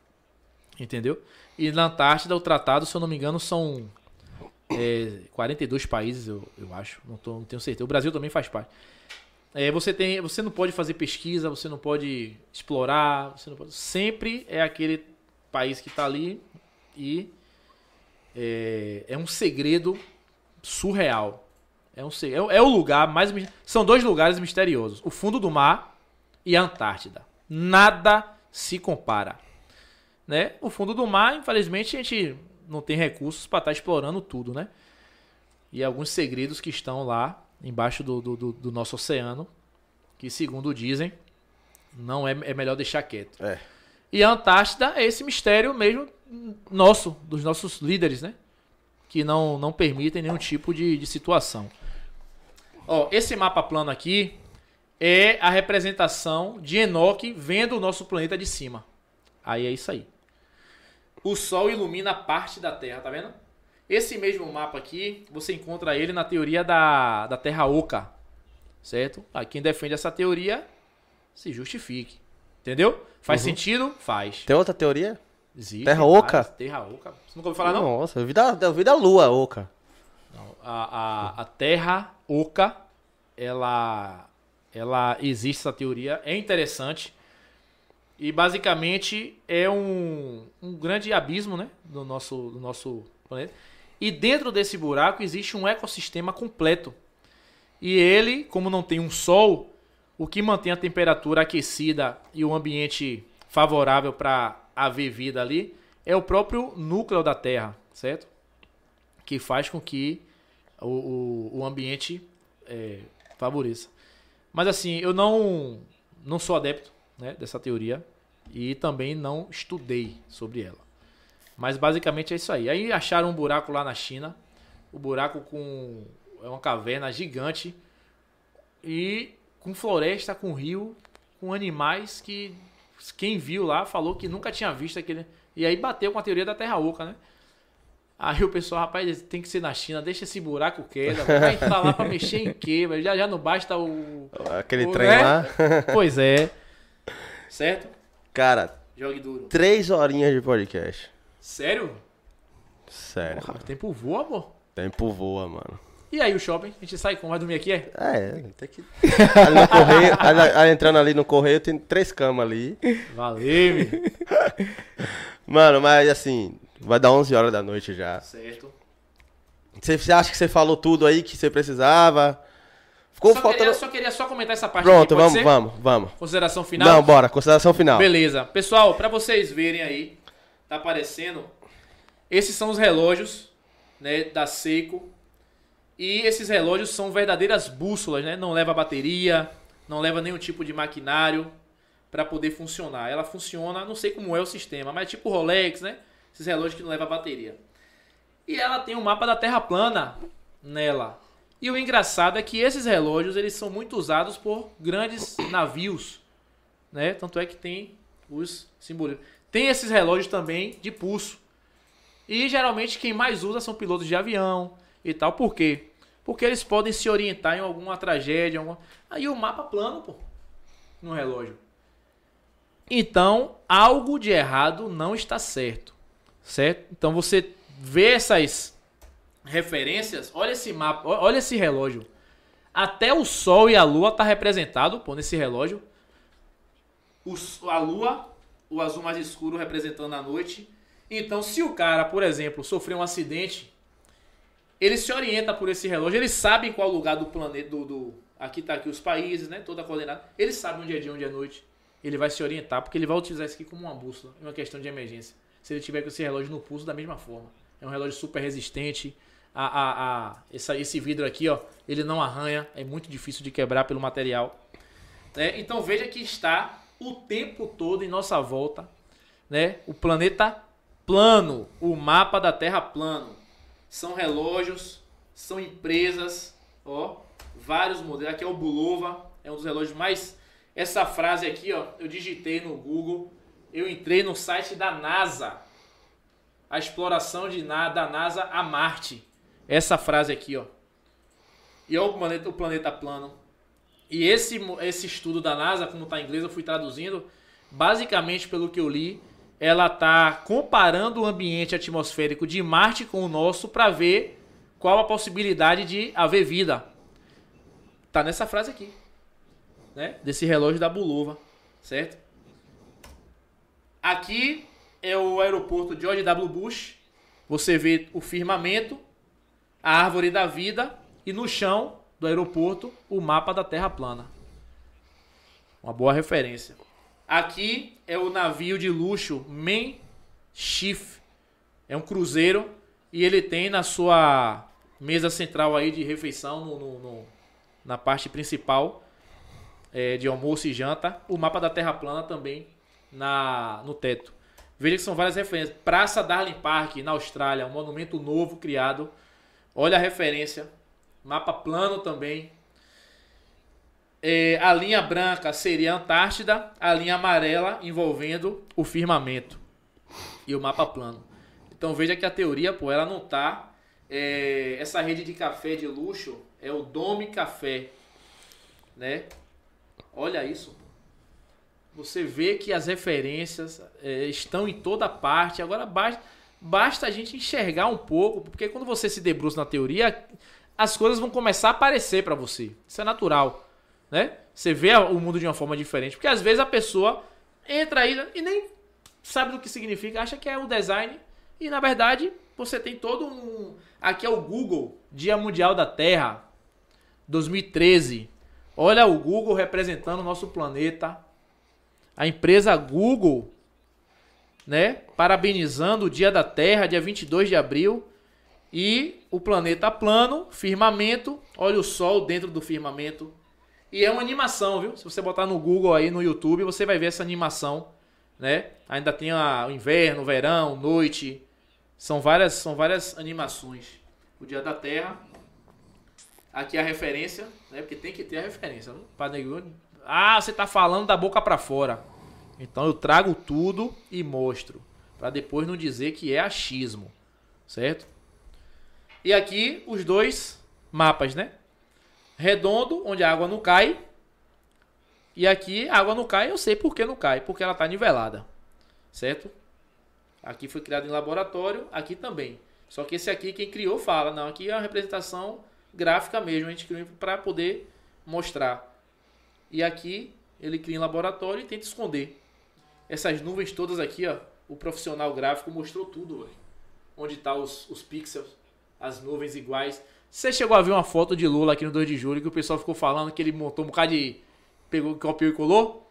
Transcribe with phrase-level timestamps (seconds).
[0.78, 1.20] Entendeu?
[1.58, 3.88] E na Antártida, o tratado, se eu não me engano, são
[4.78, 7.00] é, 42 países, eu, eu acho.
[7.08, 7.84] Não, tô, não tenho certeza.
[7.84, 8.68] O Brasil também faz parte.
[9.54, 13.72] É, você, tem, você não pode fazer pesquisa, você não pode explorar, você não pode.
[13.72, 15.04] Sempre é aquele
[15.50, 16.40] país que está ali
[16.96, 17.28] e
[18.34, 19.98] é, é um segredo
[20.62, 21.46] surreal.
[21.94, 23.32] É, um, é, o- é o lugar mais.
[23.64, 25.98] São dois lugares misteriosos: o fundo do mar
[26.44, 27.22] e a Antártida.
[27.48, 29.38] Nada se compara.
[30.26, 30.52] Né?
[30.60, 32.34] O fundo do mar, infelizmente, a gente
[32.68, 34.68] não tem recursos para estar explorando tudo, né?
[35.72, 39.46] E alguns segredos que estão lá embaixo do, do, do- nosso oceano,
[40.18, 41.12] que segundo dizem,
[41.96, 43.42] não é, é melhor deixar quieto.
[43.44, 43.58] É.
[44.12, 46.08] E a Antártida é esse mistério mesmo
[46.70, 48.34] nosso, dos nossos líderes, né?
[49.08, 51.70] Que não, não permitem nenhum tipo de, de situação.
[52.86, 54.34] Ó, esse mapa plano aqui
[55.00, 58.84] é a representação de Enoque vendo o nosso planeta de cima.
[59.44, 60.06] Aí é isso aí.
[61.24, 63.32] O Sol ilumina parte da Terra, tá vendo?
[63.88, 68.10] Esse mesmo mapa aqui, você encontra ele na teoria da, da Terra Oca.
[68.82, 69.24] Certo?
[69.32, 70.66] A quem defende essa teoria,
[71.34, 72.18] se justifique.
[72.60, 73.06] Entendeu?
[73.20, 73.92] Faz sentido?
[73.98, 74.44] Faz.
[74.44, 75.18] Tem outra teoria?
[75.56, 76.42] Existe Terra Oca?
[76.42, 77.10] Terra Oca.
[77.26, 77.98] Você nunca ouviu falar, não?
[78.00, 79.70] Nossa, eu vi da, eu vi da Lua, Oca.
[80.64, 82.76] A, a, a Terra Oca,
[83.36, 84.28] ela,
[84.74, 87.14] ela existe essa teoria, é interessante.
[88.22, 93.52] E basicamente é um, um grande abismo né, do, nosso, do nosso planeta.
[94.00, 96.94] E dentro desse buraco existe um ecossistema completo.
[97.80, 99.74] E ele, como não tem um sol,
[100.16, 105.74] o que mantém a temperatura aquecida e o ambiente favorável para haver vida ali
[106.06, 108.28] é o próprio núcleo da Terra, certo?
[109.26, 110.22] Que faz com que
[110.80, 112.22] o, o, o ambiente
[112.66, 113.00] é,
[113.36, 113.88] favoreça.
[114.52, 115.80] Mas assim, eu não,
[116.24, 118.06] não sou adepto né, dessa teoria
[118.52, 120.78] e também não estudei sobre ela.
[121.56, 122.68] Mas basicamente é isso aí.
[122.68, 124.36] Aí acharam um buraco lá na China,
[124.92, 126.04] o buraco com
[126.42, 127.74] é uma caverna gigante
[128.82, 130.96] e com floresta, com rio,
[131.40, 132.54] com animais que
[133.16, 135.24] quem viu lá falou que nunca tinha visto aquele.
[135.56, 137.14] E aí bateu com a teoria da Terra Oca, né?
[138.18, 141.80] Aí o pessoal, rapaz, tem que ser na China, deixa esse buraco queda, vai entrar
[141.84, 142.86] lá pra mexer em quê?
[143.02, 144.30] Já, já não basta o.
[144.58, 145.22] Aquele o- trem né?
[145.22, 145.46] lá.
[145.92, 146.50] Pois é.
[147.48, 147.88] Certo?
[148.32, 149.44] Cara, Jogue duro.
[149.44, 151.10] três horinhas de podcast.
[151.40, 151.94] Sério?
[152.88, 153.42] Sério.
[153.48, 154.44] O tempo voa, pô.
[154.74, 155.78] Tempo voa, mano.
[156.10, 156.68] E aí o shopping?
[156.68, 157.30] A gente sai como?
[157.30, 157.90] Vai dormir aqui, é?
[157.94, 158.84] É, tem que.
[159.34, 162.78] Ali no correio, ali, ali entrando ali no correio, tem três camas ali.
[163.14, 163.86] Valeu, meu.
[165.46, 168.20] Mano, mas assim, vai dar 11 horas da noite já.
[168.20, 168.70] Certo.
[169.80, 172.38] Você acha que você falou tudo aí que você precisava?
[173.22, 173.58] Ficou Só faltando.
[173.58, 175.44] queria, só queria só comentar essa parte Pronto, aqui, vamos, ser?
[175.44, 176.12] vamos, vamos.
[176.18, 176.88] Consideração final?
[176.88, 177.96] Não, bora, consideração final.
[177.96, 178.44] Beleza.
[178.44, 180.18] Pessoal, pra vocês verem aí,
[180.68, 181.48] tá aparecendo.
[182.28, 183.48] Esses são os relógios,
[184.00, 185.08] né, da Seiko.
[185.96, 188.34] E esses relógios são verdadeiras bússolas, né?
[188.34, 189.48] Não leva bateria,
[189.88, 191.48] não leva nenhum tipo de maquinário
[192.10, 193.08] para poder funcionar.
[193.08, 195.98] Ela funciona, não sei como é o sistema, mas é tipo Rolex, né?
[196.34, 197.56] Esses relógios que não leva bateria.
[198.48, 200.16] E ela tem um mapa da Terra plana
[200.60, 201.21] nela.
[201.62, 206.20] E o engraçado é que esses relógios eles são muito usados por grandes navios,
[206.92, 207.14] né?
[207.14, 207.94] Tanto é que tem
[208.28, 209.24] os simbolismos.
[209.52, 211.38] Tem esses relógios também de pulso.
[212.28, 214.72] E geralmente quem mais usa são pilotos de avião
[215.04, 215.34] e tal.
[215.34, 215.84] Por quê?
[216.24, 218.58] Porque eles podem se orientar em alguma tragédia.
[218.58, 218.78] Alguma...
[219.08, 220.16] Aí o mapa plano, pô,
[221.00, 221.56] no relógio.
[222.90, 225.94] Então, algo de errado não está certo.
[226.42, 226.86] Certo?
[226.90, 228.71] Então você vê essas
[229.44, 232.06] referências, olha esse mapa, olha esse relógio.
[232.72, 235.82] Até o Sol e a Lua tá representado, pô, nesse relógio.
[237.24, 237.34] O
[237.68, 238.28] a Lua,
[238.68, 240.68] o azul mais escuro representando a noite.
[241.10, 243.72] Então, se o cara, por exemplo, sofreu um acidente,
[244.80, 248.14] ele se orienta por esse relógio, ele sabe em qual lugar do planeta, do, do-
[248.38, 250.24] aqui tá aqui os países, né, toda a coordenada.
[250.36, 251.62] Ele sabe onde é dia, onde é noite.
[252.02, 254.80] Ele vai se orientar, porque ele vai utilizar isso aqui como uma bússola, uma questão
[254.80, 255.36] de emergência.
[255.62, 257.48] Se ele tiver com esse relógio no pulso, da mesma forma.
[257.80, 259.16] É um relógio super resistente.
[259.54, 263.50] A, a, a, essa, esse vidro aqui, ó, ele não arranha, é muito difícil de
[263.50, 264.58] quebrar pelo material.
[265.36, 265.58] né?
[265.60, 268.88] Então veja que está o tempo todo em nossa volta,
[269.50, 269.80] né?
[269.86, 270.62] O planeta
[271.04, 273.36] plano, o mapa da Terra plano.
[273.88, 275.00] São relógios,
[275.34, 277.16] são empresas, ó,
[277.56, 278.34] vários modelos.
[278.34, 280.38] Aqui é o Bulova, é um dos relógios mais.
[280.74, 283.30] Essa frase aqui, ó, eu digitei no Google,
[283.72, 285.60] eu entrei no site da NASA.
[286.70, 289.22] A exploração de na, da NASA a Marte.
[289.72, 290.66] Essa frase aqui, ó.
[291.88, 293.32] E o planeta, o planeta plano.
[294.10, 297.24] E esse, esse estudo da NASA, como está em inglês, eu fui traduzindo.
[297.70, 299.18] Basicamente, pelo que eu li,
[299.58, 304.38] ela está comparando o ambiente atmosférico de Marte com o nosso para ver
[304.78, 306.84] qual a possibilidade de haver vida.
[308.12, 308.92] Tá nessa frase aqui,
[309.94, 310.18] né?
[310.22, 311.38] Desse relógio da Bulova,
[311.80, 312.18] certo?
[314.02, 314.66] Aqui
[315.00, 316.46] é o aeroporto George W.
[316.46, 316.98] Bush.
[317.48, 319.00] Você vê o firmamento,
[319.82, 320.94] a árvore da vida
[321.26, 324.26] e no chão do aeroporto o mapa da Terra plana.
[325.82, 326.74] Uma boa referência.
[327.26, 329.98] Aqui é o navio de luxo Main
[330.54, 331.18] Chief.
[331.88, 332.70] É um cruzeiro
[333.12, 334.66] e ele tem na sua
[335.00, 337.24] mesa central aí de refeição no, no- no-
[337.84, 339.02] na parte principal
[339.92, 342.66] é, de almoço e janta o mapa da Terra plana também
[343.10, 344.32] na no teto.
[344.78, 345.76] Veja que são várias referências.
[345.84, 349.10] Praça Darling Park na Austrália, um monumento novo criado.
[349.74, 350.68] Olha a referência.
[351.24, 352.50] Mapa plano também.
[354.20, 359.58] É, a linha branca seria a Antártida, a linha amarela envolvendo o firmamento
[360.46, 361.24] e o mapa plano.
[361.72, 363.72] Então veja que a teoria, pô, ela não tá.
[364.08, 367.88] é, essa rede de café de luxo é o Dome Café,
[368.96, 369.24] né?
[370.14, 370.76] Olha isso.
[371.94, 375.60] Você vê que as referências é, estão em toda parte.
[375.60, 376.22] Agora basta,
[376.64, 380.24] basta a gente enxergar um pouco, porque quando você se debruça na teoria,
[380.78, 382.70] as coisas vão começar a aparecer para você.
[382.86, 383.68] Isso é natural,
[384.08, 384.38] né?
[384.54, 387.24] Você vê o mundo de uma forma diferente, porque às vezes a pessoa
[387.68, 388.70] entra aí e nem
[389.22, 391.18] sabe do que significa, acha que é o design
[391.58, 396.44] e na verdade você tem todo um aqui é o Google Dia Mundial da Terra
[397.26, 398.28] 2013.
[398.76, 401.18] Olha o Google representando o nosso planeta.
[402.16, 403.52] A empresa Google,
[404.66, 405.00] né?
[405.16, 408.08] Parabenizando o Dia da Terra, dia 22 de abril.
[408.72, 411.38] E o planeta plano, firmamento.
[411.58, 413.32] Olha o sol dentro do firmamento.
[413.90, 414.96] E é uma animação, viu?
[414.96, 417.88] Se você botar no Google aí, no YouTube, você vai ver essa animação,
[418.38, 418.70] né?
[418.88, 421.46] Ainda tem a- o inverno, verão, noite.
[421.98, 424.00] São várias, são várias animações.
[424.40, 425.20] O Dia da Terra.
[426.52, 427.80] Aqui a referência, né?
[427.80, 428.92] Porque tem que ter a referência.
[429.16, 429.62] Pra nego-
[430.04, 432.02] Ah, você tá falando da boca pra fora.
[432.58, 434.80] Então eu trago tudo e mostro.
[435.18, 437.10] Pra depois não dizer que é achismo.
[437.66, 438.06] Certo?
[439.24, 441.52] E aqui os dois mapas, né?
[442.36, 443.98] Redondo, onde a água não cai.
[445.34, 447.40] E aqui a água não cai, eu sei por que não cai.
[447.40, 448.44] Porque ela tá nivelada.
[449.10, 449.50] Certo?
[450.42, 452.58] Aqui foi criado em laboratório, aqui também.
[452.88, 454.32] Só que esse aqui, quem criou, fala.
[454.32, 455.60] Não, aqui é uma representação
[455.94, 456.66] gráfica mesmo.
[456.66, 457.88] A gente criou para poder
[458.26, 458.92] mostrar.
[459.70, 462.41] E aqui ele cria em laboratório e tenta esconder.
[463.12, 464.38] Essas nuvens todas aqui, ó.
[464.66, 466.56] O profissional gráfico mostrou tudo, velho.
[467.14, 468.48] Onde tá os, os pixels,
[468.98, 470.02] as nuvens iguais.
[470.30, 472.50] Você chegou a ver uma foto de Lula aqui no 2 de julho que o
[472.50, 474.40] pessoal ficou falando que ele montou um bocado de.
[474.88, 476.10] Pegou, copiou e colou?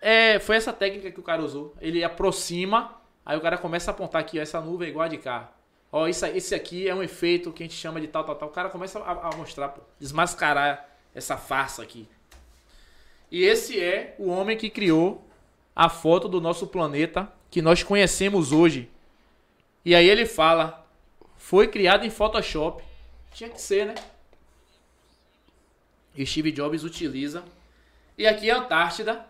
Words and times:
É, 0.00 0.38
foi 0.38 0.56
essa 0.56 0.72
técnica 0.72 1.10
que 1.10 1.20
o 1.20 1.22
cara 1.22 1.42
usou. 1.42 1.74
Ele 1.82 2.02
aproxima, 2.02 2.98
aí 3.26 3.36
o 3.36 3.42
cara 3.42 3.58
começa 3.58 3.90
a 3.90 3.92
apontar 3.92 4.22
aqui, 4.22 4.38
ó, 4.38 4.42
essa 4.42 4.58
nuvem 4.58 4.88
é 4.88 4.90
igual 4.90 5.04
a 5.04 5.08
de 5.08 5.18
cá. 5.18 5.52
Ó, 5.92 6.08
isso, 6.08 6.24
esse 6.24 6.54
aqui 6.54 6.88
é 6.88 6.94
um 6.94 7.02
efeito 7.02 7.52
que 7.52 7.62
a 7.62 7.66
gente 7.66 7.76
chama 7.76 8.00
de 8.00 8.08
tal, 8.08 8.24
tal, 8.24 8.36
tal. 8.36 8.48
O 8.48 8.52
cara 8.52 8.70
começa 8.70 8.98
a, 9.00 9.28
a 9.28 9.36
mostrar, 9.36 9.68
pô, 9.68 9.82
desmascarar 10.00 10.88
essa 11.14 11.36
farsa 11.36 11.82
aqui. 11.82 12.08
E 13.30 13.44
esse 13.44 13.78
é 13.78 14.14
o 14.18 14.28
homem 14.28 14.56
que 14.56 14.70
criou 14.70 15.27
a 15.78 15.88
foto 15.88 16.28
do 16.28 16.40
nosso 16.40 16.66
planeta 16.66 17.32
que 17.48 17.62
nós 17.62 17.84
conhecemos 17.84 18.50
hoje. 18.50 18.90
E 19.84 19.94
aí 19.94 20.08
ele 20.08 20.26
fala, 20.26 20.84
foi 21.36 21.68
criado 21.68 22.04
em 22.04 22.10
Photoshop. 22.10 22.82
Tinha 23.32 23.48
que 23.48 23.60
ser, 23.60 23.86
né? 23.86 23.94
E 26.16 26.26
Steve 26.26 26.50
Jobs 26.50 26.82
utiliza. 26.82 27.44
E 28.18 28.26
aqui 28.26 28.50
é 28.50 28.54
a 28.54 28.58
Antártida, 28.58 29.24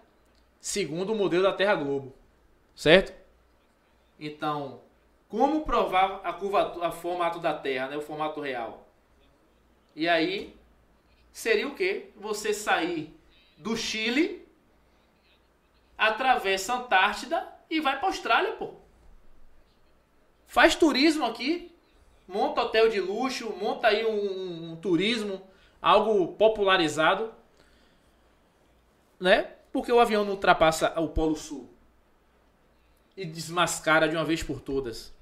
segundo 0.58 1.12
o 1.12 1.14
modelo 1.14 1.42
da 1.42 1.52
Terra 1.52 1.74
Globo. 1.74 2.14
Certo? 2.74 3.12
Então, 4.18 4.80
como 5.28 5.66
provar 5.66 6.22
a 6.24 6.32
curvatura, 6.32 6.86
a 6.86 6.90
formato 6.90 7.40
da 7.40 7.52
Terra, 7.52 7.88
né? 7.88 7.98
O 7.98 8.00
formato 8.00 8.40
real. 8.40 8.88
E 9.94 10.08
aí, 10.08 10.56
seria 11.30 11.68
o 11.68 11.74
quê? 11.74 12.06
Você 12.16 12.54
sair 12.54 13.14
do 13.58 13.76
Chile, 13.76 14.37
atravessa 15.98 16.72
a 16.72 16.76
Antártida 16.76 17.46
e 17.68 17.80
vai 17.80 17.98
para 17.98 18.08
Austrália, 18.08 18.52
pô. 18.52 18.70
Faz 20.46 20.76
turismo 20.76 21.26
aqui, 21.26 21.70
monta 22.26 22.62
hotel 22.62 22.88
de 22.88 23.00
luxo, 23.00 23.52
monta 23.60 23.88
aí 23.88 24.06
um, 24.06 24.72
um 24.72 24.76
turismo, 24.76 25.42
algo 25.82 26.28
popularizado, 26.34 27.32
né? 29.20 29.50
Porque 29.72 29.92
o 29.92 30.00
avião 30.00 30.24
não 30.24 30.32
ultrapassa 30.32 30.98
o 30.98 31.08
Polo 31.08 31.36
Sul 31.36 31.68
e 33.16 33.26
desmascara 33.26 34.08
de 34.08 34.14
uma 34.16 34.24
vez 34.24 34.42
por 34.42 34.60
todas, 34.60 35.12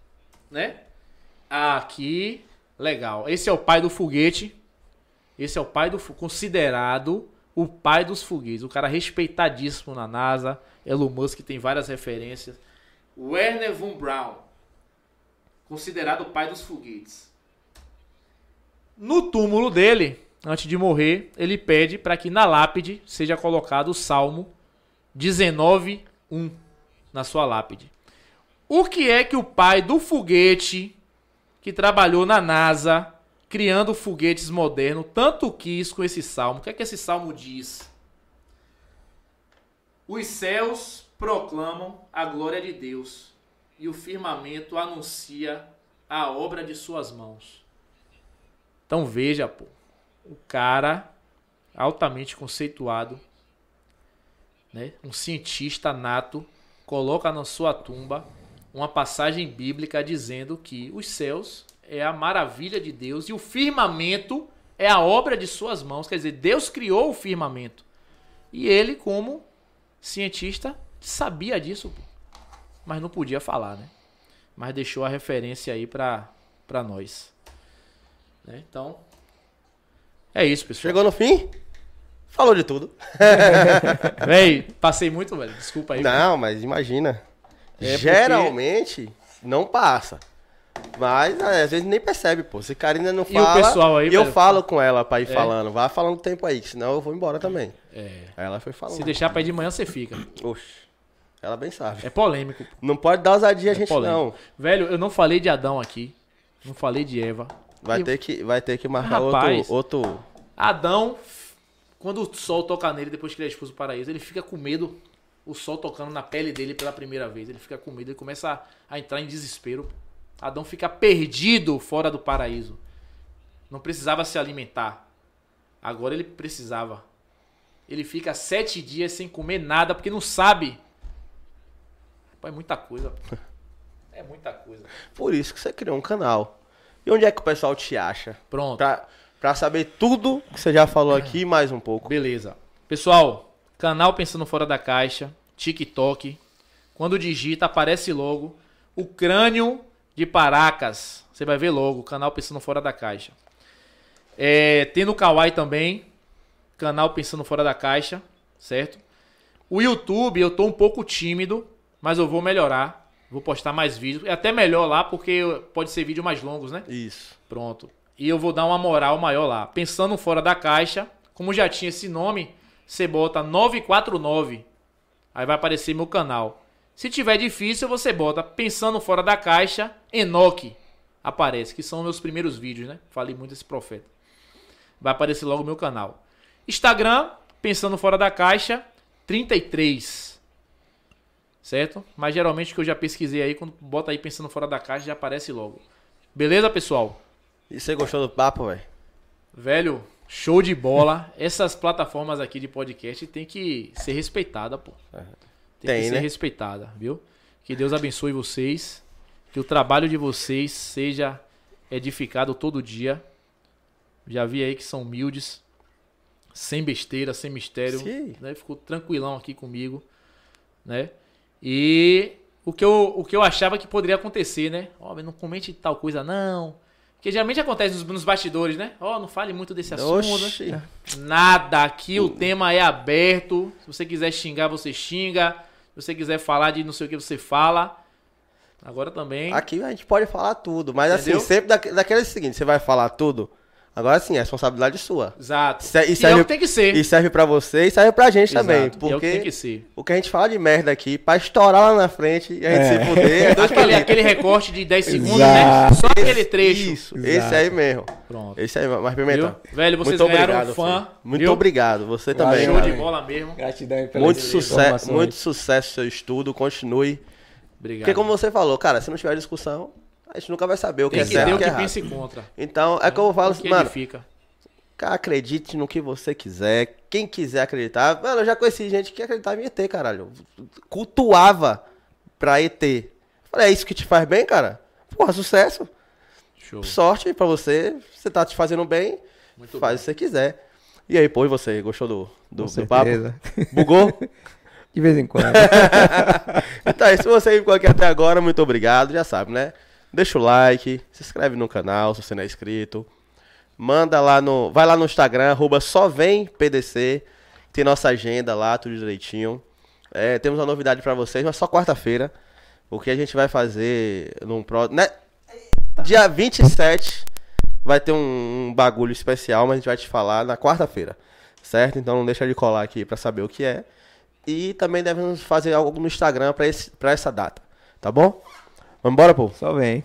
né? 0.51 0.83
Aqui, 1.49 2.45
legal. 2.79 3.29
Esse 3.29 3.49
é 3.49 3.53
o 3.53 3.59
pai 3.59 3.81
do 3.81 3.89
foguete. 3.89 4.55
Esse 5.39 5.59
é 5.59 5.61
o 5.61 5.65
pai 5.65 5.91
do 5.91 5.99
considerado 5.99 7.29
o 7.57 7.67
pai 7.67 8.05
dos 8.05 8.23
foguetes, 8.23 8.63
o 8.63 8.69
cara 8.69 8.87
respeitadíssimo 8.87 9.95
na 9.95 10.07
NASA. 10.07 10.61
Elon 10.85 11.09
Musk 11.09 11.41
tem 11.41 11.59
várias 11.59 11.89
referências. 11.89 12.61
Werner 13.17 13.75
von 13.75 13.97
Braun, 13.97 14.35
considerado 15.67 16.21
o 16.21 16.27
pai 16.27 16.51
dos 16.51 16.61
foguetes. 16.61 17.33
No 18.95 19.31
túmulo 19.31 19.71
dele, 19.71 20.21
antes 20.45 20.67
de 20.69 20.77
morrer, 20.77 21.33
ele 21.37 21.57
pede 21.57 21.97
para 21.97 22.17
que 22.17 22.29
na 22.29 22.45
lápide 22.45 23.03
seja 23.07 23.39
colocado 23.39 23.89
o 23.89 23.95
Salmo 23.95 24.53
19:1 25.17 26.51
na 27.11 27.25
sua 27.25 27.47
lápide. 27.47 27.91
O 28.69 28.85
que 28.85 29.09
é 29.09 29.25
que 29.25 29.37
o 29.37 29.43
pai 29.43 29.81
do 29.81 29.99
foguete 29.99 30.95
que 31.63 31.73
trabalhou 31.73 32.27
na 32.27 32.39
NASA 32.39 33.15
criando 33.49 33.95
foguetes 33.95 34.51
modernos 34.51 35.07
tanto 35.15 35.53
quis 35.53 35.93
com 35.93 36.03
esse 36.03 36.23
salmo? 36.23 36.61
O 36.61 36.63
que 36.63 36.71
é 36.71 36.73
que 36.73 36.83
esse 36.83 36.97
salmo 36.97 37.33
diz? 37.33 37.91
Os 40.09 40.27
céus 40.27 41.07
proclamam 41.19 42.01
a 42.13 42.25
glória 42.25 42.61
de 42.61 42.73
Deus 42.73 43.33
e 43.79 43.89
o 43.89 43.93
firmamento 43.93 44.79
anuncia 44.79 45.67
a 46.09 46.31
obra 46.31 46.63
de 46.65 46.75
suas 46.75 47.11
mãos. 47.11 47.65
Então 48.87 49.05
veja, 49.05 49.49
pô, 49.49 49.65
o 50.25 50.37
cara 50.47 51.13
altamente 51.75 52.37
conceituado, 52.37 53.21
né? 54.73 54.93
Um 55.03 55.13
cientista 55.13 55.93
nato 55.93 56.47
coloca 56.85 57.33
na 57.33 57.45
sua 57.45 57.75
tumba 57.75 58.27
uma 58.73 58.89
passagem 58.89 59.51
bíblica 59.51 60.05
dizendo 60.05 60.57
que 60.57 60.91
os 60.95 61.09
céus 61.09 61.65
é 61.89 62.03
a 62.05 62.13
maravilha 62.13 62.81
de 62.81 62.93
Deus 62.93 63.29
e 63.29 63.33
o 63.33 63.39
firmamento 63.39 64.49
é 64.79 64.89
a 64.89 65.01
obra 65.01 65.37
de 65.37 65.47
suas 65.47 65.83
mãos. 65.83 66.07
Quer 66.07 66.17
dizer, 66.17 66.33
Deus 66.33 66.69
criou 66.69 67.11
o 67.11 67.15
firmamento. 67.15 67.85
E 68.53 68.69
ele, 68.69 68.95
como 68.95 69.45
cientista, 70.01 70.77
sabia 71.01 71.61
disso, 71.61 71.93
mas 72.85 73.01
não 73.01 73.09
podia 73.09 73.41
falar, 73.41 73.77
né? 73.77 73.89
Mas 74.57 74.75
deixou 74.75 75.05
a 75.05 75.09
referência 75.09 75.75
aí 75.75 75.87
pra, 75.87 76.29
pra 76.67 76.83
nós. 76.83 77.31
Né? 78.45 78.63
Então, 78.69 78.99
é 80.35 80.45
isso, 80.47 80.65
pessoal. 80.65 80.83
Chegou 80.83 81.05
no 81.05 81.13
fim? 81.13 81.51
Falou 82.29 82.55
de 82.55 82.63
tudo. 82.65 82.91
Véi, 84.27 84.63
passei 84.81 85.11
muito, 85.11 85.37
velho. 85.37 85.53
Desculpa 85.55 85.95
aí. 85.95 86.03
Não, 86.03 86.37
mas 86.37 86.63
imagina. 86.63 87.23
É 87.81 87.93
porque- 87.93 87.97
Geralmente 87.99 89.11
não 89.43 89.67
passa. 89.67 90.19
Mas 90.99 91.39
é, 91.41 91.63
às 91.63 91.71
vezes 91.71 91.87
nem 91.87 92.01
percebe, 92.01 92.43
pô. 92.43 92.63
Se 92.63 92.75
Karina 92.75 93.13
não 93.13 93.27
E 93.29 93.39
o 93.39 93.43
fala. 93.45 93.63
pessoal 93.63 93.97
aí, 93.99 94.09
e 94.09 94.15
eu 94.15 94.23
velho? 94.23 94.33
falo 94.33 94.63
com 94.63 94.81
ela 94.81 95.05
pra 95.05 95.21
ir 95.21 95.25
É. 95.31 95.35
falando. 95.35 95.71
Vai 95.73 95.89
falando 95.89 96.17
tempo 96.19 96.47
aí, 96.47 96.61
que 96.61 96.69
senão 96.71 96.93
eu 96.95 97.01
vou 97.01 97.15
embora 97.15 97.39
também. 97.39 97.73
É. 97.93 98.23
Aí 98.37 98.47
ela 98.47 98.61
foi 98.61 98.73
falando. 98.73 98.97
Se 98.97 99.03
deixar 99.05 99.29
pra 99.31 99.41
ir 99.41 99.45
de 99.45 99.53
manhã, 99.53 99.71
você 99.71 99.85
fica. 99.87 100.17
Oxe. 100.43 100.63
Ela 101.43 101.57
bem 101.57 101.71
sabe. 101.71 102.05
É 102.07 102.11
polêmico. 102.11 102.65
Não 102.81 102.97
pode 102.97 103.23
dar 103.23 103.33
ousadia 103.35 103.71
a 103.71 103.73
É 103.73 103.75
gente, 103.75 103.89
polêmico. 103.89 104.19
não. 104.21 104.35
Velho, 104.59 104.87
eu 104.87 104.99
não 104.99 105.11
falei 105.11 105.39
de 105.39 105.49
Adão 105.49 105.79
aqui. 105.79 106.15
Não 106.65 106.75
falei 106.75 107.05
de 107.05 107.23
Eva. 107.23 107.47
Vai 107.83 108.01
E- 108.01 108.05
ter 108.05 108.19
que, 108.19 108.43
vai 108.43 108.61
ter 108.61 108.79
que 108.79 108.89
marcar 108.89 109.21
Rapaz. 109.23 109.71
outro, 109.71 109.99
outro. 110.01 110.21
Adão, 110.57 111.17
quando 111.99 112.23
o 112.23 112.35
sol 112.35 112.65
toca 112.65 112.93
nele 112.93 113.11
depois 113.11 113.35
que 113.35 113.41
ele 113.43 113.49
é 113.49 113.51
expulso 113.53 113.73
do 113.73 113.77
paraíso, 113.77 114.11
ele 114.11 114.19
fica 114.19 114.43
com 114.43 114.57
medo. 114.57 114.99
O 115.45 115.55
sol 115.55 115.77
tocando 115.79 116.11
na 116.11 116.23
pele 116.23 116.51
dele 116.51 116.75
pela 116.75 116.91
primeira 116.91 117.29
vez. 117.29 117.49
Ele 117.49 117.59
fica 117.59 117.79
com 117.79 117.93
medo, 117.93 118.09
ele 118.11 118.17
começa 118.19 118.51
a, 118.51 118.61
a 118.91 118.99
entrar 118.99 119.21
em 119.21 119.27
desespero. 119.27 119.89
Adão 120.41 120.65
fica 120.65 120.89
perdido 120.89 121.79
fora 121.79 122.11
do 122.11 122.19
paraíso. 122.19 122.79
Não 123.71 123.81
precisava 123.81 124.25
se 124.25 124.39
alimentar. 124.39 125.09
Agora 125.83 126.15
ele 126.15 126.25
precisava. 126.25 127.05
Ele 127.89 128.05
fica 128.05 128.35
sete 128.35 128.83
dias 128.83 129.13
sem 129.13 129.29
comer 129.29 129.59
nada 129.59 129.95
porque 129.95 130.11
não 130.11 130.21
sabe. 130.21 130.79
Pô, 132.41 132.49
é 132.49 132.51
muita 132.51 132.77
coisa. 132.77 133.13
É 134.19 134.23
muita 134.23 134.51
coisa. 134.51 134.83
Por 135.15 135.35
isso 135.35 135.53
que 135.53 135.61
você 135.61 135.71
criou 135.71 135.95
um 135.95 136.01
canal. 136.01 136.59
E 137.05 137.11
onde 137.11 137.27
é 137.27 137.31
que 137.31 137.43
o 137.43 137.45
pessoal 137.45 137.77
te 137.77 137.99
acha? 137.99 138.35
Pronto. 138.49 138.79
Pra, 138.79 139.07
pra 139.39 139.55
saber 139.55 139.93
tudo 139.99 140.43
que 140.55 140.59
você 140.59 140.73
já 140.73 140.87
falou 140.87 141.15
aqui 141.17 141.41
e 141.41 141.45
mais 141.45 141.71
um 141.71 141.79
pouco. 141.79 142.09
Beleza. 142.09 142.57
Pessoal, 142.89 143.55
canal 143.77 144.15
Pensando 144.15 144.47
Fora 144.47 144.65
da 144.65 144.79
Caixa, 144.79 145.31
TikTok. 145.55 146.39
Quando 146.95 147.19
digita, 147.19 147.67
aparece 147.67 148.11
logo 148.11 148.57
o 148.95 149.05
crânio 149.05 149.85
de 150.17 150.25
Paracas. 150.25 151.25
Você 151.33 151.45
vai 151.45 151.59
ver 151.59 151.71
logo, 151.71 152.03
canal 152.03 152.33
Pensando 152.33 152.59
Fora 152.59 152.81
da 152.81 152.93
Caixa. 152.93 153.33
É, 154.37 154.87
tem 154.87 155.05
no 155.05 155.15
Kawaii 155.15 155.53
também. 155.53 156.07
canal 156.79 157.11
Pensando 157.11 157.45
Fora 157.45 157.63
da 157.63 157.75
Caixa, 157.75 158.23
certo? 158.59 158.99
O 159.69 159.83
YouTube 159.83 160.41
eu 160.41 160.51
tô 160.51 160.65
um 160.65 160.73
pouco 160.73 161.05
tímido, 161.05 161.67
mas 162.01 162.19
eu 162.19 162.27
vou 162.27 162.41
melhorar. 162.41 163.13
Vou 163.31 163.43
postar 163.43 163.73
mais 163.73 163.99
vídeos. 163.99 164.25
É 164.25 164.33
até 164.33 164.51
melhor 164.51 164.87
lá, 164.87 165.05
porque 165.05 165.43
pode 165.75 165.91
ser 165.91 166.05
vídeo 166.05 166.25
mais 166.25 166.43
longos, 166.43 166.73
né? 166.73 166.83
Isso. 166.89 167.37
Pronto. 167.49 167.91
E 168.19 168.29
eu 168.29 168.39
vou 168.39 168.53
dar 168.53 168.65
uma 168.65 168.79
moral 168.79 169.19
maior 169.19 169.47
lá. 169.47 169.67
Pensando 169.67 170.17
fora 170.17 170.41
da 170.41 170.55
caixa, 170.55 171.07
como 171.35 171.53
já 171.53 171.69
tinha 171.69 171.91
esse 171.91 172.09
nome, 172.09 172.55
você 172.87 173.07
bota 173.07 173.43
949. 173.43 174.65
Aí 175.35 175.45
vai 175.45 175.57
aparecer 175.57 175.95
meu 175.95 176.07
canal. 176.07 176.63
Se 176.95 177.11
tiver 177.11 177.37
difícil, 177.37 177.89
você 177.89 178.11
bota 178.11 178.43
Pensando 178.43 178.99
fora 179.01 179.23
da 179.23 179.37
caixa, 179.37 179.95
Enoque. 180.19 180.77
Aparece, 181.23 181.75
que 181.75 181.83
são 181.83 182.03
meus 182.03 182.21
primeiros 182.21 182.57
vídeos, 182.57 182.89
né? 182.89 182.99
Falei 183.11 183.35
muito 183.35 183.51
desse 183.51 183.65
profeta. 183.65 184.05
Vai 185.01 185.13
aparecer 185.13 185.45
logo 185.45 185.63
o 185.63 185.67
meu 185.67 185.77
canal. 185.77 186.25
Instagram, 186.69 187.31
Pensando 187.61 187.99
fora 187.99 188.17
da 188.17 188.31
caixa, 188.31 188.85
33. 189.27 190.39
Certo? 191.61 192.05
Mas 192.17 192.33
geralmente 192.33 192.71
o 192.71 192.75
que 192.77 192.81
eu 192.81 192.85
já 192.85 192.95
pesquisei 192.95 193.43
aí, 193.43 193.55
quando 193.57 193.75
bota 193.81 194.13
aí 194.13 194.19
Pensando 194.19 194.49
fora 194.49 194.69
da 194.69 194.79
caixa, 194.79 195.07
já 195.07 195.15
aparece 195.15 195.51
logo. 195.51 195.81
Beleza, 196.33 196.71
pessoal? 196.71 197.21
E 197.69 197.81
você 197.81 197.97
gostou 197.97 198.23
do 198.23 198.29
papo, 198.29 198.67
velho? 198.67 198.83
Velho, 199.53 200.05
show 200.29 200.63
de 200.63 200.75
bola. 200.77 201.33
Essas 201.37 201.75
plataformas 201.75 202.39
aqui 202.39 202.61
de 202.61 202.69
podcast 202.69 203.27
tem 203.27 203.45
que 203.45 203.93
ser 203.97 204.13
respeitada, 204.13 204.79
pô. 204.79 204.93
Tem, 205.11 205.25
Tem, 205.81 206.03
que 206.03 206.09
ser 206.09 206.15
né? 206.15 206.21
respeitada, 206.21 206.93
viu? 206.97 207.21
Que 207.65 207.75
Deus 207.75 207.93
abençoe 207.93 208.31
vocês. 208.31 209.03
Que 209.57 209.61
o 209.61 209.65
trabalho 209.65 210.07
de 210.07 210.19
vocês 210.19 210.71
seja 210.71 211.41
edificado 211.91 212.55
todo 212.55 212.83
dia. 212.83 213.25
Já 214.29 214.45
vi 214.45 214.63
aí 214.63 214.75
que 214.75 214.85
são 214.85 215.01
humildes, 215.01 215.63
sem 216.53 216.85
besteira, 216.85 217.33
sem 217.33 217.51
mistério. 217.51 218.01
Sim. 218.01 218.35
Né? 218.39 218.55
Ficou 218.55 218.77
tranquilão 218.77 219.35
aqui 219.35 219.55
comigo, 219.55 220.03
né? 220.85 221.09
E 221.63 222.33
o 222.67 222.71
que 222.71 222.85
eu, 222.85 223.15
o 223.17 223.25
que 223.25 223.35
eu 223.35 223.41
achava 223.41 223.79
que 223.79 223.87
poderia 223.87 224.17
acontecer, 224.17 224.71
né? 224.71 224.89
Ó, 225.01 225.15
mas 225.15 225.25
não 225.25 225.33
comente 225.33 225.73
tal 225.73 225.97
coisa 225.97 226.23
não. 226.23 226.77
Porque 227.15 227.33
geralmente 227.33 227.59
acontece 227.59 227.95
nos, 227.95 228.05
nos 228.05 228.25
bastidores, 228.25 228.77
né? 228.77 228.93
Ó, 229.01 229.19
não 229.19 229.27
fale 229.27 229.55
muito 229.55 229.73
desse 229.73 229.95
assunto. 229.95 230.35
Oxi. 230.35 230.67
né? 230.67 230.83
Nada, 231.17 231.83
aqui 231.83 232.21
o 232.21 232.29
tema 232.29 232.75
é 232.75 232.83
aberto. 232.83 233.73
Se 233.81 233.87
você 233.87 234.05
quiser 234.05 234.31
xingar, 234.33 234.69
você 234.69 234.93
xinga. 234.93 235.57
Se 235.95 236.03
você 236.03 236.15
quiser 236.15 236.37
falar 236.37 236.73
de 236.73 236.85
não 236.85 236.93
sei 236.93 237.07
o 237.07 237.09
que, 237.09 237.17
você 237.17 237.39
fala. 237.39 238.05
Agora 238.87 239.11
também. 239.11 239.53
Aqui 239.53 239.83
a 239.83 239.91
gente 239.91 240.07
pode 240.07 240.27
falar 240.27 240.55
tudo, 240.55 240.95
mas 240.95 241.13
Entendeu? 241.13 241.39
assim, 241.39 241.47
sempre 241.47 241.67
da, 241.69 241.77
daquele 241.77 242.25
seguinte, 242.25 242.57
você 242.57 242.65
vai 242.65 242.79
falar 242.79 243.09
tudo. 243.11 243.51
Agora 243.99 244.21
sim, 244.21 244.37
é 244.37 244.41
responsabilidade 244.41 244.99
sua. 244.99 245.33
Exato. 245.41 245.83
Isso 245.83 245.97
é- 245.97 246.07
e 246.07 246.13
isso 246.13 246.27
é 246.27 246.29
serve- 246.29 246.41
o 246.43 246.45
que 246.45 246.49
tem 246.49 246.59
que 246.59 246.69
ser. 246.69 246.95
E 246.95 247.03
serve 247.03 247.31
pra 247.31 247.47
você 247.47 247.87
e 247.87 247.91
serve 247.91 248.13
pra 248.13 248.29
gente 248.29 248.53
também. 248.53 248.77
Exato, 248.89 248.99
e 249.07 249.11
é 249.11 249.17
o 249.17 249.21
que 249.21 249.27
Porque 249.27 249.31
tem 249.33 249.41
que 249.41 249.51
ser. 249.51 249.91
o 249.97 250.05
que 250.05 250.13
a 250.13 250.17
gente 250.17 250.29
fala 250.29 250.51
de 250.51 250.59
merda 250.59 250.91
aqui, 250.93 251.17
pra 251.17 251.39
estourar 251.39 251.81
lá 251.81 251.95
na 251.95 252.07
frente 252.07 252.53
e 252.53 252.67
a 252.67 252.71
gente 252.73 252.83
É. 252.83 252.99
se 253.01 253.07
fuder, 253.07 253.43
é 253.45 253.55
dois 253.55 253.73
Aquele, 253.73 253.95
aquele 253.95 254.21
recorte 254.21 254.71
de 254.71 254.85
10 254.85 255.03
segundos, 255.07 255.37
Exato. 255.41 255.95
né? 255.95 255.99
Só 255.99 256.07
aquele 256.09 256.45
trecho. 256.45 256.91
Isso, 256.91 257.17
Exato. 257.17 257.29
esse 257.47 257.55
aí 257.55 257.71
mesmo. 257.71 258.05
Pronto. 258.29 258.61
Esse 258.61 258.79
aí, 258.79 258.87
mas 258.87 259.15
Viu? 259.15 259.27
Pimenta. 259.27 259.57
Velho, 259.73 259.97
vocês 259.97 260.21
muito 260.21 260.31
ganharam 260.31 260.55
obrigado, 260.55 260.71
um 260.71 260.75
fã. 260.75 260.99
filho. 260.99 261.09
Muito 261.25 261.41
viu? 261.41 261.53
obrigado. 261.53 262.07
Você 262.07 262.35
Valeu, 262.35 262.53
também, 262.53 262.67
Show 262.67 262.81
de 262.93 262.93
bola 262.99 263.23
mesmo. 263.23 263.55
Gratidão 263.55 263.97
aí 263.97 264.07
pelas 264.09 264.25
Muito 264.27 264.41
sucesso, 264.43 265.11
muito 265.11 265.35
sucesso 265.35 265.95
seu 265.95 266.07
estudo, 266.07 266.53
continue. 266.53 267.19
Obrigado. 267.87 268.07
Porque 268.07 268.15
como 268.15 268.37
você 268.37 268.51
falou, 268.51 268.77
cara, 268.77 269.01
se 269.01 269.09
não 269.11 269.17
tiver 269.17 269.35
discussão, 269.35 269.93
a 270.29 270.39
gente 270.39 270.51
nunca 270.51 270.67
vai 270.67 270.77
saber 270.77 271.05
o 271.05 271.11
que 271.11 271.17
tem 271.17 271.23
é 271.23 271.27
que 271.27 271.33
certo 271.33 271.49
e 271.49 271.53
o 271.55 271.59
que 271.59 271.65
é 271.65 271.67
errado. 271.69 271.81
pensa 271.81 271.99
e 271.99 272.03
contra. 272.03 272.45
Então, 272.59 272.99
é 273.03 273.11
como 273.11 273.31
eu 273.31 273.35
falo, 273.35 273.55
que 273.55 273.69
mano, 273.69 273.83
edifica. 273.83 274.27
cara, 274.97 275.15
acredite 275.15 275.77
no 275.77 275.87
que 275.87 276.01
você 276.01 276.35
quiser. 276.35 276.97
Quem 277.09 277.27
quiser 277.27 277.63
acreditar. 277.63 278.21
Mano, 278.23 278.41
eu 278.41 278.45
já 278.45 278.57
conheci 278.57 278.91
gente 278.91 279.13
que 279.13 279.23
acreditava 279.23 279.61
em 279.61 279.65
ET, 279.65 279.89
caralho. 279.89 280.31
Cultuava 280.89 281.85
pra 282.39 282.61
ET. 282.61 282.83
Falei, 283.51 283.69
é 283.69 283.71
isso 283.71 283.87
que 283.87 283.95
te 283.95 284.05
faz 284.05 284.27
bem, 284.27 284.45
cara? 284.45 284.81
Porra, 285.17 285.33
sucesso. 285.33 285.89
Show. 286.59 286.83
Sorte 286.83 287.33
pra 287.33 287.47
você. 287.47 287.97
Você 288.15 288.29
tá 288.29 288.45
te 288.45 288.57
fazendo 288.57 288.85
bem. 288.85 289.19
Muito 289.57 289.79
faz 289.79 289.95
o 289.95 289.99
que 290.01 290.05
você 290.05 290.15
quiser. 290.15 290.69
E 291.09 291.17
aí, 291.17 291.29
pô, 291.29 291.45
e 291.45 291.49
você? 291.49 291.81
Gostou 291.81 292.09
do, 292.09 292.31
do, 292.51 292.65
Com 292.65 292.81
do 292.81 292.87
papo? 292.87 293.11
Bugou? 293.73 294.13
De 294.97 295.03
vez 295.03 295.19
em 295.19 295.27
quando. 295.27 295.45
então, 296.87 297.07
e 297.09 297.19
se 297.19 297.25
você 297.25 297.59
ficou 297.59 297.75
aqui 297.75 297.87
até 297.87 298.07
agora, 298.07 298.41
muito 298.41 298.63
obrigado. 298.63 299.13
Já 299.13 299.25
sabe, 299.25 299.53
né? 299.53 299.75
Deixa 300.11 300.39
o 300.39 300.43
like, 300.43 301.03
se 301.13 301.23
inscreve 301.23 301.55
no 301.55 301.69
canal 301.69 302.15
se 302.15 302.23
você 302.23 302.35
não 302.35 302.43
é 302.43 302.47
inscrito. 302.47 303.07
Manda 303.77 304.19
lá 304.23 304.41
no. 304.41 304.73
Vai 304.73 304.87
lá 304.87 304.97
no 304.97 305.05
Instagram, 305.05 305.51
arroba 305.51 305.81
só 305.81 306.09
vem 306.09 306.47
PDC. 306.47 307.23
Tem 307.75 307.85
nossa 307.85 308.09
agenda 308.09 308.55
lá, 308.55 308.79
tudo 308.79 308.97
direitinho. 308.97 309.63
É, 310.15 310.39
temos 310.39 310.59
uma 310.59 310.65
novidade 310.65 311.03
pra 311.03 311.13
vocês, 311.13 311.45
mas 311.45 311.57
só 311.57 311.69
quarta-feira. 311.69 312.33
O 312.89 312.99
que 312.99 313.11
a 313.11 313.17
gente 313.17 313.37
vai 313.37 313.49
fazer 313.49 314.35
num 314.47 314.63
pro. 314.63 314.89
Né? 314.89 315.09
Dia 316.05 316.27
27 316.27 317.23
vai 317.85 318.01
ter 318.01 318.13
um, 318.13 318.69
um 318.69 318.75
bagulho 318.75 319.13
especial, 319.13 319.67
mas 319.67 319.75
a 319.75 319.77
gente 319.77 319.87
vai 319.87 319.97
te 319.99 320.09
falar 320.09 320.47
na 320.47 320.57
quarta-feira. 320.57 321.15
Certo? 321.63 321.99
Então 321.99 322.17
não 322.17 322.25
deixa 322.25 322.47
de 322.47 322.55
colar 322.55 322.81
aqui 322.81 323.05
pra 323.05 323.19
saber 323.19 323.43
o 323.43 323.49
que 323.49 323.63
é. 323.63 323.85
E 324.47 324.75
também 324.75 325.03
devemos 325.03 325.43
fazer 325.43 325.73
algo 325.73 325.99
no 325.99 326.07
Instagram 326.07 326.55
pra 326.99 327.11
essa 327.11 327.33
data. 327.33 327.61
Tá 328.01 328.13
bom? 328.13 328.43
Vamos 329.03 329.15
embora, 329.15 329.35
pô? 329.35 329.51
Só 329.51 329.73
vem. 329.73 330.05